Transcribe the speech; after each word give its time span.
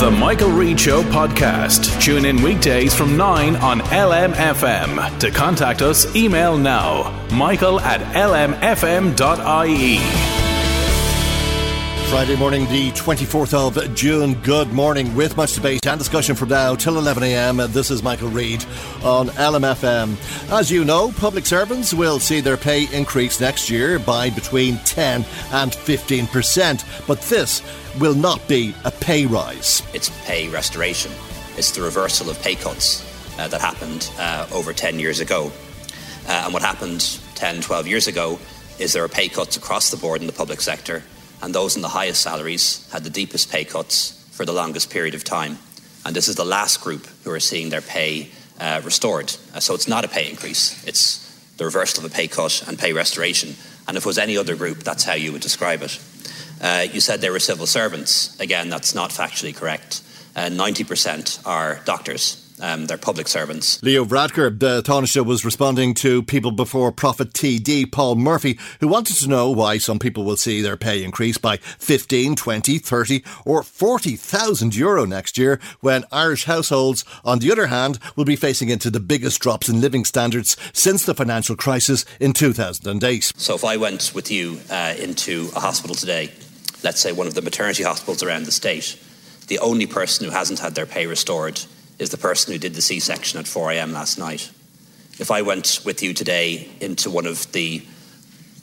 The 0.00 0.10
Michael 0.10 0.48
Reade 0.48 0.80
Show 0.80 1.02
podcast. 1.02 2.00
Tune 2.00 2.24
in 2.24 2.40
weekdays 2.40 2.94
from 2.94 3.18
9 3.18 3.56
on 3.56 3.80
LMFM. 3.80 5.18
To 5.18 5.30
contact 5.30 5.82
us, 5.82 6.16
email 6.16 6.56
now 6.56 7.12
michael 7.30 7.78
at 7.80 8.00
lmfm.ie. 8.14 9.18
Friday 12.10 12.34
morning, 12.34 12.64
the 12.70 12.90
24th 12.90 13.54
of 13.54 13.94
June. 13.94 14.34
Good 14.42 14.72
morning, 14.72 15.14
with 15.14 15.36
much 15.36 15.54
debate 15.54 15.86
and 15.86 15.96
discussion 15.96 16.34
from 16.34 16.48
now 16.48 16.74
till 16.74 16.98
11 16.98 17.22
a.m. 17.22 17.58
This 17.68 17.90
is 17.92 18.02
Michael 18.02 18.30
Reade 18.30 18.64
on 19.04 19.28
LMFM. 19.28 20.16
As 20.50 20.72
you 20.72 20.84
know, 20.84 21.12
public 21.12 21.46
servants 21.46 21.94
will 21.94 22.18
see 22.18 22.40
their 22.40 22.56
pay 22.56 22.92
increase 22.92 23.40
next 23.40 23.70
year 23.70 24.00
by 24.00 24.28
between 24.30 24.78
10 24.78 25.24
and 25.52 25.70
15%. 25.70 27.06
But 27.06 27.20
this 27.22 27.62
will 27.98 28.14
not 28.14 28.46
be 28.46 28.74
a 28.84 28.90
pay 28.90 29.26
rise. 29.26 29.82
It's 29.92 30.10
pay 30.24 30.48
restoration. 30.48 31.12
It's 31.56 31.72
the 31.72 31.82
reversal 31.82 32.30
of 32.30 32.40
pay 32.42 32.54
cuts 32.54 33.04
uh, 33.38 33.48
that 33.48 33.60
happened 33.60 34.10
uh, 34.18 34.46
over 34.52 34.72
10 34.72 34.98
years 34.98 35.20
ago. 35.20 35.50
Uh, 36.28 36.42
and 36.44 36.52
what 36.52 36.62
happened 36.62 37.18
10, 37.34 37.60
12 37.62 37.86
years 37.86 38.06
ago 38.06 38.38
is 38.78 38.92
there 38.92 39.02
were 39.02 39.08
pay 39.08 39.28
cuts 39.28 39.56
across 39.56 39.90
the 39.90 39.96
board 39.96 40.20
in 40.20 40.26
the 40.26 40.32
public 40.32 40.60
sector 40.60 41.02
and 41.42 41.54
those 41.54 41.76
in 41.76 41.82
the 41.82 41.88
highest 41.88 42.20
salaries 42.20 42.88
had 42.92 43.04
the 43.04 43.10
deepest 43.10 43.50
pay 43.50 43.64
cuts 43.64 44.28
for 44.32 44.44
the 44.44 44.52
longest 44.52 44.90
period 44.90 45.14
of 45.14 45.24
time. 45.24 45.58
And 46.04 46.14
this 46.14 46.28
is 46.28 46.36
the 46.36 46.44
last 46.44 46.80
group 46.80 47.06
who 47.24 47.30
are 47.30 47.40
seeing 47.40 47.70
their 47.70 47.80
pay 47.80 48.30
uh, 48.58 48.80
restored. 48.84 49.32
Uh, 49.54 49.60
so 49.60 49.74
it's 49.74 49.88
not 49.88 50.04
a 50.04 50.08
pay 50.08 50.28
increase, 50.28 50.86
it's 50.86 51.26
the 51.56 51.64
reversal 51.64 52.04
of 52.04 52.10
a 52.10 52.14
pay 52.14 52.28
cut 52.28 52.66
and 52.66 52.78
pay 52.78 52.92
restoration. 52.92 53.54
And 53.86 53.96
if 53.96 54.04
it 54.04 54.06
was 54.06 54.18
any 54.18 54.36
other 54.36 54.54
group, 54.54 54.78
that's 54.78 55.04
how 55.04 55.14
you 55.14 55.32
would 55.32 55.42
describe 55.42 55.82
it. 55.82 55.98
Uh, 56.60 56.86
you 56.92 57.00
said 57.00 57.20
they 57.20 57.30
were 57.30 57.38
civil 57.38 57.66
servants. 57.66 58.38
Again, 58.40 58.68
that's 58.68 58.94
not 58.94 59.10
factually 59.10 59.54
correct. 59.54 60.02
90% 60.36 61.46
are 61.46 61.80
doctors, 61.84 62.50
um, 62.62 62.86
they're 62.86 62.98
public 62.98 63.28
servants. 63.28 63.82
Leo 63.82 64.04
Varadkar, 64.04 64.58
the 64.58 64.82
Taoiseach, 64.82 65.24
was 65.24 65.44
responding 65.44 65.94
to 65.94 66.22
People 66.22 66.50
Before 66.50 66.92
Profit 66.92 67.32
TD 67.32 67.90
Paul 67.90 68.16
Murphy, 68.16 68.58
who 68.80 68.88
wanted 68.88 69.16
to 69.16 69.28
know 69.28 69.50
why 69.50 69.78
some 69.78 69.98
people 69.98 70.24
will 70.24 70.36
see 70.36 70.60
their 70.60 70.76
pay 70.76 71.02
increase 71.02 71.38
by 71.38 71.56
15, 71.56 72.36
20, 72.36 72.78
30 72.78 73.24
or 73.44 73.62
40,000 73.62 74.74
euro 74.76 75.04
next 75.04 75.38
year 75.38 75.60
when 75.80 76.04
Irish 76.12 76.44
households, 76.44 77.04
on 77.24 77.38
the 77.38 77.50
other 77.50 77.68
hand, 77.68 77.98
will 78.16 78.24
be 78.24 78.36
facing 78.36 78.68
into 78.68 78.90
the 78.90 79.00
biggest 79.00 79.40
drops 79.40 79.68
in 79.68 79.80
living 79.80 80.04
standards 80.04 80.56
since 80.72 81.04
the 81.04 81.14
financial 81.14 81.56
crisis 81.56 82.04
in 82.18 82.32
2008. 82.32 83.32
So 83.36 83.54
if 83.54 83.64
I 83.64 83.76
went 83.76 84.12
with 84.14 84.30
you 84.30 84.60
uh, 84.70 84.94
into 84.98 85.50
a 85.56 85.60
hospital 85.60 85.94
today, 85.94 86.30
let's 86.82 87.00
say 87.00 87.12
one 87.12 87.26
of 87.26 87.34
the 87.34 87.42
maternity 87.42 87.82
hospitals 87.82 88.22
around 88.22 88.44
the 88.44 88.52
state, 88.52 88.98
the 89.48 89.58
only 89.58 89.86
person 89.86 90.24
who 90.24 90.30
hasn't 90.30 90.60
had 90.60 90.74
their 90.74 90.86
pay 90.86 91.06
restored 91.06 91.60
is 91.98 92.10
the 92.10 92.16
person 92.16 92.52
who 92.52 92.58
did 92.58 92.74
the 92.74 92.82
C 92.82 93.00
section 93.00 93.38
at 93.38 93.48
4 93.48 93.72
a.m. 93.72 93.92
last 93.92 94.18
night. 94.18 94.50
If 95.18 95.30
I 95.30 95.42
went 95.42 95.80
with 95.84 96.02
you 96.02 96.14
today 96.14 96.70
into 96.80 97.10
one 97.10 97.26
of 97.26 97.50
the 97.52 97.84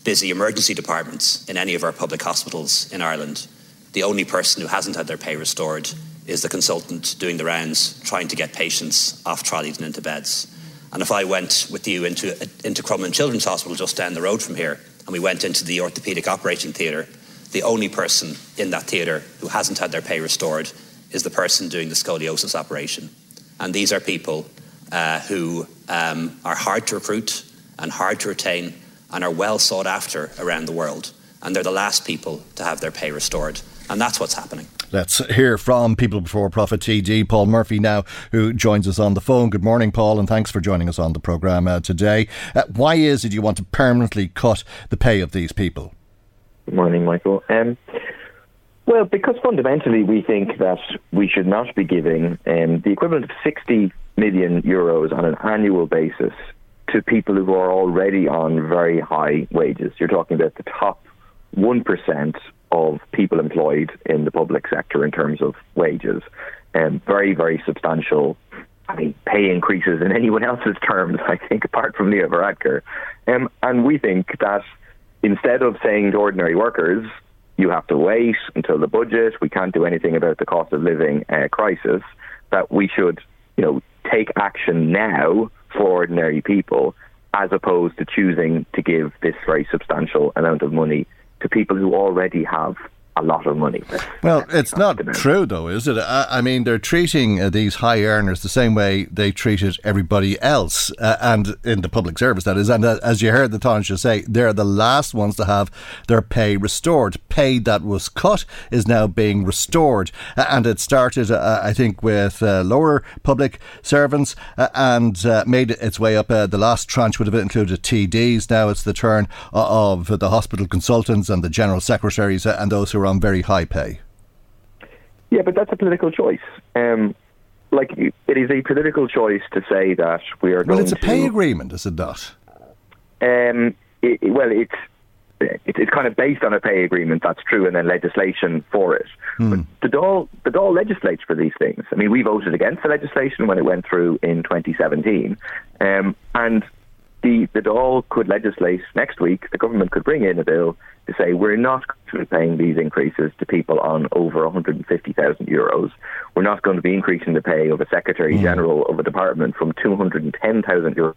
busy 0.04 0.30
emergency 0.32 0.74
departments 0.74 1.48
in 1.50 1.58
any 1.58 1.76
of 1.76 1.84
our 1.84 1.92
public 1.92 2.22
hospitals 2.22 2.92
in 2.92 3.02
Ireland, 3.02 3.46
the 3.94 4.04
only 4.04 4.26
person 4.26 4.62
who 4.62 4.68
hasn't 4.68 4.96
had 4.96 5.08
their 5.08 5.18
pay 5.18 5.36
restored 5.36 5.90
is 6.26 6.42
the 6.42 6.50
consultant 6.50 7.16
doing 7.20 7.38
the 7.38 7.46
rounds, 7.46 8.00
trying 8.02 8.28
to 8.30 8.36
get 8.36 8.54
patients 8.54 9.22
off 9.26 9.44
trolleys 9.44 9.78
and 9.78 9.86
into 9.86 10.02
beds. 10.02 10.48
And 10.92 11.02
if 11.02 11.12
I 11.12 11.26
went 11.26 11.68
with 11.72 11.88
you 11.88 12.06
into, 12.06 12.32
into 12.64 12.84
Crumlin 12.84 13.14
Children's 13.14 13.46
Hospital 13.46 13.76
just 13.76 13.98
down 13.98 14.14
the 14.14 14.22
road 14.22 14.42
from 14.42 14.56
here, 14.56 14.80
and 15.06 15.14
we 15.14 15.20
went 15.20 15.44
into 15.44 15.64
the 15.64 15.80
orthopaedic 15.80 16.28
operating 16.28 16.74
theatre, 16.74 17.08
the 17.52 17.64
only 17.64 17.90
person 17.90 18.36
in 18.58 18.72
that 18.72 18.84
theatre 18.84 19.20
who 19.40 19.48
hasn't 19.48 19.80
had 19.80 19.92
their 19.92 20.02
pay 20.02 20.20
restored 20.20 20.72
is 21.12 21.24
the 21.24 21.30
person 21.30 21.70
doing 21.70 21.90
the 21.90 21.96
scoliosis 21.96 22.56
operation. 22.56 23.10
And 23.60 23.74
these 23.74 23.94
are 23.94 24.00
people 24.00 24.46
uh, 24.92 25.20
who 25.22 25.68
um, 25.90 26.40
are 26.44 26.56
hard 26.56 26.88
to 26.88 26.96
recruit 26.96 27.44
and 27.80 27.92
hard 27.92 28.20
to 28.22 28.30
retain 28.30 28.74
and 29.12 29.24
are 29.24 29.32
well 29.32 29.60
sought 29.60 29.88
after 29.88 30.32
around 30.40 30.66
the 30.66 30.72
world. 30.72 31.14
And 31.42 31.56
they're 31.56 31.64
the 31.64 31.72
last 31.72 32.06
people 32.06 32.44
to 32.56 32.64
have 32.64 32.82
their 32.82 32.92
pay 32.92 33.12
restored. 33.12 33.62
And 33.90 34.02
that's 34.02 34.20
what's 34.20 34.34
happening. 34.34 34.68
Let's 34.92 35.18
hear 35.34 35.58
from 35.58 35.96
People 35.96 36.22
Before 36.22 36.50
Profit 36.50 36.82
TD, 36.82 37.28
Paul 37.28 37.46
Murphy, 37.46 37.78
now, 37.80 38.04
who 38.32 38.54
joins 38.54 38.88
us 38.88 39.00
on 39.00 39.14
the 39.14 39.22
phone. 39.22 39.50
Good 39.50 39.64
morning, 39.64 39.92
Paul, 39.92 40.18
and 40.18 40.28
thanks 40.28 40.50
for 40.50 40.62
joining 40.62 40.88
us 40.88 40.98
on 40.98 41.14
the 41.14 41.20
programme 41.20 41.68
uh, 41.68 41.82
today. 41.82 42.28
Uh, 42.56 42.64
why 42.74 42.96
is 42.96 43.26
it 43.26 43.34
you 43.34 43.42
want 43.42 43.58
to 43.58 43.64
permanently 43.66 44.30
cut 44.30 44.64
the 44.90 44.98
pay 44.98 45.20
of 45.20 45.32
these 45.32 45.52
people? 45.52 45.94
Morning, 46.72 47.06
Michael. 47.06 47.44
Um, 47.50 47.78
well, 48.86 49.06
because 49.06 49.36
fundamentally 49.44 50.04
we 50.04 50.22
think 50.22 50.58
that 50.60 50.80
we 51.12 51.28
should 51.28 51.48
not 51.48 51.76
be 51.76 51.84
giving 51.84 52.38
um, 52.46 52.82
the 52.82 52.92
equivalent 52.92 53.26
of 53.26 53.32
60 53.44 53.92
million 54.16 54.62
euros 54.62 55.12
on 55.12 55.26
an 55.26 55.36
annual 55.44 55.88
basis 55.88 56.34
to 56.90 57.02
people 57.02 57.36
who 57.36 57.54
are 57.54 57.72
already 57.72 58.28
on 58.28 58.68
very 58.68 59.00
high 59.00 59.48
wages. 59.52 59.92
You're 59.98 60.08
talking 60.08 60.36
about 60.40 60.56
the 60.56 60.64
top 60.64 61.04
1% 61.56 62.36
of 62.72 63.00
people 63.12 63.40
employed 63.40 63.92
in 64.06 64.26
the 64.26 64.32
public 64.32 64.68
sector 64.70 65.04
in 65.04 65.12
terms 65.12 65.42
of 65.42 65.56
wages. 65.76 66.22
Um, 66.74 67.02
very, 67.06 67.34
very 67.34 67.62
substantial 67.66 68.38
I 68.90 68.96
mean, 68.96 69.16
pay 69.26 69.50
increases 69.52 70.02
in 70.02 70.12
anyone 70.12 70.44
else's 70.46 70.76
terms, 70.88 71.20
I 71.28 71.38
think, 71.50 71.66
apart 71.66 71.96
from 71.96 72.10
Leo 72.10 72.28
Varadkar. 72.28 72.82
Um, 73.28 73.50
and 73.62 73.86
we 73.86 73.98
think 73.98 74.28
that 74.40 74.64
instead 75.24 75.62
of 75.62 75.78
saying 75.84 76.12
to 76.12 76.18
ordinary 76.18 76.56
workers, 76.56 77.08
you 77.58 77.70
have 77.70 77.88
to 77.88 77.98
wait 77.98 78.36
until 78.56 78.78
the 78.78 78.88
budget. 78.88 79.34
We 79.42 79.50
can't 79.50 79.74
do 79.74 79.86
anything 79.86 80.16
about 80.16 80.38
the 80.38 80.46
cost 80.46 80.72
of 80.74 80.82
living 80.82 81.26
uh, 81.30 81.48
crisis. 81.52 82.04
That 82.52 82.72
we 82.72 82.88
should, 82.88 83.20
you 83.58 83.64
know, 83.64 83.82
take 84.10 84.30
action 84.38 84.92
now 84.92 85.52
for 85.74 85.84
ordinary 85.84 86.42
people, 86.42 86.96
as 87.34 87.52
opposed 87.52 87.98
to 87.98 88.06
choosing 88.06 88.66
to 88.74 88.82
give 88.82 89.12
this 89.22 89.36
very 89.46 89.68
substantial 89.70 90.32
amount 90.36 90.62
of 90.62 90.72
money 90.72 91.08
to 91.42 91.50
people 91.50 91.76
who 91.76 91.94
already 91.94 92.44
have 92.44 92.76
a 93.18 93.22
lot 93.22 93.46
of 93.48 93.58
money. 93.58 93.84
Well, 94.24 94.46
it's 94.50 94.76
not 94.76 94.98
true, 95.14 95.46
though, 95.46 95.68
is 95.68 95.88
it? 95.88 95.98
I, 95.98 96.26
I 96.30 96.42
mean, 96.42 96.64
they're 96.64 96.80
treating 96.80 97.42
uh, 97.42 97.50
these 97.50 97.76
high 97.76 98.04
earners 98.04 98.42
the 98.42 98.50
same 98.50 98.76
way 98.76 99.06
they 99.06 99.32
treated 99.32 99.78
everybody 99.84 100.40
else, 100.42 100.92
uh, 101.00 101.18
and 101.22 101.56
in 101.64 101.82
the 101.82 101.90
public 101.90 102.20
service, 102.20 102.44
that 102.44 102.58
is. 102.58 102.70
And 102.70 102.86
uh, 102.86 103.00
as 103.04 103.22
you 103.22 103.32
heard 103.32 103.52
the 103.52 103.60
Taoiseach 103.60 104.00
say, 104.00 104.22
they're 104.28 104.54
the 104.54 104.66
last 104.66 105.14
ones 105.14 105.36
to 105.38 105.46
have 105.46 105.72
their 106.08 106.22
pay 106.22 106.58
restored. 106.58 107.18
Pay 107.30 107.60
that 107.60 107.84
was 107.84 108.10
cut 108.10 108.46
is 108.72 108.88
now 108.88 109.08
being 109.08 109.46
restored. 109.46 110.12
and 110.36 110.68
it 110.68 110.80
started, 110.80 111.32
uh, 111.32 111.62
I 111.64 111.74
think, 111.74 112.04
with 112.04 112.44
uh, 112.44 112.62
lower 112.62 113.04
public 113.24 113.60
servants 113.82 114.36
uh, 114.58 114.70
and 114.74 115.24
made 115.48 115.72
its 115.72 116.00
way 116.00 116.16
up. 116.16 116.28
the 116.28 116.58
last 116.58 116.88
tranche 116.88 117.20
would 117.20 117.28
have 117.28 117.36
included 117.36 117.82
TDs. 117.82 118.50
Now 118.50 118.70
it's 118.70 118.84
the 118.84 118.94
turn 118.94 119.28
of 119.54 120.20
the 120.20 120.30
hospital 120.30 120.68
consultants 120.68 121.30
and 121.30 121.44
the 121.44 121.50
general 121.50 121.82
secretaries 121.82 122.46
and 122.46 122.72
those 122.72 122.92
who 122.92 123.02
are 123.02 123.07
on 123.08 123.20
very 123.20 123.42
high 123.42 123.66
pay. 123.66 124.00
Yeah, 125.30 125.42
but 125.42 125.56
that's 125.56 125.72
a 125.72 125.76
political 125.76 126.12
choice. 126.12 126.40
Um, 126.76 127.16
like 127.72 127.92
it 127.98 128.38
is 128.38 128.50
a 128.50 128.62
political 128.62 129.08
choice 129.08 129.42
to 129.54 129.62
say 129.70 129.94
that 129.96 130.22
we 130.42 130.54
are. 130.54 130.64
Well, 130.64 130.80
it's 130.80 130.92
a 130.92 130.96
to, 130.96 131.02
pay 131.02 131.26
agreement, 131.26 131.74
is 131.74 131.86
it 131.86 131.96
not? 131.96 132.34
Um, 133.22 133.76
it, 134.02 134.20
well, 134.24 134.50
it's 134.52 134.76
it's 135.40 135.90
kind 135.92 136.08
of 136.08 136.16
based 136.16 136.44
on 136.44 136.54
a 136.54 136.60
pay 136.60 136.84
agreement, 136.84 137.22
that's 137.24 137.42
true, 137.48 137.68
and 137.68 137.76
then 137.76 137.88
legislation 137.88 138.64
for 138.72 138.96
it. 138.96 139.06
Mm. 139.40 139.50
But 139.82 139.92
the 139.92 139.98
Dáil, 139.98 140.30
the 140.44 140.50
Dáil 140.50 140.76
legislates 140.76 141.24
for 141.24 141.36
these 141.36 141.52
things. 141.60 141.84
I 141.92 141.96
mean, 141.96 142.10
we 142.10 142.24
voted 142.24 142.54
against 142.54 142.84
the 142.84 142.90
legislation 142.90 143.48
when 143.48 143.58
it 143.58 143.66
went 143.66 143.86
through 143.86 144.20
in 144.24 144.44
2017, 144.44 145.38
um, 145.82 146.16
and 146.34 146.64
the, 147.28 147.48
the 147.54 147.62
Dáil 147.62 148.08
could 148.10 148.30
legislate 148.30 148.82
next 148.96 149.20
week, 149.20 149.52
the 149.52 149.58
government 149.58 149.92
could 149.92 150.06
bring 150.06 150.24
in 150.24 150.40
a 150.40 150.46
bill 150.46 150.78
to 151.08 151.14
say 151.18 151.34
we're 151.34 151.58
not 151.58 151.86
going 151.88 152.00
to 152.12 152.20
be 152.20 152.26
paying 152.26 152.58
these 152.58 152.78
increases 152.78 153.32
to 153.40 153.46
people 153.46 153.80
on 153.80 154.08
over 154.14 154.46
150,000 154.46 155.46
euros. 155.46 155.92
We're 156.36 156.44
not 156.44 156.62
going 156.62 156.78
to 156.78 156.82
be 156.82 156.94
increasing 156.94 157.34
the 157.34 157.42
pay 157.42 157.70
of 157.70 157.82
a 157.82 157.88
Secretary 157.90 158.38
mm. 158.38 158.42
General 158.42 158.86
of 158.86 159.00
a 159.00 159.04
department 159.04 159.56
from 159.56 159.74
210,000 159.84 160.96
euros 160.96 161.16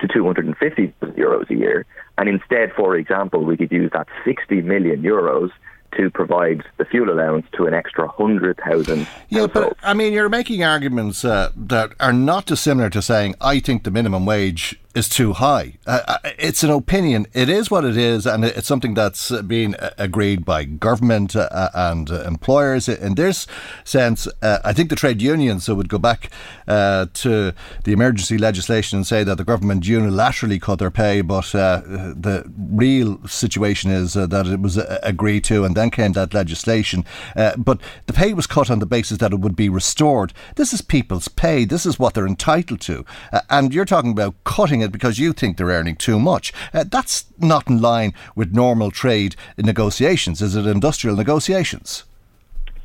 to 0.00 0.08
250 0.08 0.94
euros 1.00 1.50
a 1.50 1.54
year. 1.54 1.86
And 2.18 2.28
instead, 2.28 2.72
for 2.72 2.96
example, 2.96 3.44
we 3.44 3.56
could 3.56 3.70
use 3.70 3.90
that 3.92 4.08
60 4.24 4.62
million 4.62 5.02
euros 5.02 5.50
to 5.96 6.10
provide 6.10 6.62
the 6.78 6.84
fuel 6.84 7.10
allowance 7.10 7.46
to 7.56 7.66
an 7.66 7.74
extra 7.74 8.06
100,000 8.06 9.06
Yeah, 9.28 9.46
but 9.46 9.76
I 9.82 9.94
mean, 9.94 10.12
you're 10.12 10.28
making 10.28 10.62
arguments 10.62 11.24
uh, 11.24 11.50
that 11.56 11.92
are 11.98 12.12
not 12.12 12.46
dissimilar 12.46 12.90
to 12.90 13.02
saying, 13.02 13.34
I 13.40 13.60
think 13.60 13.84
the 13.84 13.90
minimum 13.90 14.24
wage 14.24 14.80
is 14.94 15.08
too 15.08 15.32
high. 15.34 15.74
Uh, 15.86 16.00
uh, 16.06 16.18
it's 16.38 16.64
an 16.64 16.70
opinion. 16.70 17.26
It 17.32 17.48
is 17.48 17.70
what 17.70 17.84
it 17.84 17.96
is, 17.96 18.26
and 18.26 18.44
it's 18.44 18.66
something 18.66 18.94
that's 18.94 19.30
been 19.42 19.76
agreed 19.98 20.44
by 20.44 20.64
government 20.64 21.36
uh, 21.36 21.48
uh 21.52 21.70
and 21.74 22.10
uh, 22.10 22.22
employers. 22.22 22.88
In 22.88 23.14
this 23.14 23.46
sense, 23.84 24.26
uh, 24.42 24.58
I 24.64 24.72
think 24.72 24.90
the 24.90 24.96
trade 24.96 25.22
unions 25.22 25.68
would 25.68 25.88
go 25.88 25.98
back 25.98 26.30
to 26.66 27.52
the 27.84 27.92
emergency 27.92 28.38
legislation 28.38 28.98
and 28.98 29.06
say 29.06 29.24
that 29.24 29.38
the 29.38 29.44
government 29.44 29.84
unilaterally 29.84 30.60
cut 30.60 30.78
their 30.78 30.90
pay, 30.90 31.20
but 31.20 31.44
the 31.52 32.44
real 32.56 33.26
situation 33.26 33.90
is 33.90 34.14
that 34.14 34.46
it 34.46 34.60
was 34.60 34.76
agreed 35.02 35.44
to, 35.44 35.64
and 35.64 35.76
then 35.76 35.90
came 35.90 36.12
that 36.12 36.34
legislation. 36.34 37.04
but 37.34 37.80
the 38.06 38.12
pay 38.12 38.32
was 38.32 38.46
cut 38.46 38.70
on 38.70 38.78
the 38.78 38.86
basis 38.86 39.18
that 39.18 39.32
it 39.32 39.40
would 39.40 39.56
be 39.56 39.68
restored. 39.68 40.32
This 40.56 40.72
is 40.72 40.82
people's 40.82 41.28
pay. 41.28 41.64
This 41.64 41.86
is 41.86 41.98
what 41.98 42.14
they're 42.14 42.26
entitled 42.26 42.80
to, 42.82 43.04
and 43.48 43.72
you're 43.74 43.84
talking 43.84 44.12
about 44.12 44.34
cutting 44.44 44.79
it 44.80 44.92
because 44.92 45.18
you 45.18 45.32
think 45.32 45.56
they're 45.56 45.66
earning 45.66 45.96
too 45.96 46.18
much. 46.18 46.52
Uh, 46.72 46.84
that's 46.86 47.24
not 47.38 47.68
in 47.68 47.80
line 47.80 48.14
with 48.34 48.52
normal 48.52 48.90
trade 48.90 49.36
negotiations. 49.58 50.42
Is 50.42 50.56
it 50.56 50.66
industrial 50.66 51.16
negotiations? 51.16 52.04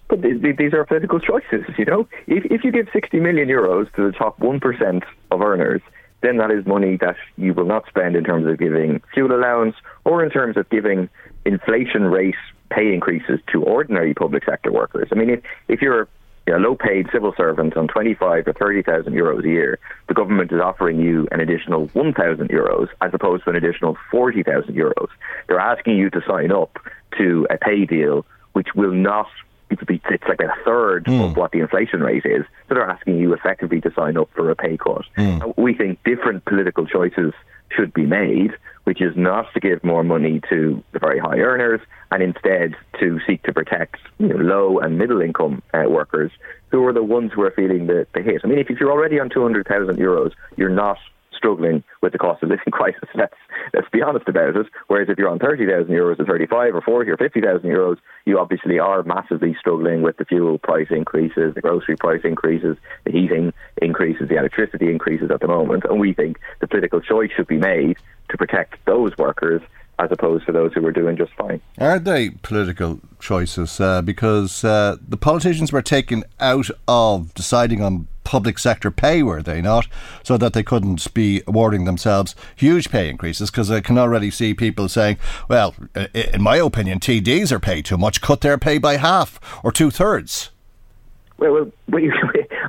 But 0.07 0.21
these 0.21 0.73
are 0.73 0.85
political 0.85 1.19
choices, 1.19 1.65
you 1.77 1.85
know. 1.85 2.07
If, 2.27 2.45
if 2.45 2.63
you 2.63 2.71
give 2.71 2.87
60 2.93 3.19
million 3.19 3.47
euros 3.47 3.91
to 3.95 4.05
the 4.05 4.11
top 4.11 4.39
1% 4.39 5.03
of 5.31 5.41
earners, 5.41 5.81
then 6.21 6.37
that 6.37 6.51
is 6.51 6.65
money 6.65 6.97
that 6.97 7.15
you 7.37 7.53
will 7.53 7.65
not 7.65 7.87
spend 7.87 8.15
in 8.15 8.23
terms 8.23 8.47
of 8.47 8.57
giving 8.57 9.01
fuel 9.13 9.35
allowance 9.35 9.75
or 10.03 10.23
in 10.23 10.29
terms 10.29 10.57
of 10.57 10.69
giving 10.69 11.09
inflation 11.45 12.03
rate 12.03 12.35
pay 12.69 12.93
increases 12.93 13.39
to 13.51 13.63
ordinary 13.63 14.13
public 14.13 14.43
sector 14.45 14.71
workers. 14.71 15.07
I 15.11 15.15
mean, 15.15 15.29
if, 15.29 15.41
if 15.67 15.81
you're 15.81 16.07
a 16.47 16.59
low 16.59 16.75
paid 16.75 17.07
civil 17.11 17.33
servant 17.35 17.75
on 17.75 17.87
25 17.87 18.47
or 18.47 18.53
30,000 18.53 19.13
euros 19.13 19.43
a 19.43 19.47
year, 19.47 19.79
the 20.07 20.13
government 20.13 20.51
is 20.51 20.61
offering 20.61 20.99
you 20.99 21.27
an 21.31 21.39
additional 21.39 21.87
1,000 21.87 22.49
euros 22.49 22.87
as 23.01 23.11
opposed 23.13 23.43
to 23.43 23.49
an 23.49 23.55
additional 23.55 23.97
40,000 24.11 24.75
euros. 24.75 25.07
They're 25.47 25.59
asking 25.59 25.97
you 25.97 26.09
to 26.11 26.21
sign 26.27 26.51
up 26.51 26.77
to 27.17 27.47
a 27.49 27.57
pay 27.57 27.85
deal 27.85 28.25
which 28.53 28.69
will 28.73 28.93
not 28.93 29.27
it's 29.69 30.23
like 30.27 30.39
a 30.39 30.53
third 30.63 31.05
mm. 31.05 31.25
of 31.25 31.35
what 31.35 31.51
the 31.51 31.59
inflation 31.59 32.01
rate 32.01 32.25
is. 32.25 32.43
So 32.69 32.75
they're 32.75 32.89
asking 32.89 33.17
you 33.17 33.33
effectively 33.33 33.81
to 33.81 33.91
sign 33.93 34.15
up 34.15 34.29
for 34.33 34.49
a 34.49 34.55
pay 34.55 34.77
cut. 34.77 35.05
Mm. 35.17 35.57
We 35.57 35.73
think 35.73 36.01
different 36.03 36.45
political 36.45 36.85
choices 36.85 37.33
should 37.75 37.93
be 37.93 38.05
made, 38.05 38.51
which 38.85 39.01
is 39.01 39.15
not 39.15 39.53
to 39.53 39.59
give 39.59 39.83
more 39.83 40.03
money 40.03 40.41
to 40.49 40.81
the 40.93 40.99
very 40.99 41.19
high 41.19 41.39
earners 41.39 41.81
and 42.11 42.23
instead 42.23 42.75
to 42.99 43.19
seek 43.27 43.43
to 43.43 43.53
protect 43.53 43.97
you 44.19 44.29
know, 44.29 44.37
low 44.37 44.79
and 44.79 44.97
middle 44.97 45.21
income 45.21 45.61
uh, 45.73 45.83
workers 45.89 46.31
who 46.69 46.85
are 46.85 46.93
the 46.93 47.03
ones 47.03 47.31
who 47.33 47.41
are 47.41 47.51
feeling 47.51 47.87
the, 47.87 48.07
the 48.13 48.21
hit. 48.21 48.41
I 48.43 48.47
mean, 48.47 48.59
if, 48.59 48.69
if 48.69 48.79
you're 48.79 48.91
already 48.91 49.19
on 49.19 49.29
200,000 49.29 49.97
euros, 49.97 50.31
you're 50.55 50.69
not 50.69 50.97
struggling 51.35 51.83
with 52.01 52.11
the 52.11 52.17
cost 52.17 52.43
of 52.43 52.49
living 52.49 52.65
crisis. 52.71 53.09
Let's 53.15 53.35
let's 53.73 53.89
be 53.91 54.01
honest 54.01 54.27
about 54.27 54.55
it. 54.55 54.67
Whereas 54.87 55.09
if 55.09 55.17
you're 55.17 55.29
on 55.29 55.39
thirty 55.39 55.65
thousand 55.65 55.93
euros 55.93 56.19
or 56.19 56.25
thirty 56.25 56.45
five 56.45 56.75
or 56.75 56.81
forty 56.81 57.11
or 57.11 57.17
fifty 57.17 57.41
thousand 57.41 57.69
euros, 57.69 57.97
you 58.25 58.39
obviously 58.39 58.79
are 58.79 59.03
massively 59.03 59.55
struggling 59.59 60.01
with 60.01 60.17
the 60.17 60.25
fuel 60.25 60.57
price 60.57 60.87
increases, 60.89 61.53
the 61.53 61.61
grocery 61.61 61.97
price 61.97 62.21
increases, 62.23 62.77
the 63.05 63.11
heating 63.11 63.53
increases, 63.81 64.29
the 64.29 64.37
electricity 64.37 64.89
increases 64.89 65.31
at 65.31 65.39
the 65.41 65.47
moment. 65.47 65.83
And 65.89 65.99
we 65.99 66.13
think 66.13 66.39
the 66.59 66.67
political 66.67 67.01
choice 67.01 67.31
should 67.35 67.47
be 67.47 67.57
made 67.57 67.97
to 68.29 68.37
protect 68.37 68.83
those 68.85 69.17
workers 69.17 69.61
as 69.99 70.09
opposed 70.11 70.45
to 70.45 70.51
those 70.51 70.73
who 70.73 70.85
are 70.85 70.91
doing 70.91 71.17
just 71.17 71.31
fine. 71.33 71.61
Are 71.77 71.99
they 71.99 72.29
political 72.29 72.99
choices? 73.25 73.81
Uh, 73.81 74.01
because 74.01 74.63
uh, 74.63 74.97
the 75.05 75.17
politicians 75.17 75.71
were 75.71 75.81
taken 75.81 76.23
out 76.39 76.69
of 76.87 77.33
deciding 77.33 77.81
on 77.81 78.07
public 78.23 78.59
sector 78.59 78.91
pay, 78.91 79.23
were 79.23 79.41
they 79.41 79.61
not? 79.61 79.87
So 80.23 80.37
that 80.37 80.53
they 80.53 80.63
couldn't 80.63 81.13
be 81.13 81.41
awarding 81.47 81.85
themselves 81.85 82.35
huge 82.55 82.89
pay 82.89 83.09
increases 83.09 83.49
because 83.49 83.71
I 83.71 83.81
can 83.81 83.97
already 83.97 84.31
see 84.31 84.53
people 84.53 84.89
saying, 84.89 85.17
well, 85.47 85.73
in 86.13 86.41
my 86.41 86.57
opinion, 86.57 86.99
TDs 86.99 87.51
are 87.51 87.59
paid 87.59 87.85
too 87.85 87.97
much, 87.97 88.21
cut 88.21 88.41
their 88.41 88.57
pay 88.57 88.77
by 88.77 88.97
half 88.97 89.39
or 89.63 89.71
two 89.71 89.91
thirds. 89.91 90.51
Well, 91.37 91.53
well 91.53 91.71
we, 91.87 92.11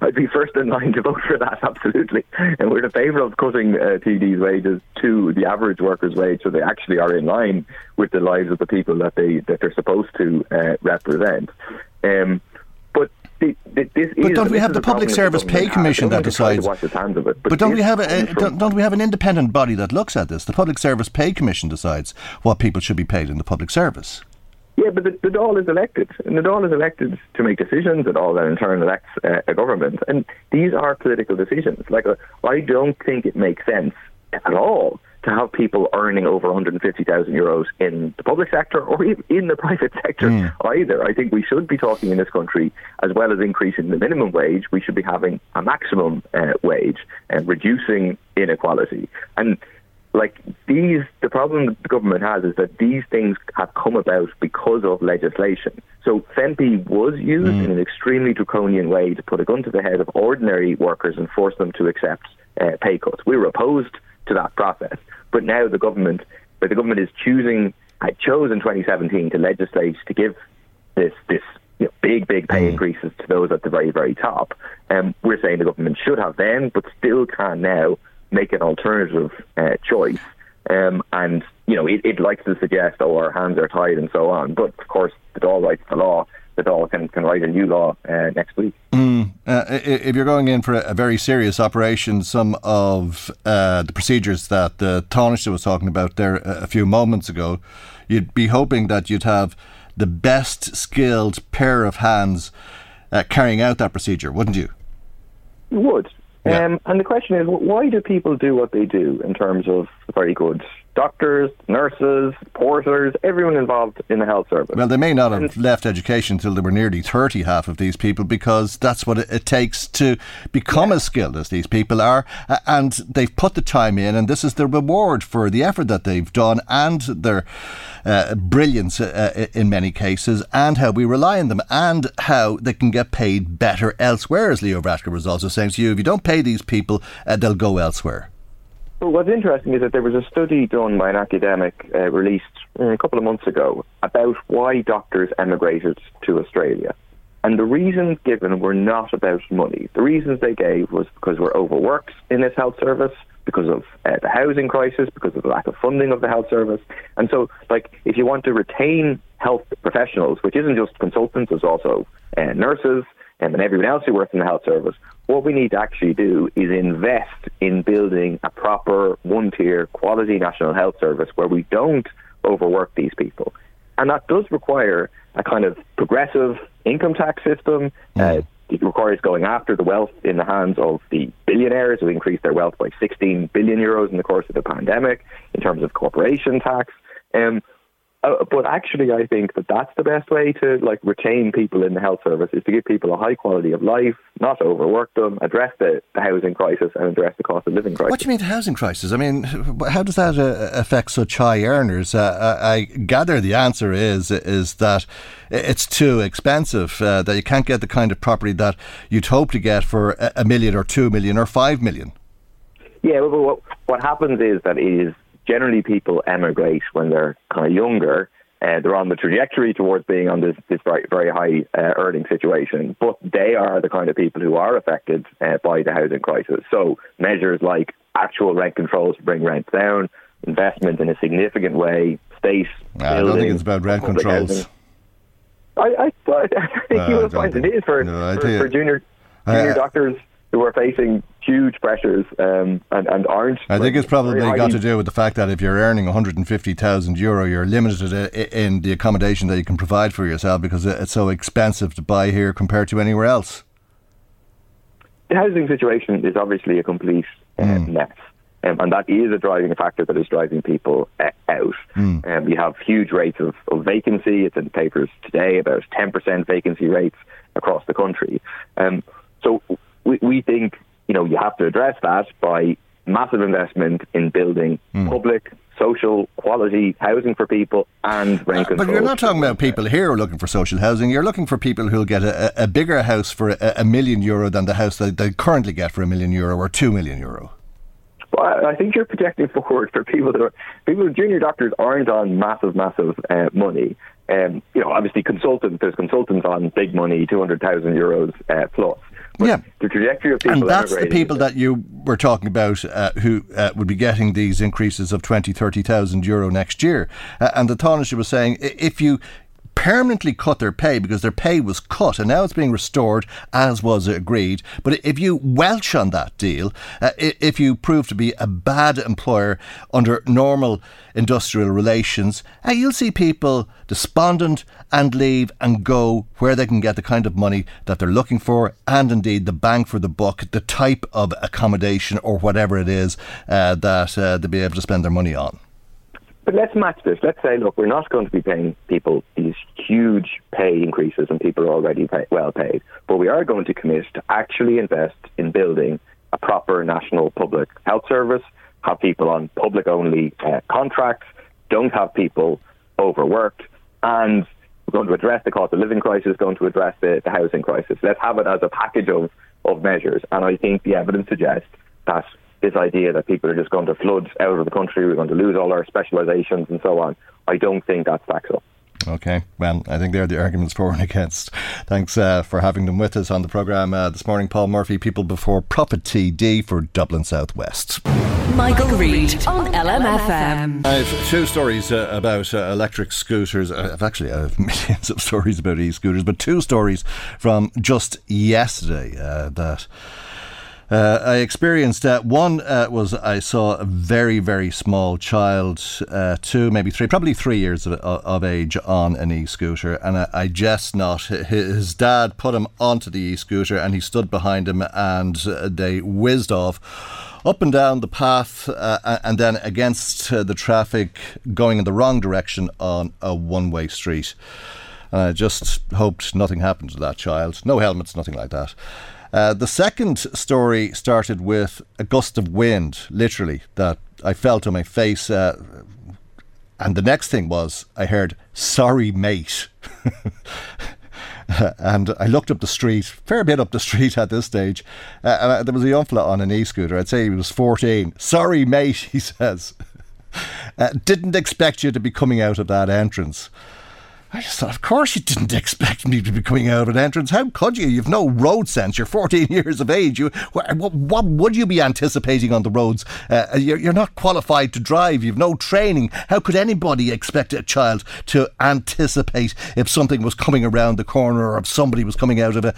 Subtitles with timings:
[0.07, 2.25] I'd be first in line to vote for that, absolutely.
[2.39, 6.51] And we're in favour of cutting uh, TD's wages to the average worker's wage, so
[6.51, 7.67] they actually are in line
[7.97, 11.51] with the lives of the people that they that they're supposed to uh, represent.
[12.05, 12.41] Um,
[12.95, 13.11] but
[13.41, 16.65] the, the, but don't we have the Public Service Pay Commission that decides?
[16.65, 19.75] It, but, but don't we have a, a don't, don't we have an independent body
[19.75, 20.45] that looks at this?
[20.45, 22.13] The Public Service Pay Commission decides
[22.43, 24.23] what people should be paid in the public service.
[24.77, 28.05] Yeah, but the, the Dáil is elected, and the Dáil is elected to make decisions.
[28.05, 31.85] The Dáil then in turn elects uh, a government, and these are political decisions.
[31.89, 33.95] Like, uh, I don't think it makes sense
[34.33, 39.49] at all to have people earning over 150,000 euros in the public sector or in
[39.49, 40.53] the private sector mm.
[40.77, 41.03] either.
[41.03, 44.31] I think we should be talking in this country, as well as increasing the minimum
[44.31, 49.09] wage, we should be having a maximum uh, wage and reducing inequality.
[49.37, 49.59] And
[50.17, 50.35] like
[50.67, 55.03] these, the problem the government has is that these things have come about because of
[55.03, 55.83] legislation.
[56.05, 57.65] So FEMPI was used mm.
[57.65, 61.17] in an extremely draconian way to put a gun to the head of ordinary workers
[61.19, 62.27] and force them to accept
[62.61, 63.27] uh, pay cuts.
[63.27, 63.95] We were opposed
[64.29, 64.97] to that process,
[65.33, 66.23] but now the government,
[66.61, 70.35] but the government is choosing, had chose in 2017 to legislate to give
[70.95, 71.43] this this
[71.79, 72.71] you know, big, big pay mm.
[72.71, 74.55] increases to those at the very, very top.
[74.89, 77.99] And um, we're saying the government should have then, but still can now
[78.31, 80.19] make an alternative uh, choice.
[80.69, 84.11] Um, and, you know, it, it, likes to suggest, oh, our hands are tied and
[84.13, 84.55] so on.
[84.55, 86.27] But, of course, the Dáil writes the law.
[86.57, 88.75] The Dáil can, can write a new law uh, next week.
[88.93, 89.33] Mm.
[89.47, 94.49] Uh, if you're going in for a, very serious operation, some of uh, the procedures
[94.49, 97.61] that the Taoiseach was talking about there a few moments ago,
[98.09, 99.57] you'd be hoping that you'd have
[99.97, 102.51] the best skilled pair of hands
[103.13, 104.69] uh, carrying out that procedure, wouldn't you?
[105.71, 106.09] You would.
[106.47, 106.65] Yeah.
[106.65, 109.87] Um, and the question is, why do people do what they do in terms of
[110.15, 110.63] very good
[110.97, 114.75] doctors, nurses, porters, everyone involved in the health service.
[114.75, 117.97] Well, they may not have left education until they were nearly 30, half of these
[117.97, 120.17] people, because that's what it, takes to
[120.51, 120.97] become yeah.
[120.97, 122.25] as skilled as these people are.
[122.67, 126.05] And they've put the time in, and this is the reward for the effort that
[126.05, 127.45] they've done and their
[128.05, 132.73] uh, brilliance uh, in many cases, and how we rely on them, and how they
[132.73, 135.93] can get paid better elsewhere, as Leo Varadkar was also saying to you.
[135.93, 138.31] If you don't pay these people, uh, they'll go elsewhere.
[139.01, 142.45] Well, what's interesting is that there was a study done by an academic uh, released
[142.81, 146.95] uh, a couple of months ago about why doctors emigrated to Australia.
[147.45, 149.91] And the reasons given were not about money.
[149.95, 153.13] The reasons they gave was because we're overworked in this health service,
[153.45, 156.49] because of uh, the housing crisis, because of the lack of funding of the health
[156.49, 156.81] service.
[157.19, 161.63] And so, like, if you want to retain health professionals, which isn't just consultants, it's
[161.63, 162.07] also
[162.39, 163.05] uh, nurses,
[163.41, 164.95] um, and everyone else who works in the health service,
[165.27, 170.39] what we need to actually do is invest in building a proper one tier quality
[170.39, 172.07] national health service where we don't
[172.45, 173.53] overwork these people.
[173.99, 177.93] And that does require a kind of progressive income tax system.
[178.17, 178.39] Mm.
[178.39, 182.43] Uh, it requires going after the wealth in the hands of the billionaires who increased
[182.43, 185.25] their wealth by 16 billion euros in the course of the pandemic
[185.55, 186.93] in terms of corporation tax.
[187.33, 187.63] Um,
[188.23, 191.95] uh, but actually, I think that that's the best way to like retain people in
[191.95, 195.39] the health service is to give people a high quality of life, not overwork them,
[195.43, 198.11] address the, the housing crisis, and address the cost of living crisis.
[198.11, 199.13] What do you mean the housing crisis?
[199.13, 202.15] I mean, how does that uh, affect such high earners?
[202.15, 205.07] Uh, I gather the answer is is that
[205.51, 207.01] it's too expensive.
[207.01, 208.77] Uh, that you can't get the kind of property that
[209.09, 212.13] you'd hope to get for a million or two million or five million.
[213.03, 215.15] Yeah, well, what, what happens is that it is
[215.47, 218.31] generally people emigrate when they're kind of younger.
[218.63, 222.25] Uh, they're on the trajectory towards being on this, this very, very high uh, earning
[222.29, 226.21] situation, but they are the kind of people who are affected uh, by the housing
[226.21, 226.65] crisis.
[226.71, 230.09] So measures like actual rent controls to bring rents down,
[230.47, 232.67] investment in a significant way, state.
[232.99, 234.67] I don't think it's about rent controls.
[235.77, 239.03] I, I, I think you will find it is for, no, for, for, junior
[239.47, 240.17] junior doctors
[240.57, 243.59] who are facing huge pressures um, and, and aren't.
[243.69, 247.19] I think it's probably got to do with the fact that if you're earning 150,000
[247.19, 251.29] euro, you're limited in the accommodation that you can provide for yourself because it's so
[251.29, 253.65] expensive to buy here compared to anywhere else.
[255.29, 257.27] The housing situation is obviously a complete
[257.59, 257.89] uh, mm.
[257.89, 258.13] mess.
[258.65, 261.75] Um, and that is a driving factor that is driving people uh, out.
[261.97, 262.27] Mm.
[262.27, 264.47] Um, you have huge rates of, of, vacancy.
[264.47, 267.17] It's in the papers today about 10% vacancy rates
[267.55, 268.41] across the country.
[268.79, 269.03] Um,
[269.43, 269.63] so
[270.07, 274.79] we, we think you know you have to address that by massive investment in building
[274.95, 275.09] mm.
[275.09, 279.85] public social quality housing for people and rent uh, But you're not talking about people
[279.85, 281.11] here who are looking for social housing.
[281.11, 284.49] You're looking for people who'll get a, a bigger house for a, a, million euro
[284.49, 287.53] than the house that they currently get for a million euro or two million euro.
[288.33, 290.53] Well, I think you're projecting forward for people that are
[290.87, 291.09] people.
[291.11, 293.97] Junior doctors aren't on massive, massive uh, money.
[294.29, 295.79] Um, you know, obviously, consultants.
[295.81, 298.99] There's consultants on big money, two hundred thousand euros uh, plus.
[299.39, 299.61] Yeah.
[299.81, 303.45] the trajectory of people and that's the people that you were talking about uh, who
[303.55, 307.09] uh, would be getting these increases of 20 30,000 euro next year
[307.41, 309.21] uh, and the Taoiseach was saying if you
[309.77, 313.85] permanently cut their pay because their pay was cut and now it's being restored as
[313.85, 314.61] was agreed.
[314.83, 318.99] But if you welch on that deal, uh, if you prove to be a bad
[318.99, 319.61] employer
[319.95, 320.83] under normal
[321.15, 326.97] industrial relations, uh, you'll see people despondent and leave and go where they can get
[326.97, 330.51] the kind of money that they're looking for and indeed the bang for the buck,
[330.51, 333.17] the type of accommodation or whatever it is
[333.49, 335.61] uh, that uh, they'll be able to spend their money on.
[336.47, 337.19] But let's match this.
[337.25, 341.41] Let's say, look, we're not going to be paying people these huge pay increases and
[341.41, 345.17] people are already pay, well paid, but we are going to commit to actually invest
[345.37, 345.99] in building
[346.33, 348.43] a proper national public health service,
[348.83, 351.27] have people on public only uh, contracts,
[351.69, 352.61] don't have people
[352.97, 353.63] overworked,
[354.05, 354.47] and
[354.87, 357.63] we're going to address the cost of living crisis, going to address the, the housing
[357.63, 357.99] crisis.
[358.05, 359.31] Let's have it as a package of,
[359.65, 360.23] of measures.
[360.31, 361.67] And I think the evidence suggests
[362.07, 362.25] that
[362.61, 365.29] this idea that people are just going to flood out of the country, we're going
[365.29, 367.17] to lose all our specialisations and so on.
[367.49, 368.63] I don't think that stacks up.
[369.09, 371.51] Okay, well, I think they're the arguments for and against.
[371.87, 374.49] Thanks uh, for having them with us on the programme uh, this morning.
[374.49, 378.05] Paul Murphy, People Before Profit TD for Dublin Southwest.
[378.55, 380.87] Michael, Reade on LMFM.
[380.87, 383.71] I have two stories uh, about uh, electric scooters.
[383.71, 387.05] I've actually I have millions of stories about e scooters, but two stories
[387.39, 389.87] from just yesterday uh, that
[390.89, 396.37] Uh, I experienced uh, one uh, was I saw a very very small child, uh,
[396.41, 400.47] two maybe three, probably three years of, of age on an e-scooter, and I, I
[400.47, 405.37] just not his dad put him onto the e-scooter and he stood behind him and
[405.45, 406.79] uh, they whizzed off
[407.45, 411.19] up and down the path uh, and then against uh, the traffic
[411.53, 414.35] going in the wrong direction on a one way street.
[415.11, 417.61] And I just hoped nothing happened to that child.
[417.65, 418.75] No helmets, nothing like that.
[419.33, 424.73] Uh, the second story started with a gust of wind, literally, that I felt on
[424.73, 425.31] my face.
[425.31, 425.63] Uh,
[426.79, 429.69] and the next thing was I heard, sorry, mate.
[431.79, 434.85] and I looked up the street, fair bit up the street at this stage,
[435.25, 436.99] uh, and uh, there was a young fella on an e-scooter.
[436.99, 438.15] I'd say he was 14.
[438.19, 439.75] Sorry, mate, he says.
[440.77, 443.49] Uh, didn't expect you to be coming out of that entrance.
[444.33, 446.99] I just thought, of course you didn't expect me to be coming out of an
[446.99, 447.31] entrance.
[447.31, 447.87] How could you?
[447.87, 448.99] You've no road sense.
[448.99, 450.19] You're 14 years of age.
[450.19, 453.05] You, what, what would you be anticipating on the roads?
[453.31, 455.23] Uh, you're, you're, not qualified to drive.
[455.23, 456.11] You've no training.
[456.29, 461.49] How could anybody expect a child to anticipate if something was coming around the corner
[461.53, 462.75] or if somebody was coming out of a,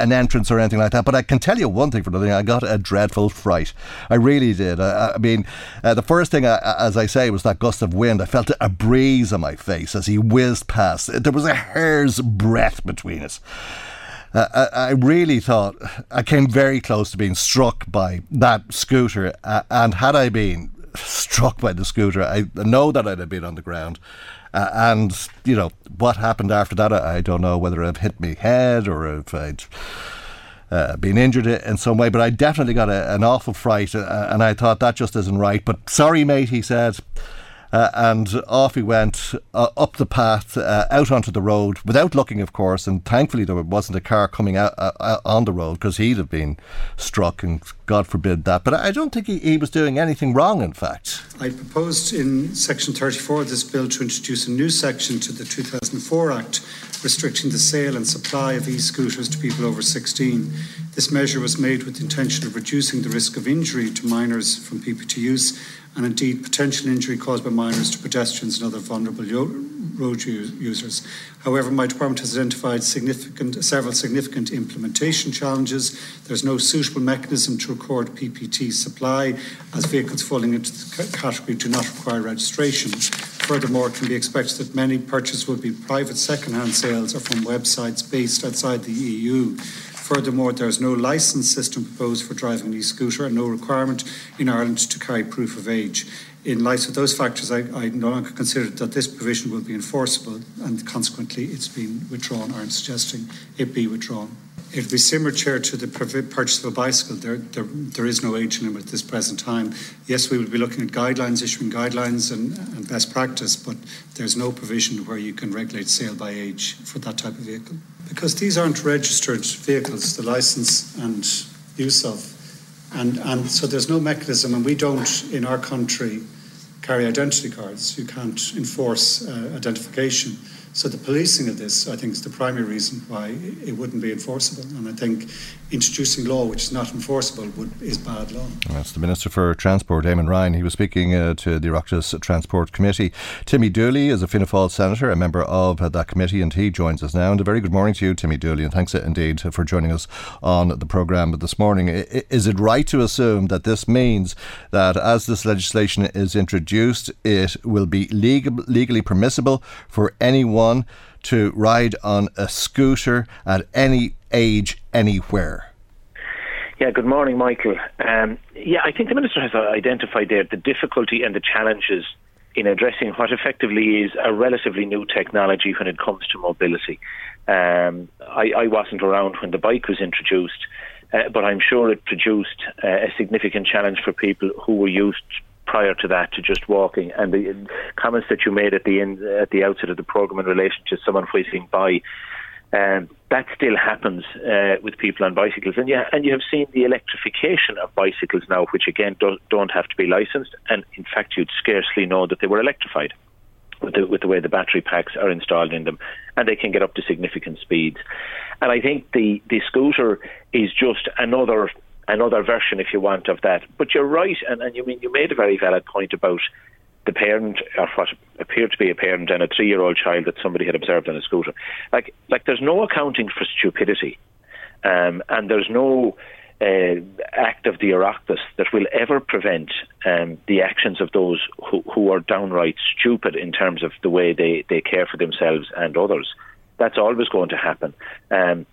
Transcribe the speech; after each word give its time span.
an 0.00 0.12
entrance 0.12 0.50
or 0.50 0.60
anything 0.60 0.78
like 0.78 0.92
that? 0.92 1.04
But 1.04 1.16
I 1.16 1.22
can 1.22 1.40
tell 1.40 1.58
you 1.58 1.68
one 1.68 1.90
thing 1.90 2.04
for 2.04 2.10
nothing. 2.10 2.30
I 2.30 2.42
got 2.42 2.62
a 2.62 2.78
dreadful 2.78 3.28
fright. 3.28 3.72
I 4.08 4.14
really 4.14 4.54
did. 4.54 4.78
I, 4.78 5.12
I 5.14 5.18
mean, 5.18 5.44
uh, 5.82 5.94
the 5.94 6.02
first 6.02 6.30
thing, 6.30 6.46
I, 6.46 6.58
as 6.78 6.96
I 6.96 7.06
say, 7.06 7.28
was 7.28 7.42
that 7.42 7.58
gust 7.58 7.82
of 7.82 7.92
wind. 7.92 8.22
I 8.22 8.26
felt 8.26 8.50
a 8.60 8.68
breeze 8.68 9.32
on 9.32 9.40
my 9.40 9.56
face 9.56 9.94
as 9.94 10.06
he 10.06 10.16
whizzed 10.16 10.68
past 10.68 10.91
there 10.96 11.32
was 11.32 11.44
a 11.44 11.54
hair's 11.54 12.20
breadth 12.20 12.84
between 12.84 13.22
us. 13.22 13.40
Uh, 14.34 14.68
I, 14.72 14.78
I, 14.78 14.90
really 14.92 15.40
thought 15.40 15.76
I 16.10 16.22
came 16.22 16.48
very 16.48 16.80
close 16.80 17.10
to 17.10 17.18
being 17.18 17.34
struck 17.34 17.84
by 17.90 18.22
that 18.30 18.72
scooter, 18.72 19.34
uh, 19.44 19.62
and 19.70 19.94
had 19.94 20.16
I 20.16 20.30
been 20.30 20.70
struck 20.94 21.60
by 21.60 21.74
the 21.74 21.84
scooter, 21.84 22.22
I 22.22 22.44
know 22.54 22.92
that 22.92 23.06
I'd 23.06 23.18
have 23.18 23.28
been 23.28 23.44
on 23.44 23.56
the 23.56 23.62
ground. 23.62 23.98
Uh, 24.54 24.68
and 24.72 25.28
you 25.44 25.56
know 25.56 25.70
what 25.96 26.16
happened 26.16 26.50
after 26.50 26.74
that, 26.74 26.92
I, 26.92 27.16
I 27.16 27.20
don't 27.20 27.40
know 27.40 27.56
whether 27.58 27.82
I've 27.82 27.98
hit 27.98 28.20
me 28.20 28.34
head 28.34 28.88
or 28.88 29.18
if 29.18 29.34
I'd. 29.34 29.64
Uh, 30.70 30.96
been 30.96 31.18
injured 31.18 31.46
in 31.46 31.76
some 31.76 31.98
way, 31.98 32.08
but 32.08 32.22
I 32.22 32.30
definitely 32.30 32.72
got 32.72 32.88
a, 32.88 33.14
an 33.14 33.22
awful 33.22 33.52
fright, 33.52 33.94
uh, 33.94 34.28
and 34.30 34.42
I 34.42 34.54
thought 34.54 34.80
that 34.80 34.96
just 34.96 35.14
isn't 35.14 35.36
right. 35.36 35.62
But 35.62 35.90
sorry, 35.90 36.24
mate, 36.24 36.48
he 36.48 36.62
said. 36.62 36.96
Uh, 37.72 37.90
and 37.94 38.42
off 38.46 38.74
he 38.74 38.82
went 38.82 39.34
uh, 39.54 39.68
up 39.76 39.96
the 39.96 40.06
path, 40.06 40.56
uh, 40.56 40.86
out 40.90 41.10
onto 41.10 41.30
the 41.30 41.40
road, 41.40 41.78
without 41.84 42.14
looking, 42.14 42.40
of 42.40 42.52
course. 42.52 42.86
And 42.86 43.04
thankfully, 43.04 43.44
there 43.44 43.56
wasn't 43.56 43.96
a 43.96 44.00
car 44.00 44.28
coming 44.28 44.56
out 44.56 44.74
uh, 44.76 44.92
uh, 45.00 45.20
on 45.24 45.44
the 45.44 45.52
road 45.52 45.74
because 45.74 45.96
he'd 45.96 46.18
have 46.18 46.28
been 46.28 46.58
struck, 46.96 47.42
and 47.42 47.62
God 47.86 48.06
forbid 48.06 48.44
that. 48.44 48.64
But 48.64 48.74
I 48.74 48.90
don't 48.90 49.12
think 49.12 49.26
he, 49.26 49.38
he 49.38 49.56
was 49.56 49.70
doing 49.70 49.98
anything 49.98 50.34
wrong, 50.34 50.62
in 50.62 50.72
fact. 50.72 51.22
I 51.40 51.48
proposed 51.48 52.12
in 52.12 52.54
Section 52.54 52.92
34 52.92 53.42
of 53.42 53.50
this 53.50 53.64
bill 53.64 53.88
to 53.88 54.02
introduce 54.02 54.46
a 54.46 54.50
new 54.50 54.68
section 54.68 55.18
to 55.20 55.32
the 55.32 55.44
2004 55.44 56.32
Act 56.32 56.60
restricting 57.02 57.50
the 57.50 57.58
sale 57.58 57.96
and 57.96 58.06
supply 58.06 58.52
of 58.52 58.68
e 58.68 58.78
scooters 58.78 59.28
to 59.28 59.38
people 59.38 59.64
over 59.64 59.82
16. 59.82 60.52
This 60.94 61.10
measure 61.10 61.40
was 61.40 61.58
made 61.58 61.82
with 61.82 61.96
the 61.96 62.04
intention 62.04 62.46
of 62.46 62.54
reducing 62.54 63.02
the 63.02 63.08
risk 63.08 63.36
of 63.36 63.48
injury 63.48 63.90
to 63.90 64.06
minors 64.06 64.56
from 64.56 64.80
PPT 64.80 65.16
use 65.16 65.58
and 65.94 66.06
indeed 66.06 66.42
potential 66.42 66.88
injury 66.88 67.16
caused 67.16 67.44
by 67.44 67.50
minors 67.50 67.90
to 67.90 67.98
pedestrians 67.98 68.60
and 68.60 68.66
other 68.66 68.78
vulnerable 68.78 69.24
road 69.96 70.24
users. 70.24 71.06
However, 71.40 71.70
my 71.70 71.86
department 71.86 72.20
has 72.20 72.36
identified 72.36 72.82
significant, 72.82 73.62
several 73.62 73.92
significant 73.92 74.50
implementation 74.50 75.32
challenges. 75.32 76.00
There's 76.24 76.44
no 76.44 76.56
suitable 76.56 77.02
mechanism 77.02 77.58
to 77.58 77.74
record 77.74 78.08
PPT 78.14 78.72
supply, 78.72 79.34
as 79.74 79.84
vehicles 79.84 80.22
falling 80.22 80.54
into 80.54 80.72
the 80.72 81.16
category 81.18 81.56
do 81.56 81.68
not 81.68 81.86
require 81.96 82.22
registration. 82.22 82.92
Furthermore, 82.92 83.88
it 83.88 83.94
can 83.94 84.08
be 84.08 84.14
expected 84.14 84.58
that 84.58 84.74
many 84.74 84.96
purchases 84.98 85.46
will 85.46 85.56
be 85.56 85.72
private 85.72 86.16
second-hand 86.16 86.74
sales 86.74 87.14
or 87.14 87.20
from 87.20 87.44
websites 87.44 88.08
based 88.08 88.44
outside 88.44 88.84
the 88.84 88.92
EU. 88.92 89.58
Furthermore, 90.14 90.52
there 90.52 90.68
is 90.68 90.78
no 90.78 90.92
licence 90.92 91.50
system 91.50 91.86
proposed 91.86 92.26
for 92.26 92.34
driving 92.34 92.66
an 92.66 92.74
e-scooter 92.74 93.24
and 93.24 93.34
no 93.34 93.46
requirement 93.46 94.04
in 94.38 94.46
Ireland 94.46 94.76
to 94.90 94.98
carry 94.98 95.24
proof 95.24 95.56
of 95.56 95.70
age. 95.70 96.06
In 96.44 96.62
light 96.62 96.86
of 96.86 96.94
those 96.94 97.16
factors, 97.16 97.50
I, 97.50 97.60
I 97.74 97.88
no 97.88 98.10
longer 98.10 98.30
consider 98.30 98.68
that 98.68 98.92
this 98.92 99.06
provision 99.06 99.50
will 99.50 99.62
be 99.62 99.72
enforceable 99.72 100.42
and 100.62 100.86
consequently 100.86 101.44
it's 101.44 101.66
been 101.66 102.06
withdrawn 102.10 102.52
or 102.52 102.56
I'm 102.56 102.68
suggesting 102.68 103.30
it 103.56 103.72
be 103.72 103.86
withdrawn. 103.86 104.36
It 104.72 104.84
would 104.84 104.90
be 104.90 104.96
similar, 104.96 105.32
Chair, 105.32 105.58
to 105.58 105.76
the 105.76 105.86
purchase 105.86 106.64
of 106.64 106.72
a 106.72 106.74
bicycle. 106.74 107.16
There, 107.16 107.36
there, 107.36 107.64
there 107.64 108.06
is 108.06 108.22
no 108.22 108.36
age 108.36 108.62
limit 108.62 108.84
at 108.84 108.88
this 108.88 109.02
present 109.02 109.38
time. 109.38 109.74
Yes, 110.06 110.30
we 110.30 110.38
will 110.38 110.48
be 110.48 110.56
looking 110.56 110.80
at 110.80 110.88
guidelines, 110.88 111.42
issuing 111.42 111.70
guidelines 111.70 112.32
and, 112.32 112.56
and 112.74 112.88
best 112.88 113.12
practice, 113.12 113.54
but 113.54 113.76
there's 114.14 114.34
no 114.34 114.50
provision 114.50 115.04
where 115.04 115.18
you 115.18 115.34
can 115.34 115.52
regulate 115.52 115.88
sale 115.88 116.14
by 116.14 116.30
age 116.30 116.76
for 116.84 116.98
that 117.00 117.18
type 117.18 117.34
of 117.34 117.40
vehicle. 117.40 117.76
Because 118.08 118.34
these 118.36 118.56
aren't 118.56 118.82
registered 118.82 119.44
vehicles, 119.44 120.16
the 120.16 120.22
license 120.22 120.96
and 120.96 121.26
use 121.76 122.02
of. 122.06 122.32
And, 122.94 123.18
and 123.18 123.50
so 123.50 123.66
there's 123.66 123.90
no 123.90 124.00
mechanism, 124.00 124.54
and 124.54 124.64
we 124.64 124.74
don't 124.74 125.24
in 125.32 125.44
our 125.44 125.58
country 125.58 126.22
carry 126.80 127.06
identity 127.06 127.50
cards. 127.50 127.98
You 127.98 128.06
can't 128.06 128.40
enforce 128.56 129.28
uh, 129.28 129.52
identification. 129.54 130.38
So 130.74 130.88
the 130.88 130.96
policing 130.96 131.50
of 131.50 131.58
this, 131.58 131.86
I 131.86 131.96
think, 131.96 132.14
is 132.14 132.22
the 132.22 132.30
primary 132.30 132.64
reason 132.64 133.00
why 133.06 133.34
it 133.62 133.76
wouldn't 133.76 134.00
be 134.00 134.10
enforceable. 134.10 134.64
And 134.74 134.88
I 134.88 134.92
think 134.92 135.28
introducing 135.70 136.24
law 136.24 136.46
which 136.46 136.64
is 136.64 136.72
not 136.72 136.92
enforceable 136.94 137.46
would, 137.58 137.70
is 137.82 137.98
bad 137.98 138.32
law. 138.32 138.46
That's 138.70 138.92
the 138.92 139.00
Minister 139.00 139.28
for 139.28 139.54
Transport, 139.54 140.06
Eamon 140.06 140.28
Ryan. 140.28 140.54
He 140.54 140.62
was 140.62 140.72
speaking 140.72 141.14
uh, 141.14 141.34
to 141.34 141.58
the 141.58 141.68
Oireachtas 141.68 142.18
Transport 142.22 142.72
Committee. 142.72 143.12
Timmy 143.44 143.68
Dooley 143.68 144.08
is 144.08 144.22
a 144.22 144.26
Fianna 144.26 144.46
Fáil 144.46 144.70
senator, 144.70 145.10
a 145.10 145.16
member 145.16 145.42
of 145.42 145.82
uh, 145.82 145.90
that 145.90 146.08
committee, 146.08 146.40
and 146.40 146.54
he 146.54 146.70
joins 146.70 147.02
us 147.02 147.12
now. 147.12 147.32
And 147.32 147.40
a 147.40 147.44
very 147.44 147.60
good 147.60 147.72
morning 147.72 147.92
to 147.94 148.06
you, 148.06 148.14
Timmy 148.14 148.38
Dooley, 148.38 148.64
and 148.64 148.72
thanks 148.72 148.94
uh, 148.94 149.02
indeed 149.04 149.42
for 149.52 149.64
joining 149.64 149.92
us 149.92 150.08
on 150.42 150.78
the 150.78 150.86
programme 150.86 151.32
this 151.32 151.58
morning. 151.58 151.88
Is 151.88 152.46
it 152.46 152.58
right 152.58 152.86
to 152.86 153.02
assume 153.02 153.48
that 153.48 153.64
this 153.64 153.86
means 153.86 154.34
that 154.70 154.96
as 154.96 155.26
this 155.26 155.44
legislation 155.44 156.06
is 156.06 156.34
introduced, 156.34 157.10
it 157.24 157.62
will 157.62 157.86
be 157.86 158.08
legal, 158.08 158.54
legally 158.66 159.02
permissible 159.02 159.62
for 159.86 160.14
anyone 160.18 160.61
to 161.22 161.52
ride 161.54 161.94
on 162.02 162.28
a 162.36 162.48
scooter 162.48 163.26
at 163.46 163.66
any 163.74 164.14
age, 164.32 164.82
anywhere? 164.92 165.72
Yeah, 166.80 166.90
good 166.90 167.06
morning, 167.06 167.38
Michael. 167.38 167.76
Um, 168.00 168.38
yeah, 168.56 168.80
I 168.84 168.90
think 168.90 169.08
the 169.08 169.14
Minister 169.14 169.40
has 169.40 169.54
identified 169.54 170.28
there 170.28 170.44
the 170.44 170.56
difficulty 170.56 171.22
and 171.22 171.34
the 171.34 171.40
challenges 171.40 172.04
in 172.54 172.66
addressing 172.66 173.10
what 173.10 173.30
effectively 173.32 174.02
is 174.02 174.10
a 174.22 174.32
relatively 174.32 174.84
new 174.84 175.06
technology 175.06 175.74
when 175.78 175.88
it 175.88 175.98
comes 175.98 176.26
to 176.28 176.38
mobility. 176.38 176.98
Um, 177.48 178.08
I, 178.20 178.52
I, 178.56 178.66
wasn't 178.66 179.02
around 179.02 179.36
when 179.40 179.52
the 179.52 179.58
bike 179.58 179.88
was 179.88 180.00
introduced, 180.00 180.66
uh, 181.12 181.28
but 181.32 181.44
I'm 181.44 181.60
sure 181.60 181.90
it 181.90 182.04
produced 182.04 182.62
uh, 182.82 182.88
a 182.88 183.12
significant 183.16 183.66
challenge 183.66 183.98
for 184.04 184.12
people 184.12 184.50
who 184.64 184.76
were 184.76 184.88
used 184.88 185.22
prior 185.72 185.94
to 185.94 186.06
that 186.06 186.30
to 186.34 186.42
just 186.42 186.68
walking. 186.68 187.12
And 187.16 187.32
the 187.32 187.66
comments 187.96 188.28
that 188.28 188.44
you 188.44 188.52
made 188.52 188.74
at 188.74 188.84
the 188.84 189.00
end, 189.00 189.22
at 189.22 189.48
the 189.48 189.64
outset 189.64 189.88
of 189.88 189.96
the 189.96 190.02
program 190.02 190.38
in 190.38 190.44
relation 190.44 190.84
to 190.88 190.98
someone 191.02 191.26
whizzing 191.32 191.66
by, 191.70 192.02
um, 192.74 193.08
that 193.30 193.46
still 193.54 193.74
happens 193.74 194.22
uh, 194.36 194.76
with 194.82 194.98
people 194.98 195.24
on 195.24 195.32
bicycles. 195.32 195.76
And 195.78 195.88
yeah, 195.88 196.04
and 196.12 196.26
you 196.26 196.32
have 196.32 196.42
seen 196.50 196.66
the 196.72 196.84
electrification 196.84 197.78
of 197.82 197.94
bicycles 197.94 198.42
now, 198.50 198.66
which 198.66 198.86
again 198.86 199.16
don't, 199.18 199.40
don't 199.48 199.70
have 199.70 199.88
to 199.88 199.96
be 199.96 200.06
licensed, 200.06 200.54
and 200.68 200.84
in 200.92 201.04
fact 201.04 201.38
you'd 201.38 201.48
scarcely 201.58 202.04
know 202.04 202.26
that 202.26 202.40
they 202.40 202.46
were 202.46 202.60
electrified. 202.60 203.14
With 203.80 203.94
the, 203.94 204.06
with 204.06 204.20
the 204.20 204.28
way 204.28 204.38
the 204.38 204.48
battery 204.48 204.80
packs 204.80 205.14
are 205.16 205.28
installed 205.28 205.72
in 205.72 205.82
them, 205.82 205.98
and 206.36 206.46
they 206.46 206.54
can 206.54 206.70
get 206.70 206.82
up 206.84 206.94
to 206.94 207.02
significant 207.02 207.58
speeds. 207.58 207.96
And 208.60 208.70
I 208.70 208.80
think 208.80 209.10
the, 209.10 209.42
the 209.50 209.60
scooter 209.66 210.20
is 210.52 210.70
just 210.72 211.08
another 211.18 211.68
another 212.08 212.42
version, 212.42 212.80
if 212.80 212.88
you 212.92 213.00
want, 213.00 213.28
of 213.28 213.40
that. 213.42 213.62
But 213.78 213.94
you're 213.94 214.04
right, 214.04 214.36
and, 214.48 214.62
and 214.62 214.74
you 214.74 214.84
mean 214.84 214.98
you 215.02 215.10
made 215.12 215.32
a 215.32 215.34
very 215.34 215.58
valid 215.58 215.84
point 215.84 216.12
about 216.12 216.40
the 217.04 217.12
parent, 217.12 217.58
or 217.76 217.88
what 217.96 218.08
appeared 218.38 218.72
to 218.72 218.78
be 218.78 218.90
a 218.90 218.94
parent, 218.94 219.30
and 219.30 219.42
a 219.42 219.48
three-year-old 219.48 219.96
child 219.96 220.24
that 220.26 220.36
somebody 220.42 220.64
had 220.66 220.74
observed 220.74 221.08
on 221.08 221.16
a 221.16 221.22
scooter. 221.22 221.52
Like, 221.92 222.14
like 222.28 222.44
there's 222.44 222.60
no 222.62 222.82
accounting 222.82 223.28
for 223.28 223.44
stupidity, 223.58 224.18
um, 224.84 225.22
and 225.28 225.50
there's 225.50 225.68
no 225.68 226.16
uh, 226.60 227.00
act 227.32 227.66
of 227.66 227.80
the 227.80 227.90
Oireachtas 227.90 228.38
that 228.56 228.72
will 228.72 228.86
ever 228.92 229.18
prevent 229.18 229.72
um, 230.04 230.38
the 230.46 230.62
actions 230.62 231.00
of 231.00 231.10
those 231.12 231.40
who, 231.68 231.82
who, 231.92 232.12
are 232.12 232.20
downright 232.20 232.76
stupid 232.96 233.34
in 233.34 233.50
terms 233.50 233.82
of 233.82 233.90
the 234.02 234.10
way 234.10 234.32
they, 234.32 234.64
they 234.68 234.80
care 234.80 235.06
for 235.06 235.16
themselves 235.16 235.72
and 235.76 235.96
others. 235.96 236.32
That's 236.78 236.98
always 236.98 237.28
going 237.28 237.48
to 237.48 237.56
happen. 237.56 237.94
Um, 238.30 238.66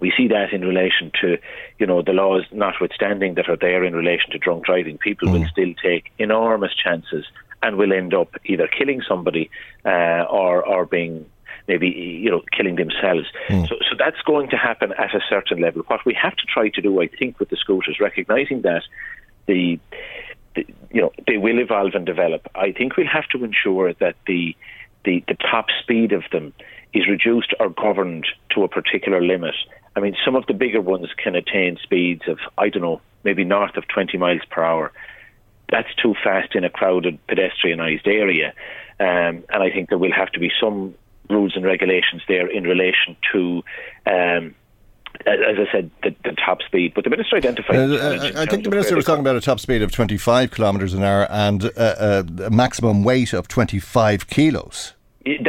we 0.00 0.12
see 0.16 0.28
that 0.28 0.52
in 0.52 0.62
relation 0.62 1.10
to, 1.20 1.38
you 1.78 1.86
know, 1.86 2.02
the 2.02 2.12
laws 2.12 2.44
notwithstanding 2.52 3.34
that 3.34 3.48
are 3.48 3.56
there 3.56 3.84
in 3.84 3.94
relation 3.94 4.30
to 4.30 4.38
drunk 4.38 4.64
driving. 4.64 4.98
People 4.98 5.28
mm. 5.28 5.40
will 5.40 5.48
still 5.48 5.72
take 5.82 6.12
enormous 6.18 6.74
chances 6.74 7.24
and 7.62 7.76
will 7.76 7.92
end 7.92 8.14
up 8.14 8.34
either 8.44 8.68
killing 8.68 9.02
somebody 9.06 9.50
uh, 9.84 10.24
or 10.30 10.64
or 10.64 10.86
being 10.86 11.26
maybe 11.68 11.88
you 11.88 12.30
know 12.30 12.42
killing 12.56 12.76
themselves. 12.76 13.26
Mm. 13.48 13.68
So, 13.68 13.76
so 13.88 13.96
that's 13.98 14.20
going 14.22 14.50
to 14.50 14.56
happen 14.56 14.92
at 14.98 15.14
a 15.14 15.20
certain 15.28 15.60
level. 15.60 15.82
What 15.86 16.04
we 16.04 16.14
have 16.14 16.36
to 16.36 16.46
try 16.46 16.68
to 16.68 16.80
do, 16.80 17.00
I 17.00 17.08
think, 17.08 17.40
with 17.40 17.48
the 17.48 17.56
scooters, 17.56 17.98
recognizing 18.00 18.62
that 18.62 18.82
the, 19.46 19.78
the 20.54 20.66
you 20.90 21.00
know 21.00 21.12
they 21.26 21.38
will 21.38 21.58
evolve 21.58 21.94
and 21.94 22.06
develop. 22.06 22.46
I 22.54 22.72
think 22.72 22.96
we'll 22.96 23.06
have 23.06 23.28
to 23.30 23.44
ensure 23.44 23.92
that 23.94 24.16
the 24.26 24.56
the, 25.04 25.24
the 25.28 25.36
top 25.36 25.66
speed 25.82 26.12
of 26.12 26.24
them 26.32 26.52
is 26.92 27.06
reduced 27.08 27.54
or 27.60 27.70
governed 27.70 28.26
to 28.50 28.64
a 28.64 28.68
particular 28.68 29.22
limit. 29.22 29.54
I 29.96 30.00
mean, 30.00 30.14
some 30.24 30.36
of 30.36 30.46
the 30.46 30.52
bigger 30.52 30.82
ones 30.82 31.08
can 31.16 31.34
attain 31.34 31.78
speeds 31.82 32.22
of, 32.28 32.38
I 32.58 32.68
don't 32.68 32.82
know, 32.82 33.00
maybe 33.24 33.44
north 33.44 33.76
of 33.76 33.88
20 33.88 34.18
miles 34.18 34.42
per 34.50 34.62
hour. 34.62 34.92
That's 35.70 35.92
too 36.00 36.14
fast 36.22 36.54
in 36.54 36.64
a 36.64 36.70
crowded, 36.70 37.18
pedestrianised 37.26 38.06
area. 38.06 38.52
Um, 39.00 39.44
and 39.48 39.62
I 39.62 39.70
think 39.70 39.88
there 39.88 39.98
will 39.98 40.12
have 40.12 40.30
to 40.32 40.38
be 40.38 40.50
some 40.60 40.94
rules 41.30 41.56
and 41.56 41.64
regulations 41.64 42.22
there 42.28 42.46
in 42.46 42.64
relation 42.64 43.16
to. 43.32 43.64
Um, 44.06 44.54
as 45.26 45.56
I 45.58 45.72
said, 45.72 45.90
the, 46.02 46.14
the, 46.24 46.32
top 46.32 46.60
speed. 46.60 46.92
But 46.94 47.04
the 47.04 47.10
minister 47.10 47.36
identified. 47.36 47.76
Uh, 47.76 48.32
I 48.36 48.44
think 48.44 48.64
the 48.64 48.70
minister 48.70 48.94
was 48.94 49.06
talking 49.06 49.22
about 49.22 49.34
a 49.34 49.40
top 49.40 49.60
speed 49.60 49.80
of 49.80 49.90
25 49.90 50.50
kilometres 50.50 50.92
an 50.92 51.02
hour 51.02 51.26
and 51.30 51.64
a, 51.64 52.26
a, 52.44 52.50
maximum 52.50 53.02
weight 53.02 53.32
of 53.32 53.48
25 53.48 54.26
kilos. 54.26 54.92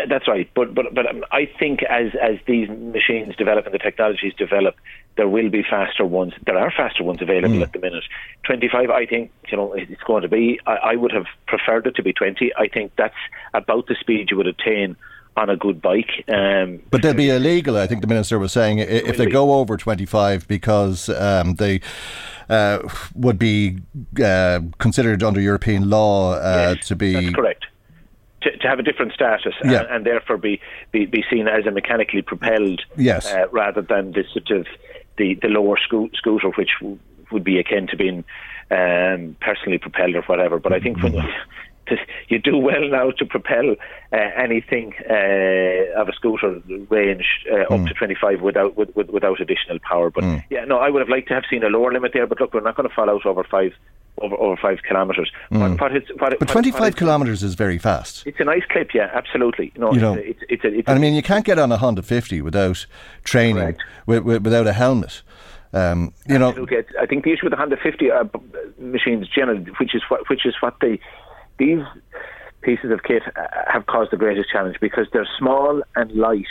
That's 0.09 0.27
right, 0.27 0.49
but 0.55 0.73
but 0.73 0.93
but 0.93 1.07
um, 1.07 1.23
I 1.31 1.49
think 1.59 1.83
as 1.83 2.11
as 2.21 2.37
these 2.47 2.67
machines 2.69 3.35
develop 3.35 3.65
and 3.65 3.73
the 3.73 3.79
technologies 3.79 4.33
develop, 4.33 4.75
there 5.17 5.27
will 5.27 5.49
be 5.49 5.61
faster 5.61 6.05
ones. 6.05 6.33
There 6.45 6.57
are 6.57 6.71
faster 6.71 7.03
ones 7.03 7.21
available 7.21 7.57
mm. 7.57 7.61
at 7.61 7.73
the 7.73 7.79
minute. 7.79 8.03
Twenty 8.43 8.69
five, 8.69 8.89
I 8.89 9.05
think 9.05 9.31
you 9.49 9.57
know 9.57 9.73
it's 9.73 10.01
going 10.03 10.23
to 10.23 10.29
be. 10.29 10.59
I, 10.65 10.75
I 10.75 10.95
would 10.95 11.11
have 11.11 11.25
preferred 11.45 11.85
it 11.85 11.95
to 11.95 12.03
be 12.03 12.11
twenty. 12.11 12.51
I 12.55 12.67
think 12.67 12.93
that's 12.97 13.15
about 13.53 13.87
the 13.87 13.95
speed 13.99 14.31
you 14.31 14.37
would 14.37 14.47
attain 14.47 14.95
on 15.37 15.51
a 15.51 15.55
good 15.55 15.81
bike. 15.81 16.25
Um, 16.27 16.81
but 16.89 17.03
they'll 17.03 17.13
be 17.13 17.29
illegal, 17.29 17.77
I 17.77 17.85
think 17.85 18.01
the 18.01 18.07
minister 18.07 18.39
was 18.39 18.51
saying, 18.51 18.79
if 18.79 19.17
they 19.17 19.27
go 19.27 19.53
over 19.53 19.77
25 19.77 20.47
because 20.47 21.09
um, 21.09 21.55
they 21.55 21.79
uh, 22.49 22.79
would 23.13 23.37
be 23.37 23.77
uh, 24.23 24.61
considered 24.79 25.21
under 25.21 25.39
European 25.39 25.89
law 25.89 26.33
uh, 26.33 26.75
yes, 26.75 26.87
to 26.87 26.95
be. 26.95 27.31
To, 28.47 28.57
to, 28.57 28.67
have 28.67 28.79
a 28.79 28.83
different 28.83 29.13
status 29.13 29.53
yeah. 29.63 29.81
and, 29.81 29.89
and, 29.89 30.05
therefore 30.05 30.37
be, 30.37 30.61
be, 30.91 31.05
be, 31.05 31.23
seen 31.29 31.47
as 31.47 31.65
a 31.65 31.71
mechanically 31.71 32.21
propelled 32.21 32.81
yes. 32.95 33.25
Uh, 33.25 33.47
rather 33.51 33.81
than 33.81 34.13
the 34.13 34.23
sort 34.31 34.51
of 34.51 34.67
the, 35.17 35.33
the 35.41 35.49
lower 35.49 35.77
sco- 35.83 36.09
scooter 36.13 36.49
which 36.51 36.69
w- 36.79 36.99
would 37.31 37.43
be 37.43 37.59
akin 37.59 37.87
to 37.87 37.97
being 37.97 38.23
um, 38.71 39.35
personally 39.41 39.77
propelled 39.77 40.15
or 40.15 40.21
whatever. 40.23 40.59
But 40.59 40.71
I 40.71 40.79
think 40.79 41.01
when 41.03 41.13
mm-hmm 41.13 41.51
to, 41.87 41.97
you 42.29 42.39
do 42.39 42.57
well 42.57 42.87
now 42.87 43.11
to 43.11 43.25
propel 43.25 43.75
uh, 44.11 44.15
anything 44.37 44.93
uh, 45.09 45.99
of 45.99 46.09
a 46.09 46.13
scooter 46.13 46.61
range 46.89 47.45
uh, 47.51 47.65
mm. 47.69 47.81
up 47.81 47.87
to 47.87 47.93
25 47.93 48.41
without 48.41 48.77
with, 48.77 48.95
with, 48.95 49.09
without 49.09 49.41
additional 49.41 49.79
power. 49.79 50.09
But 50.09 50.23
mm. 50.23 50.43
yeah, 50.49 50.65
no, 50.65 50.77
I 50.77 50.89
would 50.89 50.99
have 50.99 51.09
liked 51.09 51.27
to 51.29 51.33
have 51.33 51.43
seen 51.49 51.63
a 51.63 51.67
lower 51.67 51.91
limit 51.91 52.11
there. 52.13 52.27
But 52.27 52.39
look, 52.39 52.53
we're 52.53 52.61
not 52.61 52.75
going 52.75 52.87
to 52.87 52.95
fall 52.95 53.09
out 53.09 53.25
over 53.25 53.43
five 53.43 53.73
over, 54.19 54.35
over 54.35 54.57
five 54.57 54.79
kilometres. 54.87 55.31
Mm. 55.51 55.79
What, 55.79 55.91
what 55.91 56.03
what, 56.19 56.39
but 56.39 56.47
25 56.47 56.95
kilometres 56.95 57.43
is 57.43 57.55
very 57.55 57.77
fast. 57.77 58.25
It's 58.25 58.39
a 58.39 58.43
nice 58.43 58.63
clip, 58.69 58.93
yeah, 58.93 59.09
absolutely. 59.13 59.71
No, 59.77 59.93
you 59.93 59.99
know, 59.99 60.13
it's, 60.13 60.39
it's, 60.49 60.63
a, 60.63 60.79
it's 60.79 60.87
a, 60.87 60.91
I 60.91 60.97
mean, 60.97 61.13
you 61.13 61.23
can't 61.23 61.45
get 61.45 61.59
on 61.59 61.71
a 61.71 61.77
Honda 61.77 62.01
50 62.01 62.41
without 62.41 62.85
training, 63.23 63.77
with, 64.05 64.23
with, 64.23 64.43
without 64.43 64.67
a 64.67 64.73
helmet. 64.73 65.21
Um, 65.73 66.13
you 66.27 66.39
know, 66.39 66.49
I 66.99 67.05
think 67.05 67.23
the 67.23 67.33
issue 67.33 67.45
with 67.45 67.51
the 67.51 67.57
Honda 67.57 67.77
50 67.77 68.09
uh, 68.09 68.23
machines, 68.79 69.27
generally, 69.27 69.65
which 69.79 69.93
is 69.93 70.01
what, 70.09 70.29
which 70.29 70.45
is 70.45 70.55
what 70.61 70.75
they 70.81 70.99
these 71.57 71.83
pieces 72.61 72.91
of 72.91 73.03
kit 73.03 73.23
uh, 73.35 73.47
have 73.71 73.85
caused 73.85 74.11
the 74.11 74.17
greatest 74.17 74.49
challenge 74.49 74.77
because 74.79 75.07
they're 75.11 75.27
small 75.37 75.81
and 75.95 76.11
light, 76.11 76.47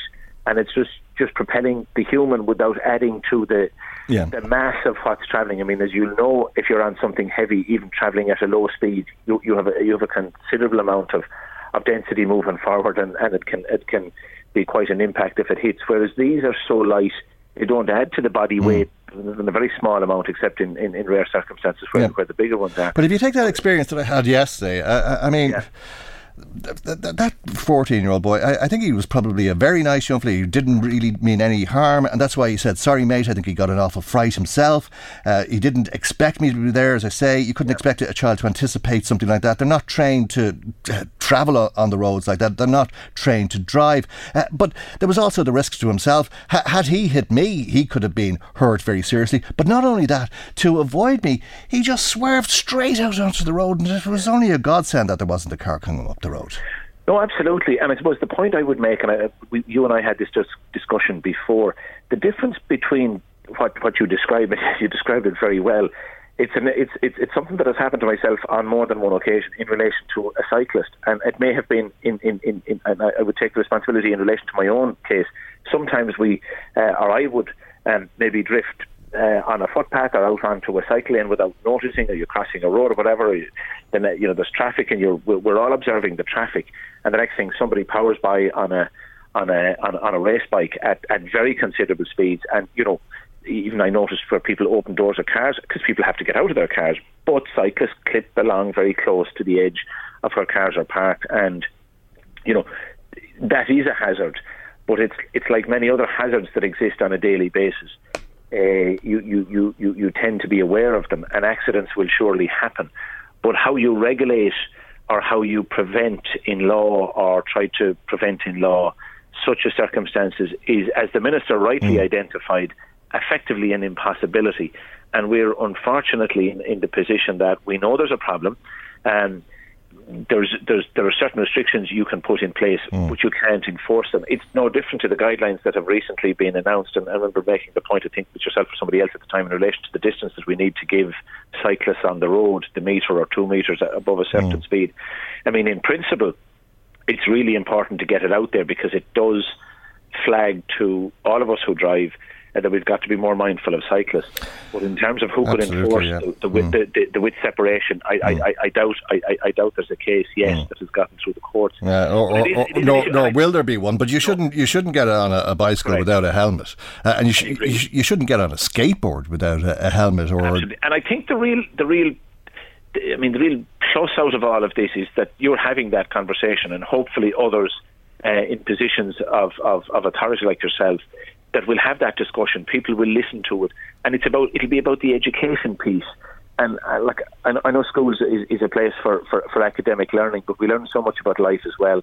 and 0.46 0.58
it's 0.58 0.74
just 0.74 0.90
just 1.16 1.34
propelling 1.34 1.86
the 1.96 2.04
human 2.04 2.46
without 2.46 2.78
adding 2.84 3.22
to 3.30 3.46
the 3.46 3.70
yeah. 4.08 4.26
the 4.26 4.40
mass 4.42 4.76
of 4.86 4.96
what's 5.02 5.26
travelling. 5.26 5.60
I 5.60 5.64
mean, 5.64 5.80
as 5.80 5.92
you 5.92 6.14
know, 6.16 6.50
if 6.56 6.68
you're 6.68 6.82
on 6.82 6.96
something 7.00 7.28
heavy, 7.28 7.64
even 7.68 7.90
travelling 7.90 8.30
at 8.30 8.42
a 8.42 8.46
low 8.46 8.68
speed, 8.74 9.06
you, 9.26 9.40
you 9.44 9.56
have 9.56 9.66
a, 9.66 9.72
you 9.82 9.92
have 9.92 10.02
a 10.02 10.06
considerable 10.06 10.80
amount 10.80 11.14
of, 11.14 11.24
of 11.74 11.84
density 11.84 12.24
moving 12.24 12.58
forward, 12.58 12.98
and, 12.98 13.14
and 13.16 13.34
it 13.34 13.46
can 13.46 13.64
it 13.70 13.86
can 13.88 14.12
be 14.52 14.64
quite 14.64 14.90
an 14.90 15.00
impact 15.00 15.38
if 15.38 15.50
it 15.50 15.58
hits. 15.58 15.80
Whereas 15.86 16.10
these 16.16 16.44
are 16.44 16.56
so 16.66 16.78
light, 16.78 17.12
they 17.54 17.64
don't 17.64 17.90
add 17.90 18.12
to 18.12 18.22
the 18.22 18.30
body 18.30 18.58
mm. 18.58 18.64
weight 18.64 18.90
in 19.12 19.48
a 19.48 19.52
very 19.52 19.70
small 19.78 20.02
amount, 20.02 20.28
except 20.28 20.60
in, 20.60 20.76
in, 20.76 20.94
in 20.94 21.06
rare 21.06 21.26
circumstances 21.30 21.88
where, 21.92 22.04
yeah. 22.04 22.08
where, 22.10 22.26
the 22.26 22.34
bigger 22.34 22.58
ones 22.58 22.76
are. 22.78 22.92
But 22.94 23.04
if 23.04 23.12
you 23.12 23.18
take 23.18 23.34
that 23.34 23.46
experience 23.46 23.88
that 23.88 23.98
I 23.98 24.02
had 24.02 24.26
yesterday, 24.26 24.82
I, 24.82 25.26
I 25.26 25.30
mean. 25.30 25.50
Yeah 25.50 25.64
that 26.36 27.34
14 27.54 28.02
year 28.02 28.10
old 28.10 28.22
boy, 28.22 28.38
I, 28.38 28.64
I, 28.64 28.68
think 28.68 28.82
he 28.82 28.92
was 28.92 29.06
probably 29.06 29.48
a 29.48 29.54
very 29.54 29.82
nice 29.82 30.08
young 30.08 30.20
fella. 30.20 30.34
He 30.34 30.46
didn't 30.46 30.80
really 30.80 31.12
mean 31.20 31.40
any 31.40 31.64
harm, 31.64 32.06
and 32.06 32.20
that's 32.20 32.36
why 32.36 32.50
he 32.50 32.56
said, 32.56 32.78
Sorry, 32.78 33.04
mate. 33.04 33.28
I 33.28 33.34
think 33.34 33.46
he 33.46 33.54
got 33.54 33.70
an 33.70 33.78
awful 33.78 34.02
fright 34.02 34.34
himself. 34.34 34.90
Uh, 35.24 35.44
he 35.44 35.58
didn't 35.58 35.88
expect 35.88 36.40
me 36.40 36.50
to 36.50 36.56
be 36.56 36.70
there, 36.70 36.94
as 36.94 37.04
I 37.04 37.08
say. 37.08 37.40
You 37.40 37.54
couldn't 37.54 37.70
yeah. 37.70 37.74
expect 37.74 38.02
a 38.02 38.12
child 38.12 38.38
to 38.38 38.46
anticipate 38.46 39.06
something 39.06 39.28
like 39.28 39.42
that. 39.42 39.58
They're 39.58 39.66
not 39.66 39.86
trained 39.86 40.30
to 40.30 40.56
uh, 40.90 41.04
travel 41.18 41.70
on 41.76 41.90
the 41.90 41.98
roads 41.98 42.28
like 42.28 42.38
that, 42.38 42.56
they're 42.56 42.66
not 42.66 42.92
trained 43.14 43.50
to 43.52 43.58
drive. 43.58 44.06
Uh, 44.34 44.44
but 44.52 44.72
there 45.00 45.08
was 45.08 45.18
also 45.18 45.42
the 45.42 45.52
risk 45.52 45.78
to 45.78 45.88
himself. 45.88 46.30
H- 46.52 46.62
had 46.66 46.86
he 46.86 47.08
hit 47.08 47.30
me, 47.30 47.62
he 47.64 47.86
could 47.86 48.02
have 48.02 48.14
been 48.14 48.38
hurt 48.56 48.82
very 48.82 49.02
seriously. 49.02 49.42
But 49.56 49.66
not 49.66 49.84
only 49.84 50.06
that, 50.06 50.30
to 50.56 50.80
avoid 50.80 51.24
me, 51.24 51.42
he 51.68 51.82
just 51.82 52.06
swerved 52.06 52.50
straight 52.50 53.00
out 53.00 53.18
onto 53.18 53.44
the 53.44 53.52
road, 53.52 53.80
and 53.80 53.88
it 53.88 54.06
was 54.06 54.28
only 54.28 54.50
a 54.50 54.58
godsend 54.58 55.10
that 55.10 55.18
there 55.18 55.26
wasn't 55.26 55.54
a 55.54 55.56
car 55.56 55.78
coming 55.78 56.06
up 56.06 56.20
the 56.26 56.32
road. 56.32 56.56
No, 57.08 57.20
absolutely. 57.20 57.78
And 57.78 57.92
I 57.92 57.96
suppose 57.96 58.16
the 58.20 58.26
point 58.26 58.54
I 58.54 58.62
would 58.62 58.80
make, 58.80 59.02
and 59.02 59.10
I, 59.10 59.30
we, 59.50 59.62
you 59.66 59.84
and 59.84 59.94
I 59.94 60.00
had 60.00 60.18
this 60.18 60.28
discussion 60.72 61.20
before, 61.20 61.76
the 62.10 62.16
difference 62.16 62.56
between 62.68 63.22
what 63.58 63.82
what 63.82 64.00
you 64.00 64.06
describe, 64.06 64.52
you 64.80 64.88
described 64.88 65.26
it 65.26 65.34
very 65.40 65.60
well. 65.60 65.88
It's 66.38 66.52
an 66.56 66.66
it's 66.66 66.90
it's 67.02 67.14
it's 67.18 67.32
something 67.32 67.56
that 67.58 67.66
has 67.66 67.76
happened 67.76 68.00
to 68.00 68.06
myself 68.06 68.40
on 68.48 68.66
more 68.66 68.86
than 68.86 69.00
one 69.00 69.12
occasion 69.12 69.50
in 69.58 69.68
relation 69.68 70.02
to 70.14 70.32
a 70.36 70.42
cyclist, 70.50 70.90
and 71.06 71.20
it 71.24 71.38
may 71.38 71.54
have 71.54 71.68
been 71.68 71.92
in 72.02 72.18
in 72.22 72.40
in, 72.42 72.62
in 72.66 72.80
and 72.84 73.00
I 73.00 73.22
would 73.22 73.36
take 73.36 73.54
the 73.54 73.60
responsibility 73.60 74.12
in 74.12 74.18
relation 74.18 74.46
to 74.48 74.52
my 74.56 74.66
own 74.66 74.96
case. 75.08 75.26
Sometimes 75.70 76.18
we, 76.18 76.42
uh, 76.76 76.92
or 77.00 77.10
I 77.10 77.26
would, 77.26 77.50
um, 77.86 78.10
maybe 78.18 78.42
drift 78.42 78.84
uh, 79.16 79.42
on 79.46 79.62
a 79.62 79.66
footpath 79.66 80.14
or 80.14 80.24
out 80.24 80.44
onto 80.44 80.78
a 80.78 80.82
cycle 80.88 81.16
lane 81.16 81.28
without 81.28 81.54
noticing, 81.64 82.08
or 82.10 82.14
you're 82.14 82.26
crossing 82.26 82.62
a 82.62 82.68
road 82.68 82.92
or 82.92 82.94
whatever, 82.94 83.36
then 83.92 84.04
uh, 84.04 84.10
you 84.10 84.26
know 84.26 84.34
there's 84.34 84.50
traffic, 84.50 84.90
and 84.90 85.00
you're 85.00 85.16
we're 85.24 85.58
all 85.58 85.72
observing 85.72 86.16
the 86.16 86.22
traffic, 86.22 86.66
and 87.04 87.14
the 87.14 87.18
next 87.18 87.36
thing 87.36 87.50
somebody 87.58 87.84
powers 87.84 88.18
by 88.22 88.50
on 88.50 88.72
a 88.72 88.90
on 89.34 89.50
a 89.50 89.76
on, 89.82 89.96
on 89.96 90.14
a 90.14 90.18
race 90.18 90.42
bike 90.50 90.78
at, 90.82 91.04
at 91.10 91.22
very 91.32 91.54
considerable 91.54 92.04
speeds, 92.04 92.42
and 92.52 92.68
you 92.74 92.84
know 92.84 93.00
even 93.46 93.80
I 93.80 93.90
noticed 93.90 94.22
where 94.28 94.40
people 94.40 94.74
open 94.74 94.94
doors 94.94 95.18
of 95.18 95.26
cars 95.26 95.58
because 95.60 95.82
people 95.86 96.04
have 96.04 96.16
to 96.16 96.24
get 96.24 96.36
out 96.36 96.50
of 96.50 96.56
their 96.56 96.68
cars, 96.68 96.98
but 97.24 97.44
cyclists 97.54 97.94
clip 98.04 98.28
along 98.36 98.74
very 98.74 98.92
close 98.92 99.28
to 99.36 99.44
the 99.44 99.60
edge 99.60 99.86
of 100.24 100.32
where 100.32 100.46
cars 100.46 100.76
are 100.76 100.84
parked, 100.84 101.26
and 101.30 101.64
you 102.44 102.54
know 102.54 102.64
that 103.40 103.70
is 103.70 103.86
a 103.86 103.94
hazard. 103.94 104.38
But 104.86 105.00
it's 105.00 105.16
it's 105.34 105.46
like 105.50 105.68
many 105.68 105.90
other 105.90 106.06
hazards 106.06 106.48
that 106.54 106.64
exist 106.64 107.00
on 107.00 107.12
a 107.12 107.18
daily 107.18 107.48
basis 107.48 107.90
uh, 108.52 108.56
you, 108.56 109.20
you, 109.20 109.46
you, 109.50 109.74
you, 109.78 109.94
you 109.94 110.10
tend 110.10 110.40
to 110.40 110.48
be 110.48 110.60
aware 110.60 110.94
of 110.94 111.08
them, 111.08 111.24
and 111.32 111.44
accidents 111.44 111.96
will 111.96 112.08
surely 112.08 112.46
happen. 112.46 112.90
But 113.42 113.56
how 113.56 113.76
you 113.76 113.96
regulate 113.96 114.52
or 115.08 115.20
how 115.20 115.42
you 115.42 115.62
prevent 115.62 116.22
in 116.44 116.66
law 116.66 117.12
or 117.14 117.42
try 117.42 117.68
to 117.78 117.96
prevent 118.06 118.42
in 118.46 118.60
law 118.60 118.94
such 119.44 119.64
a 119.64 119.70
circumstances 119.70 120.50
is, 120.66 120.88
as 120.96 121.08
the 121.12 121.20
minister 121.20 121.58
rightly 121.58 121.96
mm. 121.96 122.00
identified, 122.00 122.72
effectively 123.14 123.72
an 123.72 123.82
impossibility. 123.82 124.72
And 125.12 125.28
we're 125.28 125.52
unfortunately 125.60 126.50
in, 126.50 126.60
in, 126.62 126.80
the 126.80 126.88
position 126.88 127.38
that 127.38 127.58
we 127.64 127.78
know 127.78 127.96
there's 127.96 128.10
a 128.10 128.16
problem. 128.16 128.56
Um, 129.04 129.44
there's 130.08 130.54
there's 130.66 130.86
there 130.94 131.06
are 131.06 131.12
certain 131.12 131.40
restrictions 131.40 131.90
you 131.90 132.04
can 132.04 132.22
put 132.22 132.40
in 132.40 132.52
place, 132.52 132.80
mm. 132.92 133.08
but 133.08 133.24
you 133.24 133.30
can't 133.30 133.64
enforce 133.66 134.06
them. 134.12 134.24
It's 134.28 134.44
no 134.54 134.68
different 134.68 135.00
to 135.02 135.08
the 135.08 135.16
guidelines 135.16 135.62
that 135.64 135.74
have 135.74 135.86
recently 135.86 136.32
been 136.32 136.54
announced. 136.54 136.96
And 136.96 137.08
I 137.08 137.14
remember 137.14 137.42
making 137.44 137.72
the 137.74 137.80
point, 137.80 138.04
I 138.06 138.08
think, 138.08 138.28
with 138.32 138.44
yourself 138.44 138.68
or 138.68 138.76
somebody 138.78 139.00
else 139.00 139.10
at 139.14 139.20
the 139.20 139.26
time, 139.26 139.46
in 139.46 139.52
relation 139.52 139.82
to 139.82 139.92
the 139.92 139.98
distance 139.98 140.32
that 140.36 140.46
we 140.46 140.54
need 140.54 140.76
to 140.76 140.86
give 140.86 141.12
cyclists 141.62 142.04
on 142.04 142.20
the 142.20 142.28
road, 142.28 142.66
the 142.74 142.80
metre 142.80 143.18
or 143.18 143.26
two 143.34 143.48
metres 143.48 143.82
above 143.94 144.20
a 144.20 144.24
certain 144.24 144.52
mm. 144.52 144.62
speed. 144.62 144.94
I 145.44 145.50
mean, 145.50 145.66
in 145.66 145.80
principle, 145.80 146.34
it's 147.08 147.26
really 147.26 147.56
important 147.56 147.98
to 148.00 148.06
get 148.06 148.22
it 148.22 148.32
out 148.32 148.52
there 148.52 148.64
because 148.64 148.94
it 148.94 149.04
does 149.14 149.44
flag 150.24 150.62
to 150.78 151.12
all 151.24 151.42
of 151.42 151.50
us 151.50 151.58
who 151.66 151.74
drive 151.74 152.12
uh, 152.56 152.60
that 152.60 152.70
we've 152.70 152.84
got 152.84 153.02
to 153.02 153.08
be 153.08 153.16
more 153.16 153.36
mindful 153.36 153.74
of 153.74 153.82
cyclists. 153.88 154.30
But 154.72 154.82
in 154.82 154.96
terms 154.96 155.22
of 155.22 155.30
who 155.30 155.44
could 155.44 155.62
enforce 155.62 156.06
yeah. 156.06 156.20
the, 156.20 156.34
the, 156.40 156.48
width, 156.48 156.66
Mm. 156.68 156.72
the, 156.72 156.84
the, 157.00 157.10
the 157.14 157.20
width 157.20 157.36
separation, 157.42 158.00
I, 158.04 158.18
I, 158.24 158.30
I, 158.30 158.54
I 158.64 158.68
doubt 158.70 158.96
I, 159.10 159.20
I, 159.44 159.50
doubt 159.50 159.74
there's 159.76 159.90
a 159.90 159.96
case 159.96 160.26
yet 160.36 160.56
Mm. 160.56 160.68
that 160.68 160.78
has 160.78 160.88
gotten 160.90 161.16
through 161.22 161.34
the 161.34 161.40
courts. 161.40 161.76
Uh, 161.82 162.08
or, 162.16 162.38
or, 162.38 162.48
is- 162.48 162.56
or- 162.56 162.80
no, 162.82 163.02
no, 163.02 163.24
I- 163.26 163.30
will 163.30 163.52
there 163.52 163.62
be 163.62 163.76
one? 163.76 163.96
But 163.96 164.08
you 164.08 164.20
shouldn't. 164.20 164.54
You 164.54 164.66
shouldn't 164.66 164.94
get 164.94 165.08
on 165.08 165.32
a, 165.32 165.38
a 165.46 165.54
bicycle 165.54 165.92
Correct. 165.92 166.00
without 166.06 166.24
a 166.24 166.32
helmet, 166.32 166.74
uh, 167.04 167.14
and 167.18 167.26
you, 167.26 167.32
sh- 167.32 167.42
you, 167.44 167.68
sh- 167.78 167.90
you 167.92 168.02
shouldn't 168.02 168.28
get 168.28 168.40
on 168.40 168.52
a 168.52 168.56
skateboard 168.56 169.28
without 169.28 169.62
a, 169.62 169.86
a 169.86 169.90
helmet. 169.90 170.30
Or 170.30 170.40
Absolutely. 170.44 170.78
And 170.82 170.94
I 170.94 171.00
think 171.00 171.26
the 171.28 171.36
real, 171.36 171.62
the 171.76 171.84
real, 171.86 172.14
I 173.12 173.16
mean, 173.16 173.32
the 173.32 173.38
real 173.38 173.64
plus 173.92 174.10
out 174.18 174.34
of 174.34 174.42
all 174.44 174.64
of 174.64 174.72
this 174.74 174.90
is 174.96 175.08
that 175.16 175.32
you're 175.38 175.56
having 175.56 175.90
that 175.90 176.10
conversation, 176.10 176.72
and 176.72 176.82
hopefully 176.84 177.32
others 177.38 177.72
uh, 178.24 178.30
in 178.44 178.58
positions 178.60 179.16
of, 179.30 179.52
of, 179.62 179.84
of 179.90 180.04
authority 180.06 180.46
like 180.46 180.62
yourself 180.62 181.00
that 181.56 181.66
we'll 181.66 181.78
have 181.78 182.00
that 182.00 182.16
discussion. 182.16 182.66
People 182.66 182.94
will 182.94 183.08
listen 183.08 183.42
to 183.48 183.64
it, 183.64 183.72
and 184.04 184.14
it's 184.14 184.26
about 184.26 184.50
it'll 184.54 184.68
be 184.68 184.78
about 184.78 185.00
the 185.00 185.14
education 185.14 185.74
piece. 185.74 186.04
And 186.58 186.78
uh, 186.86 187.02
like 187.02 187.20
I 187.46 187.52
know, 187.52 187.60
I 187.64 187.70
know 187.70 187.82
schools 187.82 188.20
is, 188.20 188.46
is 188.50 188.60
a 188.62 188.68
place 188.68 188.92
for, 189.02 189.22
for, 189.30 189.42
for 189.52 189.62
academic 189.62 190.12
learning, 190.12 190.42
but 190.46 190.60
we 190.60 190.66
learn 190.66 190.86
so 190.92 191.00
much 191.00 191.16
about 191.18 191.40
life 191.40 191.62
as 191.64 191.72
well. 191.78 192.02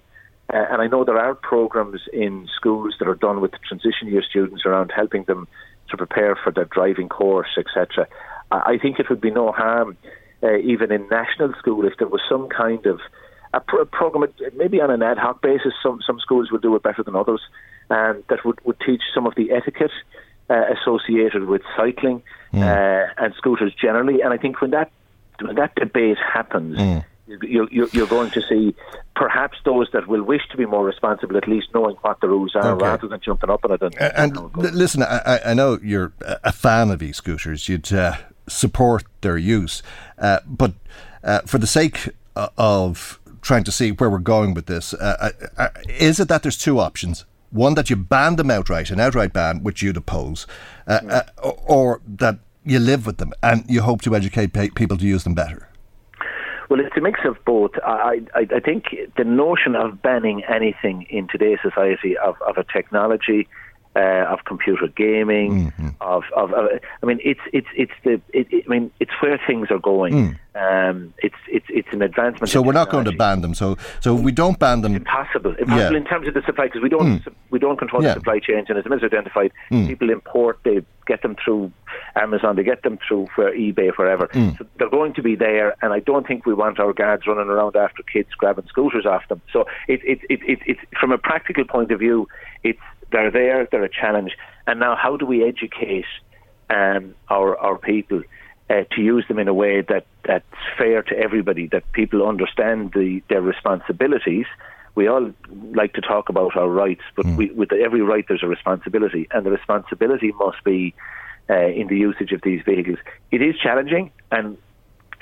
Uh, 0.52 0.64
and 0.70 0.82
I 0.82 0.88
know 0.88 1.04
there 1.04 1.18
are 1.18 1.36
programs 1.36 2.00
in 2.12 2.48
schools 2.56 2.94
that 2.98 3.06
are 3.08 3.14
done 3.14 3.40
with 3.40 3.52
transition 3.68 4.08
year 4.08 4.22
students 4.28 4.66
around 4.66 4.90
helping 4.94 5.22
them 5.24 5.46
to 5.90 5.96
prepare 5.96 6.36
for 6.42 6.52
their 6.52 6.66
driving 6.66 7.08
course, 7.08 7.56
etc. 7.56 8.08
I 8.50 8.74
I 8.74 8.78
think 8.82 8.98
it 8.98 9.08
would 9.08 9.20
be 9.20 9.30
no 9.30 9.52
harm, 9.52 9.96
uh, 10.42 10.56
even 10.58 10.90
in 10.90 11.08
national 11.08 11.54
school, 11.60 11.86
if 11.86 11.96
there 11.98 12.08
was 12.08 12.22
some 12.28 12.48
kind 12.48 12.84
of 12.86 12.98
a 13.52 13.60
pro- 13.60 13.84
program, 13.84 14.32
maybe 14.56 14.80
on 14.80 14.90
an 14.90 15.02
ad 15.02 15.18
hoc 15.18 15.40
basis. 15.42 15.74
Some 15.80 16.00
some 16.04 16.18
schools 16.18 16.50
will 16.50 16.58
do 16.58 16.74
it 16.74 16.82
better 16.82 17.04
than 17.04 17.14
others, 17.14 17.40
and 17.90 18.22
that 18.28 18.44
would, 18.44 18.58
would 18.64 18.78
teach 18.80 19.02
some 19.14 19.26
of 19.26 19.34
the 19.34 19.52
etiquette 19.52 19.90
uh, 20.50 20.64
associated 20.74 21.44
with 21.46 21.62
cycling 21.76 22.22
uh, 22.54 23.06
and 23.18 23.34
scooters 23.36 23.74
generally. 23.74 24.20
And 24.22 24.32
I 24.32 24.36
think 24.38 24.60
when 24.60 24.70
that 24.72 24.90
when 25.40 25.56
that 25.56 25.74
debate 25.74 26.18
happens, 26.18 26.78
you're, 27.26 27.68
you're, 27.72 27.88
you're 27.92 28.06
going 28.06 28.30
to 28.32 28.42
see 28.42 28.74
perhaps 29.16 29.58
those 29.64 29.88
that 29.92 30.06
will 30.06 30.22
wish 30.22 30.42
to 30.50 30.56
be 30.56 30.66
more 30.66 30.84
responsible, 30.84 31.36
at 31.36 31.48
least 31.48 31.68
knowing 31.74 31.96
what 32.02 32.20
the 32.20 32.28
rules 32.28 32.54
are, 32.54 32.72
Okay. 32.72 32.84
rather 32.84 33.08
than 33.08 33.20
jumping 33.20 33.50
up 33.50 33.64
on 33.64 33.72
it. 33.72 33.82
And, 33.82 34.36
and 34.36 34.52
listen, 34.74 35.02
I, 35.02 35.40
I- 35.44 35.54
know 35.54 35.78
you're 35.82 36.12
a 36.20 36.38
a 36.44 36.52
fan 36.52 36.90
of 36.90 37.02
e-scooters. 37.02 37.68
You'd 37.68 37.92
uh, 37.92 38.16
support 38.48 39.04
their 39.22 39.38
use, 39.38 39.82
uh, 40.18 40.38
but 40.46 40.74
uh, 41.24 41.40
for 41.46 41.58
the 41.58 41.66
sake 41.66 42.10
uh, 42.36 42.48
of 42.58 43.18
trying 43.40 43.64
to 43.64 43.72
see 43.72 43.90
where 43.92 44.10
we're 44.10 44.18
going 44.18 44.54
with 44.54 44.66
this, 44.66 44.94
uh, 44.94 45.16
uh, 45.20 45.46
uh, 45.62 45.68
is 45.88 46.20
it 46.20 46.28
that 46.28 46.42
there's 46.42 46.58
two 46.58 46.78
options? 46.78 47.24
One 47.54 47.74
that 47.74 47.88
you 47.88 47.94
ban 47.94 48.34
them 48.34 48.50
outright, 48.50 48.90
an 48.90 48.98
outright 48.98 49.32
ban, 49.32 49.62
which 49.62 49.80
you'd 49.80 49.96
oppose, 49.96 50.44
uh, 50.88 51.00
uh, 51.08 51.22
or, 51.40 51.62
or 51.66 52.00
that 52.04 52.40
you 52.64 52.80
live 52.80 53.06
with 53.06 53.18
them 53.18 53.32
and 53.44 53.64
you 53.68 53.80
hope 53.82 54.02
to 54.02 54.16
educate 54.16 54.52
people 54.52 54.96
to 54.96 55.06
use 55.06 55.22
them 55.22 55.34
better. 55.34 55.68
Well, 56.68 56.80
it's 56.80 56.96
a 56.96 57.00
mix 57.00 57.20
of 57.24 57.36
both. 57.44 57.72
I, 57.84 58.22
I, 58.34 58.48
I 58.56 58.58
think 58.58 58.86
the 59.16 59.22
notion 59.22 59.76
of 59.76 60.02
banning 60.02 60.42
anything 60.44 61.06
in 61.10 61.28
today's 61.28 61.58
society 61.62 62.16
of, 62.16 62.34
of 62.42 62.56
a 62.56 62.64
technology, 62.64 63.46
uh, 63.96 64.26
of 64.32 64.44
computer 64.44 64.88
gaming, 64.88 65.72
of, 66.00 66.24
of, 66.36 66.52
of 66.52 66.66
I 67.02 67.06
mean, 67.06 67.20
it's 67.24 67.40
it's 67.52 67.68
it's 67.76 67.92
the 68.04 68.14
it, 68.32 68.46
it- 68.50 68.64
I 68.66 68.68
mean, 68.70 68.90
it's 69.00 69.12
where 69.20 69.40
things 69.46 69.68
are 69.70 69.78
going. 69.78 70.38
Um, 70.56 71.12
it's 71.18 71.34
it's 71.48 71.66
it's 71.68 71.88
an 71.92 72.02
advancement. 72.02 72.48
So 72.48 72.62
we're 72.62 72.72
not 72.72 72.90
going 72.90 73.04
to 73.06 73.12
ban 73.12 73.40
them. 73.40 73.54
So 73.54 73.76
so 74.00 74.16
if 74.16 74.22
we 74.22 74.32
don't 74.32 74.58
ban 74.58 74.82
them, 74.82 74.94
Impossible. 74.94 75.54
Impossible 75.56 75.92
Yeah. 75.92 75.98
in 75.98 76.04
terms 76.04 76.28
of 76.28 76.34
the 76.34 76.42
supply 76.42 76.66
because 76.66 76.82
we 76.82 76.88
don't 76.88 77.22
we 77.50 77.58
don't 77.58 77.76
control 77.78 78.02
Yeah. 78.02 78.10
the 78.14 78.20
supply 78.20 78.38
chains, 78.40 78.66
and 78.68 78.78
as 78.78 78.84
minister 78.84 79.06
identified, 79.06 79.52
Mm. 79.70 79.86
people 79.88 80.10
import, 80.10 80.58
they 80.64 80.82
get 81.06 81.22
them 81.22 81.36
through 81.44 81.70
Amazon, 82.16 82.56
they 82.56 82.62
get 82.62 82.82
them 82.82 82.98
through 83.06 83.26
where 83.34 83.52
eBay, 83.52 83.90
wherever. 83.96 84.26
Mm. 84.28 84.56
So 84.58 84.64
they're 84.78 84.88
going 84.90 85.12
to 85.14 85.22
be 85.22 85.34
there, 85.36 85.74
and 85.82 85.92
I 85.92 86.00
don't 86.00 86.26
think 86.26 86.46
we 86.46 86.54
want 86.54 86.78
our 86.80 86.92
guards 86.92 87.26
running 87.26 87.48
around 87.48 87.76
after 87.76 88.02
kids 88.04 88.30
grabbing 88.38 88.66
scooters 88.68 89.06
off 89.06 89.26
them. 89.28 89.40
So 89.52 89.66
it 89.88 90.00
it 90.04 90.20
it, 90.30 90.40
it 90.48 90.58
it's 90.66 90.80
from 91.00 91.10
a 91.12 91.18
practical 91.18 91.64
point 91.64 91.90
of 91.90 91.98
view, 91.98 92.28
it's 92.62 92.80
they're 93.12 93.30
there, 93.30 93.66
they're 93.70 93.84
a 93.84 93.88
challenge, 93.88 94.32
and 94.66 94.80
now 94.80 94.96
how 94.96 95.16
do 95.16 95.26
we 95.26 95.44
educate 95.44 96.06
um, 96.70 97.14
our 97.28 97.56
our 97.56 97.78
people? 97.78 98.22
Uh, 98.70 98.82
to 98.92 99.02
use 99.02 99.22
them 99.28 99.38
in 99.38 99.46
a 99.46 99.52
way 99.52 99.82
that, 99.82 100.06
that's 100.24 100.46
fair 100.78 101.02
to 101.02 101.14
everybody, 101.14 101.66
that 101.66 101.84
people 101.92 102.26
understand 102.26 102.90
the, 102.94 103.22
their 103.28 103.42
responsibilities. 103.42 104.46
We 104.94 105.06
all 105.06 105.34
like 105.74 105.92
to 105.92 106.00
talk 106.00 106.30
about 106.30 106.56
our 106.56 106.66
rights, 106.66 107.02
but 107.14 107.26
we, 107.26 107.50
with 107.50 107.70
every 107.72 108.00
right 108.00 108.24
there's 108.26 108.42
a 108.42 108.46
responsibility, 108.46 109.28
and 109.32 109.44
the 109.44 109.50
responsibility 109.50 110.32
must 110.38 110.64
be 110.64 110.94
uh, 111.50 111.66
in 111.66 111.88
the 111.88 111.98
usage 111.98 112.32
of 112.32 112.40
these 112.40 112.62
vehicles. 112.64 112.96
It 113.30 113.42
is 113.42 113.54
challenging, 113.58 114.12
and 114.32 114.56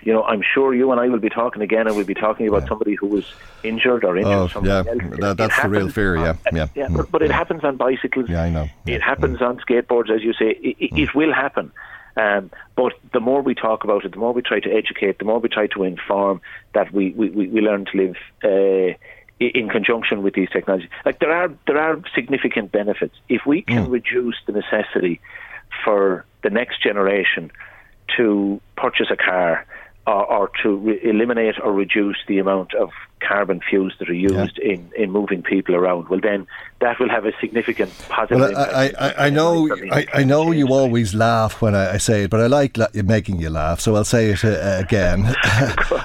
you 0.03 0.13
know 0.13 0.23
I'm 0.25 0.43
sure 0.43 0.75
you 0.75 0.91
and 0.93 1.01
I 1.01 1.09
will 1.09 1.19
be 1.21 1.29
talking 1.29 1.63
again, 1.63 1.87
and 1.87 1.97
we'll 1.97 2.05
be 2.07 2.15
talking 2.15 2.49
about 2.49 2.67
somebody 2.69 2.95
who 2.95 3.07
was 3.07 3.25
injured 3.63 4.05
or 4.05 4.17
injured. 4.17 4.33
oh 4.33 4.49
somebody 4.49 4.69
yeah, 4.89 4.93
else. 4.93 5.21
that, 5.21 5.31
It 5.33 5.37
that's 5.39 5.63
the 5.63 5.69
real 5.69 5.89
fear. 5.89 6.17
Yeah, 6.17 6.29
on- 6.31 6.57
yeah, 6.57 6.67
yeah, 6.75 6.87
Mm. 6.89 6.97
but, 6.97 7.11
but 7.11 7.23
it 7.23 7.31
happens 7.31 7.63
on 7.65 7.77
bicycles. 7.77 8.29
Yeah, 8.29 8.43
I 8.43 8.51
know. 8.51 8.69
Yeah, 8.85 8.97
It 8.97 9.03
happens 9.03 9.41
on 9.41 9.59
skateboards, 9.59 10.11
as 10.11 10.23
you 10.23 10.33
say. 10.33 10.51
It, 10.51 10.77
it, 10.79 10.99
it 11.05 11.15
will 11.15 11.33
happen. 11.33 11.73
Um, 12.17 12.51
but 12.77 12.93
the 13.13 13.21
more 13.21 13.41
we 13.41 13.55
talk 13.55 13.85
about 13.85 14.05
it, 14.05 14.13
the 14.13 14.19
more 14.19 14.33
we 14.35 14.43
try 14.43 14.61
to 14.61 14.71
educate, 14.71 15.19
the 15.19 15.25
more 15.25 15.39
we 15.39 15.49
try 15.49 15.67
to 15.69 15.83
inform 15.85 16.41
that 16.75 16.93
we, 16.93 17.11
we, 17.13 17.31
we 17.31 17.47
we 17.49 17.61
learn 17.63 17.87
to 17.87 17.97
live 17.97 18.17
uh, 18.45 18.95
in 19.41 19.69
conjunction 19.71 20.23
with 20.23 20.35
these 20.35 20.51
technologies. 20.51 20.91
Like 21.07 21.21
there 21.21 21.33
are 21.33 21.51
there 21.67 21.79
are 21.79 22.01
significant 22.15 22.71
benefits 22.71 23.15
if 23.31 23.47
we 23.47 23.63
can 23.63 23.89
reduce 23.91 24.37
the 24.47 24.53
necessity 24.53 25.21
for 25.85 26.27
the 26.43 26.51
next 26.51 26.83
generation 26.83 27.51
to 28.17 28.61
purchase 28.77 29.07
a 29.11 29.17
car 29.17 29.65
or, 30.07 30.25
or 30.25 30.51
to 30.63 30.77
re- 30.77 31.01
eliminate 31.03 31.57
or 31.63 31.73
reduce 31.73 32.17
the 32.27 32.39
amount 32.39 32.75
of 32.75 32.91
carbon 33.27 33.61
fuels 33.69 33.93
that 33.99 34.09
are 34.09 34.15
used 34.15 34.59
in, 34.59 34.91
in 34.97 35.11
moving 35.11 35.43
people 35.43 35.75
around. 35.75 36.09
Well, 36.09 36.21
then 36.21 36.47
that 36.81 36.99
will 36.99 37.09
have 37.09 37.25
a 37.25 37.33
significant 37.41 37.93
positive 38.09 38.39
Well, 38.39 38.49
impact. 38.51 38.97
I, 38.99 39.09
I, 39.09 39.27
I 39.27 39.31
know 39.31 39.69
I, 39.93 40.07
I 40.13 40.25
know 40.25 40.51
you 40.51 40.69
always 40.69 41.15
laugh 41.15 41.63
when 41.63 41.75
I, 41.75 41.95
I 41.95 41.97
say 41.99 42.25
it, 42.25 42.31
but 42.31 42.41
I 42.41 42.47
like 42.47 42.77
la- 42.77 42.89
making 42.95 43.41
you 43.41 43.51
laugh, 43.51 43.81
so 43.81 43.95
I'll 43.95 44.05
say 44.05 44.31
it 44.31 44.45
uh, 44.45 44.79
again. 44.81 45.25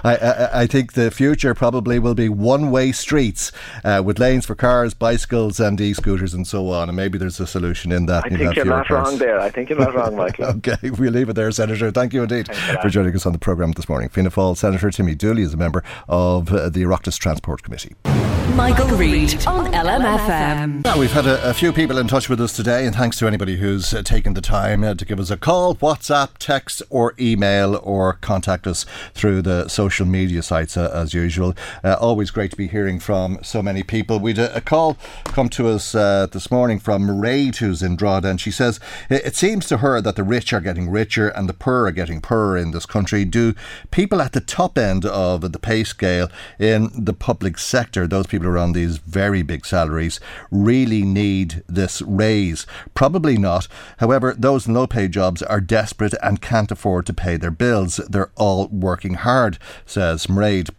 I, 0.03 0.17
I, 0.21 0.61
I 0.61 0.67
think 0.67 0.93
the 0.93 1.11
future 1.11 1.53
probably 1.53 1.99
will 1.99 2.15
be 2.15 2.29
one-way 2.29 2.91
streets 2.91 3.51
uh, 3.83 4.01
with 4.05 4.19
lanes 4.19 4.45
for 4.45 4.55
cars, 4.55 4.93
bicycles, 4.93 5.59
and 5.59 5.79
e-scooters, 5.81 6.33
and 6.33 6.45
so 6.45 6.69
on. 6.69 6.89
And 6.89 6.95
maybe 6.95 7.17
there's 7.17 7.39
a 7.39 7.47
solution 7.47 7.91
in 7.91 8.05
that. 8.05 8.25
I 8.25 8.29
think 8.29 8.55
you're 8.55 8.65
not 8.65 8.87
cars. 8.87 9.09
wrong 9.09 9.17
there. 9.17 9.39
I 9.39 9.49
think 9.49 9.69
you're 9.69 9.79
not 9.79 9.95
wrong, 9.95 10.15
Michael. 10.17 10.45
Okay, 10.45 10.89
we'll 10.91 11.11
leave 11.11 11.29
it 11.29 11.33
there, 11.33 11.51
Senator. 11.51 11.91
Thank 11.91 12.13
you 12.13 12.23
indeed 12.23 12.53
for 12.81 12.89
joining 12.89 13.15
us 13.15 13.25
on 13.25 13.33
the 13.33 13.39
programme 13.39 13.71
this 13.71 13.89
morning. 13.89 14.09
Fianna 14.09 14.29
Fáil 14.29 14.55
Senator 14.55 14.91
Timmy 14.91 15.15
Dooley 15.15 15.41
is 15.41 15.53
a 15.53 15.57
member 15.57 15.83
of 16.07 16.51
uh, 16.51 16.69
the 16.69 16.85
Oireachtas 17.07 17.17
Transport 17.19 17.63
Committee. 17.63 18.36
Michael 18.55 18.87
Reade 18.97 19.45
on 19.45 19.71
LMFM. 19.73 20.83
Now, 20.83 20.97
we've 20.97 21.11
had 21.11 21.25
a, 21.25 21.49
a 21.49 21.53
few 21.53 21.73
people 21.73 21.97
in 21.97 22.07
touch 22.07 22.29
with 22.29 22.39
us 22.39 22.55
today, 22.55 22.85
and 22.85 22.95
thanks 22.95 23.17
to 23.19 23.27
anybody 23.27 23.57
who's 23.57 23.93
uh, 23.93 24.01
taken 24.01 24.33
the 24.33 24.41
time 24.41 24.83
uh, 24.83 24.93
to 24.95 25.05
give 25.05 25.19
us 25.19 25.29
a 25.29 25.37
call, 25.37 25.75
WhatsApp, 25.75 26.29
text, 26.39 26.81
or 26.89 27.13
email, 27.19 27.79
or 27.83 28.13
contact 28.13 28.67
us 28.67 28.85
through 29.13 29.41
the 29.41 29.67
social 29.67 30.05
media 30.05 30.41
sites 30.41 30.77
uh, 30.77 30.91
as 30.93 31.13
usual. 31.13 31.55
Uh, 31.83 31.95
always 31.99 32.31
great 32.31 32.51
to 32.51 32.57
be 32.57 32.67
hearing 32.67 32.99
from 32.99 33.39
so 33.43 33.61
many 33.61 33.83
people. 33.83 34.19
We 34.19 34.33
had 34.33 34.51
a, 34.55 34.61
call 34.61 34.97
come 35.25 35.49
to 35.49 35.69
us 35.69 35.93
uh, 35.95 36.27
this 36.31 36.51
morning 36.51 36.79
from 36.79 37.07
Mairead, 37.07 37.57
who's 37.57 37.81
in 37.81 37.95
Drogheda, 37.95 38.29
and 38.29 38.41
she 38.41 38.51
says 38.51 38.79
it, 39.09 39.25
it 39.25 39.35
seems 39.35 39.67
to 39.67 39.77
her 39.77 40.01
that 40.01 40.15
the 40.15 40.23
rich 40.23 40.53
are 40.53 40.61
getting 40.61 40.89
richer 40.89 41.29
and 41.29 41.49
the 41.49 41.53
poor 41.53 41.87
are 41.87 41.91
getting 41.91 42.21
poorer 42.21 42.57
in 42.57 42.71
this 42.71 42.85
country. 42.85 43.25
Do 43.25 43.55
people 43.91 44.21
at 44.21 44.33
the 44.33 44.41
top 44.41 44.77
end 44.77 45.05
of 45.05 45.51
the 45.51 45.59
pay 45.59 45.83
scale 45.83 46.29
in 46.59 46.91
the 46.93 47.13
public 47.13 47.57
sector, 47.57 48.07
those 48.07 48.27
people 48.27 48.36
are 48.45 48.57
on 48.57 48.73
these 48.73 48.97
very 48.97 49.41
big 49.41 49.65
salaries, 49.65 50.19
really 50.51 51.03
need 51.03 51.63
this 51.67 52.01
raise? 52.01 52.65
Probably 52.93 53.37
not. 53.37 53.67
However, 53.97 54.35
those 54.37 54.67
in 54.67 54.73
low 54.73 54.87
paid 54.87 55.11
jobs 55.11 55.41
are 55.41 55.61
desperate 55.61 56.13
and 56.21 56.41
can't 56.41 56.71
afford 56.71 57.05
to 57.07 57.13
pay 57.13 57.37
their 57.37 57.51
bills. 57.51 57.97
They're 58.09 58.31
all 58.35 58.67
working 58.67 59.15
hard, 59.15 59.57
says 59.85 60.27
Mairead. 60.27 60.69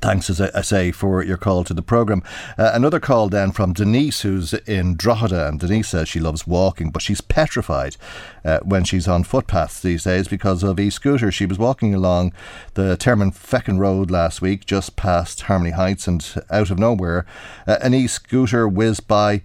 Thanks, 0.00 0.30
as 0.30 0.40
I 0.40 0.62
say, 0.62 0.90
for 0.90 1.22
your 1.22 1.36
call 1.36 1.64
to 1.64 1.74
the 1.74 1.82
programme. 1.82 2.22
Uh, 2.56 2.70
another 2.72 2.98
call 2.98 3.28
then 3.28 3.52
from 3.52 3.74
Denise, 3.74 4.22
who's 4.22 4.54
in 4.54 4.96
Drogheda. 4.96 5.48
And 5.48 5.60
Denise 5.60 5.90
says 5.90 6.08
she 6.08 6.18
loves 6.18 6.46
walking, 6.46 6.90
but 6.90 7.02
she's 7.02 7.20
petrified 7.20 7.98
uh, 8.42 8.60
when 8.60 8.84
she's 8.84 9.06
on 9.06 9.22
footpaths 9.22 9.80
these 9.80 10.04
days 10.04 10.28
because 10.28 10.62
of 10.62 10.80
e 10.80 10.88
scooters. 10.88 11.34
She 11.34 11.44
was 11.44 11.58
walking 11.58 11.94
along 11.94 12.32
the 12.72 12.96
Termonfeckin 12.96 13.78
Road 13.78 14.10
last 14.10 14.40
week, 14.40 14.64
just 14.64 14.96
past 14.96 15.42
Harmony 15.42 15.72
Heights, 15.72 16.08
and 16.08 16.42
out 16.50 16.70
of 16.70 16.78
nowhere, 16.78 17.26
uh, 17.66 17.76
an 17.82 17.92
e 17.92 18.06
scooter 18.06 18.66
whizzed 18.66 19.06
by. 19.06 19.42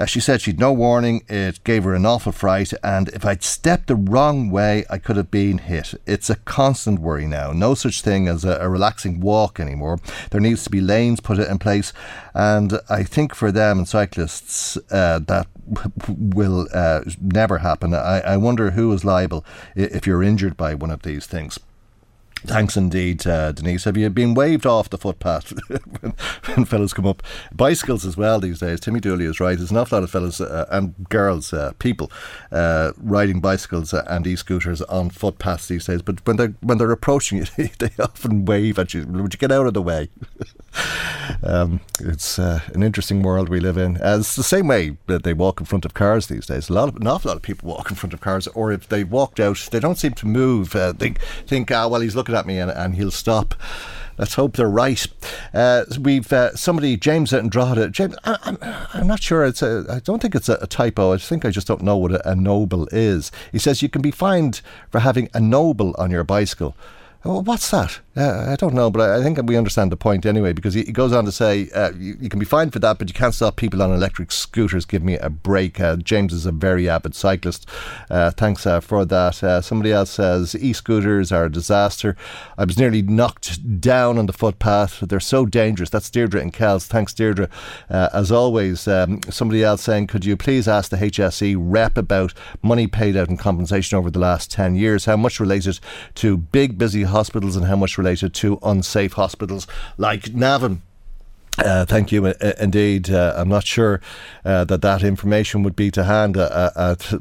Uh, 0.00 0.06
she 0.06 0.18
said 0.18 0.40
she'd 0.40 0.58
no 0.58 0.72
warning. 0.72 1.22
It 1.28 1.62
gave 1.62 1.84
her 1.84 1.94
an 1.94 2.06
awful 2.06 2.32
fright, 2.32 2.72
and 2.82 3.10
if 3.10 3.26
I'd 3.26 3.42
stepped 3.42 3.86
the 3.86 3.96
wrong 3.96 4.50
way, 4.50 4.86
I 4.88 4.96
could 4.96 5.16
have 5.16 5.30
been 5.30 5.58
hit. 5.58 5.92
It's 6.06 6.30
a 6.30 6.36
constant 6.36 7.00
worry 7.00 7.26
now. 7.26 7.52
No 7.52 7.74
such 7.74 8.00
thing 8.00 8.26
as 8.26 8.42
a, 8.42 8.56
a 8.62 8.70
relaxing 8.70 9.20
walk 9.20 9.60
anymore. 9.60 9.98
There 10.30 10.40
needs 10.40 10.64
to 10.64 10.70
be 10.70 10.80
lanes 10.80 11.20
put 11.20 11.38
in 11.38 11.58
place, 11.58 11.92
and 12.32 12.80
I 12.88 13.02
think 13.02 13.34
for 13.34 13.52
them 13.52 13.76
and 13.76 13.86
cyclists, 13.86 14.78
uh, 14.90 15.18
that 15.26 15.48
will 16.08 16.66
uh, 16.72 17.02
never 17.20 17.58
happen. 17.58 17.92
I, 17.92 18.20
I 18.20 18.36
wonder 18.38 18.70
who 18.70 18.90
is 18.94 19.04
liable 19.04 19.44
if 19.76 20.06
you're 20.06 20.22
injured 20.22 20.56
by 20.56 20.74
one 20.74 20.90
of 20.90 21.02
these 21.02 21.26
things. 21.26 21.58
Thanks 22.46 22.74
indeed, 22.74 23.26
uh, 23.26 23.52
Denise. 23.52 23.84
Have 23.84 23.98
you 23.98 24.08
been 24.08 24.32
waved 24.32 24.64
off 24.64 24.88
the 24.88 24.96
footpath 24.96 25.50
when, 26.00 26.14
when 26.46 26.64
fellas 26.64 26.94
come 26.94 27.06
up? 27.06 27.22
Bicycles 27.52 28.06
as 28.06 28.16
well 28.16 28.40
these 28.40 28.60
days. 28.60 28.80
Timmy 28.80 28.98
Dooley 28.98 29.26
is 29.26 29.40
right. 29.40 29.58
There's 29.58 29.70
an 29.70 29.76
awful 29.76 29.98
lot 29.98 30.04
of 30.04 30.10
fellas 30.10 30.40
uh, 30.40 30.64
and 30.70 30.94
girls, 31.10 31.52
uh, 31.52 31.72
people, 31.78 32.10
uh, 32.50 32.92
riding 32.96 33.40
bicycles 33.40 33.92
and 33.92 34.26
e-scooters 34.26 34.80
on 34.82 35.10
footpaths 35.10 35.68
these 35.68 35.84
days. 35.84 36.00
But 36.00 36.26
when 36.26 36.36
they're 36.36 36.54
when 36.62 36.78
they're 36.78 36.90
approaching 36.90 37.38
you, 37.38 37.44
they 37.78 37.90
often 37.98 38.46
wave 38.46 38.78
at 38.78 38.94
you. 38.94 39.06
Would 39.06 39.34
you 39.34 39.38
get 39.38 39.52
out 39.52 39.66
of 39.66 39.74
the 39.74 39.82
way? 39.82 40.08
um, 41.42 41.80
it's 42.00 42.38
uh, 42.38 42.60
an 42.72 42.82
interesting 42.82 43.22
world 43.22 43.50
we 43.50 43.60
live 43.60 43.76
in. 43.76 43.98
Uh, 43.98 44.16
it's 44.18 44.34
the 44.34 44.42
same 44.42 44.68
way 44.68 44.96
that 45.08 45.24
they 45.24 45.34
walk 45.34 45.60
in 45.60 45.66
front 45.66 45.84
of 45.84 45.92
cars 45.92 46.28
these 46.28 46.46
days. 46.46 46.70
A 46.70 46.72
lot 46.72 46.88
of 46.88 46.96
an 46.96 47.06
awful 47.06 47.28
lot 47.28 47.36
of 47.36 47.42
people 47.42 47.68
walk 47.68 47.90
in 47.90 47.96
front 47.96 48.14
of 48.14 48.22
cars, 48.22 48.46
or 48.48 48.72
if 48.72 48.88
they 48.88 49.04
walked 49.04 49.40
out, 49.40 49.68
they 49.70 49.80
don't 49.80 49.98
seem 49.98 50.12
to 50.12 50.26
move. 50.26 50.70
they 50.70 51.14
think, 51.46 51.70
ah, 51.70 51.86
well, 51.86 52.00
he's 52.00 52.16
looking 52.16 52.29
looking 52.30 52.38
at 52.38 52.46
me 52.46 52.58
and, 52.58 52.70
and 52.70 52.94
he'll 52.94 53.10
stop. 53.10 53.54
Let's 54.18 54.34
hope 54.34 54.56
they're 54.56 54.68
right. 54.68 55.06
Uh, 55.54 55.84
we've 55.98 56.30
uh, 56.32 56.54
somebody, 56.54 56.96
James 56.96 57.32
out 57.32 57.42
in. 57.42 57.92
James, 57.92 58.16
I, 58.24 58.36
am 58.44 58.58
I'm, 58.60 58.86
I'm 58.92 59.06
not 59.06 59.22
sure. 59.22 59.44
It's 59.44 59.62
a, 59.62 59.86
I 59.88 60.00
don't 60.00 60.20
think 60.20 60.34
it's 60.34 60.48
a, 60.48 60.58
a, 60.60 60.66
typo. 60.66 61.14
I 61.14 61.16
think 61.16 61.44
I 61.44 61.50
just 61.50 61.66
don't 61.66 61.82
know 61.82 61.96
what 61.96 62.12
a, 62.12 62.30
a 62.30 62.34
noble 62.34 62.86
is. 62.92 63.32
He 63.50 63.58
says 63.58 63.80
you 63.80 63.88
can 63.88 64.02
be 64.02 64.10
fined 64.10 64.60
for 64.90 65.00
having 65.00 65.30
a 65.32 65.40
noble 65.40 65.94
on 65.98 66.10
your 66.10 66.24
bicycle. 66.24 66.76
Well, 67.22 67.42
what's 67.42 67.70
that? 67.70 68.00
Uh, 68.16 68.46
I 68.48 68.56
don't 68.56 68.72
know, 68.72 68.90
but 68.90 69.08
I, 69.10 69.22
think 69.22 69.38
we 69.44 69.56
understand 69.56 69.92
the 69.92 69.96
point 69.96 70.24
anyway, 70.24 70.54
because 70.54 70.72
he, 70.72 70.84
he 70.84 70.92
goes 70.92 71.12
on 71.12 71.26
to 71.26 71.32
say 71.32 71.68
uh, 71.74 71.92
you, 71.96 72.16
you, 72.18 72.28
can 72.30 72.40
be 72.40 72.46
fined 72.46 72.72
for 72.72 72.78
that, 72.78 72.98
but 72.98 73.08
you 73.08 73.14
can't 73.14 73.34
stop 73.34 73.56
people 73.56 73.82
on 73.82 73.92
electric 73.92 74.32
scooters. 74.32 74.86
Give 74.86 75.02
me 75.02 75.16
a 75.18 75.28
break. 75.28 75.78
Uh, 75.78 75.96
James 75.96 76.32
is 76.32 76.46
a 76.46 76.50
very 76.50 76.88
avid 76.88 77.14
cyclist. 77.14 77.68
Uh, 78.08 78.30
thanks 78.30 78.66
uh, 78.66 78.80
for 78.80 79.04
that. 79.04 79.44
Uh, 79.44 79.60
somebody 79.60 79.92
else 79.92 80.10
says 80.10 80.56
e 80.56 80.72
scooters 80.72 81.30
are 81.30 81.44
a 81.44 81.52
disaster. 81.52 82.16
I 82.56 82.64
was 82.64 82.78
nearly 82.78 83.02
knocked 83.02 83.80
down 83.80 84.16
on 84.16 84.24
the 84.24 84.32
footpath. 84.32 85.00
They're 85.00 85.20
so 85.20 85.44
dangerous. 85.44 85.90
That's 85.90 86.08
Deirdre 86.08 86.40
and 86.40 86.54
Kells. 86.54 86.86
Thanks, 86.86 87.12
Deirdre. 87.12 87.48
as 87.90 88.32
always, 88.32 88.88
um, 88.88 89.20
somebody 89.24 89.62
else 89.62 89.82
saying, 89.82 90.06
could 90.06 90.24
you 90.24 90.36
please 90.36 90.66
ask 90.66 90.90
the 90.90 90.96
HSE 90.96 91.54
rep 91.58 91.98
about 91.98 92.32
money 92.62 92.86
paid 92.86 93.16
out 93.16 93.28
in 93.28 93.36
compensation 93.36 93.98
over 93.98 94.10
the 94.10 94.18
last 94.18 94.50
10 94.50 94.74
years? 94.74 95.04
How 95.04 95.18
much 95.18 95.38
related 95.38 95.78
to 96.16 96.36
big, 96.38 96.78
busy 96.78 97.04
hospitals 97.10 97.56
and 97.56 97.66
how 97.66 97.76
much 97.76 97.98
related 97.98 98.34
to 98.34 98.58
unsafe 98.62 99.12
hospitals 99.12 99.66
like 99.98 100.32
Navan. 100.34 100.82
Uh, 101.58 101.84
thank 101.84 102.10
you, 102.10 102.26
uh, 102.26 102.34
indeed. 102.58 103.10
Uh, 103.10 103.34
I'm 103.36 103.48
not 103.48 103.66
sure 103.66 104.00
uh, 104.44 104.64
that 104.64 104.82
that 104.82 105.02
information 105.02 105.62
would 105.62 105.76
be 105.76 105.90
to 105.90 106.04
hand 106.04 106.36
uh, 106.36 106.70
uh, 106.74 106.94
at 106.94 107.20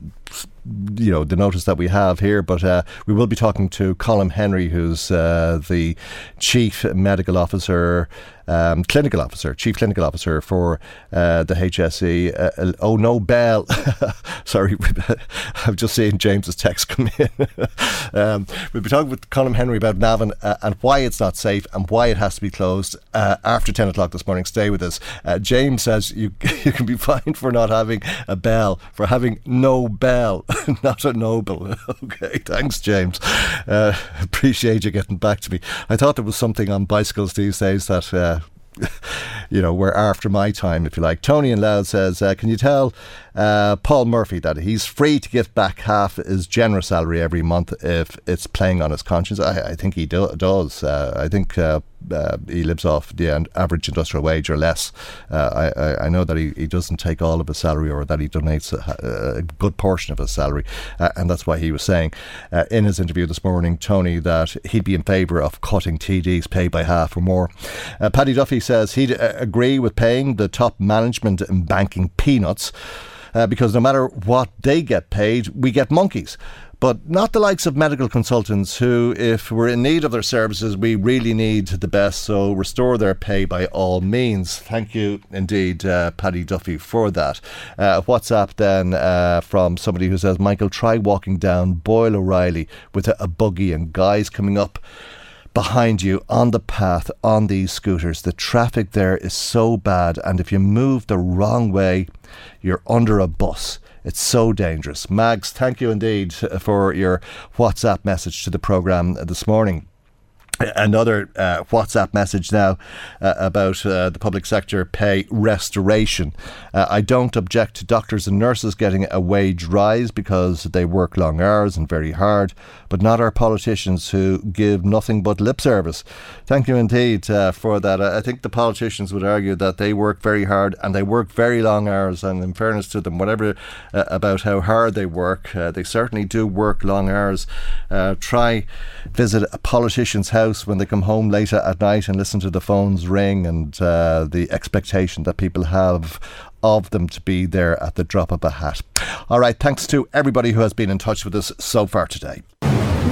you 0.96 1.12
know 1.12 1.24
the 1.24 1.36
notice 1.36 1.64
that 1.66 1.78
we 1.78 1.88
have 1.88 2.20
here, 2.20 2.42
but 2.42 2.64
uh, 2.64 2.84
we 3.06 3.14
will 3.14 3.28
be 3.28 3.36
talking 3.36 3.70
to 3.70 3.96
Colm 3.96 4.32
Henry, 4.32 4.70
who's 4.70 5.12
uh, 5.12 5.62
the 5.68 5.96
chief 6.40 6.84
medical 6.84 7.38
officer 7.38 8.08
um, 8.50 8.84
clinical 8.84 9.22
officer, 9.22 9.54
chief 9.54 9.78
clinical 9.78 10.04
officer 10.04 10.42
for 10.42 10.80
uh, 11.14 11.44
the 11.44 11.54
HSE. 11.54 12.34
Uh, 12.38 12.50
uh, 12.58 12.74
oh 12.80 12.96
no, 12.98 13.20
Bell. 13.20 13.68
Sorry, 14.46 14.76
I've 15.68 15.76
just 15.76 15.94
seen 15.94 16.18
James's 16.18 16.56
text 16.56 16.90
come 16.90 17.12
in. 17.20 17.30
um, 18.14 18.48
we'll 18.74 18.82
be 18.82 18.90
talking 18.90 19.10
with 19.10 19.30
Colm 19.30 19.56
Henry 19.56 19.78
about 19.78 19.98
Navan 19.98 20.34
uh, 20.42 20.56
and 20.64 20.76
why 20.82 21.00
it's 21.00 21.20
not 21.20 21.38
safe 21.38 21.68
and 21.74 21.90
why 21.92 22.08
it 22.08 22.18
has 22.18 22.36
to 22.36 22.42
be 22.42 22.50
closed 22.50 22.96
after 23.14 23.72
ten 23.72 23.88
o'clock 23.88 24.12
this 24.12 24.26
morning. 24.26 24.46
Stay 24.46 24.72
with 24.72 24.82
us. 24.82 25.00
James 25.42 25.84
says 25.84 26.12
you 26.12 26.32
you 26.64 26.72
can 26.72 26.88
be 26.88 26.98
fined 26.98 27.38
for 27.38 27.52
not 27.52 27.70
having 27.70 28.02
a 28.28 28.36
bell, 28.36 28.80
for 28.94 29.08
having 29.08 29.40
no 29.46 29.88
bell, 29.88 30.10
not 30.84 31.06
a 31.06 31.14
noble. 31.14 31.76
okay, 32.04 32.40
thanks, 32.40 32.80
James. 32.80 33.20
appreciate 33.68 34.86
you 34.86 34.92
getting 34.92 35.18
back 35.18 35.40
to 35.42 35.52
me. 35.52 35.60
I 35.90 35.96
thought 35.96 36.16
there 36.16 36.26
was 36.26 36.36
something 36.36 36.70
on 36.70 36.86
bicycles 36.86 37.34
these 37.34 37.60
days 37.60 37.88
that 37.88 38.42
you 39.50 39.62
know, 39.62 39.74
were 39.74 39.96
after 39.96 40.30
my 40.30 40.52
time, 40.52 40.86
if 40.86 40.96
you 40.96 41.04
like. 41.04 41.22
Tony 41.22 41.52
and 41.52 41.62
Louth 41.62 41.88
says, 41.88 42.22
uh, 42.22 42.36
Can 42.36 42.50
you 42.50 42.58
tell 42.58 42.94
uh, 43.40 43.78
Paul 43.78 44.04
Murphy 44.04 44.40
that 44.40 44.58
he's 44.58 44.86
free 44.86 45.18
to 45.18 45.30
give 45.30 45.56
back 45.56 45.80
half 45.80 46.18
his 46.18 46.46
generous 46.46 46.88
salary 46.88 47.22
every 47.22 47.42
month 47.42 47.72
if 47.82 48.18
it's 48.28 48.48
playing 48.48 48.82
on 48.82 48.92
his 48.92 49.02
conscience? 49.02 49.40
I, 49.40 49.72
I 49.72 49.76
think 49.76 49.94
he 49.94 50.06
do, 50.06 50.28
does. 50.36 50.84
Uh, 50.84 51.14
I 51.16 51.30
think 51.30 51.58
uh, 51.58 51.80
uh, 52.12 52.38
he 52.50 52.64
lives 52.64 52.84
off 52.84 53.16
the 53.16 53.48
average 53.56 53.88
industrial 53.88 54.26
wage 54.26 54.50
or 54.50 54.58
less. 54.58 54.92
Uh, 55.32 55.72
I, 55.78 56.06
I, 56.06 56.10
know 56.10 56.26
that 56.26 56.36
he, 56.36 56.52
he 56.58 56.68
doesn't 56.68 56.98
take 56.98 57.22
all 57.22 57.40
of 57.40 57.48
his 57.48 57.58
salary 57.58 57.90
or 57.90 58.04
that 58.04 58.20
he 58.20 58.28
donates 58.28 58.74
a, 58.74 59.38
a 59.38 59.42
good 59.42 59.78
portion 59.78 60.12
of 60.12 60.18
his 60.18 60.32
salary. 60.32 60.66
and 61.16 61.30
that's 61.30 61.48
why 61.48 61.58
he 61.58 61.72
was 61.72 61.82
saying 61.82 62.12
in 62.70 62.84
his 62.84 63.00
interview 63.00 63.26
this 63.26 63.42
morning, 63.42 63.78
Tony, 63.78 64.20
that 64.20 64.58
he'd 64.66 64.84
be 64.84 64.96
in 64.96 65.04
favour 65.04 65.42
of 65.42 65.62
cutting 65.62 65.98
TD's 65.98 66.48
pay 66.48 66.68
by 66.68 66.84
half 66.84 67.16
or 67.16 67.22
more. 67.22 67.50
Paddy 68.12 68.34
Duffy 68.34 68.60
says 68.60 68.96
he'd 68.96 69.12
agree 69.12 69.80
with 69.80 69.96
paying 69.96 70.36
the 70.36 70.50
top 70.50 70.78
management 70.78 71.40
in 71.42 71.64
banking 71.64 72.10
peanuts 72.18 72.74
uh, 73.34 73.48
because 73.48 73.74
no 73.74 73.80
matter 73.80 74.08
what 74.08 74.50
they 74.62 74.82
get 74.82 75.10
paid, 75.10 75.48
we 75.50 75.72
get 75.72 75.92
monkeys 75.92 76.38
but 76.80 77.10
not 77.10 77.34
the 77.34 77.40
likes 77.40 77.66
of 77.66 77.76
medical 77.76 78.08
consultants 78.08 78.78
who, 78.78 79.14
if 79.18 79.52
we're 79.52 79.68
in 79.68 79.82
need 79.82 80.06
of 80.06 80.12
their 80.12 80.22
services, 80.22 80.78
we 80.78 80.96
really 80.96 81.34
need 81.34 81.68
the 81.68 81.88
best. 81.90 82.24
So 82.24 82.54
restore 82.54 82.98
their 82.98 83.14
pay 83.14 83.44
by 83.44 83.66
all 83.68 84.00
means. 84.00 84.58
Thank 84.58 84.96
you 84.96 85.22
indeed, 85.30 85.86
uh, 85.86 86.12
Paddy 86.12 86.46
Duffy, 86.46 86.78
for 86.78 87.12
that. 87.12 87.42
Uh, 87.78 88.02
WhatsApp 88.02 88.56
then 88.56 88.94
uh, 88.94 89.42
from 89.42 89.76
somebody 89.76 90.08
who 90.08 90.18
says, 90.18 90.40
Michael, 90.40 90.70
try 90.70 90.98
walking 90.98 91.38
down 91.38 91.74
Boyle 91.74 92.16
O'Reilly 92.16 92.70
with 92.94 93.10
a, 93.10 93.22
a 93.22 93.28
buggy 93.28 93.74
and 93.74 93.92
guys 93.92 94.30
coming 94.30 94.58
up 94.58 94.80
behind 95.54 96.02
you 96.02 96.22
on 96.30 96.52
the 96.52 96.60
path 96.60 97.10
on 97.24 97.48
these 97.48 97.72
scooters. 97.72 98.22
The 98.22 98.34
traffic 98.34 98.92
there 98.92 99.18
is 99.18 99.34
so 99.34 99.78
bad, 99.78 100.20
and 100.24 100.40
if 100.40 100.52
you 100.52 100.60
move 100.60 101.08
the 101.08 101.18
wrong 101.18 101.72
way, 101.72 102.08
you're 102.62 102.82
under 102.88 103.20
a 103.20 103.28
bus. 103.28 103.80
It's 104.06 104.22
so 104.22 104.54
dangerous. 104.54 105.10
Mags, 105.10 105.52
thank 105.52 105.82
you 105.82 105.92
indeed 105.92 106.34
for 106.34 106.94
your 106.94 107.22
WhatsApp 107.58 108.06
message 108.06 108.44
to 108.44 108.50
the 108.50 108.60
programme 108.60 109.16
this 109.16 109.46
morning 109.46 109.89
another 110.60 111.30
uh, 111.36 111.64
WhatsApp 111.66 112.14
message 112.14 112.52
now 112.52 112.78
uh, 113.22 113.34
about 113.38 113.86
uh, 113.86 114.10
the 114.10 114.20
public 114.20 114.46
sector 114.46 114.84
pay 114.86 115.26
restoration. 115.30 116.34
Uh, 116.74 116.86
I 116.90 117.02
don't 117.02 117.36
object 117.36 117.76
to 117.76 117.86
doctors 117.86 118.28
and 118.28 118.38
nurses 118.38 118.76
getting 118.76 119.08
a 119.12 119.20
wage 119.20 119.66
rise 119.66 120.12
because 120.12 120.64
they 120.64 120.86
work 120.86 121.18
long 121.18 121.42
hours 121.42 121.78
and 121.78 121.88
very 121.88 122.12
hard, 122.12 122.54
but 122.90 123.02
not 123.02 123.20
our 123.20 123.32
politicians 123.32 124.10
who 124.10 124.40
give 124.40 124.84
nothing 124.84 125.24
but 125.24 125.40
lip 125.40 125.62
service. 125.62 126.04
Thank 126.46 126.68
you 126.68 126.76
indeed 126.76 127.30
uh, 127.30 127.52
for 127.52 127.80
that. 127.80 128.02
I 128.02 128.22
think 128.22 128.42
the 128.42 128.50
politicians 128.50 129.14
would 129.14 129.24
argue 129.24 129.56
that 129.56 129.78
they 129.78 129.94
work 129.94 130.22
very 130.22 130.46
hard 130.46 130.76
and 130.84 130.94
they 130.94 131.04
work 131.04 131.32
very 131.32 131.62
long 131.62 131.88
hours, 131.88 132.24
and 132.24 132.44
in 132.44 132.54
fairness 132.54 132.88
to 132.90 133.02
them, 133.02 133.18
whatever 133.18 133.56
uh, 133.94 134.04
about 134.08 134.42
how 134.42 134.62
hard 134.62 134.96
they 134.96 135.06
work, 135.06 135.52
they 135.54 135.84
certainly 135.84 136.26
do 136.26 136.46
work 136.46 136.84
long 136.84 137.10
hours. 137.10 137.48
try 138.20 138.66
visit 139.14 139.48
a 139.52 139.58
politician's 139.58 140.30
house 140.30 140.49
house 140.50 140.66
when 140.66 140.80
they 140.80 140.86
come 140.86 141.04
home 141.04 141.30
later 141.30 141.58
at 141.58 141.80
night 141.80 142.08
and 142.08 142.18
listen 142.18 142.40
to 142.40 142.50
the 142.50 142.60
phones 142.60 143.08
ring 143.08 143.46
and 143.46 143.80
uh, 143.82 144.26
the 144.30 144.50
expectation 144.52 145.24
that 145.24 145.38
people 145.38 145.66
have 145.66 146.20
of 146.64 146.90
them 146.90 147.08
to 147.08 147.22
be 147.22 147.46
there 147.46 147.82
at 147.82 147.96
the 147.96 148.04
drop 148.04 148.32
of 148.32 148.44
a 148.44 148.50
hat. 148.50 148.82
All 149.30 149.40
right, 149.40 149.58
thanks 149.58 149.86
to 149.88 150.08
everybody 150.12 150.52
who 150.52 150.62
has 150.62 150.74
been 150.74 150.90
in 150.90 150.98
touch 150.98 151.24
with 151.24 151.36
us 151.36 151.52
so 151.60 151.86
far 151.86 152.08
today. 152.08 152.42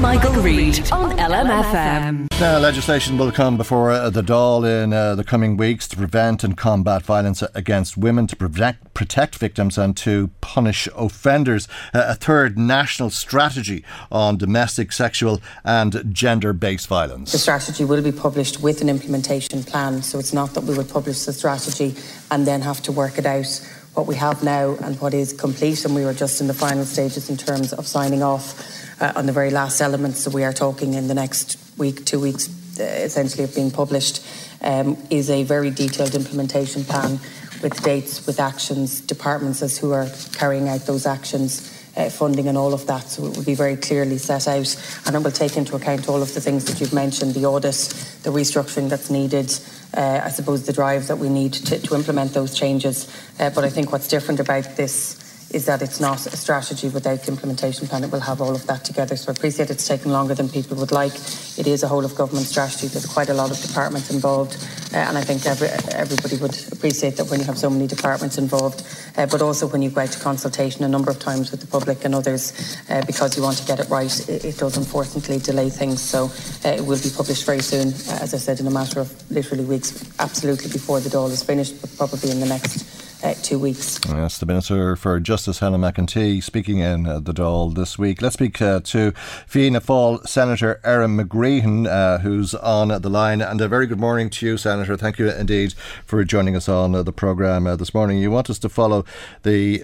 Michael, 0.01 0.33
Reade 0.33 0.91
on 0.91 1.17
LMFM. 1.17 2.27
Now, 2.39 2.59
legislation 2.59 3.17
will 3.17 3.31
come 3.31 3.57
before 3.57 3.89
uh, 3.89 4.11
the 4.11 4.21
Dáil 4.21 4.83
in 4.83 4.93
uh, 4.93 5.15
the 5.15 5.23
coming 5.23 5.57
weeks 5.57 5.87
to 5.87 5.97
prevent 5.97 6.43
and 6.43 6.55
combat 6.55 7.01
violence 7.01 7.41
against 7.55 7.97
women, 7.97 8.27
to 8.27 8.35
protect, 8.35 8.93
protect 8.93 9.35
victims 9.37 9.75
and 9.75 9.97
to 9.97 10.29
punish 10.39 10.87
offenders. 10.95 11.67
Uh, 11.95 12.05
a 12.09 12.15
third 12.15 12.59
national 12.59 13.09
strategy 13.09 13.83
on 14.11 14.37
domestic, 14.37 14.91
sexual 14.91 15.41
and 15.63 16.13
gender 16.13 16.53
based 16.53 16.87
violence. 16.87 17.31
The 17.31 17.39
strategy 17.39 17.83
will 17.83 18.03
be 18.03 18.11
published 18.11 18.61
with 18.61 18.81
an 18.81 18.89
implementation 18.89 19.63
plan, 19.63 20.03
so 20.03 20.19
it's 20.19 20.33
not 20.33 20.53
that 20.53 20.63
we 20.63 20.77
would 20.77 20.89
publish 20.89 21.25
the 21.25 21.33
strategy 21.33 21.95
and 22.29 22.45
then 22.45 22.61
have 22.61 22.83
to 22.83 22.91
work 22.91 23.17
it 23.17 23.25
out 23.25 23.47
what 23.95 24.05
we 24.05 24.15
have 24.15 24.43
now 24.43 24.75
and 24.83 25.01
what 25.01 25.15
is 25.15 25.33
complete, 25.33 25.83
and 25.83 25.95
we 25.95 26.05
were 26.05 26.13
just 26.13 26.39
in 26.39 26.45
the 26.45 26.53
final 26.53 26.85
stages 26.85 27.31
in 27.31 27.37
terms 27.37 27.73
of 27.73 27.87
signing 27.87 28.21
off 28.21 28.76
uh, 28.99 29.13
on 29.15 29.25
the 29.25 29.31
very 29.31 29.49
last 29.49 29.81
elements. 29.81 30.19
So 30.19 30.31
we 30.31 30.43
are 30.43 30.53
talking 30.53 30.93
in 30.93 31.07
the 31.07 31.13
next 31.13 31.57
week, 31.77 32.05
two 32.05 32.19
weeks, 32.19 32.49
uh, 32.79 32.83
essentially 32.83 33.43
of 33.43 33.53
being 33.55 33.71
published, 33.71 34.25
um, 34.61 34.97
is 35.09 35.29
a 35.29 35.43
very 35.43 35.71
detailed 35.71 36.15
implementation 36.15 36.83
plan 36.83 37.19
with 37.61 37.81
dates, 37.83 38.25
with 38.27 38.39
actions, 38.39 39.01
departments 39.01 39.61
as 39.61 39.77
who 39.77 39.91
are 39.91 40.07
carrying 40.33 40.67
out 40.69 40.81
those 40.81 41.05
actions. 41.05 41.73
Uh, 41.97 42.11
funding 42.11 42.47
and 42.47 42.59
all 42.59 42.75
of 42.75 42.85
that, 42.85 43.09
so 43.09 43.25
it 43.25 43.35
will 43.35 43.43
be 43.43 43.55
very 43.55 43.75
clearly 43.75 44.19
set 44.19 44.47
out, 44.47 45.01
and 45.07 45.15
it 45.15 45.19
will 45.23 45.31
take 45.31 45.57
into 45.57 45.75
account 45.75 46.07
all 46.07 46.21
of 46.21 46.31
the 46.35 46.39
things 46.39 46.65
that 46.65 46.79
you've 46.79 46.93
mentioned: 46.93 47.33
the 47.33 47.43
audit, 47.43 47.73
the 48.21 48.29
restructuring 48.29 48.87
that's 48.87 49.09
needed, 49.09 49.51
uh, 49.95 50.21
I 50.23 50.29
suppose 50.29 50.63
the 50.63 50.73
drive 50.73 51.07
that 51.07 51.17
we 51.17 51.27
need 51.27 51.53
to, 51.53 51.79
to 51.79 51.95
implement 51.95 52.35
those 52.35 52.53
changes. 52.53 53.09
Uh, 53.39 53.49
but 53.49 53.63
I 53.63 53.71
think 53.71 53.91
what's 53.91 54.07
different 54.07 54.39
about 54.39 54.75
this 54.75 55.26
is 55.51 55.65
that 55.65 55.81
it's 55.81 55.99
not 55.99 56.25
a 56.25 56.35
strategy 56.35 56.89
without 56.89 57.21
the 57.23 57.31
implementation 57.31 57.87
plan. 57.87 58.03
It 58.03 58.11
will 58.11 58.19
have 58.19 58.41
all 58.41 58.53
of 58.53 58.67
that 58.67 58.83
together. 58.83 59.15
So 59.15 59.31
I 59.31 59.35
appreciate 59.35 59.69
it's 59.69 59.87
taken 59.87 60.11
longer 60.11 60.35
than 60.35 60.49
people 60.49 60.75
would 60.77 60.91
like. 60.91 61.13
It 61.57 61.67
is 61.67 61.83
a 61.83 61.87
whole 61.87 62.03
of 62.03 62.15
government 62.15 62.47
strategy. 62.47 62.87
There's 62.87 63.05
quite 63.05 63.29
a 63.29 63.33
lot 63.33 63.51
of 63.51 63.59
departments 63.61 64.11
involved, 64.11 64.57
uh, 64.93 64.97
and 64.97 65.17
I 65.17 65.21
think 65.21 65.45
every, 65.45 65.69
everybody 65.95 66.37
would 66.37 66.55
appreciate 66.71 67.15
that 67.17 67.29
when 67.29 67.39
you 67.39 67.45
have 67.45 67.57
so 67.57 67.69
many 67.69 67.87
departments 67.87 68.37
involved, 68.37 68.85
uh, 69.15 69.25
but 69.25 69.41
also 69.41 69.67
when 69.67 69.81
you 69.81 69.89
go 69.89 70.01
out 70.01 70.11
to 70.11 70.19
consultation 70.19 70.83
a 70.83 70.87
number 70.87 71.09
of 71.09 71.19
times 71.19 71.51
with 71.51 71.61
the 71.61 71.67
public 71.67 72.03
and 72.03 72.13
others, 72.13 72.77
uh, 72.89 73.03
because 73.05 73.37
you 73.37 73.43
want 73.43 73.57
to 73.57 73.65
get 73.65 73.79
it 73.79 73.89
right, 73.89 74.29
it, 74.29 74.43
it 74.43 74.57
does 74.57 74.75
unfortunately 74.75 75.39
delay 75.39 75.69
things. 75.69 76.01
So 76.01 76.25
uh, 76.65 76.75
it 76.75 76.85
will 76.85 77.01
be 77.01 77.09
published 77.09 77.45
very 77.45 77.61
soon, 77.61 77.87
uh, 77.87 78.19
as 78.21 78.33
I 78.33 78.37
said, 78.37 78.59
in 78.59 78.67
a 78.67 78.71
matter 78.71 78.99
of 78.99 79.31
literally 79.31 79.63
weeks, 79.63 80.03
absolutely 80.19 80.69
before 80.71 80.99
the 80.99 81.09
Dáil 81.09 81.31
is 81.31 81.41
finished, 81.41 81.79
but 81.81 81.95
probably 81.95 82.31
in 82.31 82.39
the 82.41 82.47
next 82.47 83.06
uh, 83.23 83.33
two 83.41 83.59
weeks. 83.59 83.99
Yes, 84.07 84.37
the 84.37 84.45
Minister 84.45 84.95
for 84.95 85.19
Justice, 85.19 85.59
Helen 85.59 85.81
McEntee, 85.81 86.43
speaking 86.43 86.79
in 86.79 87.07
uh, 87.07 87.19
the 87.19 87.33
Dáil 87.33 87.73
this 87.73 87.97
week. 87.97 88.21
Let's 88.21 88.35
speak 88.35 88.61
uh, 88.61 88.81
to 88.81 89.11
Fianna 89.45 89.81
Fáil 89.81 90.25
Senator 90.27 90.79
Erin 90.83 91.17
McGreehan, 91.17 91.87
uh, 91.87 92.19
who's 92.19 92.53
on 92.55 92.89
the 93.01 93.09
line. 93.09 93.41
And 93.41 93.59
a 93.61 93.67
very 93.67 93.87
good 93.87 93.99
morning 93.99 94.29
to 94.31 94.45
you, 94.45 94.57
Senator. 94.57 94.97
Thank 94.97 95.19
you 95.19 95.29
indeed 95.29 95.73
for 96.05 96.23
joining 96.23 96.55
us 96.55 96.69
on 96.69 96.95
uh, 96.95 97.03
the 97.03 97.11
programme 97.11 97.67
uh, 97.67 97.75
this 97.75 97.93
morning. 97.93 98.19
You 98.19 98.31
want 98.31 98.49
us 98.49 98.59
to 98.59 98.69
follow 98.69 99.05
the 99.43 99.83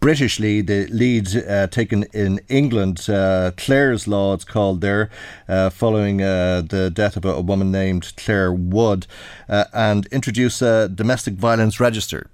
British 0.00 0.40
lead, 0.40 0.66
the 0.66 0.86
lead 0.86 1.28
uh, 1.36 1.66
taken 1.66 2.04
in 2.14 2.40
England, 2.48 3.06
uh, 3.10 3.50
Clare's 3.58 4.08
Law, 4.08 4.32
it's 4.32 4.44
called 4.44 4.80
there, 4.80 5.10
uh, 5.46 5.68
following 5.68 6.16
the 6.16 6.90
death 6.94 7.18
of 7.18 7.26
a, 7.26 7.38
woman 7.42 7.70
named 7.70 8.14
Clare 8.16 8.50
Wood, 8.50 9.06
and 9.48 10.06
introduce 10.06 10.62
a 10.62 10.88
domestic 10.88 11.34
violence 11.34 11.78
register. 11.78 12.30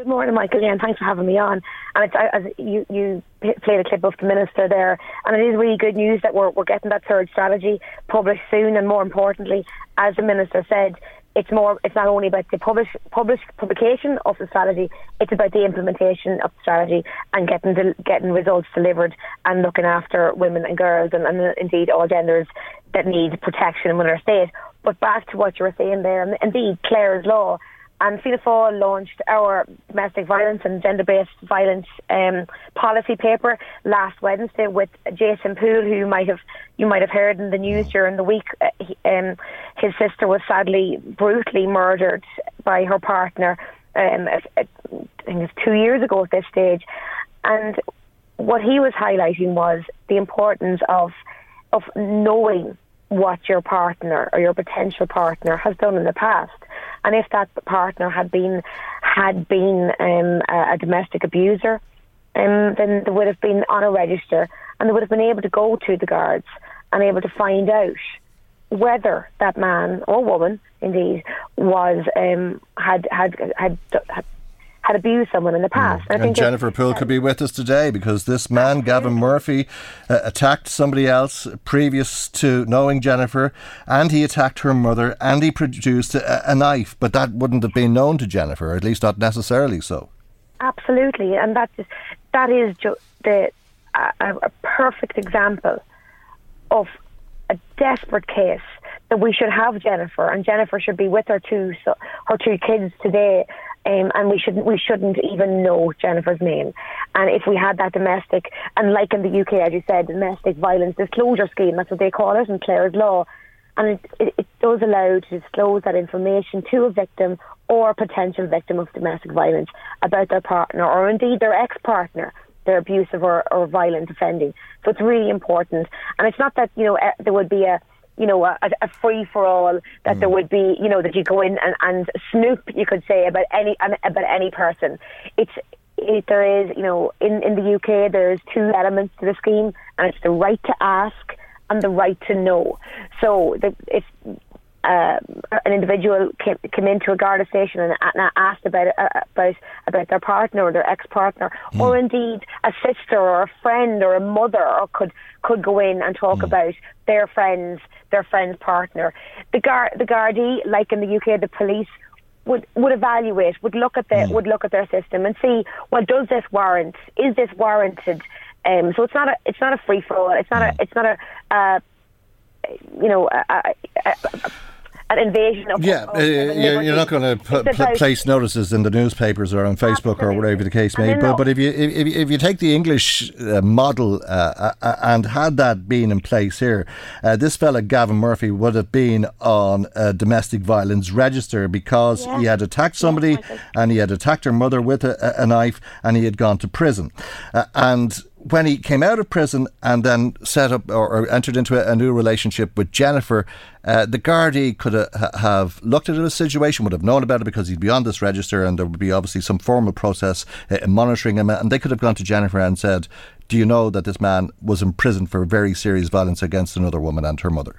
Good 0.00 0.08
morning, 0.08 0.34
Michael. 0.34 0.62
Yeah, 0.62 0.72
and 0.72 0.80
thanks 0.80 0.98
for 0.98 1.04
having 1.04 1.26
me 1.26 1.36
on. 1.36 1.60
And 1.94 2.04
it's, 2.04 2.14
as 2.32 2.42
you, 2.56 2.86
you 2.88 3.22
played 3.62 3.80
a 3.80 3.84
clip 3.84 4.02
of 4.02 4.14
the 4.18 4.26
minister 4.26 4.66
there, 4.66 4.98
and 5.26 5.36
it 5.36 5.44
is 5.44 5.54
really 5.58 5.76
good 5.76 5.94
news 5.94 6.20
that 6.22 6.32
we're, 6.32 6.48
we're 6.48 6.64
getting 6.64 6.88
that 6.88 7.04
third 7.06 7.28
strategy 7.30 7.82
published 8.08 8.40
soon. 8.50 8.78
And 8.78 8.88
more 8.88 9.02
importantly, 9.02 9.66
as 9.98 10.16
the 10.16 10.22
minister 10.22 10.64
said, 10.70 10.94
it's 11.36 11.50
more. 11.52 11.78
It's 11.84 11.94
not 11.94 12.06
only 12.06 12.28
about 12.28 12.46
the 12.50 12.56
publish, 12.56 12.88
publish 13.10 13.40
publication 13.58 14.18
of 14.24 14.38
the 14.38 14.46
strategy; 14.46 14.88
it's 15.20 15.32
about 15.32 15.52
the 15.52 15.66
implementation 15.66 16.40
of 16.40 16.50
the 16.50 16.62
strategy 16.62 17.04
and 17.34 17.46
getting 17.46 17.74
the, 17.74 17.94
getting 18.02 18.32
results 18.32 18.68
delivered 18.74 19.14
and 19.44 19.60
looking 19.60 19.84
after 19.84 20.32
women 20.32 20.64
and 20.64 20.78
girls 20.78 21.10
and, 21.12 21.26
and 21.26 21.54
indeed 21.58 21.90
all 21.90 22.08
genders 22.08 22.46
that 22.94 23.06
need 23.06 23.38
protection 23.42 23.90
in 23.90 24.00
our 24.00 24.18
state. 24.20 24.48
But 24.82 24.98
back 24.98 25.30
to 25.32 25.36
what 25.36 25.58
you 25.58 25.66
were 25.66 25.74
saying 25.76 26.04
there, 26.04 26.22
and 26.22 26.38
indeed, 26.40 26.78
Clare's 26.86 27.26
law 27.26 27.58
and 28.00 28.20
Fianna 28.22 28.38
Fáil 28.38 28.78
launched 28.80 29.20
our 29.28 29.66
domestic 29.88 30.26
violence 30.26 30.62
and 30.64 30.82
gender-based 30.82 31.30
violence 31.42 31.86
um, 32.08 32.46
policy 32.74 33.14
paper 33.14 33.58
last 33.84 34.20
Wednesday 34.22 34.66
with 34.66 34.88
Jason 35.14 35.54
Poole, 35.54 35.82
who 35.82 35.94
you 35.94 36.06
might 36.06 36.28
have 36.28 36.40
you 36.78 36.86
might 36.86 37.02
have 37.02 37.10
heard 37.10 37.38
in 37.38 37.50
the 37.50 37.58
news 37.58 37.86
during 37.88 38.16
the 38.16 38.24
week. 38.24 38.46
Uh, 38.60 38.70
he, 38.80 38.96
um, 39.04 39.36
his 39.76 39.92
sister 39.98 40.26
was 40.26 40.40
sadly 40.48 40.98
brutally 41.04 41.66
murdered 41.66 42.24
by 42.64 42.84
her 42.84 42.98
partner. 42.98 43.58
Um, 43.94 44.28
I 44.56 44.66
think 45.24 45.40
it's 45.42 45.52
two 45.62 45.74
years 45.74 46.02
ago 46.02 46.24
at 46.24 46.30
this 46.30 46.44
stage, 46.50 46.82
and 47.44 47.78
what 48.36 48.62
he 48.62 48.80
was 48.80 48.94
highlighting 48.94 49.52
was 49.52 49.82
the 50.08 50.16
importance 50.16 50.80
of 50.88 51.12
of 51.72 51.82
knowing 51.94 52.76
what 53.10 53.48
your 53.48 53.60
partner 53.60 54.30
or 54.32 54.38
your 54.38 54.54
potential 54.54 55.06
partner 55.06 55.56
has 55.56 55.76
done 55.76 55.96
in 55.96 56.04
the 56.04 56.12
past. 56.12 56.52
And 57.04 57.14
if 57.14 57.26
that 57.32 57.48
partner 57.64 58.08
had 58.08 58.30
been 58.30 58.62
had 59.02 59.48
been 59.48 59.90
um, 59.98 60.42
a, 60.48 60.74
a, 60.74 60.78
domestic 60.78 61.24
abuser, 61.24 61.80
um, 62.36 62.74
then 62.78 63.02
they 63.04 63.10
would 63.10 63.26
have 63.26 63.40
been 63.40 63.64
on 63.68 63.82
a 63.82 63.90
register 63.90 64.48
and 64.78 64.88
they 64.88 64.92
would 64.92 65.02
have 65.02 65.10
been 65.10 65.20
able 65.20 65.42
to 65.42 65.48
go 65.48 65.76
to 65.86 65.96
the 65.96 66.06
guards 66.06 66.46
and 66.92 67.02
able 67.02 67.20
to 67.20 67.28
find 67.28 67.68
out 67.68 67.96
whether 68.68 69.28
that 69.40 69.56
man 69.56 70.04
or 70.06 70.24
woman, 70.24 70.60
indeed, 70.80 71.24
was 71.56 72.04
um, 72.14 72.60
had, 72.78 73.08
had 73.10 73.52
had 73.56 73.76
had 74.08 74.24
had 74.90 74.96
abused 74.96 75.30
someone 75.30 75.54
in 75.54 75.62
the 75.62 75.68
past. 75.68 76.02
Mm. 76.08 76.14
And, 76.14 76.24
and 76.24 76.36
Jennifer 76.36 76.70
Poole 76.72 76.94
could 76.94 77.06
be 77.06 77.20
with 77.20 77.40
us 77.40 77.52
today 77.52 77.92
because 77.92 78.24
this 78.24 78.50
man, 78.50 78.80
Gavin 78.80 79.12
Murphy, 79.12 79.68
uh, 80.08 80.18
attacked 80.24 80.66
somebody 80.66 81.06
else 81.06 81.46
previous 81.64 82.28
to 82.28 82.64
knowing 82.66 83.00
Jennifer, 83.00 83.52
and 83.86 84.10
he 84.10 84.24
attacked 84.24 84.60
her 84.60 84.74
mother, 84.74 85.16
and 85.20 85.44
he 85.44 85.52
produced 85.52 86.16
a, 86.16 86.50
a 86.50 86.56
knife, 86.56 86.96
but 86.98 87.12
that 87.12 87.30
wouldn't 87.30 87.62
have 87.62 87.72
been 87.72 87.92
known 87.92 88.18
to 88.18 88.26
Jennifer, 88.26 88.74
at 88.74 88.82
least 88.82 89.04
not 89.04 89.16
necessarily 89.16 89.80
so. 89.80 90.08
Absolutely, 90.60 91.36
and 91.36 91.54
that 91.54 91.70
is 91.78 91.86
that 92.32 92.50
is 92.50 92.76
ju- 92.76 92.96
the 93.22 93.50
a, 93.94 94.12
a 94.20 94.50
perfect 94.62 95.16
example 95.18 95.82
of 96.72 96.88
a 97.48 97.56
desperate 97.76 98.26
case 98.26 98.60
that 99.08 99.20
we 99.20 99.32
should 99.32 99.50
have 99.50 99.78
Jennifer, 99.80 100.28
and 100.28 100.44
Jennifer 100.44 100.80
should 100.80 100.96
be 100.96 101.08
with 101.08 101.26
her 101.28 101.40
two 101.40 101.74
so, 101.84 101.94
her 102.26 102.36
two 102.36 102.58
kids 102.58 102.92
today 103.02 103.46
um, 103.86 104.10
and 104.14 104.28
we 104.28 104.38
shouldn't 104.38 104.66
we 104.66 104.78
shouldn't 104.78 105.18
even 105.32 105.62
know 105.62 105.92
Jennifer's 106.00 106.40
name. 106.40 106.72
And 107.14 107.30
if 107.30 107.42
we 107.46 107.56
had 107.56 107.78
that 107.78 107.92
domestic, 107.92 108.52
and 108.76 108.92
like 108.92 109.12
in 109.12 109.22
the 109.22 109.40
UK, 109.40 109.54
as 109.66 109.72
you 109.72 109.82
said, 109.86 110.06
domestic 110.06 110.56
violence 110.56 110.96
disclosure 110.96 111.48
scheme, 111.50 111.76
that's 111.76 111.90
what 111.90 112.00
they 112.00 112.10
call 112.10 112.40
it 112.40 112.48
in 112.48 112.58
Clare's 112.58 112.94
law, 112.94 113.24
and 113.76 113.98
it, 113.98 114.10
it, 114.18 114.34
it 114.38 114.46
does 114.60 114.80
allow 114.82 115.20
to 115.20 115.40
disclose 115.40 115.82
that 115.84 115.94
information 115.94 116.62
to 116.70 116.84
a 116.84 116.90
victim 116.90 117.38
or 117.68 117.94
potential 117.94 118.46
victim 118.46 118.78
of 118.78 118.92
domestic 118.92 119.32
violence 119.32 119.70
about 120.02 120.28
their 120.28 120.40
partner 120.40 120.84
or 120.84 121.08
indeed 121.08 121.40
their 121.40 121.54
ex-partner 121.54 122.32
their 122.66 122.78
abusive 122.78 123.22
or, 123.22 123.42
or 123.52 123.66
violent 123.66 124.10
offending. 124.10 124.52
So 124.84 124.90
it's 124.90 125.00
really 125.00 125.30
important. 125.30 125.88
And 126.18 126.28
it's 126.28 126.38
not 126.38 126.54
that, 126.56 126.70
you 126.76 126.84
know, 126.84 126.98
there 127.18 127.32
would 127.32 127.48
be 127.48 127.64
a 127.64 127.80
you 128.20 128.26
know, 128.26 128.44
a, 128.44 128.58
a 128.82 128.88
free 129.00 129.26
for 129.32 129.46
all 129.46 129.80
that 130.04 130.16
mm. 130.16 130.20
there 130.20 130.28
would 130.28 130.50
be, 130.50 130.76
you 130.78 130.90
know, 130.90 131.00
that 131.00 131.14
you 131.14 131.24
go 131.24 131.40
in 131.40 131.56
and, 131.64 131.74
and 131.80 132.10
snoop, 132.30 132.62
you 132.74 132.84
could 132.84 133.02
say, 133.08 133.26
about 133.26 133.46
any 133.50 133.76
about 133.80 134.24
any 134.28 134.50
person. 134.50 134.98
It's 135.38 135.50
it, 135.96 136.26
there 136.28 136.62
is, 136.62 136.76
you 136.76 136.82
know, 136.82 137.12
in 137.22 137.42
in 137.42 137.54
the 137.54 137.74
UK 137.76 138.12
there's 138.12 138.38
two 138.52 138.70
elements 138.76 139.14
to 139.20 139.26
the 139.26 139.34
scheme, 139.38 139.72
and 139.96 140.08
it's 140.08 140.22
the 140.22 140.30
right 140.30 140.62
to 140.64 140.74
ask 140.80 141.34
and 141.70 141.80
the 141.80 141.88
right 141.88 142.18
to 142.26 142.34
know. 142.34 142.78
So 143.22 143.56
the, 143.58 143.74
if 143.88 144.04
uh, 144.82 145.18
an 145.64 145.72
individual 145.72 146.30
came, 146.42 146.56
came 146.72 146.86
into 146.86 147.12
a 147.12 147.16
Garda 147.16 147.46
station 147.46 147.80
and, 147.80 147.94
and 148.00 148.30
asked 148.36 148.64
about 148.64 148.88
uh, 148.98 149.08
about 149.34 149.54
about 149.86 150.08
their 150.08 150.20
partner 150.20 150.64
or 150.64 150.72
their 150.72 150.88
ex 150.88 151.06
partner, 151.06 151.50
mm. 151.72 151.80
or 151.80 151.96
indeed 151.96 152.40
a 152.64 152.72
sister 152.84 153.18
or 153.18 153.42
a 153.42 153.50
friend 153.62 154.02
or 154.02 154.14
a 154.14 154.20
mother, 154.20 154.66
or 154.66 154.88
could 154.92 155.12
could 155.42 155.62
go 155.62 155.78
in 155.78 156.02
and 156.02 156.16
talk 156.16 156.38
mm. 156.38 156.44
about 156.44 156.74
their 157.06 157.26
friends 157.26 157.80
their 158.10 158.24
friend's 158.24 158.58
partner. 158.58 159.12
The 159.52 159.60
guard 159.60 159.92
the 159.96 160.04
Gardaí, 160.04 160.66
like 160.66 160.92
in 160.92 161.00
the 161.00 161.16
UK, 161.16 161.40
the 161.40 161.48
police 161.48 161.88
would 162.44 162.66
would 162.74 162.92
evaluate, 162.92 163.62
would 163.62 163.74
look 163.74 163.96
at 163.96 164.08
the 164.08 164.16
mm. 164.16 164.30
would 164.32 164.46
look 164.46 164.64
at 164.64 164.70
their 164.70 164.88
system 164.88 165.26
and 165.26 165.36
see, 165.42 165.64
well, 165.90 166.04
does 166.04 166.28
this 166.28 166.44
warrant? 166.50 166.96
Is 167.16 167.36
this 167.36 167.50
warranted? 167.56 168.22
Um, 168.64 168.92
so 168.94 169.04
it's 169.04 169.14
not 169.14 169.28
a 169.28 169.36
it's 169.46 169.60
not 169.60 169.72
a 169.72 169.78
free 169.78 170.00
for 170.00 170.16
all. 170.16 170.30
It's 170.32 170.50
not 170.50 170.62
a 170.62 170.74
it's 170.80 170.94
not 170.94 171.06
a 171.06 171.18
uh, 171.50 171.80
you 173.00 173.08
know 173.08 173.28
a, 173.28 173.44
a, 173.48 173.74
a, 174.06 174.50
an 175.10 175.18
invasion 175.18 175.70
of. 175.70 175.84
Yeah, 175.84 176.04
of, 176.04 176.08
of 176.10 176.16
uh, 176.16 176.22
you're, 176.22 176.82
you're, 176.82 176.96
not 176.96 177.08
going 177.08 177.22
to 177.22 177.44
put, 177.44 177.66
pl- 177.66 177.96
place 177.96 178.24
notices 178.24 178.72
in 178.72 178.84
the 178.84 178.90
newspapers 178.90 179.52
or 179.52 179.66
on 179.66 179.76
Facebook 179.76 180.16
Absolutely. 180.18 180.24
or 180.24 180.32
whatever 180.34 180.64
the 180.64 180.70
case 180.70 180.96
may 180.96 181.14
be. 181.14 181.20
But, 181.20 181.36
but 181.36 181.48
if 181.48 181.58
you 181.58 181.70
if, 181.70 182.06
if 182.06 182.30
you 182.30 182.38
take 182.38 182.58
the 182.58 182.74
English 182.74 183.32
uh, 183.40 183.60
model 183.60 184.22
uh, 184.26 184.72
uh, 184.80 184.96
and 185.02 185.26
had 185.26 185.56
that 185.56 185.88
been 185.88 186.12
in 186.12 186.20
place 186.20 186.60
here, 186.60 186.86
uh, 187.22 187.36
this 187.36 187.56
fella 187.56 187.82
Gavin 187.82 188.16
Murphy 188.16 188.50
would 188.50 188.74
have 188.76 188.92
been 188.92 189.26
on 189.40 189.86
a 189.96 190.12
domestic 190.12 190.62
violence 190.62 191.10
register 191.10 191.66
because 191.66 192.24
yeah. 192.24 192.38
he 192.38 192.44
had 192.44 192.62
attacked 192.62 192.96
somebody 192.96 193.32
yeah, 193.32 193.58
and 193.74 193.90
he 193.90 193.98
had 193.98 194.10
attacked 194.10 194.44
her 194.44 194.52
mother 194.52 194.80
with 194.80 195.02
a, 195.02 195.34
a 195.36 195.46
knife 195.46 195.80
and 196.04 196.16
he 196.16 196.24
had 196.24 196.36
gone 196.36 196.58
to 196.58 196.68
prison. 196.68 197.10
Uh, 197.52 197.64
and 197.74 198.22
when 198.42 198.64
he 198.64 198.78
came 198.78 199.02
out 199.02 199.18
of 199.18 199.28
prison 199.28 199.68
and 199.82 200.02
then 200.02 200.34
set 200.42 200.72
up 200.72 200.90
or, 200.90 201.08
or 201.08 201.30
entered 201.30 201.56
into 201.56 201.78
a, 201.78 201.92
a, 201.92 201.94
new 201.94 202.12
relationship 202.12 202.76
with 202.76 202.90
Jennifer, 202.90 203.44
uh, 203.84 204.06
the 204.06 204.18
Gardaí 204.18 204.76
could 204.76 204.94
ha- 204.94 205.38
have 205.38 205.80
looked 205.82 206.08
at 206.08 206.16
the 206.16 206.30
situation, 206.30 206.84
would 206.84 206.92
have 206.92 207.02
known 207.02 207.22
about 207.22 207.42
it 207.42 207.44
because 207.44 207.68
he'd 207.68 207.80
be 207.80 207.90
on 207.90 208.04
this 208.04 208.22
register, 208.22 208.64
and 208.64 208.78
there 208.78 208.86
would 208.86 208.98
be 208.98 209.12
obviously 209.12 209.42
some 209.42 209.58
formal 209.58 209.92
process 209.92 210.46
uh, 210.70 210.78
in 210.82 210.90
monitoring 210.90 211.36
him. 211.36 211.50
And 211.50 211.70
they 211.70 211.78
could 211.78 211.90
have 211.90 212.00
gone 212.00 212.14
to 212.14 212.24
Jennifer 212.24 212.58
and 212.58 212.78
said, 212.78 213.08
"Do 213.48 213.58
you 213.58 213.66
know 213.66 213.90
that 213.90 214.04
this 214.04 214.20
man 214.20 214.50
was 214.62 214.80
in 214.80 214.94
prison 214.94 215.26
for 215.26 215.44
very 215.44 215.74
serious 215.74 216.08
violence 216.08 216.42
against 216.42 216.76
another 216.76 217.00
woman 217.00 217.26
and 217.26 217.38
her 217.40 217.50
mother?" 217.50 217.76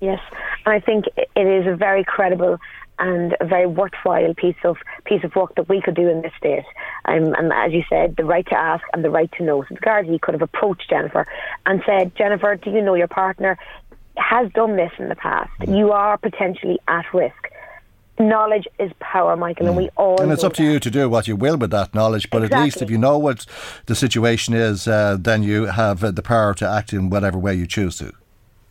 Yes, 0.00 0.20
and 0.64 0.74
I 0.74 0.80
think 0.80 1.04
it 1.16 1.46
is 1.46 1.66
a 1.66 1.76
very 1.76 2.04
credible 2.04 2.58
and 2.98 3.36
a 3.40 3.44
very 3.46 3.66
worthwhile 3.66 4.34
piece 4.34 4.56
of 4.64 4.76
piece 5.04 5.24
of 5.24 5.34
work 5.36 5.54
that 5.56 5.68
we 5.68 5.80
could 5.80 5.94
do 5.94 6.08
in 6.08 6.22
this 6.22 6.32
state. 6.36 6.64
Um, 7.04 7.34
and 7.34 7.52
as 7.52 7.72
you 7.72 7.82
said, 7.88 8.16
the 8.16 8.24
right 8.24 8.46
to 8.46 8.58
ask 8.58 8.84
and 8.92 9.04
the 9.04 9.10
right 9.10 9.30
to 9.38 9.44
know. 9.44 9.62
So 9.68 9.74
the 9.74 9.80
Gardaí 9.80 10.20
could 10.20 10.34
have 10.34 10.42
approached 10.42 10.88
Jennifer 10.90 11.26
and 11.66 11.82
said, 11.86 12.14
Jennifer, 12.16 12.56
do 12.56 12.70
you 12.70 12.82
know 12.82 12.94
your 12.94 13.08
partner 13.08 13.58
has 14.16 14.50
done 14.52 14.76
this 14.76 14.92
in 14.98 15.08
the 15.08 15.16
past? 15.16 15.50
You 15.66 15.92
are 15.92 16.18
potentially 16.18 16.78
at 16.88 17.06
risk. 17.14 17.48
knowledge 18.20 18.66
is 18.78 18.90
power, 19.00 19.36
Michael, 19.36 19.66
mm. 19.66 19.68
and 19.68 19.76
we 19.76 19.88
all. 19.96 20.20
And 20.20 20.32
it's 20.32 20.44
up 20.44 20.54
to 20.54 20.64
you 20.64 20.78
to 20.80 20.90
do 20.90 21.08
what 21.08 21.28
you 21.28 21.36
will 21.36 21.56
with 21.56 21.70
that 21.70 21.94
knowledge. 21.94 22.30
But 22.30 22.42
exactly. 22.42 22.58
at 22.58 22.64
least 22.64 22.82
if 22.82 22.90
you 22.90 22.98
know 22.98 23.18
what 23.18 23.46
the 23.86 23.94
situation 23.94 24.54
is, 24.54 24.88
uh, 24.88 25.16
then 25.18 25.42
you 25.42 25.66
have 25.66 26.02
uh, 26.02 26.10
the 26.10 26.22
power 26.22 26.54
to 26.54 26.68
act 26.68 26.92
in 26.92 27.10
whatever 27.10 27.38
way 27.38 27.54
you 27.54 27.66
choose 27.66 27.98
to. 27.98 28.12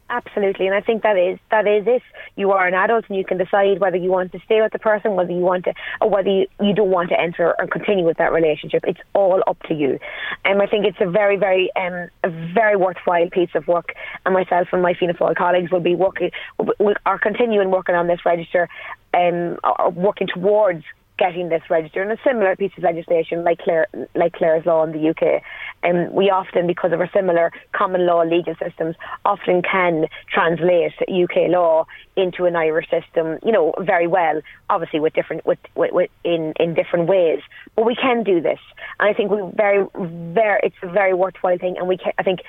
Absolutely, 0.10 0.68
and 0.68 0.76
I 0.76 0.80
think 0.80 1.04
that 1.04 1.18
is 1.18 1.38
that 1.52 1.68
is 1.68 1.86
it. 1.86 2.02
You 2.38 2.52
are 2.52 2.66
an 2.66 2.74
adult, 2.74 3.06
and 3.10 3.18
you 3.18 3.26
can 3.26 3.38
decide 3.38 3.80
whether 3.80 3.98
you 3.98 4.10
want 4.10 4.32
to 4.32 4.40
stay 4.46 4.62
with 4.62 4.72
the 4.72 4.80
person, 4.80 5.16
whether 5.16 5.32
you 5.34 5.40
want 5.42 5.66
to, 5.66 5.74
or 6.00 6.10
whether 6.10 6.30
you, 6.30 6.48
you 6.62 6.74
don't 6.74 6.92
want 6.92 7.10
to 7.10 7.20
enter 7.20 7.54
or 7.60 7.68
continue 7.68 8.06
with 8.06 8.16
that 8.18 8.32
relationship. 8.32 8.86
It's 8.88 9.02
all 9.14 9.44
up 9.48 9.62
to 9.64 9.74
you. 9.74 10.00
And 10.46 10.62
I 10.62 10.66
think 10.66 10.86
it's 10.86 11.02
a 11.02 11.10
very, 11.10 11.36
very, 11.36 11.70
um, 11.76 12.10
a 12.24 12.30
very 12.54 12.78
worthwhile 12.78 13.30
piece 13.30 13.50
of 13.54 13.68
work. 13.68 13.96
And 14.26 14.34
myself 14.34 14.70
and 14.72 14.82
my 14.82 14.94
Fianna 14.94 15.14
Fáil 15.14 15.36
colleagues 15.36 15.72
will 15.72 15.82
be 15.82 15.96
working, 15.96 16.32
will, 16.58 16.96
are 17.06 17.20
continuing 17.20 17.70
working 17.70 17.96
on 17.96 18.08
this 18.08 18.26
register, 18.26 18.70
um, 19.14 19.58
are 19.66 19.90
working 19.90 20.28
towards 20.28 20.86
getting 21.18 21.50
this 21.50 21.64
register 21.70 22.02
and 22.02 22.12
a 22.12 22.18
similar 22.24 22.56
piece 22.56 22.72
of 22.78 22.84
legislation 22.84 23.44
like 23.44 23.60
Clare, 23.60 23.88
like 24.16 24.34
Clare's 24.34 24.66
law 24.66 24.84
in 24.84 24.92
the 24.92 25.10
UK. 25.10 25.42
Um, 25.88 26.14
we 26.14 26.30
often, 26.30 26.68
because 26.68 26.92
of 26.92 27.00
our 27.00 27.10
similar 27.14 27.52
common 27.72 28.06
law 28.06 28.24
legal 28.24 28.56
systems, 28.56 28.96
often 29.24 29.62
can 29.62 30.08
translate 30.32 30.94
UK 31.02 31.50
law 31.50 31.86
into 32.16 32.46
an 32.46 32.56
Irish 32.56 32.90
system, 32.90 33.38
you 33.44 33.52
know, 33.52 33.74
very 33.80 34.08
well, 34.08 34.42
obviously 34.70 35.00
with 35.00 35.14
different, 35.14 35.46
with, 35.46 35.60
with, 35.76 35.94
with 35.94 36.10
in, 36.24 36.54
in 36.60 36.74
different 36.74 37.08
ways. 37.08 37.40
But 37.76 37.86
we 37.86 37.96
can 37.96 38.24
do 38.24 38.42
this. 38.42 38.60
And 39.00 39.10
I 39.10 39.14
think 39.14 39.32
we 39.32 39.40
very, 39.54 39.86
very, 39.96 40.60
it's 40.64 40.76
a 40.82 40.88
very 40.88 41.14
worthwhile 41.14 41.58
thing. 41.58 41.78
And 41.78 41.88
we 41.88 41.98
can, 41.98 42.12
I 42.18 42.24
think 42.24 42.40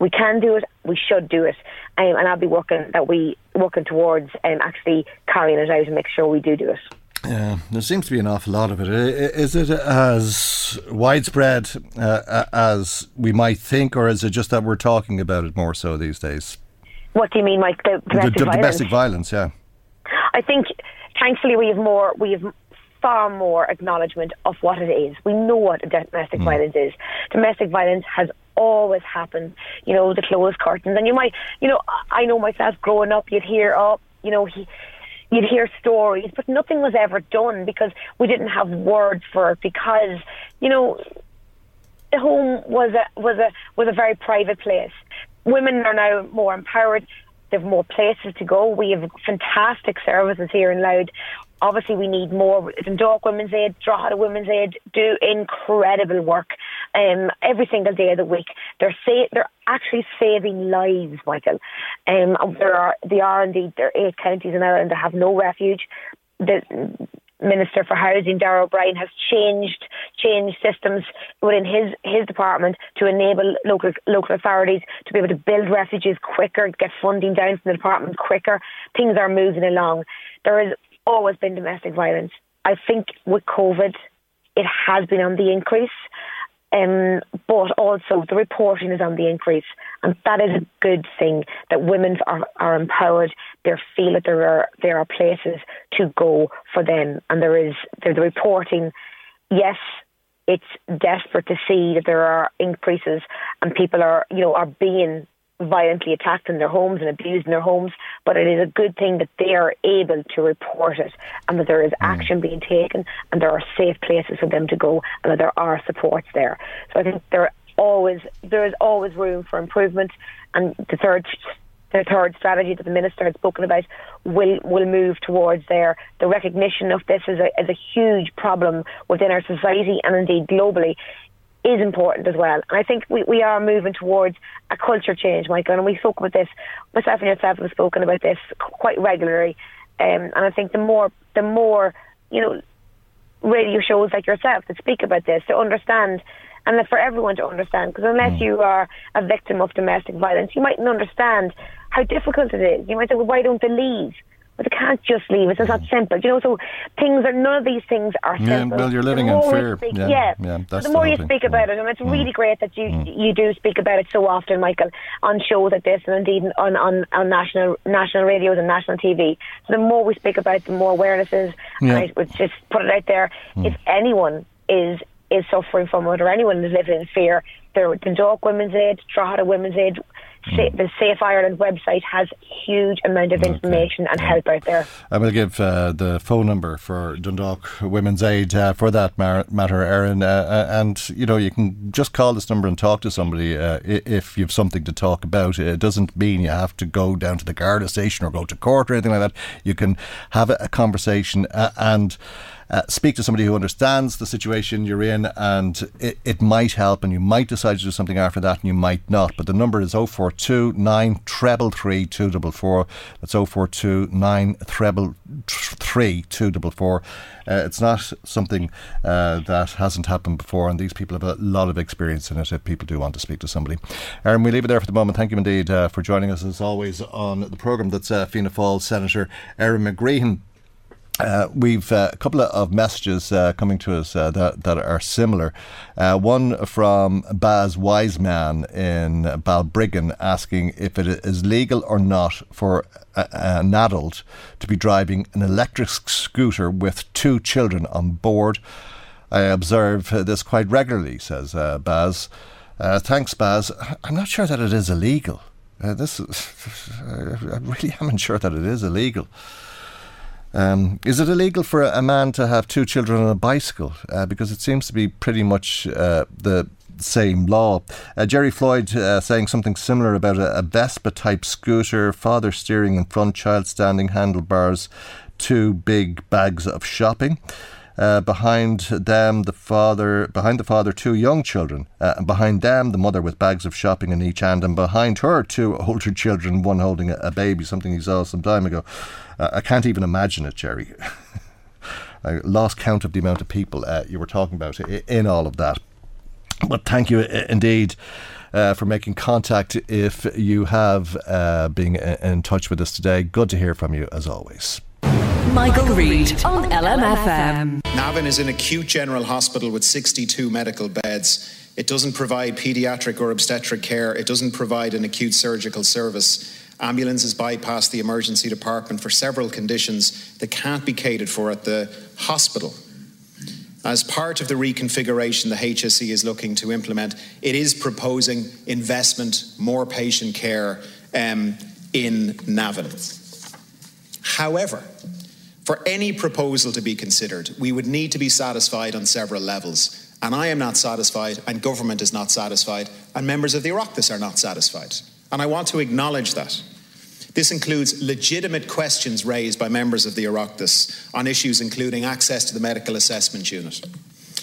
we 0.00 0.10
can 0.10 0.40
do 0.40 0.56
it, 0.56 0.64
we 0.84 0.96
should 0.96 1.28
do 1.28 1.44
it, 1.44 1.56
um, 1.96 2.16
and 2.16 2.28
I'll 2.28 2.36
be 2.36 2.46
working 2.46 2.90
that 2.92 3.08
we 3.08 3.36
working 3.54 3.84
towards 3.84 4.30
um, 4.44 4.58
actually 4.62 5.06
carrying 5.26 5.58
it 5.58 5.70
out 5.70 5.86
and 5.86 5.94
make 5.94 6.06
sure 6.08 6.26
we 6.26 6.40
do 6.40 6.56
do 6.56 6.70
it. 6.70 6.97
Yeah, 7.24 7.58
there 7.70 7.82
seems 7.82 8.06
to 8.06 8.12
be 8.12 8.18
an 8.20 8.26
awful 8.26 8.52
lot 8.52 8.70
of 8.70 8.80
it. 8.80 8.88
Is 8.88 9.56
it 9.56 9.70
as 9.70 10.78
widespread 10.90 11.70
uh, 11.96 12.44
as 12.52 13.08
we 13.16 13.32
might 13.32 13.58
think, 13.58 13.96
or 13.96 14.08
is 14.08 14.22
it 14.22 14.30
just 14.30 14.50
that 14.50 14.62
we're 14.62 14.76
talking 14.76 15.20
about 15.20 15.44
it 15.44 15.56
more 15.56 15.74
so 15.74 15.96
these 15.96 16.18
days? 16.18 16.58
What 17.14 17.30
do 17.32 17.40
you 17.40 17.44
mean, 17.44 17.60
like 17.60 17.82
the 17.82 18.00
domestic 18.08 18.34
the, 18.34 18.38
the 18.38 18.44
violence? 18.44 18.56
Domestic 18.56 18.90
violence, 18.90 19.32
yeah. 19.32 19.50
I 20.32 20.40
think, 20.42 20.66
thankfully, 21.18 21.56
we 21.56 21.68
have 21.68 21.76
more. 21.76 22.14
We 22.18 22.32
have 22.32 22.54
far 23.02 23.36
more 23.36 23.68
acknowledgement 23.70 24.32
of 24.44 24.56
what 24.60 24.78
it 24.78 24.90
is. 24.90 25.16
We 25.24 25.32
know 25.32 25.56
what 25.56 25.80
domestic 25.80 26.40
mm. 26.40 26.44
violence 26.44 26.76
is. 26.76 26.92
Domestic 27.30 27.70
violence 27.70 28.04
has 28.14 28.28
always 28.56 29.02
happened. 29.02 29.54
You 29.86 29.94
know, 29.94 30.14
the 30.14 30.22
closed 30.22 30.58
curtains, 30.60 30.96
and 30.96 31.06
you 31.06 31.14
might, 31.14 31.32
you 31.60 31.68
know, 31.68 31.80
I 32.10 32.24
know 32.24 32.38
myself 32.38 32.76
growing 32.80 33.10
up, 33.10 33.30
you'd 33.32 33.42
hear, 33.42 33.74
oh, 33.76 33.98
you 34.22 34.30
know, 34.30 34.44
he 34.44 34.68
you'd 35.30 35.44
hear 35.44 35.68
stories, 35.80 36.30
but 36.34 36.48
nothing 36.48 36.80
was 36.80 36.94
ever 36.98 37.20
done 37.20 37.64
because 37.64 37.90
we 38.18 38.26
didn't 38.26 38.48
have 38.48 38.68
words 38.68 39.22
for 39.32 39.50
it. 39.52 39.60
Because 39.62 40.18
you 40.60 40.68
know, 40.68 41.02
the 42.12 42.18
home 42.18 42.62
was 42.66 42.92
a 42.94 43.20
was 43.20 43.38
a 43.38 43.52
was 43.76 43.88
a 43.88 43.92
very 43.92 44.14
private 44.14 44.58
place. 44.60 44.92
Women 45.44 45.86
are 45.86 45.94
now 45.94 46.28
more 46.32 46.54
empowered. 46.54 47.06
They 47.50 47.56
have 47.56 47.66
more 47.66 47.84
places 47.84 48.34
to 48.38 48.44
go. 48.44 48.68
We 48.68 48.90
have 48.90 49.10
fantastic 49.24 49.96
services 50.04 50.50
here 50.52 50.70
in 50.70 50.82
Louth 50.82 51.08
obviously 51.60 51.96
we 51.96 52.06
need 52.06 52.32
more. 52.32 52.72
Dundalk 52.84 53.24
Women's 53.24 53.52
Aid, 53.52 53.74
Drogheda 53.84 54.16
Women's 54.16 54.48
Aid 54.48 54.78
do 54.92 55.16
incredible 55.20 56.20
work 56.20 56.50
um, 56.94 57.30
every 57.42 57.68
single 57.70 57.94
day 57.94 58.10
of 58.10 58.18
the 58.18 58.24
week. 58.24 58.46
They're 58.80 58.96
sa- 59.04 59.28
they're 59.32 59.50
actually 59.66 60.06
saving 60.18 60.70
lives, 60.70 61.20
Michael. 61.26 61.60
Um, 62.06 62.36
there 62.58 62.74
are 62.74 62.96
they 63.08 63.20
are 63.20 63.44
indeed 63.44 63.72
there 63.76 63.86
are 63.94 64.06
eight 64.08 64.16
counties 64.16 64.54
in 64.54 64.62
Ireland 64.62 64.90
that 64.90 64.98
have 64.98 65.14
no 65.14 65.34
refuge. 65.34 65.82
The 66.38 66.62
Minister 67.40 67.84
for 67.84 67.94
Housing, 67.94 68.38
Darragh 68.38 68.64
O'Brien, 68.64 68.96
has 68.96 69.08
changed 69.30 69.84
changed 70.16 70.56
systems 70.62 71.04
within 71.40 71.64
his 71.64 71.94
his 72.04 72.26
department 72.26 72.76
to 72.96 73.06
enable 73.06 73.54
local 73.64 73.92
local 74.06 74.34
authorities 74.34 74.80
to 75.06 75.12
be 75.12 75.18
able 75.20 75.28
to 75.28 75.36
build 75.36 75.70
refuges 75.70 76.16
quicker, 76.20 76.68
get 76.78 76.90
funding 77.00 77.34
down 77.34 77.58
from 77.58 77.72
the 77.72 77.76
department 77.76 78.16
quicker. 78.16 78.60
Things 78.96 79.16
are 79.16 79.28
moving 79.28 79.62
along. 79.62 80.04
There 80.44 80.64
has 80.64 80.74
always 81.06 81.36
been 81.36 81.54
domestic 81.54 81.94
violence. 81.94 82.32
I 82.64 82.74
think 82.86 83.06
with 83.24 83.44
COVID, 83.46 83.94
it 84.56 84.66
has 84.86 85.06
been 85.06 85.20
on 85.20 85.36
the 85.36 85.52
increase. 85.52 85.90
Um, 86.70 87.20
but 87.46 87.70
also 87.78 88.24
the 88.28 88.36
reporting 88.36 88.92
is 88.92 89.00
on 89.00 89.16
the 89.16 89.26
increase, 89.26 89.64
and 90.02 90.14
that 90.26 90.40
is 90.40 90.50
a 90.50 90.66
good 90.80 91.06
thing. 91.18 91.44
That 91.70 91.82
women 91.82 92.18
are, 92.26 92.46
are 92.56 92.76
empowered. 92.76 93.34
They 93.64 93.72
feel 93.96 94.12
that 94.12 94.24
there 94.26 94.46
are 94.46 94.68
there 94.82 94.98
are 94.98 95.06
places 95.06 95.60
to 95.92 96.12
go 96.16 96.50
for 96.74 96.84
them, 96.84 97.20
and 97.30 97.40
there 97.40 97.56
is 97.56 97.74
the 98.04 98.12
reporting. 98.20 98.92
Yes, 99.50 99.76
it's 100.46 100.64
desperate 100.88 101.46
to 101.46 101.54
see 101.66 101.94
that 101.94 102.02
there 102.04 102.22
are 102.22 102.50
increases, 102.58 103.22
and 103.62 103.74
people 103.74 104.02
are 104.02 104.26
you 104.30 104.40
know 104.40 104.54
are 104.54 104.66
being 104.66 105.26
violently 105.60 106.12
attacked 106.12 106.48
in 106.48 106.58
their 106.58 106.68
homes 106.68 107.00
and 107.00 107.08
abused 107.08 107.46
in 107.46 107.50
their 107.50 107.60
homes, 107.60 107.92
but 108.24 108.36
it 108.36 108.46
is 108.46 108.60
a 108.60 108.70
good 108.70 108.96
thing 108.96 109.18
that 109.18 109.28
they 109.38 109.54
are 109.54 109.74
able 109.84 110.22
to 110.34 110.42
report 110.42 110.98
it 110.98 111.12
and 111.48 111.58
that 111.58 111.66
there 111.66 111.82
is 111.82 111.90
mm. 111.92 111.96
action 112.00 112.40
being 112.40 112.60
taken 112.60 113.04
and 113.32 113.42
there 113.42 113.50
are 113.50 113.62
safe 113.76 114.00
places 114.00 114.38
for 114.38 114.48
them 114.48 114.68
to 114.68 114.76
go 114.76 115.02
and 115.24 115.32
that 115.32 115.38
there 115.38 115.58
are 115.58 115.82
supports 115.86 116.28
there. 116.34 116.58
So 116.92 117.00
I 117.00 117.02
think 117.02 117.22
there 117.30 117.52
always 117.76 118.20
there 118.42 118.66
is 118.66 118.74
always 118.80 119.14
room 119.14 119.46
for 119.48 119.58
improvement 119.58 120.10
and 120.54 120.74
the 120.90 120.96
third 120.96 121.26
the 121.92 122.04
third 122.04 122.34
strategy 122.36 122.74
that 122.74 122.84
the 122.84 122.90
minister 122.90 123.24
had 123.24 123.34
spoken 123.34 123.64
about 123.64 123.84
will 124.24 124.58
will 124.62 124.84
move 124.84 125.18
towards 125.20 125.64
there. 125.68 125.96
The 126.20 126.26
recognition 126.26 126.92
of 126.92 127.02
this 127.06 127.22
as 127.26 127.38
a 127.38 127.48
as 127.58 127.68
a 127.68 127.78
huge 127.94 128.34
problem 128.36 128.84
within 129.08 129.30
our 129.30 129.42
society 129.42 129.98
and 130.04 130.14
indeed 130.14 130.46
globally 130.48 130.96
is 131.74 131.80
important 131.80 132.26
as 132.26 132.34
well. 132.36 132.60
And 132.68 132.78
I 132.78 132.82
think 132.82 133.04
we, 133.08 133.24
we 133.24 133.42
are 133.42 133.60
moving 133.60 133.92
towards 133.92 134.36
a 134.70 134.76
culture 134.76 135.14
change, 135.14 135.48
Michael. 135.48 135.74
And 135.74 135.84
we 135.84 135.96
spoke 135.98 136.18
about 136.18 136.32
this, 136.32 136.48
myself 136.94 137.20
and 137.20 137.28
yourself 137.28 137.58
have 137.58 137.70
spoken 137.70 138.02
about 138.02 138.22
this 138.22 138.38
quite 138.58 138.98
regularly. 138.98 139.56
Um, 140.00 140.30
and 140.34 140.44
I 140.44 140.50
think 140.50 140.72
the 140.72 140.78
more, 140.78 141.10
the 141.34 141.42
more, 141.42 141.94
you 142.30 142.40
know, 142.40 142.62
radio 143.42 143.80
shows 143.80 144.10
like 144.12 144.26
yourself 144.26 144.64
that 144.68 144.76
speak 144.78 145.02
about 145.02 145.24
this 145.26 145.42
to 145.48 145.56
understand 145.56 146.22
and 146.66 146.86
for 146.88 146.98
everyone 146.98 147.36
to 147.36 147.46
understand 147.46 147.92
because 147.92 148.04
unless 148.06 148.32
mm. 148.32 148.40
you 148.40 148.60
are 148.60 148.88
a 149.14 149.24
victim 149.24 149.60
of 149.60 149.72
domestic 149.74 150.14
violence 150.16 150.50
you 150.54 150.60
mightn't 150.60 150.88
understand 150.88 151.54
how 151.90 152.02
difficult 152.02 152.52
it 152.52 152.60
is 152.60 152.88
you 152.88 152.96
might 152.96 153.08
say 153.08 153.14
well 153.14 153.26
why 153.26 153.40
don't 153.40 153.62
they 153.62 153.68
leave 153.68 154.12
but 154.58 154.66
they 154.68 154.76
can't 154.76 155.00
just 155.04 155.30
leave 155.30 155.48
it. 155.48 155.58
It's 155.58 155.68
not 155.68 155.82
simple. 155.88 156.18
You 156.18 156.30
know, 156.30 156.40
so 156.40 156.58
things 156.98 157.24
are 157.24 157.32
none 157.32 157.58
of 157.58 157.64
these 157.64 157.82
things 157.88 158.12
are 158.24 158.36
simple. 158.36 158.76
Yeah, 158.76 158.84
well, 158.84 158.92
you're 158.92 159.04
living 159.04 159.28
in 159.28 159.40
fear. 159.42 159.76
Speak, 159.76 159.96
yeah, 159.96 160.08
yeah, 160.08 160.34
yeah 160.40 160.58
the, 160.68 160.80
the 160.80 160.88
more 160.90 161.06
you 161.06 161.16
speak 161.16 161.44
about 161.44 161.70
it, 161.70 161.78
and 161.78 161.88
it's 161.88 162.00
mm. 162.00 162.10
really 162.10 162.32
great 162.32 162.58
that 162.58 162.76
you 162.76 162.84
mm. 162.84 163.16
you 163.16 163.32
do 163.32 163.54
speak 163.54 163.78
about 163.78 164.00
it 164.00 164.08
so 164.12 164.26
often, 164.26 164.60
Michael, 164.60 164.90
on 165.22 165.40
shows 165.48 165.70
like 165.70 165.84
this, 165.84 166.02
and 166.06 166.16
indeed 166.16 166.42
on 166.58 166.76
on, 166.76 167.06
on 167.12 167.28
national 167.28 167.76
national 167.86 168.24
radios 168.24 168.58
and 168.58 168.66
national 168.66 168.96
TV. 168.98 169.38
So 169.68 169.74
the 169.74 169.78
more 169.78 170.04
we 170.04 170.14
speak 170.14 170.36
about, 170.36 170.56
it, 170.56 170.64
the 170.64 170.72
more 170.72 170.90
awareness 170.90 171.32
is. 171.32 171.54
Yeah. 171.80 171.90
And 171.90 171.98
I 171.98 172.12
would 172.16 172.32
just 172.32 172.54
put 172.70 172.84
it 172.84 172.90
out 172.90 173.06
there: 173.06 173.30
mm. 173.54 173.64
if 173.64 173.76
anyone 173.86 174.44
is 174.68 174.98
is 175.30 175.44
suffering 175.52 175.86
from 175.86 176.06
it, 176.08 176.20
or 176.20 176.28
anyone 176.28 176.64
is 176.64 176.72
living 176.72 177.00
in 177.00 177.06
fear, 177.06 177.44
there 177.74 177.94
Dundalk 177.94 178.44
Women's 178.44 178.74
Aid, 178.74 179.00
Drogheda 179.14 179.44
Women's 179.44 179.76
Aid 179.76 180.00
Mm. 180.52 180.76
the 180.76 180.90
Safe 180.98 181.22
Ireland 181.22 181.58
website 181.58 182.02
has 182.02 182.28
huge 182.40 182.98
amount 183.04 183.32
of 183.32 183.42
information 183.42 184.04
okay. 184.04 184.12
and 184.12 184.20
help 184.20 184.46
out 184.48 184.64
there. 184.64 184.86
I 185.10 185.18
will 185.18 185.30
give 185.30 185.58
uh, 185.60 185.92
the 185.92 186.20
phone 186.20 186.46
number 186.46 186.76
for 186.76 187.16
Dundalk 187.16 187.80
Women's 187.80 188.22
Aid 188.22 188.54
uh, 188.54 188.72
for 188.72 188.90
that 188.90 189.16
mar- 189.18 189.46
matter, 189.50 189.82
Erin, 189.82 190.22
uh, 190.22 190.26
uh, 190.26 190.66
and 190.70 191.08
you 191.10 191.26
know 191.26 191.36
you 191.36 191.50
can 191.50 191.90
just 191.92 192.12
call 192.12 192.32
this 192.32 192.48
number 192.50 192.68
and 192.68 192.78
talk 192.78 193.00
to 193.02 193.10
somebody 193.10 193.56
uh, 193.56 193.80
if 193.84 194.36
you've 194.36 194.52
something 194.52 194.84
to 194.84 194.92
talk 194.92 195.24
about. 195.24 195.58
It 195.58 195.78
doesn't 195.78 196.16
mean 196.16 196.40
you 196.40 196.50
have 196.50 196.76
to 196.78 196.86
go 196.86 197.16
down 197.16 197.38
to 197.38 197.44
the 197.44 197.54
Garda 197.54 197.88
station 197.88 198.26
or 198.26 198.30
go 198.30 198.44
to 198.44 198.56
court 198.56 198.90
or 198.90 198.94
anything 198.94 199.12
like 199.12 199.20
that. 199.20 199.32
You 199.64 199.74
can 199.74 199.96
have 200.30 200.50
a, 200.50 200.56
a 200.60 200.68
conversation 200.68 201.46
uh, 201.52 201.70
and 201.76 202.16
uh, 202.70 202.82
speak 202.88 203.16
to 203.16 203.22
somebody 203.22 203.44
who 203.44 203.54
understands 203.54 204.16
the 204.16 204.26
situation 204.26 204.84
you're 204.84 205.02
in, 205.02 205.26
and 205.36 205.90
it, 205.98 206.18
it 206.24 206.42
might 206.42 206.72
help, 206.72 207.02
and 207.02 207.12
you 207.12 207.20
might 207.20 207.48
decide 207.48 207.78
to 207.78 207.84
do 207.84 207.90
something 207.90 208.18
after 208.18 208.40
that, 208.40 208.60
and 208.60 208.64
you 208.64 208.74
might 208.74 209.08
not. 209.08 209.36
But 209.36 209.46
the 209.46 209.52
number 209.52 209.80
is 209.80 209.92
042 209.92 210.74
9 210.76 211.20
treble 211.24 211.70
3 211.70 212.06
244. 212.06 212.86
That's 213.20 213.32
042 213.32 214.08
9 214.12 214.56
treble 214.66 215.14
3 215.46 216.22
244. 216.28 217.02
Uh, 217.48 217.62
it's 217.64 217.80
not 217.80 218.12
something 218.24 218.70
uh, 219.02 219.40
that 219.40 219.70
hasn't 219.72 220.06
happened 220.06 220.36
before, 220.36 220.68
and 220.68 220.78
these 220.78 220.92
people 220.92 221.14
have 221.14 221.22
a 221.22 221.40
lot 221.40 221.68
of 221.68 221.78
experience 221.78 222.30
in 222.30 222.36
it 222.36 222.52
if 222.52 222.62
people 222.64 222.84
do 222.84 222.98
want 222.98 223.14
to 223.14 223.20
speak 223.20 223.38
to 223.38 223.48
somebody. 223.48 223.78
Erin, 224.24 224.42
we 224.42 224.50
leave 224.50 224.66
it 224.66 224.68
there 224.68 224.80
for 224.80 224.86
the 224.86 224.92
moment. 224.92 225.16
Thank 225.16 225.30
you 225.30 225.38
indeed 225.38 225.70
uh, 225.70 225.88
for 225.88 226.02
joining 226.02 226.30
us 226.30 226.44
as 226.44 226.60
always 226.60 227.00
on 227.00 227.40
the 227.40 227.56
programme. 227.56 227.88
That's 227.88 228.10
uh, 228.10 228.26
Fianna 228.26 228.50
Fáil 228.50 228.82
Senator 228.82 229.30
Erin 229.58 229.84
McGreehan 229.84 230.40
Uh, 231.18 231.48
we've 231.52 231.90
uh, 231.90 232.10
a 232.12 232.16
couple 232.16 232.40
of 232.40 232.72
messages 232.72 233.32
uh, 233.32 233.52
coming 233.54 233.76
to 233.76 233.92
us 233.92 234.14
uh, 234.14 234.30
that, 234.30 234.62
that 234.62 234.78
are 234.78 235.00
similar. 235.00 235.52
Uh, 235.96 236.16
one 236.16 236.64
from 236.64 237.24
Baz 237.32 237.76
Wiseman 237.76 238.64
in 238.66 239.24
Balbriggan 239.42 240.14
asking 240.20 240.74
if 240.76 240.96
it 240.96 241.08
is 241.08 241.44
legal 241.44 241.84
or 241.88 241.98
not 241.98 242.42
for 242.52 242.84
a, 243.16 243.28
an 243.32 243.74
adult 243.74 244.22
to 244.60 244.68
be 244.68 244.76
driving 244.76 245.26
an 245.34 245.42
electric 245.42 245.88
scooter 245.88 246.70
with 246.70 247.12
two 247.14 247.40
children 247.40 247.86
on 247.86 248.12
board. 248.12 248.60
I 249.30 249.40
observe 249.40 250.10
this 250.10 250.44
quite 250.44 250.68
regularly, 250.68 251.18
says 251.18 251.52
uh, 251.52 251.78
Baz. 251.78 252.28
thanks, 252.78 253.34
Baz. 253.34 253.72
I'm 254.04 254.14
not 254.14 254.28
sure 254.28 254.46
that 254.46 254.60
it 254.60 254.72
is 254.72 254.88
illegal. 254.88 255.42
this 255.80 256.20
is, 256.20 256.92
I 257.02 257.58
really 257.58 257.96
am 258.00 258.06
not 258.06 258.20
sure 258.20 258.38
that 258.38 258.52
it 258.52 258.64
is 258.64 258.84
illegal. 258.84 259.26
Um, 260.58 260.98
is 261.06 261.20
it 261.20 261.28
illegal 261.28 261.62
for 261.62 261.84
a, 261.84 262.02
man 262.02 262.32
to 262.32 262.48
have 262.48 262.66
two 262.66 262.84
children 262.84 263.22
on 263.22 263.28
a 263.28 263.36
bicycle? 263.36 263.92
Uh, 264.08 264.26
because 264.26 264.50
it 264.50 264.60
seems 264.60 264.88
to 264.88 264.92
be 264.92 265.06
pretty 265.06 265.44
much 265.44 265.86
uh, 265.86 266.24
the 266.36 266.68
same 266.96 267.46
law. 267.46 267.82
Uh, 268.16 268.26
Jerry 268.26 268.50
Floyd 268.50 268.92
uh, 268.96 269.20
saying 269.20 269.46
something 269.46 269.76
similar 269.76 270.14
about 270.14 270.36
a, 270.36 270.58
a, 270.58 270.62
Vespa 270.62 271.12
type 271.12 271.44
scooter, 271.44 272.12
father 272.12 272.50
steering 272.50 272.96
in 272.96 273.04
front, 273.04 273.36
child 273.36 273.68
standing, 273.68 274.08
handlebars, 274.08 274.88
two 275.38 275.74
big 275.74 276.28
bags 276.28 276.66
of 276.66 276.84
shopping. 276.84 277.38
Uh, 277.96 278.20
behind 278.20 278.80
them, 278.80 279.42
the 279.42 279.52
father, 279.52 280.26
behind 280.28 280.58
the 280.58 280.64
father, 280.64 280.92
two 280.92 281.14
young 281.14 281.44
children, 281.44 281.86
uh, 282.00 282.14
and 282.16 282.26
behind 282.26 282.62
them, 282.62 282.90
the 282.90 282.98
mother 282.98 283.22
with 283.22 283.38
bags 283.38 283.64
of 283.64 283.76
shopping 283.76 284.10
in 284.10 284.22
each 284.22 284.40
hand, 284.40 284.64
and 284.64 284.74
behind 284.74 285.18
her, 285.18 285.44
two 285.44 285.76
older 285.78 286.12
children, 286.12 286.62
one 286.62 286.80
holding 286.80 287.10
a, 287.10 287.14
a 287.14 287.30
baby, 287.30 287.64
something 287.64 287.92
he 287.92 288.00
saw 288.00 288.24
some 288.24 288.42
time 288.42 288.66
ago. 288.66 288.84
Uh, 289.38 289.50
I 289.52 289.60
can't 289.60 289.86
even 289.86 290.02
imagine 290.02 290.44
it, 290.46 290.54
Jerry. 290.54 290.94
I 292.24 292.40
lost 292.44 292.76
count 292.76 293.04
of 293.04 293.12
the 293.12 293.20
amount 293.20 293.40
of 293.40 293.48
people 293.48 293.84
uh, 293.84 294.04
you 294.08 294.18
were 294.18 294.26
talking 294.26 294.56
about 294.56 294.80
in 294.80 295.26
all 295.26 295.46
of 295.46 295.56
that. 295.56 295.78
But 296.66 296.84
thank 296.84 297.10
you 297.10 297.20
uh, 297.20 297.46
indeed. 297.48 297.94
Uh, 298.50 298.72
for 298.72 298.86
making 298.86 299.12
contact 299.12 299.76
if 299.88 300.26
you 300.34 300.64
have 300.64 301.18
uh, 301.26 301.68
been 301.68 301.96
in 301.96 302.40
touch 302.40 302.70
with 302.70 302.80
us 302.80 302.90
today. 302.90 303.22
Good 303.22 303.50
to 303.50 303.58
hear 303.58 303.74
from 303.74 303.92
you 303.92 304.08
as 304.10 304.26
always. 304.26 304.80
Michael, 305.52 305.84
Reade 305.94 306.42
on 306.46 306.64
LMFM. 306.70 307.84
Navan 307.94 308.26
is 308.26 308.38
an 308.38 308.48
acute 308.48 308.86
general 308.86 309.24
hospital 309.24 309.70
with 309.70 309.84
62 309.84 310.48
medical 310.48 310.88
beds. 310.88 311.72
It 311.76 311.86
doesn't 311.86 312.14
provide 312.14 312.56
paediatric 312.56 313.20
or 313.20 313.30
obstetric 313.30 313.82
care. 313.82 314.14
It 314.14 314.26
doesn't 314.26 314.52
provide 314.52 314.94
an 314.94 315.04
acute 315.04 315.34
surgical 315.34 315.84
service. 315.84 316.57
Ambulances 316.80 317.34
bypass 317.34 317.88
the 317.88 317.98
emergency 317.98 318.48
department 318.48 319.00
for 319.00 319.10
several 319.10 319.50
conditions 319.50 320.36
that 320.38 320.50
can't 320.50 320.84
be 320.84 320.92
catered 320.92 321.28
for 321.28 321.50
at 321.50 321.64
the 321.64 321.92
hospital. 322.16 322.72
As 323.84 324.04
part 324.04 324.40
of 324.40 324.48
the 324.48 324.54
reconfiguration 324.54 325.48
the 325.48 325.56
HSE 325.56 326.10
is 326.10 326.24
looking 326.24 326.54
to 326.56 326.72
implement, 326.72 327.14
it 327.42 327.54
is 327.54 327.74
proposing 327.74 328.44
investment, 328.66 329.44
more 329.58 329.86
patient 329.86 330.34
care 330.34 330.80
um, 331.14 331.56
in 331.92 332.38
Navan. 332.46 332.90
However, 334.22 334.84
for 335.64 335.80
any 335.86 336.12
proposal 336.12 336.72
to 336.72 336.80
be 336.80 336.94
considered, 336.94 337.50
we 337.58 337.72
would 337.72 337.86
need 337.86 338.12
to 338.12 338.18
be 338.18 338.28
satisfied 338.28 338.94
on 338.94 339.06
several 339.06 339.40
levels. 339.40 340.16
And 340.22 340.34
I 340.34 340.48
am 340.48 340.58
not 340.58 340.76
satisfied, 340.76 341.40
and 341.46 341.62
government 341.62 342.02
is 342.02 342.12
not 342.12 342.30
satisfied, 342.30 342.90
and 343.14 343.26
members 343.26 343.54
of 343.54 343.62
the 343.62 343.70
Oireachtas 343.70 344.14
are 344.14 344.18
not 344.18 344.38
satisfied. 344.38 344.94
And 345.30 345.42
I 345.42 345.46
want 345.46 345.68
to 345.68 345.78
acknowledge 345.78 346.34
that. 346.34 346.62
This 347.34 347.50
includes 347.50 348.02
legitimate 348.02 348.68
questions 348.68 349.24
raised 349.24 349.58
by 349.58 349.68
members 349.68 350.06
of 350.06 350.14
the 350.14 350.24
Oireachtas 350.24 351.14
on 351.14 351.26
issues 351.26 351.60
including 351.60 352.04
access 352.04 352.44
to 352.46 352.54
the 352.54 352.60
medical 352.60 352.96
assessment 352.96 353.52
unit, 353.52 353.84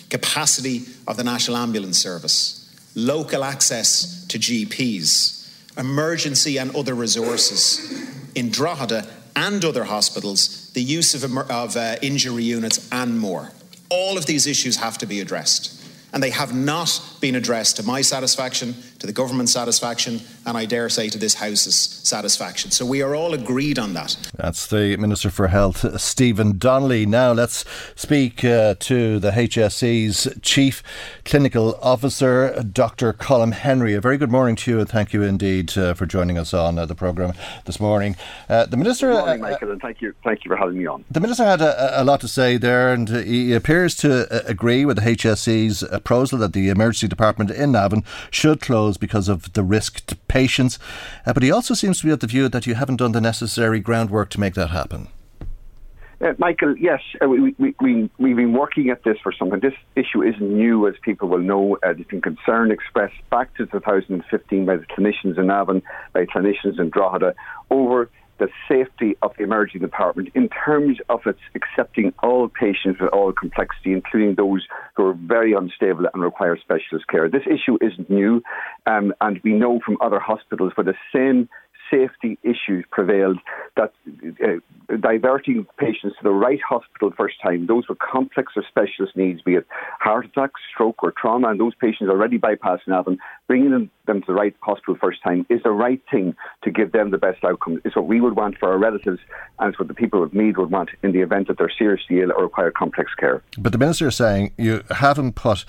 capacity 0.09 0.83
of 1.07 1.17
the 1.17 1.23
National 1.23 1.57
Ambulance 1.57 1.97
Service, 1.97 2.73
local 2.95 3.43
access 3.43 4.25
to 4.27 4.39
GPs, 4.39 5.49
emergency 5.77 6.57
and 6.57 6.73
other 6.75 6.93
resources 6.93 8.09
in 8.36 8.49
Drogheda 8.49 9.07
and 9.36 9.65
other 9.65 9.83
hospitals, 9.83 10.71
the 10.71 10.81
use 10.81 11.15
of, 11.15 11.51
of 11.51 11.75
uh, 11.75 11.95
injury 12.01 12.43
units, 12.43 12.88
and 12.91 13.19
more. 13.19 13.51
All 13.89 14.17
of 14.17 14.25
these 14.25 14.47
issues 14.47 14.77
have 14.77 14.97
to 14.99 15.05
be 15.05 15.19
addressed 15.19 15.75
and 16.15 16.23
they 16.23 16.29
have 16.29 16.55
not 16.55 17.01
been 17.19 17.36
addressed 17.36 17.75
to 17.75 17.83
my 17.83 18.01
satisfaction, 18.01 18.73
to 18.99 19.07
the 19.07 19.13
government's 19.13 19.51
satisfaction, 19.51 20.21
and 20.45 20.57
I 20.57 20.65
dare 20.65 20.89
say 20.89 21.09
to 21.09 21.17
this 21.17 21.35
House's 21.35 21.75
satisfaction. 21.75 22.71
So 22.71 22.85
we 22.85 23.01
are 23.01 23.15
all 23.15 23.33
agreed 23.33 23.77
on 23.77 23.93
that. 23.93 24.17
That's 24.35 24.67
the 24.67 24.95
Minister 24.97 25.29
for 25.29 25.47
Health, 25.47 25.99
Stephen 25.99 26.57
Donnelly. 26.57 27.05
Now 27.05 27.33
let's 27.33 27.65
speak 27.95 28.45
uh, 28.45 28.75
to 28.79 29.19
the 29.19 29.31
HSE's 29.31 30.39
Chief 30.41 30.81
Clinical 31.25 31.77
Officer, 31.81 32.63
Dr. 32.63 33.13
Colm 33.13 33.53
Henry. 33.53 33.93
A 33.93 34.01
very 34.01 34.17
good 34.17 34.31
morning 34.31 34.55
to 34.57 34.71
you, 34.71 34.79
and 34.79 34.89
thank 34.89 35.13
you 35.13 35.23
indeed 35.23 35.77
uh, 35.77 35.93
for 35.93 36.05
joining 36.05 36.37
us 36.37 36.53
on 36.53 36.79
uh, 36.79 36.85
the 36.85 36.95
programme 36.95 37.33
this 37.65 37.79
morning. 37.79 38.15
Uh, 38.49 38.65
the 38.65 38.77
Minister. 38.77 39.11
Good 39.11 39.19
morning, 39.19 39.43
uh, 39.43 39.49
Michael, 39.49 39.71
and 39.71 39.81
thank 39.81 40.01
you, 40.01 40.13
thank 40.23 40.45
you 40.45 40.49
for 40.49 40.55
having 40.55 40.77
me 40.77 40.85
on. 40.85 41.03
The 41.11 41.19
Minister 41.19 41.43
had 41.43 41.61
a, 41.61 42.01
a 42.01 42.03
lot 42.03 42.21
to 42.21 42.27
say 42.27 42.57
there, 42.57 42.93
and 42.93 43.09
he 43.09 43.53
appears 43.53 43.95
to 43.97 44.33
uh, 44.33 44.41
agree 44.45 44.85
with 44.85 44.97
the 44.97 45.03
HSE's 45.03 45.83
proposal 46.05 46.39
that 46.39 46.53
the 46.53 46.69
emergency 46.69 47.07
department 47.07 47.51
in 47.51 47.71
Navan 47.71 48.03
should 48.29 48.61
close 48.61 48.94
because 48.97 49.29
of 49.29 49.53
the 49.53 49.63
risk 49.63 50.05
to 50.07 50.15
patients. 50.27 50.79
Uh, 51.25 51.33
but 51.33 51.43
he 51.43 51.51
also 51.51 51.73
seems 51.73 51.99
to 51.99 52.05
be 52.05 52.11
of 52.11 52.19
the 52.19 52.27
view 52.27 52.49
that 52.49 52.65
you 52.65 52.75
haven't 52.75 52.97
done 52.97 53.11
the 53.11 53.21
necessary 53.21 53.79
groundwork 53.79 54.29
to 54.31 54.39
make 54.39 54.53
that 54.55 54.69
happen. 54.69 55.07
Uh, 56.21 56.33
Michael, 56.37 56.77
yes, 56.77 57.01
uh, 57.21 57.27
we, 57.27 57.53
we, 57.57 57.75
we, 57.81 58.09
we've 58.17 58.35
been 58.37 58.53
working 58.53 58.89
at 58.89 59.03
this 59.03 59.17
for 59.21 59.33
some 59.33 59.49
time. 59.49 59.59
This 59.59 59.73
issue 59.95 60.23
isn't 60.23 60.41
new, 60.41 60.87
as 60.87 60.95
people 61.01 61.27
will 61.27 61.39
know. 61.39 61.75
Uh, 61.83 61.93
there's 61.93 62.07
been 62.07 62.21
concern 62.21 62.71
expressed 62.71 63.15
back 63.29 63.53
to 63.57 63.65
2015 63.65 64.65
by 64.65 64.77
the 64.77 64.85
clinicians 64.85 65.37
in 65.37 65.47
Navan, 65.47 65.81
by 66.13 66.25
clinicians 66.25 66.79
in 66.79 66.89
Drogheda, 66.89 67.35
over 67.69 68.09
the 68.38 68.49
safety 68.67 69.15
of 69.21 69.31
the 69.38 69.43
emergency 69.43 69.79
department 69.79 70.29
in 70.36 70.49
terms 70.49 70.97
of 71.09 71.21
its 71.25 71.39
accepting 71.55 72.13
all 72.21 72.49
patients 72.49 72.99
with 72.99 73.09
all 73.13 73.31
complexity, 73.31 73.93
including 73.93 74.36
those 74.36 74.67
who 74.95 75.05
are 75.05 75.13
very 75.13 75.53
unstable 75.53 76.05
and 76.13 76.21
require 76.21 76.57
specialist 76.57 77.07
care. 77.07 77.29
This 77.29 77.43
issue 77.45 77.77
isn't 77.81 78.09
new, 78.09 78.41
um, 78.86 79.13
and 79.21 79.39
we 79.43 79.53
know 79.53 79.79
from 79.86 79.97
other 80.01 80.19
hospitals 80.19 80.73
where 80.75 80.86
the 80.86 80.95
same 81.13 81.47
safety 81.89 82.38
issues 82.43 82.86
prevailed 82.91 83.38
that 83.75 83.93
uh, 84.43 84.97
diverting 84.97 85.65
patients 85.77 86.15
to 86.17 86.23
the 86.23 86.29
right 86.29 86.59
hospital 86.67 87.11
first 87.15 87.36
time, 87.41 87.67
those 87.67 87.88
with 87.88 87.99
complex 87.99 88.53
or 88.55 88.63
specialist 88.67 89.15
needs, 89.15 89.41
be 89.41 89.55
it 89.55 89.67
heart 89.99 90.25
attack, 90.25 90.51
stroke, 90.73 91.03
or 91.03 91.11
trauma, 91.11 91.49
and 91.49 91.59
those 91.59 91.75
patients 91.75 92.09
already 92.09 92.38
bypassing 92.38 92.88
Navan, 92.88 93.17
bringing 93.47 93.71
them, 93.71 93.89
them 94.05 94.21
to 94.21 94.27
the 94.27 94.33
right 94.33 94.55
hospital 94.61 94.95
first 94.99 95.21
time 95.23 95.45
is 95.49 95.61
the 95.63 95.71
right 95.71 96.01
thing 96.11 96.36
to 96.63 96.71
give 96.71 96.91
them 96.91 97.11
the 97.11 97.17
best 97.17 97.43
outcome. 97.43 97.81
It's 97.83 97.95
what 97.95 98.07
we 98.07 98.21
would 98.21 98.36
want 98.36 98.57
for 98.57 98.71
our 98.71 98.77
relatives, 98.77 99.19
and 99.59 99.69
it's 99.69 99.79
what 99.79 99.88
the 99.88 99.93
people 99.93 100.23
of 100.23 100.33
Meath 100.33 100.57
would 100.57 100.71
want 100.71 100.89
in 101.03 101.11
the 101.11 101.21
event 101.21 101.47
that 101.47 101.57
they're 101.57 101.71
seriously 101.77 102.21
ill 102.21 102.31
or 102.31 102.43
require 102.43 102.71
complex 102.71 103.13
care. 103.15 103.43
But 103.57 103.71
the 103.71 103.77
minister 103.77 104.07
is 104.07 104.15
saying 104.15 104.53
you 104.57 104.83
haven't 104.89 105.36
put 105.36 105.65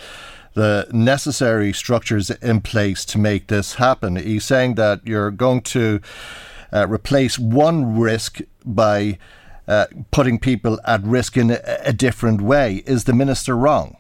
the 0.56 0.88
necessary 0.90 1.70
structures 1.70 2.30
in 2.30 2.62
place 2.62 3.04
to 3.04 3.18
make 3.18 3.48
this 3.48 3.74
happen. 3.74 4.16
He's 4.16 4.44
saying 4.44 4.76
that 4.76 5.06
you're 5.06 5.30
going 5.30 5.60
to 5.76 6.00
uh, 6.72 6.86
replace 6.88 7.38
one 7.38 7.98
risk 7.98 8.40
by 8.64 9.18
uh, 9.68 9.86
putting 10.10 10.38
people 10.38 10.80
at 10.86 11.02
risk 11.02 11.36
in 11.36 11.50
a, 11.50 11.60
a, 11.84 11.92
different 11.92 12.40
way. 12.40 12.82
Is 12.86 13.04
the 13.04 13.12
minister 13.12 13.54
wrong? 13.54 13.98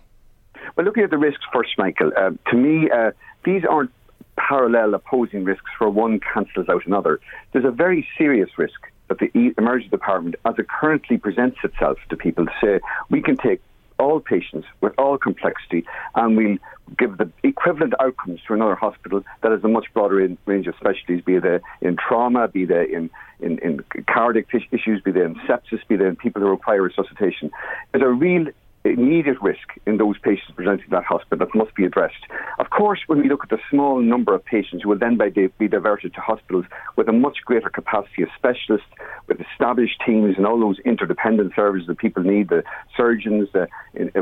Well, 0.76 0.86
looking 0.86 1.02
at 1.02 1.10
the 1.10 1.18
risks 1.18 1.42
first, 1.52 1.76
Michael, 1.76 2.10
uh, 2.16 2.30
to 2.50 2.56
me, 2.56 2.88
uh, 2.90 3.10
these 3.44 3.62
aren't 3.68 3.90
parallel 4.38 4.94
opposing 4.94 5.44
risks 5.44 5.70
where 5.78 5.90
one 5.90 6.20
cancels 6.20 6.70
out 6.70 6.86
another. 6.86 7.20
There's 7.52 7.66
a 7.66 7.70
very 7.70 8.08
serious 8.16 8.48
risk 8.56 8.80
that 9.08 9.18
the 9.18 9.52
emergency 9.58 9.90
department, 9.90 10.36
as 10.46 10.54
it 10.58 10.68
currently 10.68 11.18
presents 11.18 11.58
itself 11.62 11.98
to 12.08 12.16
people, 12.16 12.46
say 12.62 12.80
we 13.10 13.20
can 13.20 13.36
take 13.36 13.60
all 13.98 14.20
patients 14.20 14.66
with 14.80 14.92
all 14.98 15.18
complexity, 15.18 15.84
and 16.14 16.36
we'll 16.36 16.58
give 16.98 17.18
the 17.18 17.30
equivalent 17.42 17.94
outcomes 18.00 18.40
to 18.46 18.54
another 18.54 18.74
hospital 18.74 19.24
that 19.42 19.52
has 19.52 19.62
a 19.64 19.68
much 19.68 19.86
broader 19.92 20.28
range 20.46 20.66
of 20.66 20.74
specialties, 20.76 21.22
be 21.24 21.38
they 21.38 21.58
in 21.80 21.96
trauma, 21.96 22.48
be 22.48 22.64
they 22.64 22.86
in, 22.92 23.10
in, 23.40 23.58
in 23.58 23.84
cardiac 24.08 24.46
issues, 24.72 25.00
be 25.02 25.10
they 25.10 25.22
in 25.22 25.34
sepsis, 25.46 25.80
be 25.88 25.96
they 25.96 26.06
in 26.06 26.16
people 26.16 26.40
who 26.42 26.48
require 26.48 26.82
resuscitation. 26.82 27.50
There's 27.92 28.04
a 28.04 28.08
real 28.08 28.46
immediate 28.88 29.40
risk 29.40 29.68
in 29.86 29.96
those 29.98 30.18
patients 30.18 30.52
presenting 30.54 30.84
to 30.84 30.90
that 30.90 31.04
hospital 31.04 31.46
that 31.46 31.54
must 31.54 31.74
be 31.74 31.84
addressed. 31.84 32.24
Of 32.58 32.70
course, 32.70 33.00
when 33.06 33.20
we 33.20 33.28
look 33.28 33.44
at 33.44 33.50
the 33.50 33.58
small 33.70 34.00
number 34.00 34.34
of 34.34 34.44
patients 34.44 34.82
who 34.82 34.90
will 34.90 34.98
then 34.98 35.18
be 35.58 35.68
diverted 35.68 36.14
to 36.14 36.20
hospitals 36.20 36.64
with 36.96 37.08
a 37.08 37.12
much 37.12 37.38
greater 37.44 37.70
capacity 37.70 38.22
of 38.22 38.28
specialists, 38.36 38.88
with 39.28 39.40
established 39.40 40.00
teams 40.04 40.36
and 40.36 40.46
all 40.46 40.58
those 40.58 40.78
interdependent 40.80 41.52
services 41.54 41.86
that 41.88 41.98
people 41.98 42.22
need, 42.22 42.48
the 42.48 42.62
surgeons, 42.96 43.48
the 43.52 43.68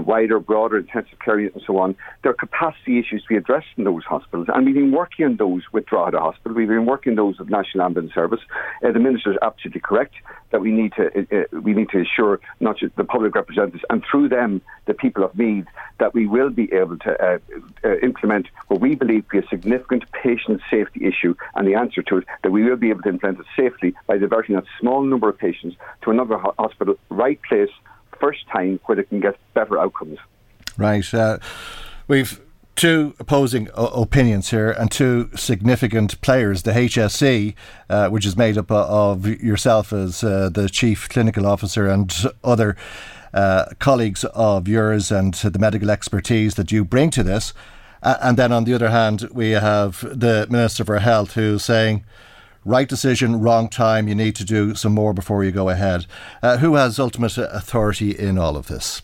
wider, 0.01 0.39
broader 0.41 0.79
intensive 0.79 1.19
care 1.19 1.39
units 1.39 1.57
and 1.57 1.65
so 1.67 1.79
on, 1.79 1.95
there 2.23 2.31
are 2.31 2.35
capacity 2.35 2.99
issues 2.99 3.23
to 3.23 3.29
be 3.29 3.37
addressed 3.37 3.67
in 3.77 3.85
those 3.85 4.05
hospitals. 4.05 4.49
And 4.53 4.67
we've 4.67 4.75
been 4.75 4.93
working 4.93 5.27
on 5.27 5.37
those 5.37 5.62
with 5.73 5.87
Drogheda 5.87 6.19
Hospital. 6.21 6.57
We've 6.57 6.69
been 6.69 6.87
working 6.87 7.12
on 7.12 7.17
those 7.17 7.39
with 7.39 7.51
National 7.51 7.85
Ambulance 7.85 8.15
Service. 8.15 8.41
Uh, 8.85 8.93
the 8.93 8.99
Minister 8.99 9.33
is 9.33 9.39
absolutely 9.43 9.81
correct 9.81 10.15
that 10.51 10.61
we 10.61 10.71
need 10.71 10.93
to 10.93 11.07
uh, 11.07 11.37
uh, 11.37 11.61
we 11.61 11.73
need 11.75 11.89
to 11.91 12.01
assure 12.01 12.41
not 12.61 12.79
just 12.79 12.95
the 12.97 13.05
public 13.05 13.35
representatives 13.35 13.85
and 13.91 14.05
through 14.09 14.29
them 14.29 14.53
the 14.86 14.94
people 14.94 15.24
of 15.24 15.36
Meath 15.36 15.66
that 15.98 16.14
we 16.14 16.26
will 16.26 16.50
be 16.50 16.72
able 16.72 16.98
to 16.98 17.24
uh, 17.24 17.38
uh, 17.84 17.96
implement 18.02 18.48
what 18.68 18.80
we 18.80 18.94
believe 18.94 19.24
to 19.28 19.40
be 19.40 19.46
a 19.46 19.48
significant 19.48 20.05
patient 20.12 20.61
safety 20.70 21.07
issue 21.07 21.34
and 21.55 21.66
the 21.66 21.74
answer 21.74 22.02
to 22.02 22.18
it 22.18 22.24
that 22.42 22.50
we 22.50 22.64
will 22.64 22.76
be 22.76 22.90
able 22.90 23.02
to 23.02 23.09
implement 23.09 23.40
it 23.40 23.46
safely 23.57 23.94
by 24.07 24.18
diverting 24.18 24.57
a 24.57 24.62
small 24.80 25.02
number 25.02 25.28
of 25.28 25.38
patients 25.38 25.76
to 26.02 26.11
another 26.11 26.36
ho- 26.36 26.55
hospital, 26.59 26.96
right 27.09 27.40
place, 27.42 27.70
first 28.18 28.46
time 28.48 28.80
where 28.86 28.96
they 28.96 29.05
can 29.05 29.20
get 29.20 29.36
better 29.55 29.78
outcomes. 29.78 30.18
Right. 30.76 31.14
Uh, 31.14 31.38
we've 32.09 32.40
two 32.76 33.14
opposing 33.18 33.68
o- 33.74 34.02
opinions 34.02 34.50
here 34.50 34.70
and 34.70 34.90
two 34.90 35.30
significant 35.36 36.20
players. 36.20 36.62
The 36.62 36.72
HSE, 36.72 37.55
uh, 37.88 38.09
which 38.09 38.26
is 38.26 38.36
made 38.36 38.59
up 38.59 38.70
of 38.70 39.26
yourself 39.26 39.92
as 39.92 40.24
uh, 40.24 40.48
the 40.52 40.68
chief 40.68 41.09
clinical 41.09 41.46
officer 41.46 41.88
and 41.88 42.12
other 42.42 42.76
uh, 43.35 43.66
colleagues 43.78 44.24
of 44.24 44.66
yours 44.66 45.11
and 45.11 45.35
the 45.35 45.59
medical 45.59 45.91
expertise 45.91 46.55
that 46.55 46.72
you 46.72 46.85
bring 46.85 47.11
to 47.11 47.22
this. 47.22 47.53
and 48.03 48.39
then 48.39 48.53
on 48.53 48.64
the 48.64 48.74
other 48.74 48.91
hand, 48.91 49.28
we 49.32 49.51
have 49.51 50.01
the 50.01 50.47
Minister 50.49 50.85
for 50.85 50.99
Health 51.01 51.35
who's 51.35 51.64
saying, 51.64 52.05
right 52.64 52.89
decision, 52.89 53.41
wrong 53.41 53.68
time, 53.68 54.09
you 54.09 54.14
need 54.14 54.37
to 54.37 54.45
do 54.45 54.74
some 54.74 54.93
more 54.93 55.12
before 55.12 55.45
you 55.45 55.51
go 55.51 55.68
ahead. 55.68 56.07
Uh, 56.43 56.59
who 56.59 56.76
has 56.76 56.99
ultimate 56.99 57.37
authority 57.37 58.11
in 58.11 58.39
all 58.39 58.57
of 58.57 58.68
this? 58.68 59.03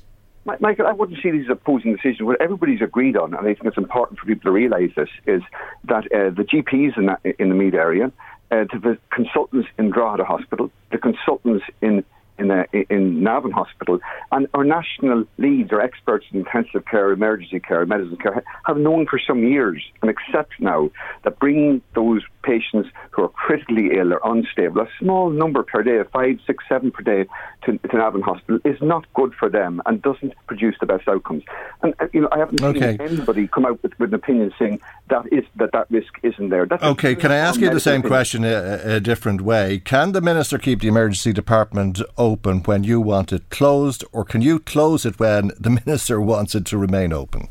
Michael, 0.58 0.86
I 0.86 0.92
wouldn't 0.92 1.22
see 1.22 1.30
these 1.30 1.48
opposing 1.50 1.94
decisions. 1.94 2.22
What 2.22 2.40
everybody's 2.40 2.80
agreed 2.80 3.16
on, 3.16 3.34
and 3.34 3.40
I 3.40 3.54
think 3.54 3.58
it's 3.64 3.76
important 3.76 4.18
for 4.18 4.26
people 4.26 4.50
to 4.50 4.50
realise 4.50 4.90
this, 4.96 5.10
is 5.26 5.42
that 5.84 6.06
uh, 6.12 6.30
the 6.30 6.44
GPs 6.44 6.96
in, 6.96 7.06
that, 7.06 7.20
in 7.38 7.50
the 7.50 7.54
Meath 7.54 7.74
area, 7.74 8.06
uh, 8.50 8.64
the 8.72 8.98
consultants 9.12 9.68
in 9.78 9.90
Drogheda 9.90 10.24
Hospital, 10.24 10.70
the 10.90 10.98
consultants 10.98 11.64
in 11.82 12.04
in, 12.40 12.50
uh, 12.50 12.64
in 12.88 13.22
Navan 13.22 13.52
Hospital, 13.52 14.00
and 14.32 14.48
our 14.54 14.64
national 14.64 15.24
leads 15.38 15.70
or 15.72 15.80
experts 15.80 16.26
in 16.32 16.40
intensive 16.40 16.84
care, 16.86 17.12
emergency 17.12 17.60
care, 17.60 17.84
medicine 17.86 18.16
care 18.16 18.42
have 18.64 18.78
known 18.78 19.06
for 19.06 19.20
some 19.24 19.44
years 19.44 19.82
and 20.02 20.10
accept 20.10 20.52
now 20.58 20.90
that 21.24 21.38
bringing 21.38 21.82
those 21.94 22.22
patients 22.50 22.88
who 23.12 23.22
are 23.22 23.28
critically 23.28 23.90
ill 23.96 24.12
or 24.12 24.20
unstable, 24.24 24.80
a 24.80 24.88
small 24.98 25.30
number 25.30 25.62
per 25.62 25.82
day, 25.82 26.02
five, 26.12 26.38
six, 26.46 26.64
seven 26.68 26.90
per 26.90 27.02
day, 27.02 27.22
to, 27.64 27.78
to 27.78 27.96
Navan 27.96 28.22
Hospital 28.22 28.58
is 28.64 28.80
not 28.82 29.04
good 29.14 29.32
for 29.34 29.48
them 29.48 29.80
and 29.86 30.02
doesn't 30.02 30.34
produce 30.48 30.74
the 30.80 30.86
best 30.86 31.06
outcomes. 31.06 31.44
And 31.82 31.94
uh, 32.00 32.08
you 32.12 32.22
know, 32.22 32.28
I 32.32 32.38
haven't 32.38 32.62
okay. 32.62 32.96
seen 32.96 33.00
anybody 33.00 33.46
come 33.46 33.66
out 33.66 33.80
with, 33.82 33.96
with, 34.00 34.10
an 34.10 34.14
opinion 34.14 34.52
saying 34.58 34.80
that 35.10 35.32
is 35.32 35.44
that 35.56 35.70
that 35.72 35.88
risk 35.90 36.12
isn't 36.22 36.48
there. 36.48 36.66
That's 36.66 36.82
okay, 36.82 37.14
can 37.14 37.30
I 37.30 37.36
ask 37.36 37.60
you 37.60 37.70
the 37.70 37.80
same 37.80 38.02
question 38.02 38.44
a, 38.44 38.96
a 38.96 39.00
different 39.00 39.42
way? 39.42 39.78
Can 39.78 40.12
the 40.12 40.20
minister 40.20 40.58
keep 40.58 40.80
the 40.80 40.88
emergency 40.88 41.32
department 41.32 42.00
open 42.18 42.60
when 42.64 42.82
you 42.82 43.00
want 43.00 43.32
it 43.32 43.48
closed, 43.50 44.04
or 44.12 44.24
can 44.24 44.42
you 44.42 44.58
close 44.58 45.06
it 45.06 45.20
when 45.20 45.52
the 45.58 45.70
minister 45.86 46.20
wants 46.20 46.54
it 46.54 46.64
to 46.66 46.78
remain 46.78 47.12
open? 47.12 47.48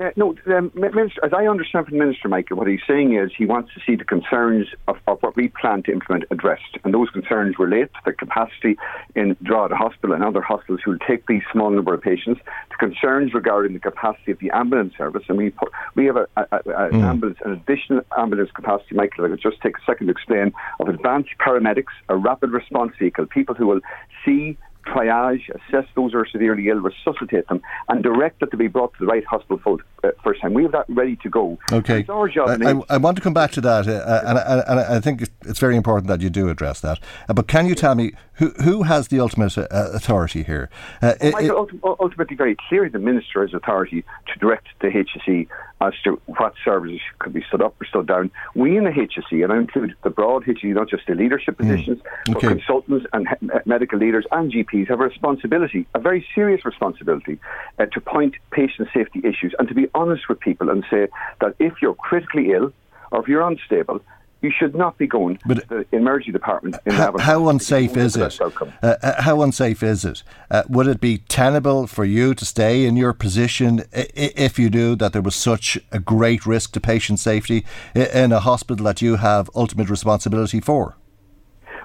Uh, 0.00 0.10
no, 0.14 0.34
um, 0.46 0.70
minister, 0.76 1.24
as 1.24 1.32
I 1.32 1.46
understand 1.48 1.86
from 1.86 1.98
Minister, 1.98 2.28
Michael, 2.28 2.56
what 2.56 2.68
he's 2.68 2.80
saying 2.86 3.16
is 3.16 3.32
he 3.36 3.46
wants 3.46 3.74
to 3.74 3.80
see 3.84 3.96
the 3.96 4.04
concerns 4.04 4.68
of, 4.86 4.96
of, 5.08 5.20
what 5.22 5.34
we 5.34 5.48
plan 5.48 5.82
to 5.84 5.92
implement 5.92 6.24
addressed. 6.30 6.78
And 6.84 6.94
those 6.94 7.10
concerns 7.10 7.56
relate 7.58 7.92
to 7.94 8.00
the 8.04 8.12
capacity 8.12 8.76
in 9.16 9.36
Drogheda 9.42 9.74
Hospital 9.74 10.14
and 10.14 10.22
other 10.22 10.40
hospitals 10.40 10.80
who 10.84 10.92
will 10.92 10.98
take 11.00 11.26
these 11.26 11.42
small 11.50 11.70
number 11.70 11.94
of 11.94 12.00
patients, 12.00 12.40
to 12.70 12.76
concerns 12.76 13.34
regarding 13.34 13.72
the 13.72 13.80
capacity 13.80 14.30
of 14.30 14.38
the 14.38 14.50
ambulance 14.50 14.94
service. 14.96 15.24
And 15.28 15.36
we, 15.36 15.50
put, 15.50 15.72
we 15.96 16.06
have 16.06 16.16
a, 16.16 16.28
a, 16.36 16.42
a 16.42 16.90
mm. 16.90 17.02
ambulance, 17.02 17.38
an 17.44 17.52
additional 17.52 18.02
ambulance 18.16 18.50
capacity, 18.54 18.94
Michael, 18.94 19.24
I 19.24 19.30
could 19.30 19.42
just 19.42 19.60
take 19.62 19.78
a 19.78 19.84
second 19.84 20.06
to 20.06 20.12
explain, 20.12 20.52
of 20.78 20.88
advanced 20.88 21.30
paramedics, 21.40 21.92
a 22.08 22.16
rapid 22.16 22.50
response 22.52 22.92
vehicle, 23.00 23.26
people 23.26 23.56
who 23.56 23.66
will 23.66 23.80
see 24.24 24.56
triage, 24.88 25.48
assess 25.50 25.86
those 25.94 26.12
who 26.12 26.18
are 26.18 26.26
severely 26.26 26.68
ill, 26.68 26.76
resuscitate 26.76 27.46
them, 27.48 27.60
and 27.88 28.02
direct 28.02 28.40
that 28.40 28.50
to 28.50 28.56
be 28.56 28.68
brought 28.68 28.92
to 28.94 29.00
the 29.00 29.06
right 29.06 29.24
hospital 29.24 29.58
for, 29.62 29.78
uh, 30.04 30.10
first 30.22 30.40
time. 30.40 30.54
We 30.54 30.62
have 30.62 30.72
that 30.72 30.86
ready 30.88 31.16
to 31.16 31.28
go. 31.28 31.58
Okay. 31.72 32.00
It's 32.00 32.08
our 32.08 32.28
job. 32.28 32.48
I, 32.62 32.70
I, 32.70 32.80
I 32.90 32.96
want 32.96 33.16
to 33.16 33.22
come 33.22 33.34
back 33.34 33.52
to 33.52 33.60
that, 33.60 33.86
uh, 33.86 33.92
uh 33.92 34.22
and, 34.26 34.64
and, 34.68 34.80
I 34.80 35.00
think 35.00 35.22
it's 35.44 35.58
very 35.58 35.76
important 35.76 36.08
that 36.08 36.20
you 36.20 36.30
do 36.30 36.48
address 36.48 36.80
that. 36.80 36.98
Uh, 37.28 37.34
but 37.34 37.48
can 37.48 37.66
you 37.66 37.74
tell 37.74 37.94
me 37.94 38.12
who 38.34 38.50
who 38.62 38.84
has 38.84 39.08
the 39.08 39.20
ultimate 39.20 39.56
uh, 39.58 39.66
authority 39.70 40.42
here? 40.42 40.70
Uh, 41.02 41.14
Michael, 41.22 41.68
it, 41.68 41.80
ultimately, 41.84 42.36
very 42.36 42.56
clearly, 42.68 42.88
the 42.88 42.98
minister 42.98 43.42
has 43.42 43.54
authority 43.54 44.04
to 44.32 44.38
direct 44.38 44.68
the 44.80 44.88
HSE 44.88 45.48
as 45.80 45.92
to 46.04 46.20
what 46.26 46.54
services 46.64 47.00
could 47.18 47.32
be 47.32 47.42
stood 47.48 47.62
up 47.62 47.80
or 47.80 47.86
stood 47.86 48.06
down. 48.06 48.30
We 48.54 48.76
in 48.76 48.84
the 48.84 48.90
HSE, 48.90 49.44
and 49.44 49.52
I 49.52 49.58
include 49.58 49.94
the 50.02 50.10
broad 50.10 50.44
HSE, 50.44 50.74
not 50.74 50.88
just 50.88 51.06
the 51.06 51.14
leadership 51.14 51.56
hmm. 51.56 51.68
positions, 51.68 51.98
mm. 51.98 52.36
okay. 52.36 52.48
but 52.48 52.56
consultants 52.56 53.06
and 53.12 53.28
medical 53.64 53.98
leaders 53.98 54.26
and 54.32 54.52
GPs 54.52 54.88
have 54.88 55.00
a 55.00 55.04
responsibility, 55.04 55.86
a 55.94 55.98
very 55.98 56.26
serious 56.34 56.64
responsibility, 56.64 57.38
uh, 57.78 57.86
to 57.86 58.00
point 58.00 58.34
patient 58.50 58.88
safety 58.92 59.20
issues 59.24 59.54
and 59.58 59.68
to 59.68 59.74
be 59.74 59.88
honest 59.94 60.28
with 60.28 60.40
people 60.40 60.70
and 60.70 60.84
say 60.90 61.08
that 61.40 61.54
if 61.58 61.74
you're 61.80 61.94
critically 61.94 62.52
ill 62.52 62.72
or 63.10 63.22
if 63.22 63.28
you're 63.28 63.42
unstable, 63.42 64.00
you 64.40 64.52
should 64.56 64.74
not 64.74 64.96
be 64.98 65.06
going 65.06 65.38
but 65.46 65.68
to 65.68 65.84
the 65.90 65.96
emergency 65.96 66.32
department. 66.32 66.76
In 66.86 66.92
how, 66.92 67.16
how 67.18 67.48
unsafe 67.48 67.96
is 67.96 68.16
it? 68.16 68.40
Uh, 68.40 68.60
uh, 68.82 69.22
how 69.22 69.42
unsafe 69.42 69.82
is 69.82 70.04
it? 70.04 70.22
Uh, 70.50 70.62
would 70.68 70.86
it 70.86 71.00
be 71.00 71.18
tenable 71.18 71.86
for 71.86 72.04
you 72.04 72.34
to 72.34 72.44
stay 72.44 72.84
in 72.84 72.96
your 72.96 73.12
position 73.12 73.84
if 73.92 74.58
you 74.58 74.70
knew 74.70 74.94
that 74.96 75.12
there 75.12 75.22
was 75.22 75.34
such 75.34 75.78
a 75.90 75.98
great 75.98 76.46
risk 76.46 76.72
to 76.72 76.80
patient 76.80 77.18
safety 77.18 77.64
in 77.94 78.32
a 78.32 78.40
hospital 78.40 78.84
that 78.84 79.02
you 79.02 79.16
have 79.16 79.50
ultimate 79.54 79.90
responsibility 79.90 80.60
for? 80.60 80.97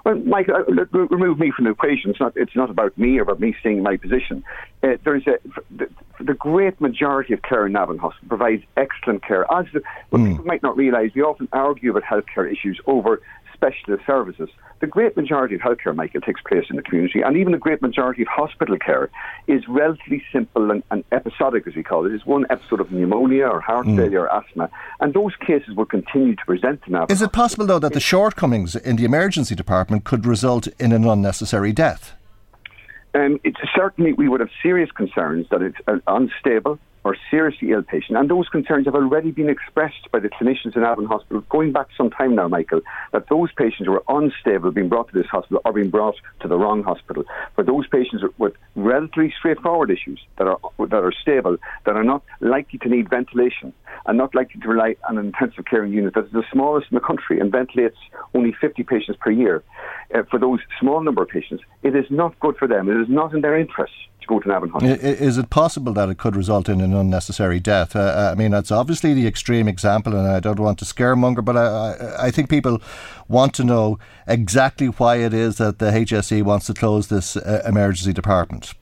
Well, 0.04 0.16
Mike, 0.16 0.50
uh, 0.50 0.64
remove 0.94 1.40
me 1.40 1.52
from 1.56 1.66
the 1.66 1.72
equation. 1.72 2.12
It's 2.12 2.20
not. 2.20 2.34
It's 2.36 2.56
not 2.56 2.70
about 2.70 2.98
me 2.98 3.18
or 3.20 3.22
about 3.22 3.40
me 3.40 3.56
staying 3.62 3.78
in 3.78 3.84
my 3.84 3.96
position. 3.96 4.44
Uh, 4.84 4.98
there's 5.06 5.26
a 5.28 5.38
the, 5.74 5.90
the, 6.20 6.34
great 6.34 6.82
majority 6.82 7.34
of 7.34 7.42
care 7.42 7.66
in 7.66 7.72
Navan 7.72 8.00
Hospital 8.00 8.28
provides 8.28 8.64
excellent 8.76 9.24
care. 9.26 9.46
As 9.50 9.66
the, 9.74 9.82
what 10.10 10.22
mm. 10.22 10.32
people 10.32 10.46
might 10.46 10.62
not 10.62 10.76
realise, 10.76 11.12
we 11.16 11.22
often 11.22 11.48
argue 11.54 11.92
about 11.96 12.04
healthcare 12.04 12.52
issues 12.52 12.82
over 12.86 13.22
specialist 13.64 14.06
services. 14.06 14.50
The 14.82 14.88
great 14.88 15.16
majority 15.16 15.56
of 15.56 15.62
healthcare, 15.62 15.96
Michael, 15.96 16.22
takes 16.22 16.42
place 16.42 16.66
in 16.70 16.76
the 16.76 16.82
community, 16.82 17.22
and 17.22 17.38
even 17.38 17.54
the 17.54 17.58
great 17.58 17.82
majority 17.82 18.22
of 18.24 18.28
hospital 18.28 18.78
care 18.78 19.10
is 19.48 19.64
relatively 19.68 20.22
simple 20.32 20.72
and, 20.72 20.84
and 20.92 21.04
episodic, 21.12 21.66
as 21.68 21.76
we 21.76 21.84
call 21.84 22.06
it. 22.06 22.12
It's 22.12 22.26
one 22.26 22.46
episode 22.50 22.82
of 22.82 22.92
pneumonia 22.92 23.48
or 23.48 23.62
heart 23.62 23.88
mm. 23.88 23.96
failure 23.96 24.22
or 24.22 24.36
asthma, 24.36 24.70
and 25.00 25.14
those 25.14 25.36
cases 25.38 25.76
will 25.76 25.86
continue 25.86 26.36
to 26.36 26.46
present 26.46 26.82
to. 26.84 27.06
Is 27.10 27.22
it 27.22 27.32
possible, 27.32 27.66
though, 27.66 27.80
that 27.80 27.94
the 27.94 28.02
shortcomings 28.02 28.76
in 28.76 28.98
the 28.98 29.06
emergency 29.06 29.56
department 29.56 30.04
could 30.04 30.26
result 30.26 30.68
in 30.80 30.92
an 30.92 31.06
unnecessary 31.08 31.72
death? 31.72 32.14
Um, 33.16 33.40
it's 33.44 33.60
certainly 33.76 34.12
we 34.14 34.28
would 34.28 34.40
have 34.40 34.50
serious 34.62 34.92
concerns 34.92 35.48
that 35.52 35.62
it's 35.62 35.78
uh, 35.88 36.00
unstable, 36.08 36.80
or 37.04 37.18
seriously 37.30 37.72
ill 37.72 37.84
patient. 37.84 38.18
And 38.18 38.30
those 38.30 38.48
concerns 38.50 38.86
have 38.86 38.96
already 38.96 39.32
been 39.32 39.50
expressed 39.50 40.10
by 40.12 40.20
the 40.20 40.30
clinicians 40.30 40.76
in 40.76 40.82
Navan 40.82 41.06
Hospital 41.06 41.44
going 41.50 41.72
back 41.72 41.88
some 41.98 42.10
time 42.10 42.36
now, 42.36 42.48
Michael, 42.48 42.82
that 43.12 43.28
those 43.30 43.52
patients 43.52 43.88
who 43.88 43.94
are 43.94 44.04
unstable 44.08 44.72
being 44.72 44.90
brought 44.90 45.10
to 45.10 45.14
this 45.14 45.28
hospital 45.28 45.62
are 45.66 45.74
being 45.74 45.90
brought 45.90 46.16
to 46.42 46.48
the 46.48 46.58
wrong 46.58 46.84
hospital. 46.84 47.24
For 47.56 47.64
those 47.64 47.88
patients 47.88 48.24
with 48.38 48.54
relatively 48.76 49.34
straightforward 49.38 49.92
issues 49.92 50.22
that 50.38 50.48
are 50.48 50.60
that 50.80 51.04
are 51.04 51.14
stable, 51.22 51.58
that 51.86 51.96
are 51.96 52.04
not 52.04 52.24
likely 52.40 52.80
to 52.80 52.90
need 52.90 53.10
ventilation 53.10 53.74
and 54.06 54.18
not 54.18 54.34
likely 54.34 54.60
to 54.62 54.68
rely 54.68 54.96
on 55.10 55.18
an 55.18 55.26
intensive 55.26 55.66
care 55.66 55.86
unit 55.86 56.14
that 56.14 56.26
is 56.26 56.32
the 56.32 56.44
smallest 56.52 56.88
in 56.92 56.96
the 56.96 57.02
country 57.02 57.40
and 57.40 57.52
ventilates 57.52 57.98
only 58.34 58.54
50 58.60 58.84
patients 58.84 59.18
per 59.22 59.32
year. 59.32 59.64
Uh, 60.14 60.24
for 60.30 60.40
those 60.40 60.60
small 60.80 61.02
number 61.02 61.24
of 61.24 61.30
patients, 61.30 61.64
it 61.84 61.96
is 61.96 62.06
not 62.10 62.40
good 62.40 62.56
for 62.58 62.68
them. 62.68 62.90
It 62.90 63.00
is 63.02 63.10
not 63.10 63.34
in 63.34 63.42
their 63.42 63.58
interest 63.58 63.94
to 64.24 64.28
go 64.28 64.40
to 64.40 64.48
Is 64.84 65.38
it 65.38 65.50
possible 65.50 65.94
that 65.94 66.10
it 66.10 66.18
could 66.18 66.36
result 66.36 66.70
in 66.70 66.82
an 66.82 66.94
unnecessary 66.94 67.60
death? 67.60 67.96
Uh, 67.96 68.32
I 68.32 68.36
mean, 68.36 68.52
that's 68.52 68.72
obviously 68.72 69.14
the 69.14 69.28
extreme 69.28 69.68
example, 69.68 70.16
and 70.16 70.28
I 70.28 70.40
don't 70.40 70.60
want 70.60 70.80
to 70.80 70.86
scaremonger, 70.86 71.44
but 71.44 71.58
I, 71.58 72.28
I 72.28 72.32
think 72.32 72.50
people 72.50 72.82
want 73.28 73.54
to 73.56 73.64
know 73.64 74.00
exactly 74.28 74.88
why 74.88 75.18
it 75.18 75.34
is 75.34 75.58
that 75.58 75.80
the 75.80 75.92
HSE 75.92 76.44
wants 76.44 76.68
to 76.68 76.74
close 76.74 77.08
this 77.08 77.36
uh, 77.38 77.64
emergency 77.66 78.14
department. 78.14 78.74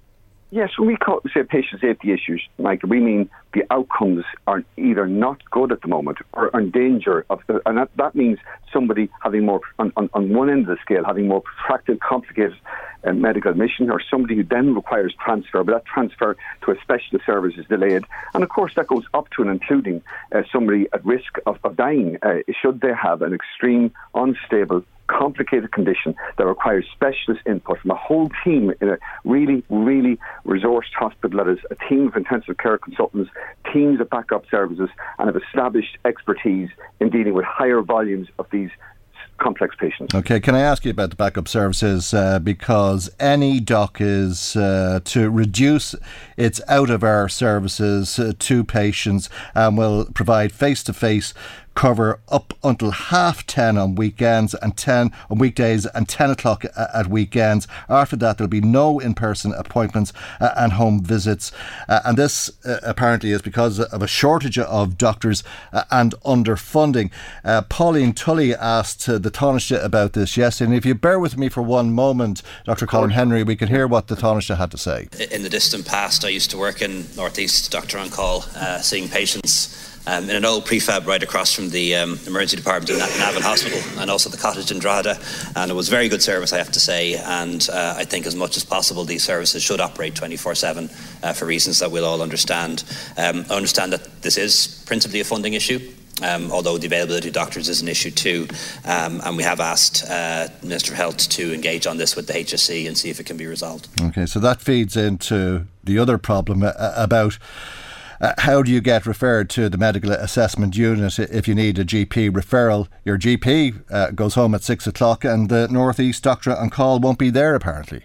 Yes, 0.54 0.72
when 0.78 0.90
we 0.90 0.98
call, 0.98 1.22
say 1.34 1.44
patient 1.44 1.80
safety 1.80 2.12
issues, 2.12 2.46
Michael, 2.60 2.90
we 2.90 3.00
mean 3.00 3.30
the 3.54 3.64
outcomes 3.72 4.26
are 4.48 4.66
either 4.76 5.08
not 5.08 5.42
good 5.50 5.72
at 5.72 5.82
the 5.82 5.88
moment 5.88 6.18
or 6.34 6.50
in 6.50 6.72
danger 6.72 7.26
of, 7.30 7.40
and 7.66 7.78
that, 7.78 7.90
that 7.96 8.16
means 8.16 8.38
somebody 8.74 9.10
having 9.24 9.46
more 9.46 9.62
on, 9.80 9.94
on, 9.96 10.10
on, 10.14 10.34
one 10.34 10.50
end 10.50 10.68
of 10.68 10.68
the 10.68 10.78
scale, 10.82 11.06
having 11.06 11.30
more 11.30 11.40
protracted, 11.40 12.02
complicated 12.02 12.58
uh, 13.06 13.14
medical 13.14 13.52
admission, 13.52 13.90
or 13.90 14.02
somebody 14.12 14.36
who 14.36 14.44
then 14.44 14.76
requires 14.76 15.16
transfer, 15.24 15.64
but 15.64 15.72
that 15.72 15.86
transfer 15.86 16.36
to 16.66 16.72
a 16.72 16.76
specialist 16.82 17.26
service 17.26 17.54
is 17.58 17.66
delayed, 17.68 18.04
and 18.34 18.44
of 18.44 18.50
course 18.50 18.74
that 18.76 18.88
goes 18.88 19.06
up 19.14 19.30
to 19.30 19.44
and 19.44 19.52
including 19.52 20.04
uh, 20.36 20.42
somebody 20.52 20.86
at 20.92 21.06
risk 21.06 21.38
of, 21.46 21.60
of 21.64 21.78
dying. 21.78 22.18
Uh, 22.24 22.40
should 22.62 22.82
they 22.82 22.94
have 22.94 23.22
an 23.22 23.34
extreme, 23.34 23.90
unstable 24.16 24.84
complicated 25.12 25.72
condition 25.72 26.16
that 26.38 26.46
requires 26.46 26.86
specialist 26.92 27.42
input 27.46 27.80
from 27.80 27.92
a 27.92 27.96
whole 27.96 28.30
team 28.44 28.74
in 28.82 28.90
a 28.90 28.98
really, 29.26 29.64
really 29.70 30.18
resourced 30.46 30.94
hospital 30.98 31.44
that 31.44 31.52
is 31.52 31.60
a 31.70 31.76
team 31.90 32.08
of 32.08 32.16
intensive 32.16 32.58
care 32.58 32.78
consultants, 32.78 33.30
teams 33.74 34.00
of 34.00 34.10
backup 34.10 34.44
services, 34.50 34.90
and 35.20 35.28
have 35.28 35.42
established 35.42 35.98
expertise 36.06 36.70
in 37.00 37.10
dealing 37.10 37.34
with 37.34 37.46
higher 37.46 37.82
volumes 37.82 38.28
of 38.40 38.46
these 38.52 38.70
complex 39.42 39.76
patients. 39.76 40.14
Okay, 40.14 40.40
can 40.40 40.56
I 40.56 40.60
ask 40.60 40.86
you 40.86 40.92
about 40.92 41.10
the 41.10 41.16
backup 41.16 41.48
services? 41.48 42.14
Uh, 42.14 42.40
because 42.40 43.10
NEDOC 43.20 43.98
is 44.00 44.56
uh, 44.56 45.00
to 45.06 45.30
reduce 45.30 45.96
its 46.38 46.62
out 46.68 46.90
of 46.90 47.04
our 47.04 47.28
services 47.28 48.20
uh, 48.20 48.34
to 48.38 48.64
patients 48.64 49.30
and 49.56 49.78
will 49.78 50.06
provide 50.14 50.52
face 50.52 50.84
to 50.84 50.94
face 50.94 51.34
cover 51.76 52.20
up 52.30 52.54
until 52.64 52.92
half 52.92 53.46
10 53.48 53.78
on 53.78 53.96
weekends 53.96 54.54
and 54.56 54.78
10 54.78 55.12
on 55.30 55.38
weekdays 55.38 55.86
and 55.88 56.08
10 56.08 56.32
o'clock 56.32 56.66
at 56.76 57.08
weekends. 57.08 57.68
After 57.90 58.16
that, 58.18 58.38
there'll 58.38 58.50
be 58.50 58.62
no 58.62 59.00
in 59.00 59.14
person 59.14 59.54
appointments 59.54 60.14
uh, 60.40 60.52
and 60.58 60.74
home 60.74 61.04
visits. 61.04 61.52
Uh, 61.88 62.02
and 62.06 62.18
this 62.18 62.52
uh, 62.66 62.80
apparently 62.84 63.32
is 63.32 63.42
because 63.42 63.80
of 63.80 64.02
a 64.02 64.08
shortage 64.08 64.58
of 64.58 64.98
doctors 64.98 65.44
uh, 65.74 65.84
and 65.92 66.14
underfunding. 66.26 67.12
Uh, 67.44 67.62
Pauline 67.64 68.14
Tully 68.14 68.54
asked 68.56 69.08
uh, 69.08 69.18
the 69.18 69.32
Taoiseach 69.32 69.84
about 69.84 70.14
this 70.14 70.38
yesterday. 70.38 70.70
And 70.70 70.78
if 70.78 70.86
you 70.86 70.96
bear 70.96 71.20
with 71.20 71.38
me 71.38 71.50
for 71.50 71.62
one 71.62 71.92
moment, 71.94 72.42
Dr. 72.66 72.86
Colm 72.86 73.12
Henry, 73.12 73.44
we 73.44 73.56
can 73.56 73.68
hear 73.68 73.88
what 73.88 74.08
the 74.08 74.16
Taoiseach 74.16 74.58
had 74.58 74.72
to 74.72 74.78
say. 74.78 75.08
In 75.32 75.44
the 75.44 75.50
distant 75.50 75.86
past, 75.86 76.26
I 76.26 76.30
used 76.30 76.52
to 76.52 76.58
work 76.58 76.82
in 76.82 77.06
Northeast 77.16 77.72
Doctor 77.72 77.98
on 77.98 78.10
Call, 78.10 78.42
seeing 78.82 79.10
patients 79.10 79.91
um, 80.12 80.30
in 80.30 80.36
an 80.36 80.44
old 80.44 80.66
prefab 80.66 81.08
right 81.08 81.24
across 81.24 81.54
from 81.54 81.70
the 81.70 81.96
um, 81.96 82.20
emergency 82.28 82.58
department 82.58 82.90
in 82.90 82.98
Navan 82.98 83.42
Hospital 83.42 83.80
and 84.00 84.12
also 84.12 84.30
the 84.30 84.38
cottage 84.38 84.70
in 84.70 84.80
Drogheda. 84.80 85.18
And 85.56 85.72
it 85.72 85.74
was 85.74 85.88
very 85.88 86.10
good 86.10 86.22
service, 86.22 86.52
I 86.52 86.58
have 86.58 86.72
to 86.72 86.80
say. 86.80 87.16
And 87.16 87.68
uh, 87.72 87.96
I 87.98 88.04
think 88.04 88.26
as 88.26 88.36
much 88.36 88.58
as 88.58 88.66
possible, 88.66 89.06
these 89.06 89.24
services 89.24 89.64
should 89.64 89.80
operate 89.80 90.16
24 90.16 90.52
uh, 90.52 90.56
7 90.56 90.88
for 91.34 91.46
reasons 91.46 91.80
that 91.80 91.92
we'll 91.92 92.06
all 92.06 92.22
understand. 92.22 92.84
Um, 93.18 93.46
I 93.50 93.56
understand 93.56 93.94
that 93.94 94.22
this 94.22 94.38
is 94.38 94.84
principally 94.86 95.22
a 95.22 95.24
funding 95.24 95.54
issue. 95.54 95.80
Um, 96.22 96.52
although 96.52 96.78
the 96.78 96.86
availability 96.86 97.30
of 97.30 97.34
doctors 97.34 97.68
is 97.68 97.82
an 97.82 97.88
issue 97.88 98.12
too. 98.12 98.48
Um, 98.86 99.22
and 99.26 99.38
we 99.38 99.42
have 99.42 99.60
asked 99.60 100.04
uh, 100.08 100.50
Minister 100.62 100.92
of 100.92 100.98
Health 100.98 101.30
to 101.30 101.52
engage 101.52 101.88
on 101.88 101.98
this 101.98 102.16
with 102.16 102.28
the 102.28 102.34
HSE 102.34 102.86
and 102.86 102.96
see 102.96 103.10
if 103.10 103.20
it 103.20 103.26
can 103.26 103.38
be 103.38 103.48
resolved. 103.48 103.88
Okay, 104.00 104.28
so 104.28 104.40
that 104.40 104.62
feeds 104.62 104.96
into 104.96 105.66
the 105.84 105.98
other 105.98 106.20
problem 106.20 106.62
uh, 106.62 106.74
about 106.96 107.40
uh, 108.22 108.34
how 108.38 108.62
do 108.62 108.72
you 108.72 108.80
get 108.80 109.06
referred 109.06 109.50
to 109.50 109.68
the 109.68 109.78
medical 109.78 110.12
assessment 110.12 110.78
unit 110.78 111.18
if 111.20 111.48
you 111.48 111.56
need 111.56 111.80
a 111.80 111.86
GP 111.86 112.30
referral? 112.30 112.88
Your 113.04 113.18
GP 113.18 113.84
uh, 113.90 114.12
goes 114.12 114.36
home 114.36 114.54
at 114.54 114.64
six 114.64 114.86
o'clock, 114.86 115.26
and 115.26 115.50
the 115.50 115.68
Northeast 115.68 116.24
doctor 116.24 116.56
on 116.56 116.70
call 116.70 117.00
won't 117.00 117.18
be 117.18 117.32
there 117.32 117.56
apparently. 117.56 118.04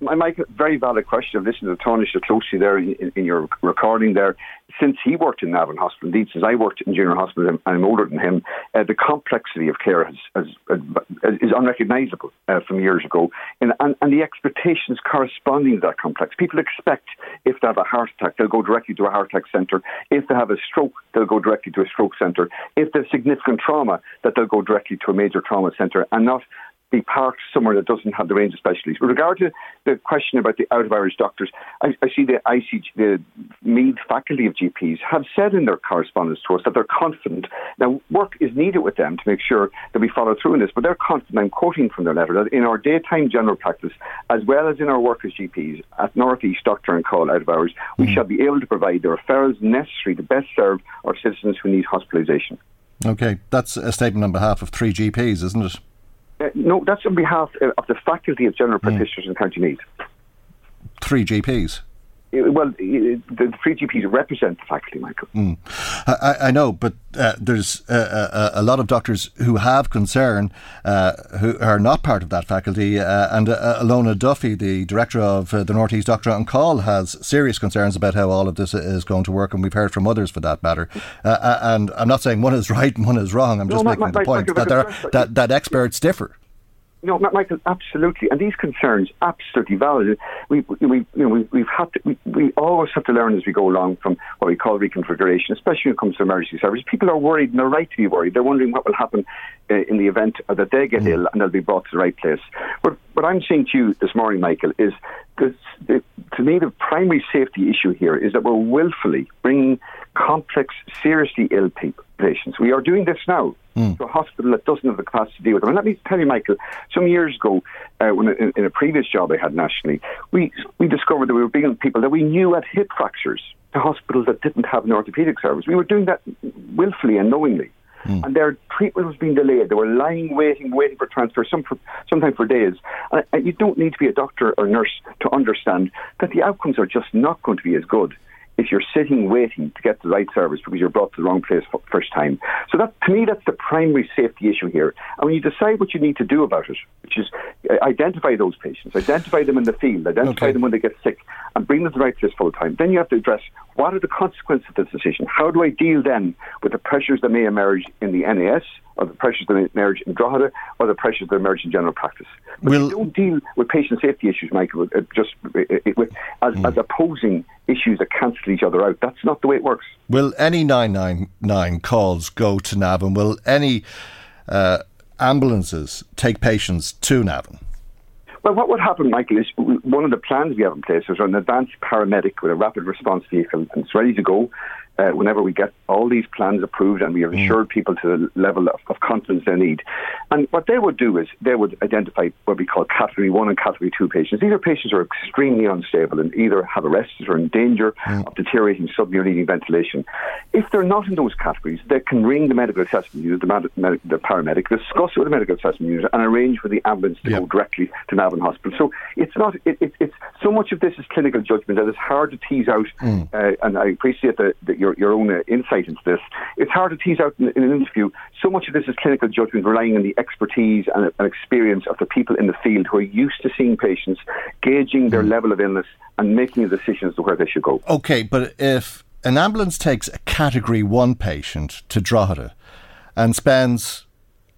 Mike, 0.00 0.38
very 0.54 0.76
valid 0.76 1.06
question. 1.06 1.40
I've 1.40 1.46
listened 1.46 1.76
to 1.76 1.82
Taoiseach 1.82 2.20
closely 2.22 2.58
there 2.58 2.76
in, 2.76 3.12
in, 3.16 3.24
your 3.24 3.48
recording 3.62 4.12
there. 4.12 4.36
Since 4.78 4.98
he 5.02 5.16
worked 5.16 5.42
in 5.42 5.52
Navan 5.52 5.78
Hospital, 5.78 6.08
indeed, 6.08 6.28
since 6.32 6.44
I 6.46 6.54
worked 6.54 6.82
in 6.82 6.94
Junior 6.94 7.14
Hospital 7.14 7.48
and 7.48 7.58
I'm 7.64 7.84
older 7.84 8.04
than 8.04 8.18
him, 8.18 8.42
uh, 8.74 8.82
the 8.82 8.94
complexity 8.94 9.68
of 9.68 9.76
care 9.82 10.04
has, 10.04 10.16
has, 10.34 10.46
uh, 10.68 10.76
is 11.40 11.50
unrecognisable 11.56 12.30
uh, 12.48 12.60
from 12.68 12.80
years 12.80 13.04
ago. 13.06 13.30
And, 13.62 13.72
and, 13.80 13.94
and, 14.02 14.12
the 14.12 14.22
expectations 14.22 14.98
corresponding 15.10 15.76
to 15.76 15.86
that 15.86 15.98
complex. 15.98 16.34
People 16.38 16.58
expect 16.58 17.08
if 17.46 17.56
they 17.62 17.66
have 17.66 17.78
a 17.78 17.84
heart 17.84 18.10
attack, 18.18 18.36
they'll 18.36 18.48
go 18.48 18.62
directly 18.62 18.94
to 18.96 19.06
a 19.06 19.10
heart 19.10 19.30
attack 19.32 19.44
centre. 19.50 19.80
If 20.10 20.28
they 20.28 20.34
have 20.34 20.50
a 20.50 20.56
stroke, 20.68 20.92
they'll 21.14 21.24
go 21.24 21.40
directly 21.40 21.72
to 21.72 21.80
a 21.80 21.86
stroke 21.86 22.12
centre. 22.18 22.50
If 22.76 22.92
have 22.92 23.06
significant 23.10 23.60
trauma, 23.64 24.00
that 24.24 24.34
they'll 24.36 24.46
go 24.46 24.60
directly 24.60 24.98
to 25.06 25.10
a 25.10 25.14
major 25.14 25.40
trauma 25.40 25.70
centre 25.78 26.06
and 26.12 26.26
not 26.26 26.42
be 26.90 27.02
parked 27.02 27.40
somewhere 27.52 27.74
that 27.74 27.84
doesn't 27.84 28.12
have 28.12 28.28
the 28.28 28.34
range 28.34 28.54
of 28.54 28.58
specialties. 28.58 29.00
With 29.00 29.10
regard 29.10 29.38
to 29.38 29.50
the 29.84 29.98
question 30.04 30.38
about 30.38 30.56
the 30.56 30.66
out 30.70 30.86
of 30.86 30.92
hours 30.92 31.14
doctors, 31.18 31.50
I, 31.82 31.88
I, 32.00 32.08
see 32.14 32.24
the 32.24 32.40
ICG, 32.46 32.84
the 32.94 33.22
Meath 33.62 33.96
faculty 34.08 34.46
of 34.46 34.54
GPs 34.54 34.98
have 35.08 35.24
said 35.34 35.52
in 35.54 35.64
their 35.64 35.76
correspondence 35.76 36.38
to 36.46 36.54
us 36.54 36.62
that 36.64 36.74
they're 36.74 36.86
confident. 36.88 37.46
Now, 37.78 38.00
work 38.10 38.34
is 38.40 38.54
needed 38.54 38.80
with 38.80 38.96
them 38.96 39.16
to 39.16 39.22
make 39.26 39.40
sure 39.46 39.70
that 39.92 39.98
we 39.98 40.08
follow 40.08 40.36
through 40.40 40.54
in 40.54 40.60
this, 40.60 40.70
but 40.74 40.84
they're 40.84 40.96
confident, 40.96 41.38
I'm 41.38 41.50
quoting 41.50 41.90
from 41.90 42.04
their 42.04 42.14
letter, 42.14 42.34
that 42.34 42.52
in 42.52 42.62
our 42.62 42.78
daytime 42.78 43.30
general 43.30 43.56
practice, 43.56 43.92
as 44.30 44.44
well 44.44 44.68
as 44.68 44.78
in 44.78 44.88
our 44.88 45.00
work 45.00 45.24
as 45.24 45.32
GPs 45.32 45.82
at 45.98 46.14
North 46.14 46.44
East 46.44 46.62
Doctor 46.64 46.94
and 46.94 47.04
Call 47.04 47.30
out 47.30 47.42
of 47.42 47.48
hours, 47.48 47.74
we 47.98 48.06
mm. 48.06 48.14
shall 48.14 48.24
be 48.24 48.42
able 48.42 48.60
to 48.60 48.66
provide 48.66 49.02
the 49.02 49.08
referrals 49.08 49.60
necessary 49.60 50.14
to 50.14 50.22
best 50.22 50.46
serve 50.54 50.80
our 51.04 51.16
citizens 51.16 51.56
who 51.60 51.70
need 51.70 51.84
hospitalisation. 51.84 52.58
Okay, 53.04 53.38
that's 53.50 53.76
a 53.76 53.92
statement 53.92 54.24
on 54.24 54.32
behalf 54.32 54.62
of 54.62 54.70
three 54.70 54.92
GPs, 54.92 55.42
isn't 55.42 55.62
it? 55.62 55.76
Uh, 56.38 56.48
no, 56.54 56.84
that's 56.86 57.04
on 57.06 57.14
behalf 57.14 57.50
uh, 57.62 57.70
of 57.78 57.86
the 57.86 57.94
Faculty 58.04 58.46
of 58.46 58.56
General 58.56 58.78
hmm. 58.78 58.88
Practitioners 58.88 59.26
mm. 59.26 59.30
in 59.30 59.34
County 59.34 59.60
Meath. 59.60 59.78
Three 61.02 61.24
GPs. 61.24 61.80
Uh, 62.34 62.50
well, 62.50 62.70
the 62.78 63.52
three 63.62 63.74
GPs 63.76 64.10
represent 64.10 64.58
the 64.58 64.66
faculty, 64.66 64.98
Michael. 64.98 65.28
Mm. 65.34 65.56
I, 66.06 66.48
I, 66.48 66.50
know, 66.50 66.72
but 66.72 66.94
uh, 67.16 67.34
there's 67.40 67.82
a, 67.88 68.50
a, 68.54 68.60
a, 68.60 68.62
lot 68.62 68.80
of 68.80 68.88
doctors 68.88 69.30
who 69.36 69.56
have 69.56 69.90
concern 69.90 70.50
uh, 70.84 71.12
who 71.38 71.56
are 71.60 71.78
not 71.78 72.02
part 72.02 72.24
of 72.24 72.30
that 72.30 72.44
faculty. 72.44 72.98
Uh, 72.98 73.36
and 73.36 73.48
uh, 73.48 73.78
Alona 73.80 74.18
Duffy, 74.18 74.54
the 74.54 74.84
director 74.86 75.20
of 75.20 75.50
the 75.50 75.72
Northeast 75.72 76.08
Doctor 76.08 76.30
on 76.30 76.44
Call, 76.44 76.78
has 76.78 77.16
serious 77.24 77.58
concerns 77.58 77.94
about 77.94 78.14
how 78.14 78.30
all 78.30 78.48
of 78.48 78.56
this 78.56 78.74
is 78.74 79.04
going 79.04 79.24
to 79.24 79.32
work. 79.32 79.54
And 79.54 79.62
we've 79.62 79.72
heard 79.72 79.92
from 79.92 80.06
others 80.08 80.30
for 80.30 80.40
that 80.40 80.62
matter. 80.62 80.88
and 81.22 81.90
I'm 81.96 82.08
not 82.08 82.22
saying 82.22 82.42
one 82.42 82.54
is 82.54 82.70
right 82.70 82.94
and 82.96 83.06
one 83.06 83.18
is 83.18 83.32
wrong. 83.32 83.60
I'm 83.60 83.68
just 83.68 83.84
no, 83.84 83.90
making 83.90 84.00
my, 84.00 84.10
my, 84.10 84.20
the 84.20 84.24
point 84.24 84.54
that, 84.54 85.10
that, 85.12 85.34
that 85.34 85.50
experts 85.52 86.00
differ. 86.00 86.36
No, 87.06 87.20
Michael, 87.20 87.58
absolutely, 87.66 88.28
and 88.30 88.40
these 88.40 88.56
concerns 88.56 89.10
absolutely 89.22 89.76
valid. 89.76 90.18
We, 90.48 90.62
we, 90.80 90.98
you 90.98 91.06
know, 91.14 91.28
we, 91.28 91.48
we've 91.52 91.68
had 91.68 91.92
to, 91.92 92.00
we, 92.04 92.18
we 92.24 92.52
always 92.56 92.90
have 92.96 93.04
to 93.04 93.12
learn 93.12 93.36
as 93.36 93.46
we 93.46 93.52
go 93.52 93.68
along 93.68 93.98
from 93.98 94.16
what 94.40 94.48
we 94.48 94.56
call 94.56 94.76
reconfiguration, 94.80 95.50
especially 95.52 95.82
when 95.84 95.92
it 95.92 95.98
comes 95.98 96.16
to 96.16 96.24
emergency 96.24 96.58
services. 96.60 96.84
People 96.90 97.08
are 97.08 97.16
worried, 97.16 97.50
and 97.50 97.60
they're 97.60 97.68
right 97.68 97.88
to 97.88 97.96
be 97.96 98.08
worried. 98.08 98.34
They're 98.34 98.42
wondering 98.42 98.72
what 98.72 98.84
will 98.84 98.94
happen 98.94 99.24
uh, 99.70 99.82
in 99.88 99.98
the 99.98 100.08
event 100.08 100.38
that 100.48 100.70
they 100.72 100.88
get 100.88 101.02
mm. 101.02 101.12
ill 101.12 101.28
and 101.32 101.40
they'll 101.40 101.48
be 101.48 101.60
brought 101.60 101.84
to 101.84 101.90
the 101.92 101.98
right 101.98 102.16
place. 102.16 102.40
But 102.82 102.96
what 103.16 103.24
I'm 103.24 103.40
saying 103.42 103.68
to 103.72 103.78
you 103.78 103.94
this 103.94 104.14
morning, 104.14 104.40
Michael, 104.40 104.72
is 104.78 104.92
the, 105.38 105.54
to 106.36 106.42
me 106.42 106.58
the 106.58 106.70
primary 106.78 107.24
safety 107.32 107.70
issue 107.70 107.92
here 107.92 108.14
is 108.14 108.34
that 108.34 108.42
we're 108.42 108.54
willfully 108.54 109.28
bringing 109.42 109.80
complex, 110.14 110.74
seriously 111.02 111.48
ill 111.50 111.70
people, 111.70 112.04
patients. 112.18 112.58
We 112.60 112.72
are 112.72 112.80
doing 112.82 113.06
this 113.06 113.18
now 113.26 113.54
mm. 113.74 113.96
to 113.96 114.04
a 114.04 114.06
hospital 114.06 114.50
that 114.52 114.66
doesn't 114.66 114.86
have 114.86 114.98
the 114.98 115.02
capacity 115.02 115.36
to 115.38 115.42
deal 115.44 115.54
with 115.54 115.62
them. 115.62 115.70
And 115.70 115.76
let 115.76 115.86
me 115.86 115.98
tell 116.06 116.18
you, 116.18 116.26
Michael, 116.26 116.56
some 116.92 117.06
years 117.06 117.36
ago, 117.36 117.62
uh, 118.00 118.08
when 118.08 118.28
in, 118.28 118.52
in, 118.54 118.64
a 118.66 118.70
previous 118.70 119.06
job 119.06 119.32
I 119.32 119.38
had 119.38 119.54
nationally, 119.54 120.00
we 120.30 120.52
we 120.78 120.86
discovered 120.86 121.28
that 121.28 121.34
we 121.34 121.42
were 121.42 121.48
bringing 121.48 121.76
people 121.76 122.02
that 122.02 122.10
we 122.10 122.22
knew 122.22 122.54
had 122.54 122.64
hip 122.70 122.88
fractures 122.96 123.42
to 123.72 123.80
hospitals 123.80 124.26
that 124.26 124.42
didn't 124.42 124.64
have 124.64 124.84
an 124.84 124.90
orthopaedic 124.90 125.40
service. 125.40 125.66
We 125.66 125.74
were 125.74 125.84
doing 125.84 126.04
that 126.06 126.20
willfully 126.74 127.16
and 127.16 127.30
knowingly. 127.30 127.70
Mm. 128.06 128.24
And 128.24 128.36
their 128.36 128.56
treatment 128.76 129.06
was 129.08 129.16
being 129.16 129.34
delayed. 129.34 129.68
They 129.68 129.74
were 129.74 129.86
lying, 129.86 130.34
waiting, 130.34 130.74
waiting 130.74 130.96
for 130.96 131.06
transfer, 131.06 131.44
some 131.44 131.62
for, 131.62 131.78
sometimes 132.08 132.36
for 132.36 132.46
days. 132.46 132.74
And, 133.12 133.24
and 133.32 133.46
you 133.46 133.52
don't 133.52 133.78
need 133.78 133.92
to 133.92 133.98
be 133.98 134.06
a 134.06 134.12
doctor 134.12 134.54
or 134.58 134.66
nurse 134.66 134.92
to 135.20 135.34
understand 135.34 135.90
that 136.20 136.30
the 136.30 136.42
outcomes 136.42 136.78
are 136.78 136.86
just 136.86 137.12
not 137.12 137.42
going 137.42 137.58
to 137.58 137.64
be 137.64 137.74
as 137.74 137.84
good 137.84 138.14
if 138.58 138.70
you're 138.70 138.82
sitting 138.94 139.28
waiting 139.28 139.70
to 139.76 139.82
get 139.82 140.00
the 140.02 140.08
right 140.08 140.26
service 140.34 140.60
because 140.64 140.80
you're 140.80 140.88
brought 140.88 141.12
to 141.12 141.22
the 141.22 141.28
wrong 141.28 141.42
place 141.42 141.62
first 141.90 142.12
time. 142.12 142.38
So 142.70 142.78
that 142.78 142.94
to 143.02 143.12
me, 143.12 143.24
that's 143.24 143.44
the 143.44 143.52
primary 143.52 144.10
safety 144.16 144.48
issue 144.48 144.68
here. 144.68 144.94
And 145.18 145.26
when 145.26 145.34
you 145.34 145.40
decide 145.40 145.78
what 145.78 145.94
you 145.94 146.00
need 146.00 146.16
to 146.16 146.24
do 146.24 146.42
about 146.42 146.68
it, 146.70 146.76
which 147.02 147.18
is 147.18 147.26
uh, 147.70 147.74
identify 147.82 148.36
those 148.36 148.56
patients, 148.56 148.96
identify 148.96 149.42
them 149.42 149.58
in 149.58 149.64
the 149.64 149.72
field, 149.74 150.06
identify 150.06 150.46
okay. 150.46 150.52
them 150.52 150.62
when 150.62 150.70
they 150.70 150.78
get 150.78 150.96
sick, 151.02 151.18
and 151.54 151.66
bring 151.66 151.82
them 151.82 151.92
to 151.92 151.98
the 151.98 152.04
right 152.04 152.16
place 152.16 152.32
full 152.36 152.52
time, 152.52 152.76
then 152.78 152.90
you 152.90 152.98
have 152.98 153.08
to 153.10 153.16
address 153.16 153.42
what 153.74 153.94
are 153.94 154.00
the 154.00 154.08
consequences 154.08 154.68
of 154.68 154.74
this 154.74 154.88
decision. 154.90 155.26
How 155.26 155.50
do 155.50 155.62
I 155.62 155.70
deal 155.70 156.02
then 156.02 156.34
with 156.62 156.72
the 156.72 156.78
pressures 156.78 157.20
that 157.20 157.30
may 157.30 157.44
emerge 157.44 157.84
in 158.00 158.12
the 158.12 158.20
NAS? 158.20 158.62
Or 158.96 159.06
the 159.06 159.14
pressures 159.14 159.46
that 159.48 159.56
emerge 159.74 160.00
in 160.02 160.14
Drogheda, 160.14 160.50
or 160.78 160.86
the 160.86 160.94
pressures 160.94 161.28
that 161.28 161.36
emerge 161.36 161.64
in 161.64 161.70
general 161.70 161.92
practice. 161.92 162.26
But 162.62 162.72
you 162.72 162.90
don't 162.90 163.14
deal 163.14 163.40
with 163.56 163.68
patient 163.68 164.00
safety 164.00 164.28
issues, 164.28 164.50
Michael, 164.52 164.88
uh, 164.94 165.00
just 165.14 165.34
uh, 165.44 165.60
with, 165.96 166.10
as, 166.42 166.54
mm. 166.54 166.68
as 166.68 166.76
opposing 166.76 167.44
issues 167.66 167.98
that 167.98 168.10
cancel 168.10 168.50
each 168.50 168.62
other 168.62 168.84
out. 168.84 168.98
That's 169.00 169.24
not 169.24 169.40
the 169.42 169.48
way 169.48 169.56
it 169.56 169.62
works. 169.62 169.84
Will 170.08 170.32
any 170.38 170.64
999 170.64 171.80
calls 171.80 172.30
go 172.30 172.58
to 172.58 172.78
Navan? 172.78 173.14
Will 173.14 173.38
any 173.44 173.84
uh, 174.48 174.78
ambulances 175.18 176.04
take 176.16 176.40
patients 176.40 176.92
to 176.92 177.22
Navan? 177.22 177.58
Well, 178.42 178.54
what 178.54 178.68
would 178.68 178.78
happen, 178.78 179.10
Michael, 179.10 179.38
is 179.38 179.46
one 179.56 180.04
of 180.04 180.12
the 180.12 180.16
plans 180.16 180.56
we 180.56 180.62
have 180.62 180.74
in 180.74 180.82
place 180.82 181.02
is 181.08 181.16
an 181.18 181.34
advanced 181.34 181.72
paramedic 181.82 182.34
with 182.42 182.52
a 182.52 182.54
rapid 182.54 182.84
response 182.84 183.24
vehicle, 183.28 183.66
and 183.74 183.84
it's 183.84 183.92
ready 183.92 184.14
to 184.14 184.22
go 184.22 184.50
uh, 184.98 185.10
whenever 185.10 185.42
we 185.42 185.52
get 185.52 185.72
all 185.88 186.08
these 186.08 186.24
plans 186.34 186.62
approved 186.62 187.02
and 187.02 187.14
we 187.14 187.22
have 187.22 187.32
mm. 187.32 187.44
assured 187.44 187.68
people 187.68 187.94
to 187.96 188.30
the 188.34 188.40
level 188.40 188.68
of, 188.68 188.80
of, 188.88 189.00
confidence 189.00 189.44
they 189.46 189.54
need. 189.54 189.82
And 190.30 190.48
what 190.50 190.66
they 190.66 190.78
would 190.78 190.96
do 190.96 191.18
is 191.18 191.28
they 191.40 191.54
would 191.54 191.76
identify 191.82 192.30
what 192.44 192.56
we 192.56 192.66
call 192.66 192.84
category 192.84 193.30
one 193.30 193.48
and 193.48 193.58
category 193.58 193.90
two 193.96 194.08
patients. 194.08 194.40
These 194.40 194.52
are 194.52 194.58
patients 194.58 194.90
who 194.90 194.98
are 194.98 195.08
extremely 195.22 195.66
unstable 195.66 196.18
and 196.18 196.34
either 196.34 196.62
have 196.62 196.84
arrested 196.84 197.28
or 197.28 197.36
in 197.36 197.48
danger 197.48 197.94
mm. 198.06 198.26
of 198.26 198.34
deteriorating 198.34 198.88
suddenly 198.96 199.18
or 199.18 199.24
needing 199.24 199.46
ventilation. 199.46 200.04
If 200.52 200.70
they're 200.70 200.82
not 200.82 201.06
in 201.06 201.14
those 201.14 201.34
categories, 201.34 201.80
they 201.88 202.00
can 202.00 202.24
ring 202.24 202.48
the 202.48 202.54
medical 202.54 202.82
assessment 202.82 203.24
unit, 203.24 203.40
the, 203.40 203.70
med- 203.76 204.00
the 204.04 204.18
paramedic, 204.18 204.68
discuss 204.68 205.10
it 205.14 205.18
with 205.18 205.26
the 205.26 205.30
medical 205.30 205.56
assessment 205.56 205.92
unit, 205.92 206.10
and 206.12 206.22
arrange 206.22 206.58
for 206.58 206.68
the 206.68 206.80
ambulance 206.84 207.18
to 207.24 207.30
yep. 207.30 207.40
go 207.40 207.46
directly 207.46 207.90
to 208.08 208.14
Navan 208.14 208.40
Hospital. 208.40 208.76
So 208.78 208.92
it's 209.16 209.36
not. 209.36 209.54
It, 209.64 209.78
it, 209.80 209.94
it's 210.00 210.14
so 210.42 210.50
much 210.50 210.72
of 210.72 210.80
this 210.80 210.94
is 210.98 211.04
clinical 211.10 211.40
judgment 211.40 211.78
that 211.78 211.88
it's 211.88 211.98
hard 211.98 212.30
to 212.30 212.38
tease 212.48 212.68
out. 212.68 212.86
Mm. 213.00 213.28
Uh, 213.32 213.56
and 213.62 213.78
I 213.78 213.88
appreciate 213.88 214.36
that 214.38 214.54
your, 214.86 214.94
your 214.98 215.12
own 215.12 215.30
uh, 215.30 215.40
insight 215.48 215.88
into 215.88 216.00
this. 216.04 216.20
It's 216.56 216.70
hard 216.70 216.90
to 216.92 216.96
tease 216.96 217.20
out 217.20 217.34
in, 217.38 217.48
in, 217.56 217.62
an 217.64 217.72
interview. 217.72 218.10
So 218.42 218.50
much 218.50 218.68
of 218.68 218.74
this 218.74 218.84
is 218.86 218.94
clinical 218.98 219.28
judgment, 219.28 219.66
relying 219.66 219.96
on 219.96 220.02
the 220.02 220.14
expertise 220.18 220.86
and, 220.94 221.12
and 221.18 221.26
experience 221.26 221.84
of 221.88 221.96
the 221.98 222.06
people 222.06 222.36
in 222.36 222.46
the 222.46 222.54
field 222.62 222.86
who 222.90 222.98
are 222.98 223.02
used 223.02 223.42
to 223.42 223.50
seeing 223.56 223.76
patients, 223.76 224.20
gauging 224.62 225.10
their 225.10 225.22
mm. 225.22 225.30
level 225.30 225.52
of 225.52 225.60
illness, 225.60 225.86
and 226.18 226.36
making 226.36 226.64
a 226.64 226.68
decision 226.68 227.08
as 227.08 227.14
to 227.16 227.22
where 227.22 227.36
they 227.36 227.46
should 227.46 227.62
go. 227.62 227.82
Okay, 227.88 228.22
but 228.22 228.54
if 228.58 229.04
an 229.24 229.36
ambulance 229.36 229.76
takes 229.76 230.08
a 230.08 230.18
Category 230.20 230.82
1 230.82 231.16
patient 231.16 231.82
to 231.88 232.00
Drogheda 232.00 232.54
and 233.16 233.34
spends 233.34 234.06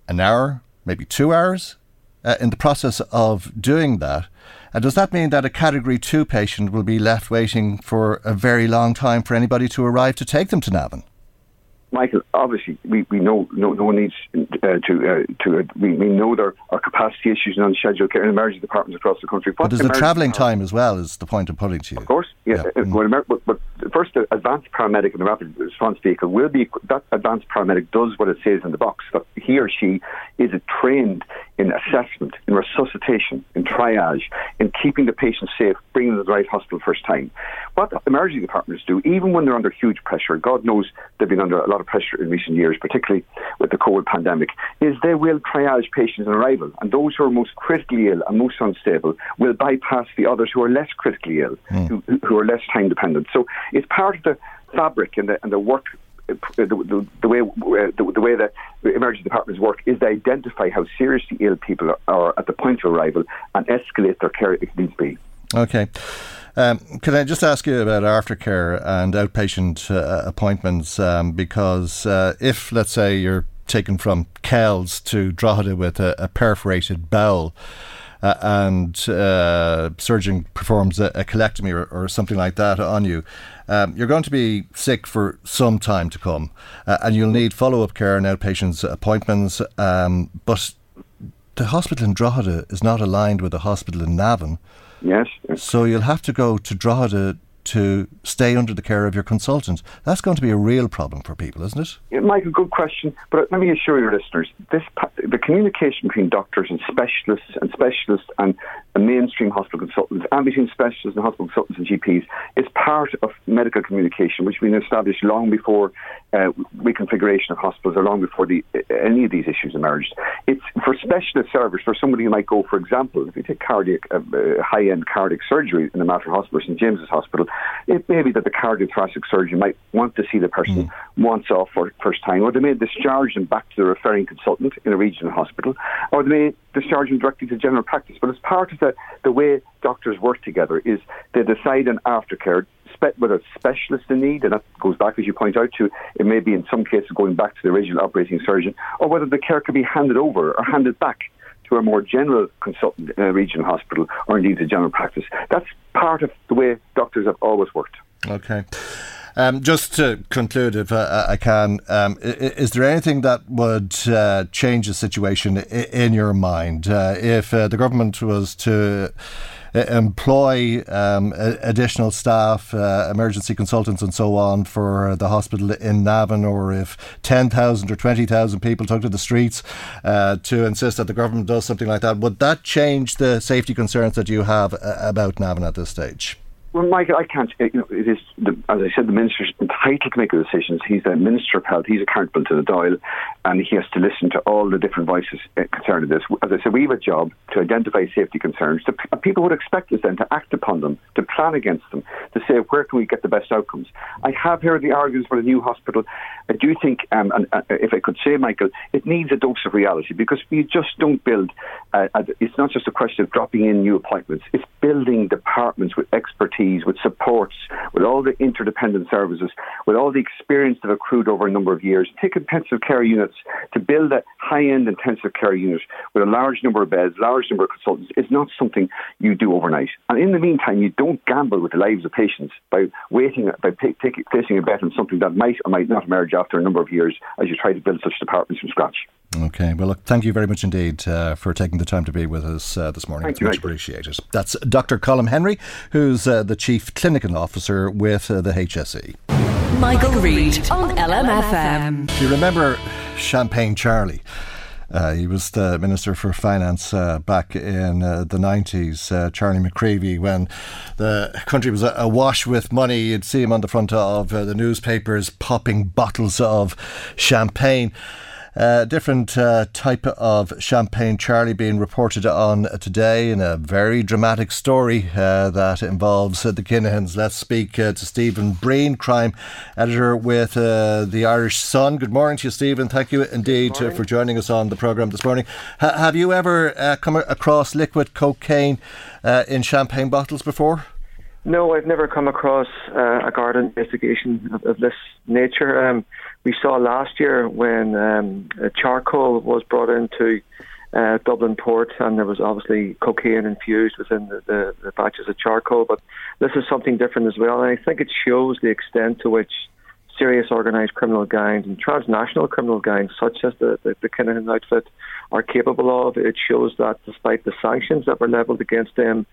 an 0.09 0.21
hour, 0.21 0.63
maybe 0.85 1.05
two 1.05 1.33
hours, 1.33 1.77
uh, 2.25 2.37
in 2.41 2.51
the 2.51 2.57
process 2.57 3.01
of 3.13 3.53
doing 3.61 3.99
that, 3.99 4.27
uh, 4.75 4.81
does 4.81 4.95
that 4.95 5.13
mean 5.13 5.31
that 5.31 5.45
a 5.45 5.51
Category 5.51 5.99
2 5.99 6.25
patient 6.25 6.73
will 6.73 6.83
be 6.83 6.99
left 6.99 7.31
waiting 7.31 7.79
for 7.79 8.15
a 8.25 8.35
very 8.35 8.67
long 8.67 8.95
time 8.95 9.23
for 9.23 9.35
anybody 9.35 9.69
to 9.69 9.85
arrive 9.85 10.17
to 10.17 10.25
take 10.25 10.49
them 10.49 10.61
to 10.61 10.71
Navan? 10.71 11.05
Michael, 11.91 12.21
obviously, 12.35 12.77
we, 12.85 13.07
we 13.11 13.19
know 13.19 13.49
no, 13.53 13.73
no 13.73 13.85
one 13.85 13.97
needs 13.97 14.15
uh, 14.35 14.79
to 14.87 15.27
uh, 15.27 15.45
to 15.45 15.59
uh, 15.59 15.63
we, 15.79 15.95
we 15.95 16.07
know 16.07 16.37
there 16.37 16.55
are 16.69 16.81
capacity 16.81 17.31
issues 17.31 17.55
in 17.57 17.63
unscheduled 17.63 18.13
care 18.13 18.23
in 18.23 18.29
emergency 18.29 18.61
departments 18.61 18.97
across 18.97 19.19
the 19.23 19.27
country. 19.27 19.53
What 19.57 19.71
but 19.71 19.77
there's 19.77 19.89
the 19.89 19.95
travelling 19.95 20.33
time 20.33 20.61
as 20.61 20.73
well. 20.73 20.99
Is 20.99 21.17
the 21.17 21.27
point 21.27 21.49
I'm 21.49 21.57
putting 21.57 21.81
to 21.81 21.95
you? 21.95 22.01
Of 22.01 22.07
course, 22.07 22.27
yeah. 22.45 22.65
yeah. 22.77 22.83
Mm. 22.83 23.25
but, 23.27 23.45
but, 23.47 23.61
first, 23.93 24.13
the 24.15 24.27
advanced 24.31 24.71
paramedic 24.73 25.13
in 25.13 25.19
the 25.19 25.25
rapid 25.25 25.57
response 25.57 25.99
vehicle 26.03 26.31
will 26.31 26.51
be 26.51 26.69
that 26.89 27.05
advanced 27.11 27.49
paramedic 27.49 27.91
does 27.91 28.19
what 28.19 28.29
it 28.29 28.37
says 28.45 28.61
in 28.65 28.73
the 28.73 28.79
box. 28.79 29.05
That 29.13 29.25
he 29.37 29.59
or 29.59 29.71
she 29.71 30.01
is 30.37 30.51
trained 30.81 31.25
in 31.59 31.73
assessment, 31.73 32.35
in 32.47 32.55
resuscitation, 32.55 33.45
in 33.55 33.65
triage, 33.65 34.23
in 34.61 34.71
keeping 34.81 35.07
the 35.07 35.13
patient 35.13 35.51
safe, 35.59 35.77
bringing 35.93 36.13
them 36.13 36.21
to 36.21 36.25
the 36.25 36.33
right 36.33 36.47
hospital 36.47 36.79
first 36.85 37.05
time. 37.05 37.31
What 37.75 37.93
emergency 38.07 38.41
departments 38.41 38.85
do, 38.87 39.01
even 39.01 39.33
when 39.33 39.45
they're 39.45 39.57
under 39.57 39.71
huge 39.71 39.99
pressure, 40.05 40.37
God 40.37 40.65
knows 40.65 40.91
they've 41.19 41.29
been 41.29 41.41
under 41.41 41.59
a 41.59 41.69
lot 41.69 41.78
of 41.81 41.87
pressure 41.87 42.23
in 42.23 42.31
recent 42.31 42.57
years, 42.57 42.77
particularly 42.81 43.25
with 43.59 43.71
the 43.71 43.79
COVID 43.79 44.07
pandemic, 44.07 44.51
is 44.81 44.97
they 45.03 45.15
will 45.15 45.41
triage 45.41 45.91
patients 45.93 46.27
on 46.27 46.35
arrival, 46.35 46.71
and 46.81 46.91
those 46.91 47.15
who 47.17 47.25
are 47.25 47.31
most 47.31 47.55
critically 47.57 48.09
ill 48.09 48.23
and 48.29 48.39
most 48.39 48.57
unstable 48.61 49.15
will 49.39 49.53
bypass 49.53 50.07
the 50.17 50.27
others 50.27 50.51
who 50.53 50.63
are 50.63 50.71
less 50.71 50.89
critically 50.97 51.41
ill, 51.41 51.57
mm. 51.71 51.89
who, 51.89 52.03
who, 52.27 52.39
are 52.39 52.45
less 52.45 52.61
time 52.73 52.89
dependent. 52.89 53.27
So 53.33 53.47
it's 53.73 53.87
part 53.89 54.17
of 54.17 54.23
the 54.23 54.39
fabric 54.75 55.17
and 55.17 55.29
the, 55.29 55.39
and 55.43 55.53
the 55.53 55.59
work 55.59 55.87
the, 56.27 56.37
the, 56.57 57.07
the, 57.23 57.29
way 57.29 57.41
the, 57.41 58.13
the, 58.15 58.21
way 58.21 58.37
that 58.37 58.53
emergency 58.85 59.23
departments 59.23 59.59
work 59.59 59.83
is 59.87 59.99
to 60.01 60.07
identify 60.07 60.69
how 60.69 60.85
seriously 60.99 61.39
ill 61.41 61.57
people 61.57 61.91
are, 61.91 61.99
are 62.07 62.35
at 62.37 62.47
the 62.47 62.53
point 62.53 62.85
of 62.85 62.93
arrival 62.93 63.25
and 63.55 63.67
escalate 63.67 64.19
their 64.21 64.29
care 64.29 64.55
if 64.55 64.77
needs 64.77 64.93
be. 64.99 65.17
Okay. 65.55 65.89
Um, 66.59 66.81
can 67.03 67.15
I 67.15 67.23
just 67.23 67.45
ask 67.45 67.69
you 67.69 67.81
about 67.81 68.03
aftercare 68.03 68.85
and 68.85 69.15
outpatient 69.15 69.93
uh, 69.93 70.27
appointments? 70.27 70.99
Um, 70.99 71.31
because 71.31 72.05
uh, 72.05 72.35
if, 72.41 72.73
let's 72.73 72.91
say, 72.91 73.17
you're 73.17 73.47
taken 73.69 73.97
from 73.97 74.27
Kells 74.43 74.99
to 75.03 75.31
Drogheda 75.31 75.77
with 75.77 76.01
a, 76.01 76.17
a 76.19 76.27
perforated 76.27 77.11
bowel, 77.11 77.55
uh, 78.25 78.35
and 78.41 79.09
uh, 79.09 79.91
surgeon 79.99 80.47
performs 80.53 80.99
a, 80.99 81.13
a 81.15 81.25
colectomy 81.25 81.73
or, 81.73 81.85
or, 81.93 82.09
something 82.09 82.37
like 82.37 82.57
that 82.57 82.81
on 82.81 83.05
you, 83.05 83.23
um, 83.69 83.97
you're 83.97 84.09
going 84.09 84.25
to 84.25 84.31
be 84.31 84.65
sick 84.75 85.07
for 85.07 85.39
some 85.45 85.79
time 85.79 86.11
to 86.11 86.19
come, 86.19 86.51
uh, 86.89 86.99
and 87.03 87.15
you'll 87.15 87.31
need 87.31 87.55
follow 87.55 87.85
up 87.85 87.95
care 87.95 88.17
and 88.17 88.27
outpatient 88.27 88.83
appointments. 88.83 89.63
Um, 89.79 90.31
but 90.45 90.75
the 91.55 91.67
hospital 91.67 92.05
in 92.05 92.15
Drogheda 92.15 92.67
is 92.69 92.83
not 92.83 93.01
aligned 93.01 93.43
with 93.43 93.53
the 93.53 93.61
hospital 93.61 94.03
in 94.03 94.17
Navan. 94.17 94.59
Yes. 95.01 95.27
So 95.57 95.85
you'll 95.85 96.03
have 96.03 96.23
to 96.23 96.33
go 96.33 96.59
to 96.59 96.75
Drogheda 96.75 97.39
to 97.69 98.09
stay 98.23 98.57
under 98.57 98.75
the 98.75 98.83
care 98.83 99.07
of 99.07 99.15
your 99.15 99.25
consultant. 99.25 99.83
That's 100.05 100.21
going 100.21 100.37
to 100.37 100.43
be 100.43 100.51
a 100.51 100.57
real 100.57 100.89
problem 100.89 101.23
for 101.23 101.35
people, 101.35 101.63
isn't 101.63 101.81
it? 101.81 101.99
Yeah, 102.11 102.21
Michael, 102.21 102.51
good 102.51 102.71
question. 102.71 103.15
But 103.31 103.51
let 103.51 103.61
me 103.61 103.71
assure 103.71 103.99
your 103.99 104.13
listeners, 104.13 104.49
this 104.71 104.83
the 105.17 105.39
communication 105.39 106.09
between 106.09 106.29
doctors 106.29 106.69
and 106.71 106.81
specialists 106.91 107.57
and 107.61 107.71
specialists 107.73 108.29
and, 108.39 108.55
mainstream 108.99 109.49
hospital 109.49 109.79
consultants 109.79 110.27
and 110.33 110.45
between 110.45 110.69
specialists 110.73 111.15
and 111.15 111.21
hospital 111.25 111.47
consultants 111.47 111.79
and 111.79 111.87
GPs 111.87 112.27
is 112.57 112.67
part 112.75 113.11
of 113.23 113.31
medical 113.47 113.81
communication, 113.81 114.45
which 114.45 114.61
been 114.61 114.75
established 114.75 115.23
long 115.23 115.51
before 115.51 115.93
uh, 116.33 116.51
reconfiguration 116.79 117.51
of 117.51 117.59
hospitals 117.59 117.97
or 117.97 118.03
long 118.03 118.21
before 118.21 118.45
the, 118.45 118.65
uh, 118.75 118.81
any 119.05 119.25
of 119.25 119.31
these 119.31 119.45
issues 119.47 119.75
emerged. 119.75 120.13
It's 120.49 120.61
for 120.85 120.97
specialist 120.97 121.53
service, 121.53 121.81
for 121.85 121.95
somebody 121.95 122.25
who 122.25 122.31
might 122.31 122.47
go, 122.47 122.65
for 122.69 122.77
example, 122.77 123.29
if 123.29 123.37
you 123.37 123.45
take 123.45 123.61
cardiac, 123.61 124.01
uh, 124.11 124.17
uh 124.17 124.63
high-end 124.63 125.07
cardiac 125.07 125.41
surgery 125.49 125.91
in 125.93 125.99
the 126.01 126.05
Mater 126.05 126.31
Hospital, 126.31 126.61
St 126.61 126.79
James's 126.79 127.09
Hospital, 127.09 127.47
it 127.87 128.09
may 128.09 128.23
be 128.23 128.33
that 128.33 128.45
the 128.45 128.51
cardiothoracic 128.51 129.23
surgeon 129.31 129.59
might 129.59 129.77
want 129.93 130.17
to 130.17 130.25
see 130.31 130.39
the 130.39 130.49
person 130.49 130.85
mm. 130.85 130.91
once 131.17 131.51
off 131.51 131.69
for 131.73 131.87
the 131.87 131.95
first 132.03 132.23
time, 132.25 132.43
or 132.43 132.53
they 132.53 132.61
may 132.61 132.75
discharge 132.75 133.35
them 133.35 133.45
back 133.45 133.69
to 133.71 133.77
the 133.77 133.85
referring 133.85 134.27
consultant 134.27 134.75
in 134.85 134.93
a 134.93 134.97
regional 134.97 135.33
hospital, 135.33 135.75
or 136.13 136.23
they 136.23 136.29
may 136.29 136.55
discharge 136.75 137.09
them 137.09 137.19
directly 137.19 137.49
to 137.49 137.57
general 137.57 137.83
practice. 137.83 138.17
But 138.21 138.31
as 138.31 138.39
part 138.39 138.73
of 138.73 138.79
the, 138.79 138.95
the 139.25 139.33
way 139.33 139.61
doctors 139.83 140.19
work 140.21 140.43
together 140.43 140.79
is 140.79 141.01
they 141.35 141.43
decide 141.43 141.89
on 141.89 141.99
aftercare 142.07 142.67
whether 143.19 143.37
it's 143.37 143.45
specialist 143.55 144.05
in 144.11 144.21
need, 144.21 144.43
and 144.43 144.53
that 144.53 144.65
goes 144.81 144.97
back, 144.97 145.19
as 145.19 145.27
you 145.27 145.33
point 145.33 145.57
out, 145.57 145.71
to 145.79 145.89
it 146.17 146.27
may 146.27 146.41
be 146.41 146.53
in 146.53 146.67
some 146.71 146.85
cases 146.85 147.09
going 147.15 147.35
back 147.35 147.55
to 147.55 147.61
the 147.63 147.69
original 147.69 148.03
operating 148.03 148.41
surgeon, 148.45 148.75
or 148.99 149.09
whether 149.09 149.27
the 149.27 149.39
care 149.39 149.61
can 149.61 149.75
be 149.75 149.83
handed 149.83 150.17
over 150.17 150.53
or 150.53 150.65
handed 150.65 150.99
back 150.99 151.21
to 151.69 151.77
a 151.77 151.83
more 151.83 152.03
general 152.03 152.49
consultant 152.61 153.11
in 153.17 153.23
a 153.23 153.33
regional 153.33 153.67
hospital 153.67 154.07
or 154.27 154.39
indeed 154.39 154.61
a 154.61 154.67
general 154.67 154.91
practice. 154.91 155.25
That's 155.51 155.67
part 155.95 156.23
of 156.23 156.31
the 156.49 156.55
way 156.55 156.77
doctors 156.95 157.27
have 157.27 157.37
always 157.41 157.73
worked. 157.75 157.97
Okay. 158.27 158.65
Um, 159.37 159.63
just 159.63 159.95
to 159.95 160.25
conclude, 160.31 160.75
if 160.75 160.91
uh, 160.91 161.27
I 161.29 161.37
can, 161.37 161.79
um, 161.89 162.19
is 162.21 162.73
there 162.73 162.83
anything 162.83 163.21
that 163.21 163.49
would 163.49 163.95
uh, 164.09 164.47
change 164.51 164.89
the 164.89 164.95
situation 164.95 165.59
in 165.59 166.13
your 166.13 166.35
mind 166.35 166.89
uh, 166.89 167.15
if 167.17 167.55
uh, 167.55 167.69
the 167.69 167.77
government 167.77 168.21
was 168.21 168.57
to 168.57 169.13
employ 169.75 170.83
um, 170.89 171.33
additional 171.37 172.11
staff, 172.11 172.73
uh, 172.75 173.09
emergency 173.11 173.55
consultants, 173.55 174.03
and 174.03 174.15
so 174.15 174.37
on 174.37 174.65
for 174.65 175.17
the 175.17 175.29
hospital 175.29 175.73
in 175.73 176.05
Navan, 176.05 176.45
or 176.45 176.73
if 176.73 176.97
10,000 177.23 177.91
or 177.91 177.97
20,000 177.97 178.61
people 178.61 178.87
took 178.87 179.03
to 179.03 179.09
the 179.09 179.19
streets 179.19 179.63
uh, 180.05 180.37
to 180.43 180.65
insist 180.65 180.97
that 180.97 181.07
the 181.07 181.13
government 181.13 181.47
does 181.47 181.65
something 181.65 181.89
like 181.89 182.01
that, 182.01 182.19
would 182.19 182.39
that 182.39 182.63
change 182.63 183.17
the 183.17 183.41
safety 183.41 183.75
concerns 183.75 184.15
that 184.15 184.29
you 184.29 184.43
have 184.43 184.75
uh, 184.75 184.97
about 185.01 185.39
Navan 185.39 185.65
at 185.65 185.75
this 185.75 185.91
stage? 185.91 186.39
Well, 186.75 186.87
Michael, 186.87 187.17
I 187.17 187.25
can't. 187.25 187.51
You 187.59 187.71
know, 187.73 187.87
it 187.91 188.07
is 188.07 188.19
the, 188.37 188.51
as 188.69 188.81
I 188.83 188.95
said, 188.95 189.09
the 189.09 189.13
minister's 189.13 189.55
entitled 189.59 190.13
to 190.13 190.19
make 190.19 190.33
the 190.33 190.45
decisions. 190.45 190.83
He's 190.87 191.03
the 191.03 191.17
minister 191.17 191.57
of 191.57 191.65
health. 191.65 191.87
He's 191.87 192.03
accountable 192.03 192.45
to 192.45 192.57
the 192.57 192.63
Dáil, 192.63 193.01
and 193.47 193.67
he 193.67 193.77
has 193.77 193.87
to 193.95 194.01
listen 194.01 194.29
to 194.33 194.41
all 194.41 194.69
the 194.69 194.77
different 194.77 195.07
voices 195.07 195.41
uh, 195.57 195.63
concerned 195.73 196.09
with 196.09 196.11
this. 196.11 196.39
As 196.43 196.53
I 196.53 196.63
said, 196.63 196.75
we 196.75 196.83
have 196.83 196.91
a 196.91 196.99
job 196.99 197.33
to 197.53 197.61
identify 197.61 198.05
safety 198.15 198.39
concerns. 198.39 198.85
To, 198.85 198.93
people 199.23 199.43
would 199.45 199.53
expect 199.53 199.91
us 199.93 200.01
then 200.03 200.19
to 200.19 200.27
act 200.31 200.53
upon 200.53 200.83
them, 200.83 200.99
to 201.15 201.23
plan 201.23 201.55
against 201.55 201.91
them, 201.91 202.05
to 202.35 202.41
say 202.47 202.57
where 202.69 202.85
can 202.85 202.99
we 202.99 203.07
get 203.07 203.23
the 203.23 203.29
best 203.29 203.51
outcomes. 203.51 203.87
I 204.23 204.33
have 204.33 204.61
heard 204.61 204.83
the 204.83 204.93
arguments 204.93 205.29
for 205.29 205.39
a 205.39 205.43
new 205.43 205.63
hospital. 205.63 206.03
I 206.51 206.53
do 206.53 206.75
think, 206.83 207.01
um, 207.13 207.33
and 207.35 207.47
uh, 207.51 207.63
if 207.71 207.95
I 207.95 208.01
could 208.01 208.19
say, 208.23 208.37
Michael, 208.37 208.69
it 208.93 209.07
needs 209.07 209.33
a 209.33 209.37
dose 209.37 209.65
of 209.65 209.73
reality 209.73 210.13
because 210.13 210.41
you 210.51 210.65
just 210.65 210.99
don't 210.99 211.25
build. 211.25 211.51
Uh, 211.95 212.09
it's 212.41 212.59
not 212.59 212.71
just 212.71 212.87
a 212.87 212.93
question 212.93 213.25
of 213.25 213.31
dropping 213.31 213.65
in 213.65 213.83
new 213.83 213.97
appointments. 213.97 214.45
It's 214.53 214.65
building 214.83 215.29
departments 215.29 215.97
with 215.97 216.13
expertise 216.13 216.58
expertise, 216.59 216.85
with 216.85 216.97
supports, 217.03 217.55
with 217.93 218.03
all 218.03 218.23
the 218.23 218.35
interdependent 218.39 219.09
services, 219.11 219.51
with 219.87 219.97
all 219.97 220.13
the 220.13 220.21
experience 220.21 220.79
that 220.83 220.91
accrued 220.91 221.29
over 221.29 221.47
a 221.47 221.51
number 221.51 221.73
of 221.73 221.83
years. 221.83 222.09
Take 222.21 222.37
intensive 222.37 222.81
care 222.87 223.03
units 223.03 223.35
to 223.75 223.81
build 223.81 224.13
a 224.13 224.23
high-end 224.39 224.89
intensive 224.89 225.33
care 225.39 225.55
unit 225.55 225.83
with 226.15 226.23
a 226.23 226.31
large 226.31 226.63
number 226.63 226.83
of 226.83 226.91
beds, 226.91 227.15
large 227.19 227.47
number 227.51 227.65
of 227.65 227.71
consultants 227.71 228.13
is 228.17 228.27
not 228.31 228.49
something 228.59 228.89
you 229.21 229.35
do 229.35 229.55
overnight. 229.55 229.91
And 230.09 230.19
in 230.19 230.33
the 230.33 230.39
meantime, 230.39 230.83
you 230.83 230.91
don't 230.91 231.25
gamble 231.27 231.61
with 231.61 231.73
the 231.73 231.79
lives 231.79 232.05
of 232.05 232.13
patients 232.13 232.55
by 232.71 232.87
waiting, 233.11 233.51
by 233.63 233.71
taking, 233.71 234.25
placing 234.31 234.59
a 234.59 234.63
bet 234.63 234.83
on 234.83 234.93
something 234.97 235.19
that 235.21 235.37
might 235.37 235.57
or 235.65 235.71
might 235.71 235.89
not 235.89 236.05
emerge 236.05 236.35
after 236.35 236.59
a 236.59 236.63
number 236.63 236.81
of 236.81 236.91
years 236.91 237.17
as 237.41 237.49
you 237.49 237.57
try 237.57 237.73
to 237.73 237.81
build 237.81 238.01
such 238.03 238.19
departments 238.19 238.61
from 238.61 238.71
scratch. 238.71 238.97
Okay. 239.37 239.75
Well, 239.75 239.89
look, 239.89 240.05
thank 240.05 240.25
you 240.25 240.33
very 240.33 240.47
much 240.47 240.65
indeed 240.65 241.07
uh, 241.07 241.35
for 241.35 241.53
taking 241.53 241.79
the 241.79 241.85
time 241.85 242.05
to 242.05 242.13
be 242.13 242.27
with 242.27 242.45
us 242.45 242.77
uh, 242.77 242.91
this 242.91 243.09
morning. 243.09 243.27
Thank 243.27 243.35
it's 243.35 243.41
you, 243.41 243.47
much 243.47 243.57
Michael. 243.57 243.71
appreciated. 243.71 244.17
That's 244.33 244.57
Dr. 244.61 244.99
Colm 244.99 245.29
Henry, 245.29 245.59
who's 245.93 246.27
uh, 246.27 246.43
the 246.43 246.57
Chief 246.57 246.95
Clinical 246.95 247.37
Officer 247.37 247.91
with 247.91 248.31
uh, 248.31 248.41
the 248.41 248.53
HSE. 248.53 249.15
Michael 249.79 250.13
Reade 250.21 250.71
on 250.71 250.97
LMFM. 250.97 252.07
Do 252.19 252.25
you 252.25 252.31
remember 252.31 252.79
Champagne 253.17 253.75
Charlie? 253.75 254.23
Uh, 254.91 255.13
he 255.13 255.27
was 255.27 255.51
the 255.51 255.79
Minister 255.79 256.15
for 256.15 256.33
Finance 256.33 256.95
uh, 256.95 257.19
back 257.19 257.55
in 257.55 258.03
uh, 258.03 258.25
the 258.25 258.39
90s, 258.39 259.13
uh, 259.13 259.31
Charlie 259.31 259.59
McCreevy, 259.59 260.19
when 260.19 260.49
the 260.97 261.39
country 261.45 261.71
was 261.71 261.83
awash 261.83 262.47
with 262.47 262.73
money. 262.73 263.01
You'd 263.01 263.25
see 263.25 263.43
him 263.43 263.53
on 263.53 263.61
the 263.61 263.69
front 263.69 263.93
of 263.93 264.33
uh, 264.33 264.45
the 264.47 264.55
newspapers 264.55 265.29
popping 265.29 265.85
bottles 265.85 266.41
of 266.41 266.75
champagne. 267.17 267.93
Uh, 268.59 268.85
different 268.85 269.39
uh, 269.39 269.67
type 269.73 270.05
of 270.05 270.53
champagne 270.59 271.17
Charlie 271.17 271.53
being 271.53 271.79
reported 271.79 272.27
on 272.27 272.65
today 272.81 273.31
in 273.31 273.41
a 273.41 273.57
very 273.57 274.03
dramatic 274.03 274.51
story 274.51 275.11
uh, 275.15 275.49
that 275.51 275.81
involves 275.81 276.45
uh, 276.45 276.51
the 276.51 276.65
Kinahans. 276.65 277.17
Let's 277.17 277.37
speak 277.37 277.79
uh, 277.79 277.93
to 277.93 278.05
Stephen 278.05 278.55
Breen, 278.55 278.97
crime 278.97 279.33
editor 279.77 280.17
with 280.17 280.57
uh, 280.57 281.05
the 281.05 281.25
Irish 281.25 281.59
Sun. 281.59 281.99
Good 281.99 282.13
morning 282.13 282.37
to 282.39 282.49
you, 282.49 282.51
Stephen. 282.51 282.89
Thank 282.89 283.13
you 283.13 283.23
indeed 283.23 283.77
for 283.77 284.05
joining 284.05 284.37
us 284.37 284.51
on 284.51 284.71
the 284.71 284.77
programme 284.77 285.11
this 285.11 285.25
morning. 285.25 285.45
Ha- 285.79 285.97
have 285.97 286.17
you 286.17 286.33
ever 286.33 286.97
come 287.01 287.15
across 287.15 287.77
liquid 287.77 288.13
cocaine 288.13 288.79
in 289.47 289.63
champagne 289.63 290.09
bottles 290.09 290.43
before? 290.43 290.85
No, 291.45 291.75
I've 291.75 291.87
never 291.87 292.09
come 292.09 292.29
across 292.29 292.67
uh, 292.95 293.27
a 293.27 293.31
Garda 293.31 293.61
investigation 293.61 294.51
of, 294.53 294.65
of 294.65 294.79
this 294.81 294.93
nature. 295.27 295.89
Um, 295.89 296.05
we 296.45 296.55
saw 296.61 296.77
last 296.77 297.19
year 297.21 297.49
when 297.49 297.95
um, 297.95 298.49
charcoal 298.77 299.41
was 299.41 299.63
brought 299.65 299.91
into 299.91 300.41
uh, 300.93 301.19
Dublin 301.25 301.57
port, 301.57 301.93
and 301.99 302.17
there 302.17 302.25
was 302.25 302.41
obviously 302.41 302.95
cocaine 303.01 303.45
infused 303.45 303.97
within 303.99 304.29
the, 304.29 304.43
the, 304.47 304.75
the, 304.83 304.93
batches 304.93 305.29
of 305.29 305.39
charcoal. 305.39 305.85
But 305.85 306.01
this 306.39 306.53
is 306.57 306.65
something 306.69 306.97
different 306.97 307.29
as 307.29 307.37
well, 307.37 307.63
and 307.63 307.79
I 307.79 307.83
think 307.83 308.01
it 308.01 308.11
shows 308.27 308.59
the 308.63 308.69
extent 308.69 309.21
to 309.21 309.31
which 309.31 309.53
serious 310.19 310.51
organised 310.51 310.95
criminal 310.95 311.25
gangs 311.27 311.67
and 311.67 311.79
transnational 311.79 312.49
criminal 312.49 312.81
gangs, 312.81 313.13
such 313.21 313.39
as 313.45 313.53
the, 313.61 313.79
the, 313.83 313.95
the 314.01 314.51
outfit, 314.51 314.89
are 315.31 315.43
capable 315.43 316.09
of. 316.09 316.17
It 316.17 316.37
shows 316.49 316.75
that 316.79 316.99
despite 317.07 317.45
the 317.45 317.53
sanctions 317.63 318.07
that 318.07 318.21
were 318.21 318.29
levelled 318.29 318.61
against 318.61 318.97
them 318.97 319.27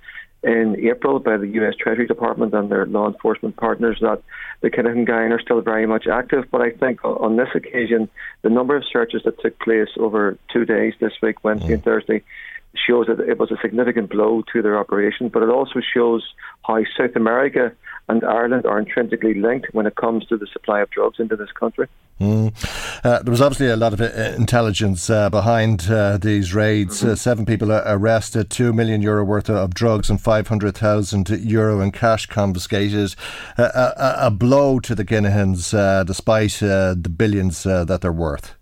in 0.45 0.79
April 0.87 1.19
by 1.19 1.37
the 1.37 1.47
US 1.47 1.75
Treasury 1.75 2.05
Department 2.05 2.53
and 2.53 2.69
their 2.69 2.85
law 2.85 3.07
enforcement 3.07 3.57
partners 3.57 3.97
that 4.01 4.21
the 4.61 4.69
Kinahan 4.69 5.05
gang 5.05 5.31
are 5.31 5.41
still 5.41 5.59
very 5.61 5.87
much 5.87 6.05
active. 6.07 6.45
But 6.51 6.61
I 6.61 6.69
think 6.69 7.03
on 7.03 7.35
this 7.35 7.49
occasion, 7.55 8.07
the 8.43 8.49
number 8.49 8.75
of 8.75 8.83
searches 8.85 9.23
that 9.25 9.39
took 9.39 9.59
place 9.59 9.89
over 9.97 10.37
two 10.53 10.63
days 10.63 10.93
this 10.99 11.13
week, 11.21 11.43
Wednesday 11.43 11.69
mm. 11.69 11.73
and 11.73 11.83
Thursday, 11.83 12.23
shows 12.87 13.07
that 13.07 13.19
it 13.19 13.37
was 13.37 13.51
a 13.51 13.57
significant 13.61 14.09
blow 14.09 14.43
to 14.53 14.61
their 14.61 14.77
operation. 14.77 15.29
But 15.29 15.43
it 15.43 15.49
also 15.49 15.81
shows 15.93 16.23
how 16.63 16.83
South 16.97 17.15
America 17.15 17.71
and 18.07 18.23
Ireland 18.23 18.65
are 18.65 18.79
intrinsically 18.79 19.33
linked 19.33 19.73
when 19.73 19.87
it 19.87 19.95
comes 19.95 20.25
to 20.27 20.37
the 20.37 20.47
supply 20.47 20.81
of 20.81 20.89
drugs 20.91 21.19
into 21.19 21.35
this 21.35 21.51
country. 21.51 21.87
Mm. 22.19 22.53
Uh, 23.03 23.21
there 23.23 23.31
was 23.31 23.41
obviously 23.41 23.67
a 23.67 23.75
lot 23.75 23.93
of 23.93 23.99
uh, 23.99 24.05
intelligence 24.37 25.09
uh, 25.09 25.29
behind 25.29 25.89
uh, 25.89 26.17
these 26.17 26.53
raids. 26.53 26.99
Mm-hmm. 26.99 27.11
Uh, 27.11 27.15
seven 27.15 27.45
people 27.45 27.71
arrested, 27.71 28.49
two 28.49 28.71
million 28.71 29.01
euro 29.01 29.23
worth 29.23 29.49
of 29.49 29.73
drugs, 29.73 30.09
and 30.09 30.21
five 30.21 30.47
hundred 30.47 30.77
thousand 30.77 31.29
euro 31.29 31.81
in 31.81 31.91
cash 31.91 32.25
confiscated. 32.27 33.15
Uh, 33.57 33.91
a, 33.97 34.27
a, 34.27 34.31
blow 34.31 34.79
to 34.79 34.95
the 34.95 35.03
Kinahans, 35.03 36.05
despite 36.05 36.53
the 36.59 37.13
billions 37.17 37.63
that 37.63 37.99
they're 38.01 38.11
worth. 38.11 38.55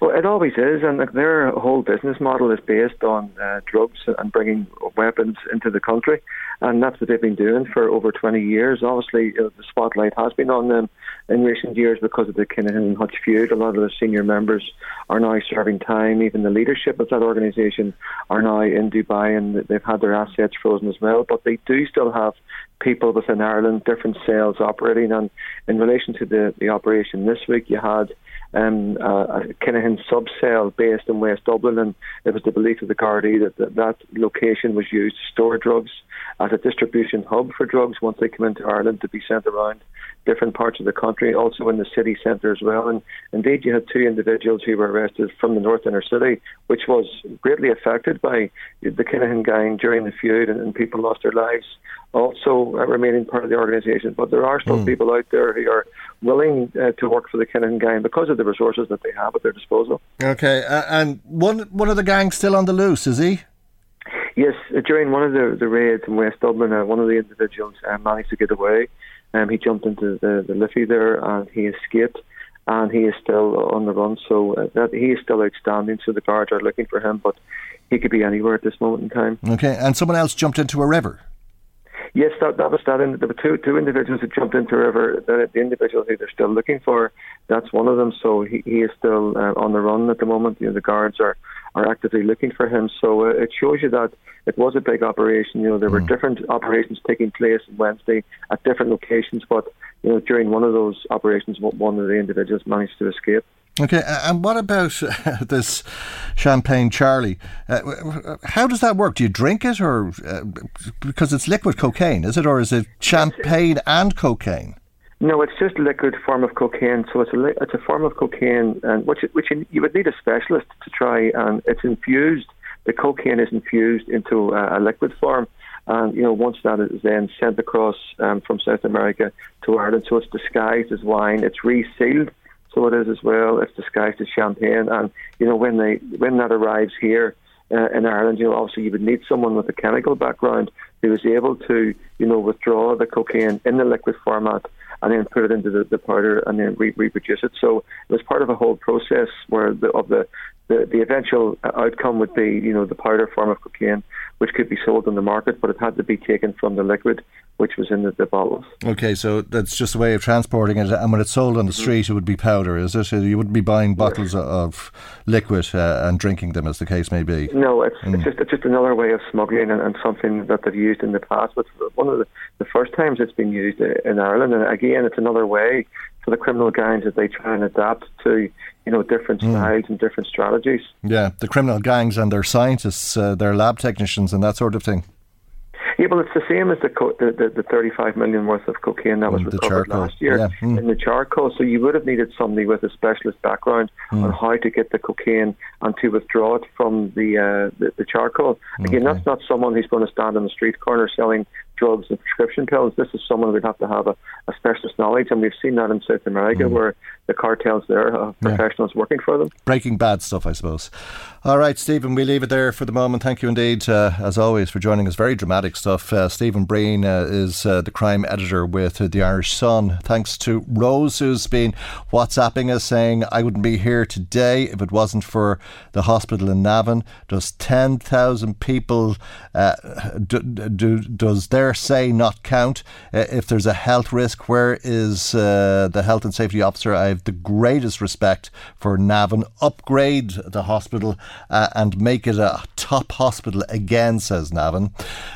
Well, 0.00 0.16
it 0.16 0.26
always 0.26 0.52
is, 0.52 0.82
and 0.82 1.00
their 1.14 1.50
whole 1.52 1.82
business 1.82 2.20
model 2.20 2.50
is 2.50 2.60
based 2.66 3.02
on 3.02 3.32
uh, 3.40 3.60
drugs 3.64 3.98
and 4.18 4.30
bringing 4.30 4.66
weapons 4.94 5.36
into 5.50 5.70
the 5.70 5.80
country, 5.80 6.20
and 6.60 6.82
that's 6.82 7.00
what 7.00 7.08
they've 7.08 7.20
been 7.20 7.34
doing 7.34 7.64
for 7.64 7.88
over 7.88 8.12
20 8.12 8.42
years. 8.42 8.82
Obviously, 8.82 9.32
uh, 9.38 9.48
the 9.56 9.64
spotlight 9.70 10.12
has 10.18 10.34
been 10.34 10.50
on 10.50 10.68
them 10.68 10.90
in 11.30 11.44
recent 11.44 11.78
years 11.78 11.98
because 12.02 12.28
of 12.28 12.34
the 12.34 12.44
Kinahan 12.44 12.76
and 12.76 12.96
Hutch 12.96 13.14
feud. 13.24 13.52
A 13.52 13.56
lot 13.56 13.70
of 13.70 13.82
the 13.82 13.90
senior 13.98 14.22
members 14.22 14.70
are 15.08 15.18
now 15.18 15.38
serving 15.48 15.78
time. 15.78 16.22
Even 16.22 16.42
the 16.42 16.50
leadership 16.50 17.00
of 17.00 17.08
that 17.08 17.22
organisation 17.22 17.94
are 18.28 18.42
now 18.42 18.60
in 18.60 18.90
Dubai, 18.90 19.36
and 19.36 19.66
they've 19.66 19.82
had 19.82 20.02
their 20.02 20.14
assets 20.14 20.54
frozen 20.60 20.88
as 20.88 21.00
well. 21.00 21.24
But 21.26 21.44
they 21.44 21.58
do 21.66 21.86
still 21.86 22.12
have 22.12 22.34
people 22.80 23.12
within 23.12 23.40
Ireland, 23.40 23.84
different 23.84 24.18
cells 24.26 24.56
operating. 24.60 25.10
And 25.12 25.30
in 25.66 25.78
relation 25.78 26.14
to 26.14 26.26
the, 26.26 26.54
the 26.58 26.68
operation 26.68 27.24
this 27.24 27.38
week, 27.48 27.70
you 27.70 27.80
had 27.80 28.12
um, 28.56 28.96
uh, 29.00 29.24
a 29.24 29.40
Kinahan 29.62 29.98
sub-cell 30.08 30.70
based 30.70 31.08
in 31.08 31.20
West 31.20 31.44
Dublin, 31.44 31.78
and 31.78 31.94
it 32.24 32.32
was 32.32 32.42
the 32.42 32.50
belief 32.50 32.80
of 32.82 32.88
the 32.88 32.94
Gardaí 32.94 33.38
that, 33.44 33.56
that 33.56 33.74
that 33.74 33.96
location 34.14 34.74
was 34.74 34.86
used 34.90 35.16
to 35.16 35.32
store 35.32 35.58
drugs 35.58 35.90
as 36.40 36.52
a 36.52 36.58
distribution 36.58 37.22
hub 37.22 37.52
for 37.56 37.66
drugs 37.66 38.00
once 38.00 38.18
they 38.20 38.28
come 38.28 38.46
into 38.46 38.64
Ireland 38.64 39.00
to 39.02 39.08
be 39.08 39.22
sent 39.28 39.46
around 39.46 39.82
different 40.24 40.54
parts 40.54 40.80
of 40.80 40.86
the 40.86 40.92
country, 40.92 41.34
also 41.34 41.68
in 41.68 41.78
the 41.78 41.86
city 41.94 42.16
centre 42.22 42.50
as 42.50 42.60
well. 42.60 42.88
And 42.88 43.00
indeed, 43.32 43.64
you 43.64 43.72
had 43.72 43.86
two 43.92 44.00
individuals 44.00 44.62
who 44.64 44.76
were 44.76 44.90
arrested 44.90 45.30
from 45.40 45.54
the 45.54 45.60
north 45.60 45.86
inner 45.86 46.02
city, 46.02 46.40
which 46.66 46.82
was 46.88 47.06
greatly 47.40 47.70
affected 47.70 48.20
by 48.20 48.50
the 48.82 49.04
Kinahan 49.04 49.44
gang 49.44 49.76
during 49.76 50.04
the 50.04 50.12
feud, 50.12 50.48
and, 50.48 50.60
and 50.60 50.74
people 50.74 51.00
lost 51.00 51.22
their 51.22 51.32
lives 51.32 51.66
also 52.12 52.76
uh, 52.78 52.86
remaining 52.86 53.24
part 53.24 53.44
of 53.44 53.50
the 53.50 53.56
organisation. 53.56 54.14
But 54.14 54.30
there 54.30 54.46
are 54.46 54.60
still 54.60 54.78
mm. 54.78 54.86
people 54.86 55.12
out 55.12 55.26
there 55.30 55.52
who 55.52 55.70
are 55.70 55.86
willing 56.22 56.72
uh, 56.74 56.92
to 56.92 57.08
work 57.08 57.30
for 57.30 57.36
the 57.36 57.46
Kinahan 57.46 57.80
gang 57.80 58.02
because 58.02 58.30
of 58.30 58.38
the 58.38 58.44
resources 58.46 58.88
that 58.88 59.02
they 59.02 59.12
have 59.12 59.34
at 59.34 59.42
their 59.42 59.52
disposal. 59.52 60.00
Okay, 60.22 60.64
uh, 60.64 60.84
and 60.88 61.20
one 61.24 61.60
one 61.70 61.88
of 61.88 61.96
the 61.96 62.02
gangs 62.02 62.36
still 62.36 62.56
on 62.56 62.64
the 62.64 62.72
loose, 62.72 63.06
is 63.06 63.18
he? 63.18 63.40
Yes, 64.36 64.54
uh, 64.76 64.80
during 64.86 65.10
one 65.10 65.22
of 65.22 65.32
the, 65.32 65.56
the 65.58 65.66
raids 65.66 66.04
in 66.06 66.16
West 66.16 66.40
Dublin, 66.40 66.72
uh, 66.72 66.84
one 66.84 66.98
of 66.98 67.08
the 67.08 67.16
individuals 67.16 67.74
uh, 67.88 67.98
managed 67.98 68.30
to 68.30 68.36
get 68.36 68.50
away. 68.50 68.88
Um, 69.34 69.48
he 69.48 69.58
jumped 69.58 69.86
into 69.86 70.18
the, 70.20 70.44
the 70.46 70.54
Liffey 70.54 70.84
there 70.84 71.16
and 71.16 71.48
he 71.50 71.66
escaped, 71.66 72.18
and 72.66 72.92
he 72.92 73.00
is 73.00 73.14
still 73.22 73.58
on 73.74 73.86
the 73.86 73.92
run. 73.92 74.18
So 74.28 74.54
uh, 74.54 74.68
that 74.74 74.92
he 74.92 75.12
is 75.12 75.18
still 75.22 75.42
outstanding. 75.42 75.98
So 76.04 76.12
the 76.12 76.20
guards 76.20 76.52
are 76.52 76.60
looking 76.60 76.86
for 76.86 77.00
him, 77.00 77.18
but 77.18 77.36
he 77.90 77.98
could 77.98 78.10
be 78.10 78.22
anywhere 78.22 78.54
at 78.54 78.62
this 78.62 78.78
moment 78.80 79.04
in 79.04 79.08
time. 79.10 79.38
Okay, 79.48 79.76
and 79.78 79.96
someone 79.96 80.16
else 80.16 80.34
jumped 80.34 80.58
into 80.58 80.82
a 80.82 80.86
river. 80.86 81.20
Yes, 82.16 82.32
that, 82.40 82.56
that 82.56 82.70
was 82.70 82.80
that. 82.86 83.02
In, 83.02 83.18
there 83.18 83.28
were 83.28 83.34
two 83.34 83.58
two 83.58 83.76
individuals 83.76 84.22
who 84.22 84.26
jumped 84.28 84.54
into 84.54 84.74
a 84.74 84.78
river. 84.78 85.22
The, 85.26 85.50
the 85.52 85.60
individual 85.60 86.02
who 86.08 86.16
they're 86.16 86.30
still 86.32 86.48
looking 86.48 86.80
for, 86.80 87.12
that's 87.46 87.70
one 87.74 87.88
of 87.88 87.98
them. 87.98 88.10
So 88.22 88.40
he, 88.40 88.62
he 88.64 88.80
is 88.80 88.90
still 88.96 89.36
uh, 89.36 89.52
on 89.54 89.74
the 89.74 89.80
run 89.80 90.08
at 90.08 90.16
the 90.16 90.24
moment. 90.24 90.56
You 90.58 90.68
know, 90.68 90.72
the 90.72 90.80
guards 90.80 91.20
are 91.20 91.36
are 91.74 91.86
actively 91.86 92.22
looking 92.22 92.52
for 92.52 92.70
him. 92.70 92.88
So 93.02 93.26
uh, 93.26 93.42
it 93.42 93.50
shows 93.60 93.82
you 93.82 93.90
that 93.90 94.12
it 94.46 94.56
was 94.56 94.74
a 94.74 94.80
big 94.80 95.02
operation. 95.02 95.60
You 95.60 95.68
know, 95.68 95.78
there 95.78 95.90
were 95.90 96.00
mm. 96.00 96.08
different 96.08 96.40
operations 96.48 96.98
taking 97.06 97.32
place 97.32 97.60
on 97.68 97.76
Wednesday 97.76 98.24
at 98.50 98.64
different 98.64 98.90
locations, 98.90 99.42
but 99.46 99.66
you 100.02 100.08
know, 100.08 100.20
during 100.20 100.48
one 100.48 100.64
of 100.64 100.72
those 100.72 100.96
operations, 101.10 101.60
one 101.60 101.98
of 101.98 102.06
the 102.06 102.14
individuals 102.14 102.62
managed 102.64 102.98
to 102.98 103.10
escape. 103.10 103.44
Okay, 103.78 104.02
and 104.06 104.42
what 104.42 104.56
about 104.56 105.02
uh, 105.02 105.36
this 105.48 105.82
champagne 106.34 106.88
Charlie? 106.88 107.38
Uh, 107.68 108.36
how 108.44 108.66
does 108.66 108.80
that 108.80 108.96
work? 108.96 109.16
Do 109.16 109.22
you 109.22 109.28
drink 109.28 109.64
it, 109.64 109.80
or 109.80 110.12
uh, 110.26 110.44
because 111.00 111.32
it's 111.32 111.46
liquid 111.46 111.76
cocaine, 111.76 112.24
is 112.24 112.38
it, 112.38 112.46
or 112.46 112.58
is 112.58 112.72
it 112.72 112.86
champagne 113.00 113.78
and 113.86 114.16
cocaine? 114.16 114.76
No, 115.20 115.42
it's 115.42 115.52
just 115.58 115.78
liquid 115.78 116.14
form 116.24 116.44
of 116.44 116.54
cocaine. 116.54 117.04
So 117.12 117.20
it's 117.20 117.32
a 117.32 117.44
it's 117.62 117.74
a 117.74 117.78
form 117.78 118.04
of 118.04 118.16
cocaine, 118.16 118.80
and 118.82 119.06
which 119.06 119.20
which 119.32 119.48
you 119.70 119.82
would 119.82 119.94
need 119.94 120.06
a 120.06 120.14
specialist 120.18 120.66
to 120.84 120.90
try, 120.90 121.30
and 121.34 121.62
it's 121.66 121.84
infused. 121.84 122.46
The 122.84 122.92
cocaine 122.94 123.40
is 123.40 123.48
infused 123.50 124.08
into 124.08 124.50
a, 124.50 124.78
a 124.78 124.80
liquid 124.80 125.12
form, 125.20 125.48
and 125.86 126.14
you 126.14 126.22
know 126.22 126.32
once 126.32 126.56
that 126.64 126.80
is 126.80 127.02
then 127.02 127.28
sent 127.38 127.58
across 127.58 127.96
um, 128.18 128.40
from 128.40 128.58
South 128.60 128.84
America 128.84 129.32
to 129.64 129.78
Ireland, 129.78 130.06
so 130.08 130.16
it's 130.16 130.30
disguised 130.30 130.92
as 130.92 131.02
wine. 131.02 131.44
It's 131.44 131.64
resealed, 131.64 132.30
so 132.76 132.86
it 132.86 132.94
is 132.94 133.08
as 133.08 133.22
well. 133.22 133.58
It's 133.58 133.74
disguised 133.74 134.20
as 134.20 134.28
champagne, 134.28 134.88
and 134.90 135.10
you 135.38 135.46
know 135.46 135.56
when 135.56 135.78
they 135.78 135.94
when 136.18 136.36
that 136.36 136.52
arrives 136.52 136.92
here. 137.00 137.34
Uh, 137.68 137.88
in 137.88 138.06
Ireland, 138.06 138.38
you 138.38 138.44
know, 138.44 138.54
obviously 138.54 138.84
you 138.84 138.92
would 138.92 139.00
need 139.00 139.22
someone 139.28 139.56
with 139.56 139.68
a 139.68 139.72
chemical 139.72 140.14
background 140.14 140.70
who 141.02 141.12
is 141.12 141.26
able 141.26 141.56
to, 141.56 141.96
you 142.16 142.24
know, 142.24 142.38
withdraw 142.38 142.94
the 142.94 143.06
cocaine 143.06 143.60
in 143.64 143.76
the 143.76 143.84
liquid 143.84 144.14
format 144.24 144.64
and 145.02 145.10
then 145.10 145.24
put 145.24 145.44
it 145.46 145.50
into 145.50 145.70
the, 145.70 145.82
the 145.82 145.98
powder 145.98 146.38
and 146.46 146.60
then 146.60 146.76
re- 146.78 146.94
reproduce 146.96 147.40
it. 147.42 147.50
So 147.60 147.78
it 148.08 148.12
was 148.12 148.22
part 148.22 148.42
of 148.42 148.50
a 148.50 148.54
whole 148.54 148.76
process 148.76 149.26
where 149.48 149.74
the, 149.74 149.90
of 149.90 150.06
the, 150.06 150.28
the 150.68 150.88
the 150.90 151.00
eventual 151.00 151.58
outcome 151.64 152.18
would 152.18 152.34
be, 152.34 152.60
you 152.62 152.72
know, 152.72 152.84
the 152.86 152.94
powder 152.94 153.30
form 153.34 153.50
of 153.50 153.60
cocaine, 153.60 154.02
which 154.38 154.52
could 154.54 154.68
be 154.68 154.78
sold 154.84 155.06
on 155.08 155.14
the 155.14 155.22
market, 155.22 155.60
but 155.60 155.70
it 155.70 155.76
had 155.78 155.96
to 155.96 156.02
be 156.02 156.16
taken 156.16 156.52
from 156.54 156.76
the 156.76 156.82
liquid 156.82 157.22
which 157.56 157.76
was 157.78 157.90
in 157.90 158.02
the, 158.02 158.12
the, 158.12 158.26
bottles. 158.26 158.64
Okay, 158.84 159.14
so 159.14 159.40
that's 159.40 159.76
just 159.76 159.94
a 159.94 159.98
way 159.98 160.12
of 160.12 160.22
transporting 160.22 160.76
it. 160.76 160.90
And 160.90 161.10
when 161.10 161.20
it's 161.20 161.30
sold 161.30 161.56
on 161.56 161.64
the 161.64 161.72
mm-hmm. 161.72 161.80
street, 161.80 162.08
it 162.08 162.12
would 162.12 162.24
be 162.24 162.36
powder, 162.36 162.76
is 162.76 162.94
it? 162.94 163.10
You 163.12 163.36
wouldn't 163.38 163.54
be 163.54 163.62
buying 163.62 163.94
bottles 163.94 164.34
of 164.34 164.92
liquid 165.24 165.74
uh, 165.74 166.02
and 166.04 166.18
drinking 166.18 166.52
them, 166.52 166.66
as 166.66 166.78
the 166.78 166.86
case 166.86 167.10
may 167.10 167.22
be. 167.22 167.48
No, 167.54 167.82
it's, 167.82 167.96
mm. 168.02 168.14
it's 168.14 168.24
just 168.24 168.38
it's 168.38 168.50
just 168.50 168.64
another 168.64 168.94
way 168.94 169.12
of 169.12 169.20
smuggling 169.30 169.70
and, 169.70 169.80
and, 169.80 169.96
something 170.02 170.46
that 170.46 170.64
they've 170.64 170.74
used 170.74 171.02
in 171.02 171.12
the 171.12 171.20
past. 171.20 171.54
But 171.54 171.66
one 171.94 172.08
of 172.08 172.18
the, 172.18 172.26
the 172.58 172.66
first 172.66 172.92
times 172.94 173.20
it's 173.20 173.32
been 173.32 173.52
used 173.52 173.80
in 173.80 174.18
Ireland, 174.18 174.52
and 174.52 174.66
again, 174.70 175.04
it's 175.06 175.18
another 175.18 175.46
way 175.46 175.86
for 176.26 176.32
the 176.32 176.36
criminal 176.36 176.72
gangs 176.72 177.06
as 177.06 177.14
they 177.14 177.28
try 177.28 177.54
and 177.54 177.62
adapt 177.62 178.04
to 178.24 178.50
you 178.84 178.92
know 178.92 179.02
different 179.02 179.40
mm. 179.40 179.52
styles 179.52 179.84
and 179.88 179.98
different 179.98 180.26
strategies. 180.26 180.80
Yeah, 181.02 181.30
the 181.38 181.48
criminal 181.48 181.78
gangs 181.78 182.18
and 182.18 182.30
their 182.30 182.42
scientists, 182.42 183.16
uh, 183.16 183.36
their 183.36 183.54
lab 183.54 183.78
technicians, 183.78 184.32
and 184.32 184.42
that 184.42 184.56
sort 184.56 184.74
of 184.74 184.82
thing. 184.82 185.04
Yeah, 185.98 186.08
well, 186.10 186.20
it's 186.20 186.34
the 186.34 186.42
same 186.46 186.70
as 186.70 186.78
the, 186.82 186.90
co- 186.90 187.16
the, 187.18 187.32
the, 187.32 187.48
the 187.48 187.62
35 187.62 188.16
million 188.16 188.46
worth 188.46 188.68
of 188.68 188.82
cocaine 188.82 189.20
that 189.20 189.32
was 189.32 189.40
mm, 189.40 189.50
recovered 189.50 189.88
last 189.88 190.20
year 190.20 190.36
yeah. 190.36 190.48
mm. 190.60 190.76
in 190.76 190.88
the 190.88 190.94
charcoal. 190.94 191.50
So 191.56 191.62
you 191.64 191.80
would 191.80 191.94
have 191.94 192.04
needed 192.04 192.34
somebody 192.36 192.66
with 192.66 192.82
a 192.82 192.90
specialist 192.90 193.40
background 193.40 193.90
mm. 194.12 194.22
on 194.22 194.30
how 194.30 194.56
to 194.56 194.68
get 194.68 194.90
the 194.90 194.98
cocaine 194.98 195.56
and 195.80 195.94
to 196.02 196.08
withdraw 196.08 196.56
it 196.56 196.64
from 196.76 197.12
the 197.16 197.38
uh, 197.38 197.74
the, 197.78 197.92
the, 197.96 198.04
charcoal. 198.04 198.58
Again, 198.80 199.06
okay. 199.06 199.14
that's 199.14 199.24
not 199.24 199.38
someone 199.48 199.74
who's 199.74 199.86
going 199.86 200.04
to 200.04 200.12
stand 200.12 200.36
on 200.36 200.42
the 200.42 200.50
street 200.50 200.80
corner 200.80 201.08
selling 201.16 201.46
drugs 201.76 202.06
and 202.10 202.18
prescription 202.20 202.66
pills. 202.66 202.92
This 202.96 203.08
is 203.14 203.20
someone 203.28 203.52
who'd 203.52 203.64
have 203.64 203.78
to 203.78 203.88
have 203.88 204.06
a, 204.06 204.16
a 204.48 204.54
specialist 204.56 204.98
knowledge, 204.98 205.28
and 205.30 205.40
we've 205.40 205.52
seen 205.60 205.76
that 205.76 205.90
in 205.90 206.00
South 206.02 206.26
America 206.26 206.64
mm. 206.64 206.70
where 206.70 206.94
the 207.26 207.34
cartels 207.34 207.84
there 207.88 208.12
have 208.12 208.38
professionals 208.40 208.92
yeah. 208.94 209.00
working 209.00 209.18
for 209.18 209.36
them. 209.38 209.50
Breaking 209.64 209.96
bad 209.96 210.22
stuff, 210.22 210.46
I 210.46 210.52
suppose. 210.52 210.90
All 211.44 211.58
right, 211.58 211.78
Stephen, 211.78 212.14
we 212.14 212.24
leave 212.24 212.42
it 212.42 212.48
there 212.48 212.72
for 212.72 212.84
the 212.84 212.92
moment. 212.92 213.22
Thank 213.22 213.42
you 213.42 213.48
indeed, 213.48 213.88
uh, 213.88 214.12
as 214.18 214.36
always, 214.36 214.70
for 214.70 214.78
joining 214.78 215.06
us. 215.06 215.14
Very 215.14 215.34
dramatic 215.34 215.76
stuff. 215.76 216.12
Uh, 216.12 216.28
Stephen 216.28 216.64
Breen 216.64 217.04
uh, 217.04 217.26
is 217.28 217.64
uh, 217.64 217.82
the 217.82 217.90
crime 217.90 218.24
editor 218.28 218.66
with 218.66 218.98
the 218.98 219.22
Irish 219.22 219.52
Sun. 219.52 219.98
Thanks 220.02 220.36
to 220.38 220.64
Rose, 220.66 221.18
who's 221.18 221.46
been 221.46 221.72
WhatsApping 222.12 222.74
us 222.74 222.84
saying, 222.84 223.24
I 223.30 223.42
wouldn't 223.42 223.62
be 223.62 223.76
here 223.78 224.04
today 224.04 224.64
if 224.64 224.82
it 224.82 224.90
wasn't 224.90 225.24
for 225.24 225.60
the 225.92 226.02
hospital 226.02 226.50
in 226.50 226.62
Navan. 226.62 227.04
Does 227.28 227.52
10,000 227.52 228.58
people, 228.58 229.16
uh, 229.54 229.76
do, 230.18 230.40
do, 230.40 230.98
does 231.00 231.48
their 231.48 231.65
say 231.74 232.12
not 232.12 232.42
count? 232.42 232.82
Uh, 233.12 233.26
if 233.30 233.46
there's 233.46 233.66
a 233.66 233.72
health 233.72 234.12
risk, 234.12 234.48
where 234.48 234.78
is 234.82 235.32
the 235.32 236.02
health 236.04 236.24
and 236.24 236.34
safety 236.34 236.62
officer? 236.62 236.94
I 236.94 237.06
have 237.06 237.24
the 237.24 237.32
greatest 237.32 238.00
respect 238.00 238.50
for 238.76 238.98
Navan. 238.98 239.44
Upgrade 239.60 240.30
the 240.30 240.64
hospital 240.64 241.16
uh, 241.50 241.68
and 241.74 242.00
make 242.00 242.26
it 242.26 242.38
a 242.38 242.62
top 242.76 243.12
hospital 243.12 243.64
again, 243.68 244.20
says 244.20 244.52
Navan. 244.52 244.92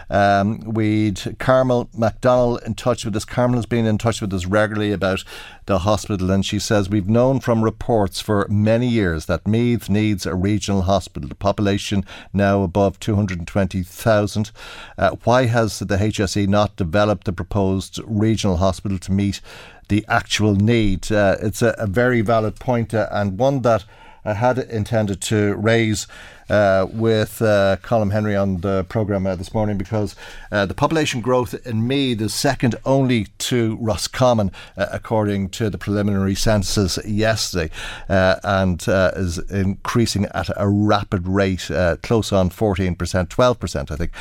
Um, 0.09 0.61
we'd 0.61 1.37
Carmel 1.39 1.89
MacDonald 1.97 2.63
in 2.65 2.75
touch 2.75 3.05
with 3.05 3.17
us. 3.17 3.25
Carmel 3.25 3.57
has 3.57 3.67
been 3.67 3.87
in 3.87 3.99
touch 3.99 4.21
with 4.21 4.33
us 4.33 4.47
regularly 4.47 4.93
about 4.93 5.25
the 5.67 5.81
hospital, 5.81 6.31
and 6.31 6.45
she 6.45 6.59
says 6.59 6.89
we've 6.89 7.09
known 7.09 7.41
from 7.41 7.63
reports 7.63 8.21
for 8.21 8.47
many 8.49 8.89
years 8.89 9.27
that 9.27 9.47
Meath 9.47 9.89
needs 9.89 10.27
a 10.27 10.35
regional 10.35 10.83
hospital. 10.83 11.29
The 11.29 11.35
population 11.35 12.05
now 12.33 12.63
above 12.63 12.99
220,000. 13.01 14.51
Uh, 14.99 15.11
why 15.25 15.47
has 15.47 15.79
the 15.79 15.97
HSE 15.97 16.49
not 16.49 16.77
developed 16.77 17.25
the 17.25 17.33
proposed 17.33 18.01
regional 18.05 18.57
hospital 18.57 18.99
to 18.99 19.13
meet 19.13 19.41
the 19.89 20.05
actual 20.09 20.55
need? 20.55 21.11
Uh, 21.11 21.37
it's 21.41 21.63
a, 21.63 21.75
a, 21.79 21.87
very 21.87 22.21
valid 22.21 22.57
point, 22.57 22.95
uh, 22.95 23.09
and 23.11 23.39
one 23.39 23.63
that 23.63 23.85
I 24.25 24.35
had 24.35 24.59
intended 24.59 25.21
to 25.23 25.55
raise 25.57 26.07
uh, 26.51 26.87
with 26.93 27.41
uh, 27.41 27.77
Colm 27.83 28.13
Henry 28.13 28.37
on 28.37 28.61
the 28.61 28.85
programme 28.89 29.27
uh, 29.27 29.37
this 29.37 29.55
morning 29.55 29.79
because 29.79 30.17
uh, 30.51 30.67
the 30.67 30.75
population 30.75 31.21
growth 31.21 31.55
in 31.67 31.87
Meath 31.87 32.21
is 32.21 32.35
second 32.35 32.75
only 32.85 33.29
to 33.39 33.79
Roscommon, 33.81 34.51
uh, 34.77 34.87
according 34.91 35.51
to 35.51 35.71
the 35.71 35.79
preliminary 35.79 36.35
census 36.35 36.99
yesterday, 37.07 37.71
uh, 38.09 38.37
and 38.43 38.85
is 39.17 39.39
increasing 39.51 40.27
at 40.35 40.51
a 40.57 40.69
rapid 40.69 41.27
rate, 41.27 41.71
close 42.03 42.33
on 42.33 42.51
14%, 42.51 42.97
12%, 42.97 43.91
I 43.91 43.97
think. 43.97 44.13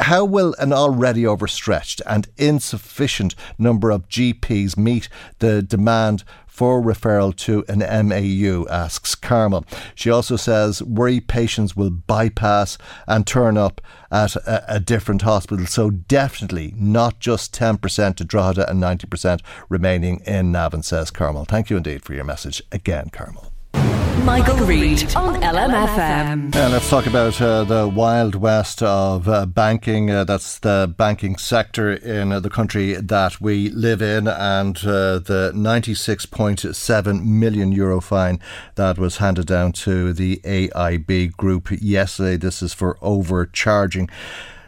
how 0.00 0.24
will 0.24 0.54
an 0.58 0.72
already 0.72 1.26
overstretched 1.26 2.00
and 2.06 2.28
insufficient 2.36 3.34
number 3.58 3.90
of 3.90 4.08
GPs 4.08 4.76
meet 4.76 5.08
the 5.40 5.62
demand 5.62 6.24
for 6.54 6.80
referral 6.80 7.34
to 7.34 7.64
an 7.68 7.80
MAU, 7.80 8.64
asks 8.70 9.16
Carmel. 9.16 9.64
She 9.96 10.08
also 10.08 10.36
says 10.36 10.80
worry 10.84 11.18
patients 11.18 11.63
will 11.76 11.90
bypass 11.90 12.76
and 13.06 13.26
turn 13.26 13.56
up 13.56 13.80
at 14.10 14.36
a, 14.36 14.76
a 14.76 14.80
different 14.80 15.22
hospital. 15.22 15.66
So 15.66 15.90
definitely 15.90 16.74
not 16.76 17.20
just 17.20 17.54
10% 17.54 18.16
to 18.16 18.24
Drogheda 18.24 18.68
and 18.68 18.82
90% 18.82 19.40
remaining 19.68 20.20
in 20.26 20.52
Navan, 20.52 20.82
says 20.82 21.10
Carmel. 21.10 21.44
Thank 21.44 21.70
you 21.70 21.76
indeed 21.76 22.02
for 22.02 22.14
your 22.14 22.24
message 22.24 22.62
again, 22.72 23.10
Carmel. 23.10 23.53
Michael, 24.22 24.56
Reade 24.66 25.14
on 25.16 25.40
LMFM. 25.42 26.54
Yeah, 26.54 26.68
let's 26.68 26.88
talk 26.88 27.06
about 27.06 27.40
uh, 27.40 27.64
the 27.64 27.88
wild 27.88 28.34
west 28.34 28.82
of 28.82 29.28
uh, 29.28 29.46
banking. 29.46 30.10
Uh, 30.10 30.24
that's 30.24 30.58
the 30.60 30.92
banking 30.96 31.36
sector 31.36 31.92
in 31.92 32.32
uh, 32.32 32.40
the 32.40 32.48
country 32.50 32.94
that 32.94 33.40
we 33.40 33.70
live 33.70 34.00
in, 34.00 34.28
and 34.28 34.78
uh, 34.78 35.18
the 35.18 35.52
96.7 35.54 37.24
million 37.24 37.72
euro 37.72 38.00
fine 38.00 38.40
that 38.76 38.98
was 38.98 39.18
handed 39.18 39.46
down 39.46 39.72
to 39.72 40.12
the 40.12 40.40
AIB 40.44 41.32
group 41.36 41.68
yesterday. 41.70 42.36
This 42.36 42.62
is 42.62 42.72
for 42.72 42.96
overcharging. 43.02 44.08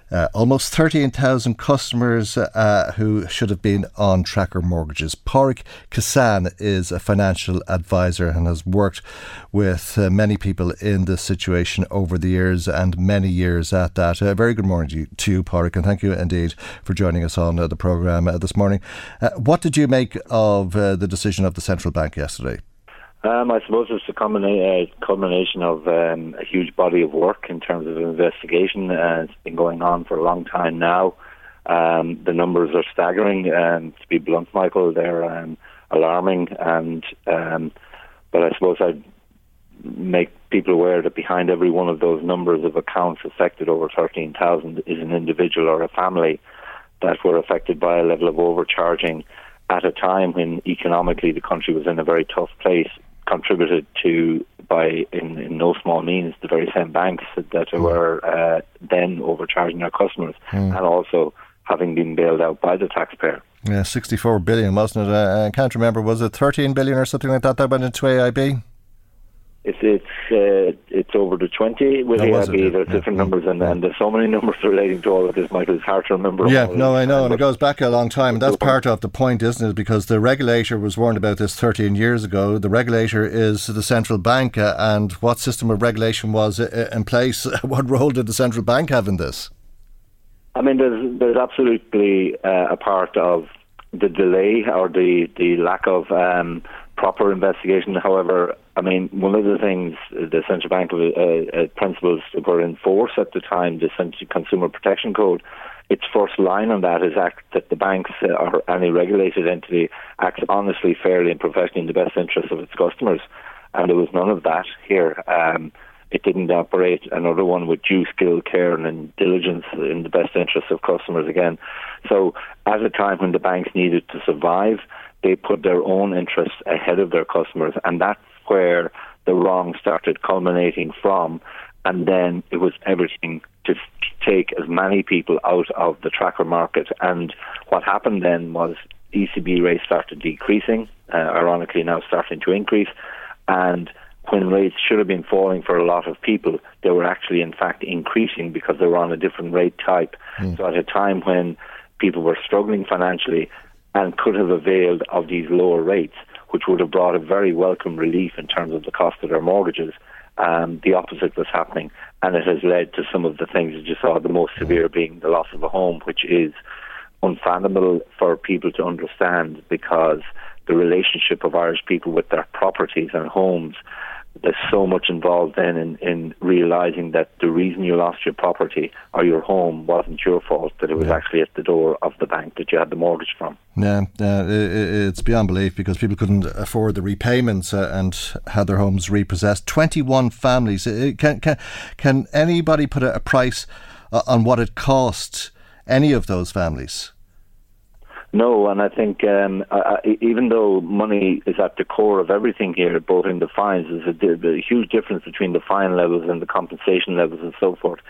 Uh, 0.09 0.29
almost 0.35 0.73
13,000 0.73 1.59
customers 1.59 2.37
uh, 2.37 2.93
who 2.97 3.27
should 3.27 3.51
have 3.51 3.61
been 3.61 3.87
on 3.97 4.23
tracker 4.23 4.63
mortgages. 4.63 5.17
Pádraig 5.17 5.63
Kissane 5.91 6.53
is 6.59 6.93
a 6.93 7.01
financial 7.01 7.61
advisor 7.67 8.29
and 8.29 8.47
has 8.47 8.65
worked 8.65 9.03
with 9.51 9.99
uh, 9.99 10.09
many 10.09 10.37
people 10.37 10.71
in 10.81 11.07
this 11.07 11.23
situation 11.23 11.85
over 11.91 12.19
the 12.19 12.29
years 12.29 12.69
and 12.69 12.97
many 12.97 13.29
years 13.29 13.73
at 13.73 13.97
that. 13.97 14.23
Uh, 14.23 14.33
very 14.35 14.55
good 14.55 14.67
morning 14.67 14.89
to 14.91 14.97
you, 14.97 15.07
to 15.17 15.33
you 15.33 15.45
and 15.75 15.85
thank 15.85 16.03
you 16.03 16.13
indeed 16.13 16.55
for 16.85 16.95
joining 16.95 17.25
us 17.25 17.37
on 17.37 17.59
uh, 17.59 17.67
the 17.67 17.77
programme 17.77 18.29
uh, 18.29 18.39
this 18.39 18.57
morning. 18.57 18.81
what 19.37 19.61
did 19.61 19.77
you 19.77 19.89
make 19.89 20.17
of 20.31 20.73
the 20.73 21.09
decision 21.09 21.45
of 21.45 21.55
the 21.55 21.61
central 21.61 21.91
bank 21.91 22.17
yesterday? 22.17 22.61
Um, 23.27 23.51
I 23.51 23.61
suppose 23.67 23.89
it's 23.91 24.05
a, 24.09 24.13
combina- 24.13 24.91
culmination 25.05 25.63
of 25.63 25.89
um, 25.89 26.37
a 26.41 26.45
huge 26.45 26.77
body 26.77 27.03
of 27.03 27.13
work 27.13 27.47
in 27.49 27.59
terms 27.59 27.87
of 27.89 27.97
investigation. 27.97 28.91
Uh, 28.91 29.25
it's 29.25 29.43
been 29.43 29.57
going 29.57 29.83
on 29.83 30.05
for 30.05 30.17
a 30.17 30.23
long 30.23 30.45
time 30.45 30.79
now. 30.79 31.15
Um, 31.67 32.23
the 32.25 32.33
numbers 32.33 32.71
are 32.75 32.85
staggering. 32.93 33.53
Um, 33.53 33.93
to 34.01 34.09
be 34.09 34.19
blunt, 34.19 34.49
Michael, 34.55 34.93
they're 34.93 35.25
um, 35.25 35.57
alarming. 35.91 36.49
And 36.61 37.05
um, 37.27 37.73
but 38.31 38.45
I 38.45 38.51
suppose 38.51 38.77
I'd 38.81 39.03
make 39.83 40.31
people 40.51 40.75
aware 40.75 41.03
that 41.03 41.17
behind 41.17 41.51
every 41.51 41.71
one 41.71 41.89
of 41.89 41.99
those 41.99 42.23
numbers 42.23 42.65
of 42.65 42.77
accounts 42.77 43.23
affected 43.25 43.69
over 43.69 43.89
13,000 43.95 44.79
is 44.87 45.01
an 45.01 45.13
individual 45.13 45.69
or 45.69 45.83
a 45.83 45.89
family 45.89 46.41
that 47.03 47.19
were 47.25 47.37
affected 47.37 47.81
by 47.81 47.99
a 47.99 48.05
level 48.05 48.29
of 48.29 48.39
overcharging 48.39 49.25
at 49.69 49.85
a 49.85 49.91
time 49.91 50.33
when 50.33 50.63
economically 50.67 51.33
the 51.33 51.41
country 51.41 51.75
was 51.75 51.87
in 51.87 51.99
a 51.99 52.05
very 52.05 52.25
tough 52.25 52.51
place 52.61 52.89
contributed 53.27 53.87
to 54.03 54.45
by 54.69 55.07
in, 55.13 55.39
in 55.39 55.59
no 55.59 55.75
small 55.83 56.03
means 56.03 56.35
the 56.43 56.49
very 56.49 56.71
same 56.75 56.93
banks 56.93 57.25
that, 57.37 57.51
that 57.51 57.69
mm. 57.71 57.81
were 57.81 58.25
uh, 58.25 58.61
then 58.81 59.21
overcharging 59.23 59.79
their 59.79 59.91
customers 59.91 60.35
mm. 60.51 60.77
and 60.77 60.87
also 60.87 61.33
having 61.65 61.95
been 61.95 62.15
bailed 62.15 62.41
out 62.41 62.61
by 62.61 62.77
the 62.77 62.89
taxpayer. 62.89 63.43
Yeah, 63.65 63.83
64 63.83 64.39
billion, 64.41 64.75
wasn't 64.75 65.09
it? 65.09 65.13
Uh, 65.13 65.47
I 65.47 65.51
can't 65.51 65.75
remember. 65.75 66.01
Was 66.01 66.21
it 66.21 66.33
13 66.33 66.73
billion 66.73 66.99
or 66.99 67.05
something 67.05 67.31
like 67.31 67.43
that 67.43 67.57
that 67.57 67.71
went 67.71 67.85
into 67.85 68.07
AIB? 68.07 68.63
It's 69.67 69.79
it's 69.83 70.05
uh, 70.31 70.79
it's 70.91 71.11
over 71.13 71.37
the 71.37 71.49
twenty 71.49 72.05
with 72.05 72.21
oh, 72.21 72.25
AIB. 72.25 72.73
There's 72.73 72.87
yeah. 72.87 72.95
different 72.95 73.19
numbers, 73.19 73.47
and, 73.47 73.61
and 73.61 73.83
there's 73.83 73.99
so 73.99 74.13
many 74.13 74.29
numbers 74.37 74.55
relating 74.63 75.03
to 75.03 75.11
all 75.11 75.29
of 75.29 75.35
this. 75.35 75.51
Michael, 75.51 75.75
it's 75.75 75.85
hard 75.85 76.07
to 76.07 76.15
remember. 76.15 76.47
Yeah, 76.47 76.67
no, 76.67 76.95
I 76.95 77.05
know, 77.05 77.25
and 77.25 77.35
it 77.35 77.39
goes 77.39 77.57
back 77.57 77.81
a 77.81 77.89
long 77.89 78.09
time. 78.09 78.37
And 78.37 78.43
that's 78.43 78.57
part 78.57 78.87
of 78.87 79.01
the 79.01 79.09
point, 79.09 79.43
isn't 79.43 79.71
it? 79.71 79.75
Because 79.75 80.07
the 80.07 80.21
regulator 80.21 80.79
was 80.79 80.97
warned 80.97 81.17
about 81.17 81.39
this 81.39 81.57
13 81.57 81.97
years 81.97 82.23
ago. 82.23 82.59
The 82.59 82.69
regulator 82.69 83.27
is 83.27 83.67
the 83.67 83.83
central 83.83 84.19
bank, 84.19 84.57
uh, 84.57 84.77
and 84.79 85.11
what 85.15 85.41
system 85.41 85.69
of 85.69 85.83
regulation 85.83 86.33
was 86.33 86.61
uh, 86.61 86.89
in 86.93 87.03
place? 87.03 87.45
what 87.63 87.91
role 87.91 88.11
did 88.11 88.27
the 88.27 88.35
central 88.35 88.65
bank 88.65 88.91
have 88.91 89.09
in 89.09 89.17
this? 89.17 89.51
I 90.55 90.63
mean, 90.63 90.77
there's 90.77 91.19
there's 91.19 91.37
absolutely 91.37 92.37
uh, 92.45 92.69
a 92.71 92.77
part 92.77 93.17
of 93.17 93.49
the 93.91 94.09
delay 94.09 94.65
or 94.73 94.89
the 94.89 95.29
the 95.37 95.57
lack 95.57 95.89
of 95.89 96.09
um, 96.13 96.63
proper 96.97 97.33
investigation. 97.33 97.97
However, 97.97 98.55
I 98.77 98.83
mean, 98.83 99.09
one 99.09 99.35
of 99.35 99.45
the 99.45 99.57
things 99.59 99.97
the 100.11 100.43
central 100.47 100.69
bank 100.69 100.93
uh, 100.93 100.99
uh, 100.99 101.67
principles 101.77 102.21
were 102.47 102.61
in 102.61 102.77
force 102.77 103.13
at 103.17 103.33
the 103.33 103.41
time, 103.41 103.79
the 103.79 103.89
Consumer 104.31 104.69
Protection 104.69 105.15
Code. 105.15 105.43
Its 105.89 106.03
first 106.13 106.39
line 106.39 106.71
on 106.71 106.83
that 106.83 107.03
is 107.03 107.13
act 107.17 107.43
that 107.55 107.71
the 107.71 107.77
banks 107.77 108.11
uh, 108.23 108.33
or 108.35 108.63
any 108.69 108.91
regulated 108.91 109.49
entity 109.49 109.89
acts 110.19 110.43
honestly, 110.49 110.95
fairly, 111.03 111.31
and 111.31 111.41
professionally 111.41 111.81
in 111.83 111.87
the 111.87 111.95
best 111.95 112.17
interest 112.17 112.53
of 112.53 112.59
its 112.59 112.73
customers. 112.75 113.21
And 113.73 113.89
there 113.89 113.97
was 113.97 114.09
none 114.13 114.29
of 114.29 114.43
that 114.43 114.67
here. 114.87 115.23
Um, 115.27 115.73
it 116.11 116.23
didn't 116.23 116.51
operate 116.51 117.03
another 117.13 117.45
one 117.45 117.67
with 117.67 117.83
due 117.83 118.05
skill, 118.15 118.41
care, 118.43 118.75
and 118.75 119.15
diligence 119.17 119.65
in 119.73 120.03
the 120.03 120.09
best 120.09 120.37
interest 120.37 120.71
of 120.71 120.83
customers 120.83 121.29
again. 121.29 121.59
So, 122.09 122.35
at 122.67 122.83
a 122.83 122.91
time 122.91 123.19
when 123.19 123.33
the 123.33 123.39
banks 123.39 123.71
needed 123.75 124.09
to 124.11 124.21
survive, 124.25 124.79
they 125.23 125.35
put 125.35 125.63
their 125.63 125.83
own 125.83 126.17
interests 126.17 126.61
ahead 126.67 126.99
of 126.99 127.11
their 127.11 127.25
customers, 127.25 127.75
and 127.85 128.01
that's 128.01 128.21
where 128.49 128.91
the 129.25 129.35
wrong 129.35 129.75
started 129.81 130.23
culminating 130.23 130.93
from. 131.03 131.41
And 131.85 132.07
then 132.07 132.43
it 132.51 132.57
was 132.57 132.73
everything 132.85 133.43
to 133.65 133.75
take 134.25 134.53
as 134.61 134.69
many 134.69 135.03
people 135.03 135.39
out 135.45 135.71
of 135.73 135.97
the 136.03 136.11
tracker 136.11 136.45
market. 136.45 136.89
And 137.01 137.35
what 137.69 137.85
happened 137.85 138.23
then 138.23 138.53
was 138.53 138.75
ECB 139.15 139.63
rates 139.63 139.85
started 139.85 140.21
decreasing, 140.21 140.89
uh, 141.13 141.17
ironically 141.17 141.83
now 141.83 142.01
starting 142.07 142.41
to 142.41 142.53
increase, 142.53 142.89
and 143.49 143.91
when 144.31 144.49
rates 144.49 144.75
should 144.87 144.99
have 144.99 145.07
been 145.07 145.23
falling 145.23 145.63
for 145.63 145.77
a 145.77 145.85
lot 145.85 146.09
of 146.09 146.21
people, 146.21 146.59
they 146.83 146.91
were 146.91 147.05
actually 147.05 147.43
in 147.43 147.53
fact 147.53 147.85
increasing 147.85 148.53
because 148.53 148.77
they 148.79 148.87
were 148.87 148.97
on 148.97 149.13
a 149.13 149.17
different 149.17 149.53
rate 149.53 149.75
type. 149.85 150.17
Mm. 150.39 150.57
So 150.57 150.67
at 150.67 150.77
a 150.77 150.83
time 150.83 151.21
when 151.21 151.57
people 151.99 152.23
were 152.23 152.39
struggling 152.45 152.85
financially 152.85 153.49
and 153.95 154.17
could 154.17 154.35
have 154.35 154.51
availed 154.51 155.03
of 155.11 155.29
these 155.29 155.47
lower 155.49 155.81
rates, 155.81 156.17
which 156.51 156.63
would 156.69 156.81
have 156.81 156.91
brought 156.91 157.15
a 157.15 157.19
very 157.19 157.53
welcome 157.53 157.97
relief 157.97 158.33
in 158.39 158.47
terms 158.47 158.73
of 158.73 158.85
the 158.85 158.91
cost 158.91 159.17
of 159.23 159.31
their 159.31 159.41
mortgages, 159.41 159.93
um, 160.39 160.81
the 160.85 160.95
opposite 160.95 161.37
was 161.37 161.47
happening, 161.53 161.91
and 162.23 162.37
it 162.37 162.47
has 162.47 162.63
led 162.63 162.93
to 162.95 163.03
some 163.11 163.25
of 163.25 163.39
the 163.39 163.47
things 163.47 163.75
that 163.75 163.87
you 163.87 163.97
saw. 164.01 164.19
The 164.19 164.29
most 164.29 164.53
severe 164.59 164.89
being 164.89 165.21
the 165.21 165.29
loss 165.29 165.47
of 165.53 165.63
a 165.63 165.69
home, 165.69 166.01
which 166.05 166.25
is 166.25 166.53
unfathomable 167.23 168.01
for 168.19 168.37
people 168.37 168.71
to 168.73 168.85
understand 168.85 169.63
because 169.69 170.21
the 170.67 170.75
relationship 170.75 171.45
of 171.45 171.55
Irish 171.55 171.85
people 171.87 172.13
with 172.13 172.29
their 172.29 172.47
properties 172.53 173.11
and 173.15 173.29
homes 173.29 173.77
there's 174.43 174.57
so 174.71 174.87
much 174.87 175.07
involved 175.09 175.55
then 175.57 175.77
in, 175.77 175.97
in 175.97 176.35
realizing 176.41 177.13
that 177.13 177.31
the 177.41 177.51
reason 177.51 177.85
you 177.85 177.97
lost 177.97 178.25
your 178.25 178.35
property 178.35 178.93
or 179.15 179.25
your 179.25 179.41
home 179.41 179.87
wasn't 179.87 180.21
your 180.25 180.41
fault, 180.41 180.73
that 180.81 180.91
it 180.91 180.97
was 180.97 181.09
yeah. 181.09 181.15
actually 181.15 181.41
at 181.41 181.53
the 181.55 181.63
door 181.63 181.99
of 182.03 182.13
the 182.21 182.27
bank 182.27 182.55
that 182.57 182.73
you 182.73 182.79
had 182.79 182.91
the 182.91 182.97
mortgage 182.97 183.35
from. 183.39 183.57
Yeah, 183.77 184.03
uh, 184.21 184.47
it's 184.49 185.23
beyond 185.23 185.49
belief 185.49 185.77
because 185.77 185.99
people 185.99 186.17
couldn't 186.17 186.47
afford 186.47 186.95
the 186.95 187.03
repayments 187.03 187.75
uh, 187.75 187.91
and 187.93 188.17
had 188.49 188.67
their 188.67 188.79
homes 188.79 189.11
repossessed. 189.11 189.67
21 189.67 190.31
families. 190.31 190.87
Uh, 190.87 191.13
can, 191.17 191.41
can, 191.41 191.59
can 191.97 192.27
anybody 192.33 192.87
put 192.87 193.03
a, 193.03 193.15
a 193.15 193.21
price 193.21 193.67
uh, 194.13 194.23
on 194.27 194.45
what 194.45 194.59
it 194.59 194.75
cost 194.75 195.51
any 195.87 196.13
of 196.13 196.27
those 196.27 196.51
families? 196.51 197.13
No, 198.37 198.69
and 198.69 198.83
I 198.83 198.91
think 198.91 199.25
um, 199.25 199.65
I, 199.71 200.19
even 200.21 200.51
though 200.51 200.83
money 200.83 201.41
is 201.47 201.55
at 201.59 201.79
the 201.79 201.87
core 201.87 202.21
of 202.21 202.29
everything 202.31 202.75
here, 202.75 203.01
both 203.01 203.25
in 203.25 203.39
the 203.39 203.49
fines, 203.49 203.87
there's 203.89 204.43
a, 204.43 204.49
a 204.49 204.61
huge 204.61 204.91
difference 204.91 205.25
between 205.25 205.55
the 205.55 205.61
fine 205.67 205.97
levels 205.97 206.29
and 206.29 206.43
the 206.43 206.47
compensation 206.47 207.17
levels 207.17 207.41
and 207.41 207.55
so 207.59 207.77
forth. 207.77 208.01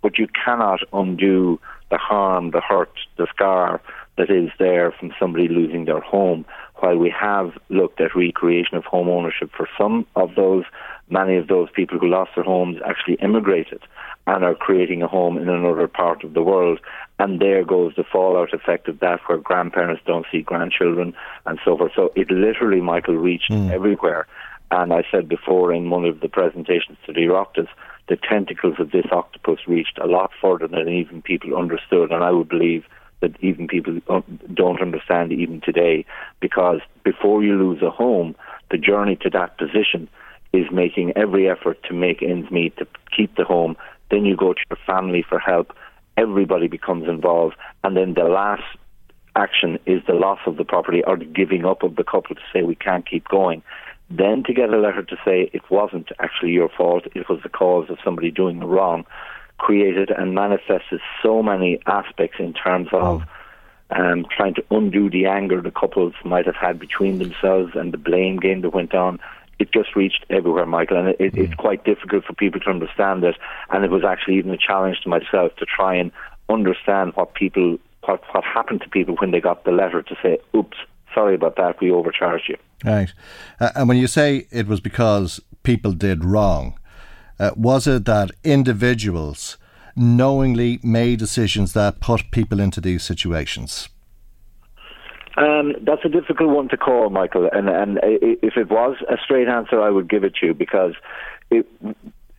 But 0.00 0.16
you 0.16 0.26
cannot 0.42 0.80
undo 0.94 1.60
the 1.90 1.98
harm, 1.98 2.52
the 2.52 2.62
hurt, 2.62 2.92
the 3.18 3.26
scar 3.28 3.82
that 4.16 4.30
is 4.30 4.48
there 4.58 4.90
from 4.92 5.12
somebody 5.20 5.48
losing 5.48 5.84
their 5.84 6.00
home. 6.00 6.46
While 6.76 6.96
we 6.96 7.10
have 7.10 7.52
looked 7.68 8.00
at 8.00 8.16
recreation 8.16 8.78
of 8.78 8.84
home 8.84 9.10
ownership 9.10 9.50
for 9.54 9.68
some 9.76 10.06
of 10.16 10.34
those, 10.34 10.64
many 11.10 11.36
of 11.36 11.48
those 11.48 11.68
people 11.74 11.98
who 11.98 12.08
lost 12.08 12.30
their 12.36 12.44
homes 12.44 12.78
actually 12.86 13.16
immigrated 13.16 13.82
and 14.26 14.44
are 14.44 14.54
creating 14.54 15.02
a 15.02 15.08
home 15.08 15.36
in 15.36 15.48
another 15.50 15.88
part 15.88 16.24
of 16.24 16.32
the 16.32 16.42
world. 16.42 16.80
And 17.18 17.40
there 17.40 17.64
goes 17.64 17.94
the 17.96 18.04
fallout 18.04 18.52
effect 18.52 18.88
of 18.88 18.98
that, 19.00 19.20
where 19.26 19.38
grandparents 19.38 20.02
don't 20.04 20.26
see 20.32 20.42
grandchildren 20.42 21.14
and 21.46 21.60
so 21.64 21.76
forth. 21.76 21.92
So 21.94 22.12
it 22.16 22.30
literally, 22.30 22.80
Michael, 22.80 23.16
reached 23.16 23.50
mm. 23.50 23.70
everywhere. 23.70 24.26
And 24.70 24.92
I 24.92 25.04
said 25.10 25.28
before 25.28 25.72
in 25.72 25.90
one 25.90 26.04
of 26.04 26.20
the 26.20 26.28
presentations 26.28 26.98
to 27.06 27.12
the 27.12 27.20
Oireachtas, 27.20 27.68
the 28.08 28.16
tentacles 28.16 28.74
of 28.80 28.90
this 28.90 29.06
octopus 29.12 29.60
reached 29.68 29.98
a 29.98 30.06
lot 30.06 30.32
further 30.40 30.66
than 30.66 30.88
even 30.88 31.22
people 31.22 31.56
understood. 31.56 32.10
And 32.10 32.24
I 32.24 32.32
would 32.32 32.48
believe 32.48 32.84
that 33.20 33.32
even 33.40 33.68
people 33.68 34.00
don't 34.52 34.82
understand 34.82 35.32
even 35.32 35.60
today, 35.60 36.04
because 36.40 36.80
before 37.04 37.44
you 37.44 37.54
lose 37.56 37.80
a 37.80 37.90
home, 37.90 38.34
the 38.70 38.76
journey 38.76 39.16
to 39.22 39.30
that 39.30 39.56
position 39.56 40.08
is 40.52 40.66
making 40.72 41.12
every 41.16 41.48
effort 41.48 41.82
to 41.84 41.94
make 41.94 42.22
ends 42.22 42.50
meet 42.50 42.76
to 42.76 42.86
keep 43.16 43.36
the 43.36 43.44
home 43.44 43.76
then 44.10 44.24
you 44.24 44.36
go 44.36 44.52
to 44.52 44.60
your 44.70 44.78
family 44.86 45.24
for 45.28 45.38
help. 45.38 45.74
Everybody 46.16 46.68
becomes 46.68 47.08
involved. 47.08 47.56
And 47.82 47.96
then 47.96 48.14
the 48.14 48.24
last 48.24 48.64
action 49.36 49.78
is 49.86 50.02
the 50.06 50.14
loss 50.14 50.38
of 50.46 50.56
the 50.56 50.64
property 50.64 51.02
or 51.04 51.16
the 51.16 51.24
giving 51.24 51.64
up 51.64 51.82
of 51.82 51.96
the 51.96 52.04
couple 52.04 52.36
to 52.36 52.42
say 52.52 52.62
we 52.62 52.76
can't 52.76 53.08
keep 53.08 53.28
going. 53.28 53.62
Then 54.10 54.44
to 54.44 54.52
get 54.52 54.68
a 54.68 54.78
letter 54.78 55.02
to 55.02 55.16
say 55.24 55.50
it 55.52 55.70
wasn't 55.70 56.10
actually 56.20 56.52
your 56.52 56.68
fault, 56.68 57.04
it 57.14 57.28
was 57.28 57.40
the 57.42 57.48
cause 57.48 57.88
of 57.90 57.98
somebody 58.04 58.30
doing 58.30 58.60
wrong, 58.60 59.04
created 59.58 60.10
and 60.10 60.34
manifested 60.34 61.00
so 61.22 61.42
many 61.42 61.80
aspects 61.86 62.36
in 62.38 62.52
terms 62.52 62.88
of 62.92 63.22
um, 63.90 64.26
trying 64.36 64.54
to 64.54 64.64
undo 64.70 65.08
the 65.08 65.26
anger 65.26 65.60
the 65.60 65.70
couples 65.70 66.14
might 66.24 66.46
have 66.46 66.56
had 66.56 66.78
between 66.78 67.18
themselves 67.18 67.72
and 67.74 67.92
the 67.92 67.98
blame 67.98 68.36
game 68.38 68.60
that 68.62 68.70
went 68.70 68.94
on 68.94 69.18
it 69.58 69.72
just 69.72 69.94
reached 69.94 70.24
everywhere, 70.30 70.66
Michael, 70.66 70.98
and 70.98 71.08
it, 71.08 71.16
it, 71.18 71.36
it's 71.36 71.54
quite 71.54 71.84
difficult 71.84 72.24
for 72.24 72.32
people 72.32 72.60
to 72.60 72.70
understand 72.70 73.24
it. 73.24 73.36
And 73.70 73.84
it 73.84 73.90
was 73.90 74.04
actually 74.04 74.38
even 74.38 74.50
a 74.50 74.58
challenge 74.58 75.00
to 75.02 75.08
myself 75.08 75.54
to 75.56 75.66
try 75.66 75.94
and 75.94 76.10
understand 76.48 77.12
what 77.14 77.34
people, 77.34 77.78
what, 78.04 78.22
what 78.32 78.44
happened 78.44 78.82
to 78.82 78.88
people 78.88 79.16
when 79.16 79.30
they 79.30 79.40
got 79.40 79.64
the 79.64 79.72
letter 79.72 80.02
to 80.02 80.16
say, 80.22 80.38
"Oops, 80.56 80.76
sorry 81.14 81.34
about 81.34 81.56
that, 81.56 81.80
we 81.80 81.90
overcharged 81.90 82.48
you." 82.48 82.56
Right, 82.84 83.12
uh, 83.60 83.70
and 83.74 83.88
when 83.88 83.98
you 83.98 84.06
say 84.06 84.46
it 84.50 84.66
was 84.66 84.80
because 84.80 85.40
people 85.62 85.92
did 85.92 86.24
wrong, 86.24 86.78
uh, 87.38 87.50
was 87.56 87.86
it 87.86 88.04
that 88.04 88.30
individuals 88.42 89.56
knowingly 89.96 90.80
made 90.82 91.18
decisions 91.18 91.72
that 91.72 92.00
put 92.00 92.30
people 92.30 92.60
into 92.60 92.80
these 92.80 93.02
situations? 93.02 93.88
Um, 95.36 95.74
that's 95.82 96.04
a 96.04 96.08
difficult 96.08 96.50
one 96.50 96.68
to 96.68 96.76
call, 96.76 97.10
Michael. 97.10 97.48
And, 97.52 97.68
and 97.68 97.98
if 98.02 98.56
it 98.56 98.70
was 98.70 98.96
a 99.08 99.16
straight 99.22 99.48
answer, 99.48 99.80
I 99.80 99.90
would 99.90 100.08
give 100.08 100.24
it 100.24 100.34
to 100.36 100.46
you 100.46 100.54
because 100.54 100.94
it, 101.50 101.66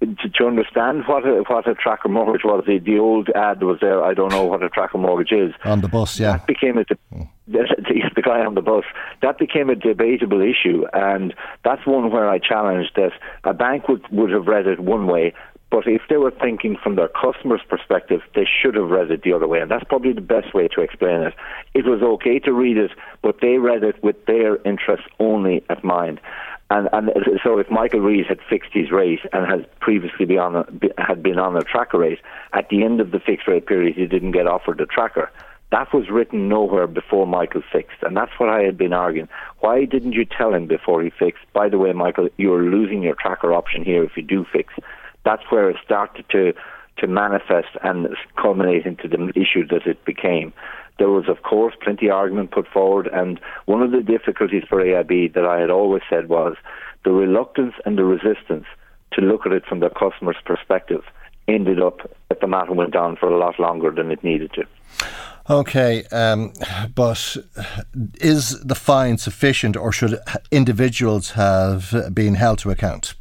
to, 0.02 0.30
to, 0.30 0.46
understand 0.46 1.04
what 1.08 1.26
a, 1.26 1.44
what 1.48 1.68
a 1.68 1.74
tracker 1.74 2.10
mortgage 2.10 2.44
was, 2.44 2.64
the, 2.68 2.80
the 2.80 3.00
old 3.00 3.30
ad 3.30 3.64
was 3.64 3.80
there. 3.82 4.04
I 4.04 4.14
don't 4.14 4.32
know 4.32 4.46
what 4.46 4.64
a 4.64 4.70
tracker 4.70 4.98
mortgage 4.98 5.32
is. 5.32 5.54
On 5.64 5.82
the 5.82 5.88
bus, 5.88 6.20
yeah. 6.20 6.34
That 6.34 6.48
became 6.48 6.78
a 6.78 6.86
mm. 6.86 7.30
the 7.48 8.22
guy 8.24 8.44
on 8.44 8.56
the 8.56 8.62
bus. 8.62 8.84
That 9.22 9.38
became 9.38 9.70
a 9.70 9.76
debatable 9.76 10.42
issue, 10.42 10.86
and 10.94 11.34
that's 11.64 11.86
one 11.86 12.12
where 12.12 12.30
I 12.30 12.40
challenged 12.40 12.92
that 12.96 13.12
a 13.44 13.54
bank 13.54 13.88
would 13.88 14.04
would 14.12 14.32
have 14.32 14.48
read 14.48 14.68
it 14.68 14.80
one 14.80 15.08
way, 15.08 15.34
but 15.72 15.88
if 15.88 16.04
they 16.10 16.18
were 16.18 16.32
thinking 16.32 16.78
from 16.82 16.96
their 16.96 17.10
customer's 17.10 17.62
perspective, 17.68 18.22
they 18.34 18.46
should 18.46 18.76
have 18.76 18.90
read 18.90 19.12
it 19.12 19.24
the 19.24 19.34
other 19.34 19.48
way. 19.48 19.60
And 19.60 19.70
that's 19.70 19.84
probably 19.84 20.14
the 20.14 20.22
best 20.22 20.54
way 20.54 20.68
to 20.70 20.82
explain 20.82 21.22
it. 21.22 21.34
It 21.74 21.86
was 21.86 22.02
okay 22.02 22.40
to 22.40 22.54
read 22.54 22.78
it, 22.78 22.92
but 23.22 23.42
they 23.42 23.58
read 23.58 23.84
it 23.84 24.02
with 24.04 24.26
their 24.26 24.58
interests 24.64 25.08
only 25.20 25.64
at 25.70 25.84
mind. 25.84 26.22
And, 26.70 26.90
and 26.94 27.12
so 27.44 27.60
if 27.60 27.70
Michael 27.70 28.00
Rees 28.00 28.26
had 28.28 28.40
fixed 28.50 28.72
his 28.74 28.92
rate 28.92 29.20
and 29.34 29.46
had 29.46 29.68
previously 29.80 30.26
been 30.26 30.40
on 30.40 30.56
a, 30.56 30.66
had 30.98 31.22
been 31.22 31.38
on 31.38 31.56
a 31.56 31.62
tracker 31.62 32.00
rate, 32.00 32.20
at 32.54 32.70
the 32.70 32.84
end 32.84 33.02
of 33.02 33.12
the 33.12 33.20
fixed 33.20 33.48
rate 33.48 33.68
period, 33.68 33.96
he 33.96 34.08
didn't 34.08 34.32
get 34.32 34.48
offered 34.48 34.82
a 34.82 34.86
tracker. 34.86 35.32
That 35.72 35.94
was 35.94 36.10
written 36.10 36.48
nowhere 36.48 36.88
before 36.88 37.28
Michael 37.28 37.64
fixed, 37.72 37.98
and 38.02 38.16
that's 38.16 38.32
what 38.38 38.50
I 38.50 38.62
had 38.62 38.78
been 38.78 38.94
arguing. 38.94 39.28
Why 39.60 39.86
didn't 39.86 40.14
you 40.14 40.26
tell 40.26 40.54
him 40.54 40.68
before 40.68 41.04
he 41.04 41.10
fixed? 41.10 41.44
By 41.54 41.70
the 41.70 41.78
way, 41.78 41.92
Michael, 41.92 42.30
you're 42.38 42.64
losing 42.64 43.04
your 43.04 43.16
tracker 43.16 43.54
option 43.54 43.84
here 43.84 44.04
if 44.04 44.16
you 44.16 44.24
do 44.24 44.46
fix 44.52 44.74
that's 45.26 45.44
where 45.50 45.70
it 45.70 45.78
started 45.84 46.26
to 46.30 46.54
to 46.98 47.08
manifest 47.08 47.68
and 47.84 48.08
culminate 48.42 48.86
into 48.86 49.10
the 49.10 49.30
issue 49.36 49.68
that 49.68 49.86
it 49.86 50.06
became. 50.06 50.54
There 50.98 51.10
was, 51.10 51.28
of 51.28 51.44
course, 51.44 51.76
plenty 51.84 52.08
of 52.08 52.14
argument 52.14 52.52
put 52.52 52.68
forward, 52.70 53.10
and 53.12 53.38
one 53.66 53.82
of 53.82 53.92
the 53.92 54.02
difficulties 54.02 54.64
for 54.70 54.82
AIB 54.82 55.34
that 55.34 55.46
I 55.46 55.60
had 55.60 55.70
always 55.70 56.04
said 56.10 56.30
was 56.30 56.56
the 57.04 57.12
reluctance 57.12 57.74
and 57.86 57.98
the 57.98 58.06
resistance 58.06 58.66
to 59.12 59.22
look 59.22 59.46
at 59.46 59.52
it 59.52 59.66
from 59.66 59.82
the 59.82 59.90
customer's 59.90 60.38
perspective 60.46 61.02
ended 61.50 61.82
up 61.82 62.00
that 62.30 62.40
the 62.40 62.48
matter 62.48 62.72
went 62.72 62.96
on 62.96 63.18
for 63.18 63.30
a 63.30 63.38
lot 63.38 63.60
longer 63.60 63.92
than 63.92 64.12
it 64.12 64.24
needed 64.24 64.52
to. 64.54 64.64
Okay, 65.50 66.04
um, 66.12 66.54
but 66.96 67.38
is 68.16 68.60
the 68.62 68.74
fine 68.74 69.18
sufficient, 69.18 69.78
or 69.78 69.92
should 69.92 70.18
individuals 70.50 71.32
have 71.32 71.94
been 72.14 72.36
held 72.36 72.60
to 72.60 72.72
account? 72.72 73.16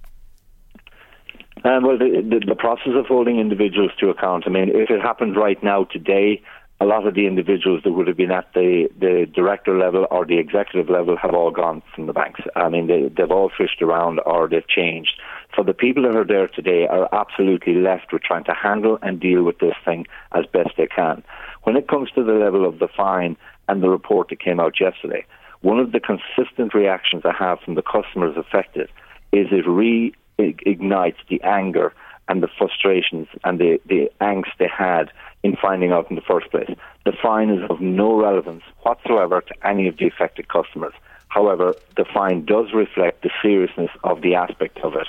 Um, 1.65 1.83
well, 1.83 1.97
the, 1.97 2.21
the, 2.21 2.47
the 2.47 2.55
process 2.55 2.93
of 2.95 3.07
holding 3.07 3.41
individuals 3.41 3.91
to 3.99 4.11
account. 4.11 4.45
I 4.47 4.51
mean, 4.51 4.69
if 4.69 4.91
it 4.91 5.01
happened 5.01 5.35
right 5.35 5.61
now 5.63 5.85
today, 5.85 6.43
a 6.79 6.85
lot 6.85 7.07
of 7.07 7.15
the 7.15 7.27
individuals 7.27 7.81
that 7.85 7.93
would 7.93 8.07
have 8.07 8.19
been 8.19 8.33
at 8.33 8.53
the, 8.53 8.89
the 9.01 9.27
director 9.33 9.79
level 9.79 10.07
or 10.11 10.27
the 10.27 10.39
executive 10.39 10.91
level 10.91 11.17
have 11.17 11.33
all 11.33 11.51
gone 11.51 11.83
from 11.95 12.07
the 12.07 12.13
banks. 12.13 12.41
I 12.55 12.69
mean, 12.69 12.87
they, 12.89 13.09
they've 13.09 13.31
all 13.31 13.51
fished 13.57 13.81
around 13.81 14.21
or 14.27 14.47
they've 14.49 14.69
changed. 14.69 15.13
So 15.57 15.63
the 15.63 15.73
people 15.73 16.03
that 16.03 16.17
are 16.17 16.25
there 16.27 16.49
today 16.49 16.87
are 16.87 17.09
absolutely 17.15 17.77
left 17.77 18.13
with 18.13 18.23
trying 18.23 18.45
to 18.45 18.55
handle 18.55 18.99
and 19.01 19.19
deal 19.19 19.43
with 19.43 19.59
this 19.61 19.75
thing 19.85 20.07
as 20.33 20.45
best 20.53 20.71
they 20.77 20.89
can. 20.89 21.23
When 21.63 21.77
it 21.77 21.89
comes 21.89 22.11
to 22.11 22.25
the 22.25 22.33
level 22.33 22.67
of 22.67 22.79
the 22.79 22.89
fine 22.95 23.39
and 23.69 23.83
the 23.83 23.89
report 23.89 24.29
that 24.29 24.41
came 24.41 24.61
out 24.61 24.81
yesterday, 24.81 25.25
one 25.63 25.79
of 25.79 25.93
the 25.93 26.01
consistent 26.01 26.75
reactions 26.75 27.23
I 27.25 27.33
have 27.33 27.61
from 27.61 27.77
the 27.77 27.83
customers 27.83 28.37
affected 28.37 28.91
is 29.33 29.47
it 29.51 29.67
re 29.67 30.13
ignites 30.39 31.19
the 31.29 31.43
anger 31.43 31.93
and 32.29 32.43
the 32.43 32.49
frustrations 32.59 33.29
and 33.45 33.59
the, 33.59 33.81
the 33.87 34.11
angst 34.21 34.53
they 34.59 34.69
had 34.69 35.11
in 35.43 35.57
finding 35.57 35.93
out 35.93 36.09
in 36.09 36.17
the 36.17 36.23
first 36.23 36.51
place. 36.51 36.71
The 37.05 37.13
fine 37.23 37.51
is 37.51 37.71
of 37.71 37.81
no 37.81 38.15
relevance 38.15 38.63
whatsoever 38.83 39.43
to 39.43 39.67
any 39.67 39.89
of 39.89 39.99
the 39.99 40.07
affected 40.07 40.49
customers. 40.49 40.95
However, 41.29 41.75
the 41.97 42.05
fine 42.05 42.45
does 42.45 42.73
reflect 42.73 43.23
the 43.23 43.31
seriousness 43.43 43.91
of 44.05 44.23
the 44.23 44.35
aspect 44.35 44.79
of 44.79 44.95
it. 44.95 45.09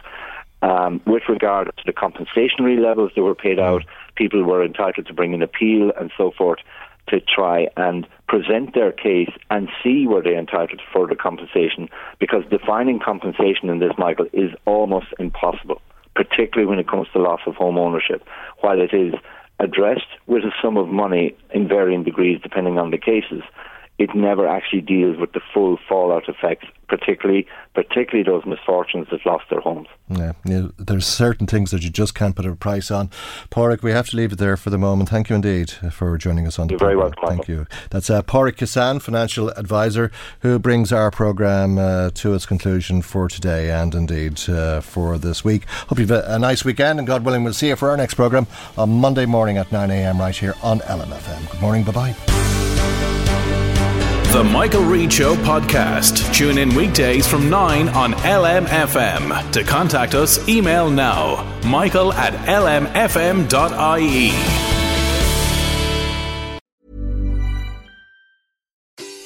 Um, 0.62 1.00
with 1.06 1.24
regard 1.30 1.68
to 1.68 1.84
the 1.86 1.94
compensationary 1.94 2.80
levels 2.82 3.12
that 3.16 3.22
were 3.22 3.36
paid 3.36 3.60
out, 3.60 3.84
people 4.16 4.44
were 4.44 4.66
entitled 4.66 5.06
to 5.06 5.14
bring 5.14 5.34
an 5.34 5.44
appeal 5.44 5.92
and 6.00 6.12
so 6.18 6.32
forth. 6.32 6.60
To 7.08 7.20
try 7.20 7.68
and 7.78 8.08
present 8.28 8.74
their 8.74 8.92
case 8.92 9.30
and 9.52 9.70
see 9.84 10.08
were 10.08 10.22
they 10.22 10.38
entitled 10.38 10.80
to 10.80 10.86
further 10.94 11.16
compensation 11.16 11.90
because 12.20 12.44
defining 12.50 13.00
compensation 13.00 13.70
in 13.70 13.80
this, 13.80 13.94
Michael, 13.98 14.26
is 14.34 14.52
almost 14.66 15.08
impossible, 15.20 15.82
particularly 16.16 16.68
when 16.68 16.80
it 16.80 16.88
comes 16.88 17.08
to 17.14 17.20
loss 17.20 17.42
of 17.46 17.56
home 17.56 17.78
ownership. 17.78 18.24
While 18.62 18.82
it 18.82 18.94
is 18.94 19.14
addressed 19.60 20.08
with 20.28 20.44
a 20.44 20.52
sum 20.62 20.78
of 20.78 20.88
money 20.88 21.36
in 21.52 21.68
varying 21.68 22.04
degrees 22.04 22.40
depending 22.42 22.78
on 22.78 22.92
the 22.92 22.98
cases, 22.98 23.44
it 23.98 24.14
never 24.14 24.48
actually 24.48 24.82
deals 24.82 25.18
with 25.18 25.32
the 25.32 25.42
full 25.54 25.78
fallout 25.88 26.28
effects, 26.28 26.68
particularly 26.88 27.48
particularly 27.74 28.24
those 28.24 28.46
misfortunes 28.46 29.08
that 29.12 29.26
lost 29.26 29.46
their 29.50 29.60
homes. 29.60 29.88
Yeah, 30.10 30.34
yeah, 30.46 30.68
there's 30.78 31.06
certain 31.06 31.46
things 31.46 31.72
that 31.72 31.84
you 31.84 31.90
just 31.90 32.16
can't 32.16 32.36
put 32.36 32.46
a 32.46 32.56
price 32.56 32.90
on. 32.90 33.10
Pádraig, 33.52 33.84
we 33.84 33.92
have 33.92 34.10
to 34.10 34.18
leave 34.18 34.34
it 34.34 34.38
there 34.38 34.58
for 34.58 34.70
the 34.70 34.78
moment. 34.78 35.10
Thank 35.10 35.30
you 35.30 35.36
indeed 35.36 35.72
for 35.92 36.18
joining 36.18 36.48
us 36.48 36.58
on 36.58 36.70
You're 36.70 36.80
the 36.80 36.86
very 36.86 36.96
welcome. 36.96 37.28
Thank 37.28 37.48
you. 37.48 37.68
That's 37.90 38.10
uh, 38.10 38.22
Kissane, 38.22 39.02
financial 39.02 39.50
advisor, 39.52 40.12
who 40.40 40.60
brings 40.60 40.92
our 40.92 41.12
program 41.12 41.78
uh, 41.78 42.12
to 42.16 42.34
its 42.34 42.46
conclusion 42.46 43.02
for 43.02 43.28
today 43.28 43.72
and 43.72 43.94
indeed 43.94 44.50
uh, 44.50 44.82
for 44.82 45.18
this 45.18 45.44
week. 45.44 45.68
Hope 45.88 46.00
you've 46.00 46.12
a, 46.12 46.24
a 46.28 46.40
nice 46.40 46.64
weekend, 46.64 47.00
and 47.00 47.08
God 47.08 47.24
willing, 47.26 47.44
we'll 47.44 47.54
see 47.54 47.68
you 47.68 47.76
for 47.76 47.90
our 47.90 47.98
next 47.98 48.16
program 48.16 48.48
on 48.78 48.90
Monday 48.90 49.26
morning 49.26 49.58
at 49.58 49.72
9 49.72 49.92
a.m. 49.92 50.20
right 50.20 50.36
here 50.36 50.56
on 50.64 50.80
LMFM. 50.80 51.52
Good 51.52 51.62
morning. 51.62 51.84
Bye 51.84 51.92
bye. 51.92 52.65
The 54.32 54.44
Michael 54.44 54.84
Reade 54.84 55.14
Show 55.14 55.36
podcast. 55.36 56.34
Tune 56.34 56.58
in 56.58 56.76
weekdays 56.76 57.26
from 57.26 57.50
9 57.50 57.88
on 57.90 58.12
LMFM. 58.14 59.52
To 59.54 59.64
contact 59.64 60.14
us, 60.14 60.46
email 60.50 60.90
now 60.90 61.44
michael 61.66 62.12
at 62.14 62.34
lmfm.ie. 62.48 64.30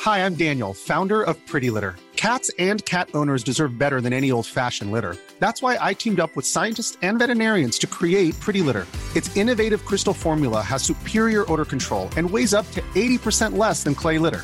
Hi, 0.02 0.20
I'm 0.26 0.36
Daniel, 0.36 0.74
founder 0.74 1.24
of 1.24 1.36
Pretty 1.48 1.70
Litter. 1.70 1.96
Cats 2.16 2.52
and 2.60 2.84
cat 2.86 3.10
owners 3.14 3.44
deserve 3.44 3.78
better 3.78 4.02
than 4.02 4.14
any 4.14 4.32
old 4.32 4.46
fashioned 4.46 4.92
litter. 4.92 5.16
That's 5.40 5.62
why 5.62 5.78
I 5.80 5.94
teamed 5.94 6.20
up 6.20 6.36
with 6.36 6.46
scientists 6.46 6.98
and 7.02 7.18
veterinarians 7.18 7.80
to 7.80 7.88
create 7.88 8.40
Pretty 8.40 8.62
Litter. 8.62 8.86
Its 9.16 9.36
innovative 9.36 9.86
crystal 9.86 10.14
formula 10.14 10.62
has 10.62 10.84
superior 10.84 11.52
odor 11.52 11.66
control 11.66 12.10
and 12.18 12.30
weighs 12.30 12.54
up 12.54 12.70
to 12.72 12.82
80% 12.96 13.58
less 13.58 13.84
than 13.84 13.96
clay 13.96 14.18
litter. 14.20 14.44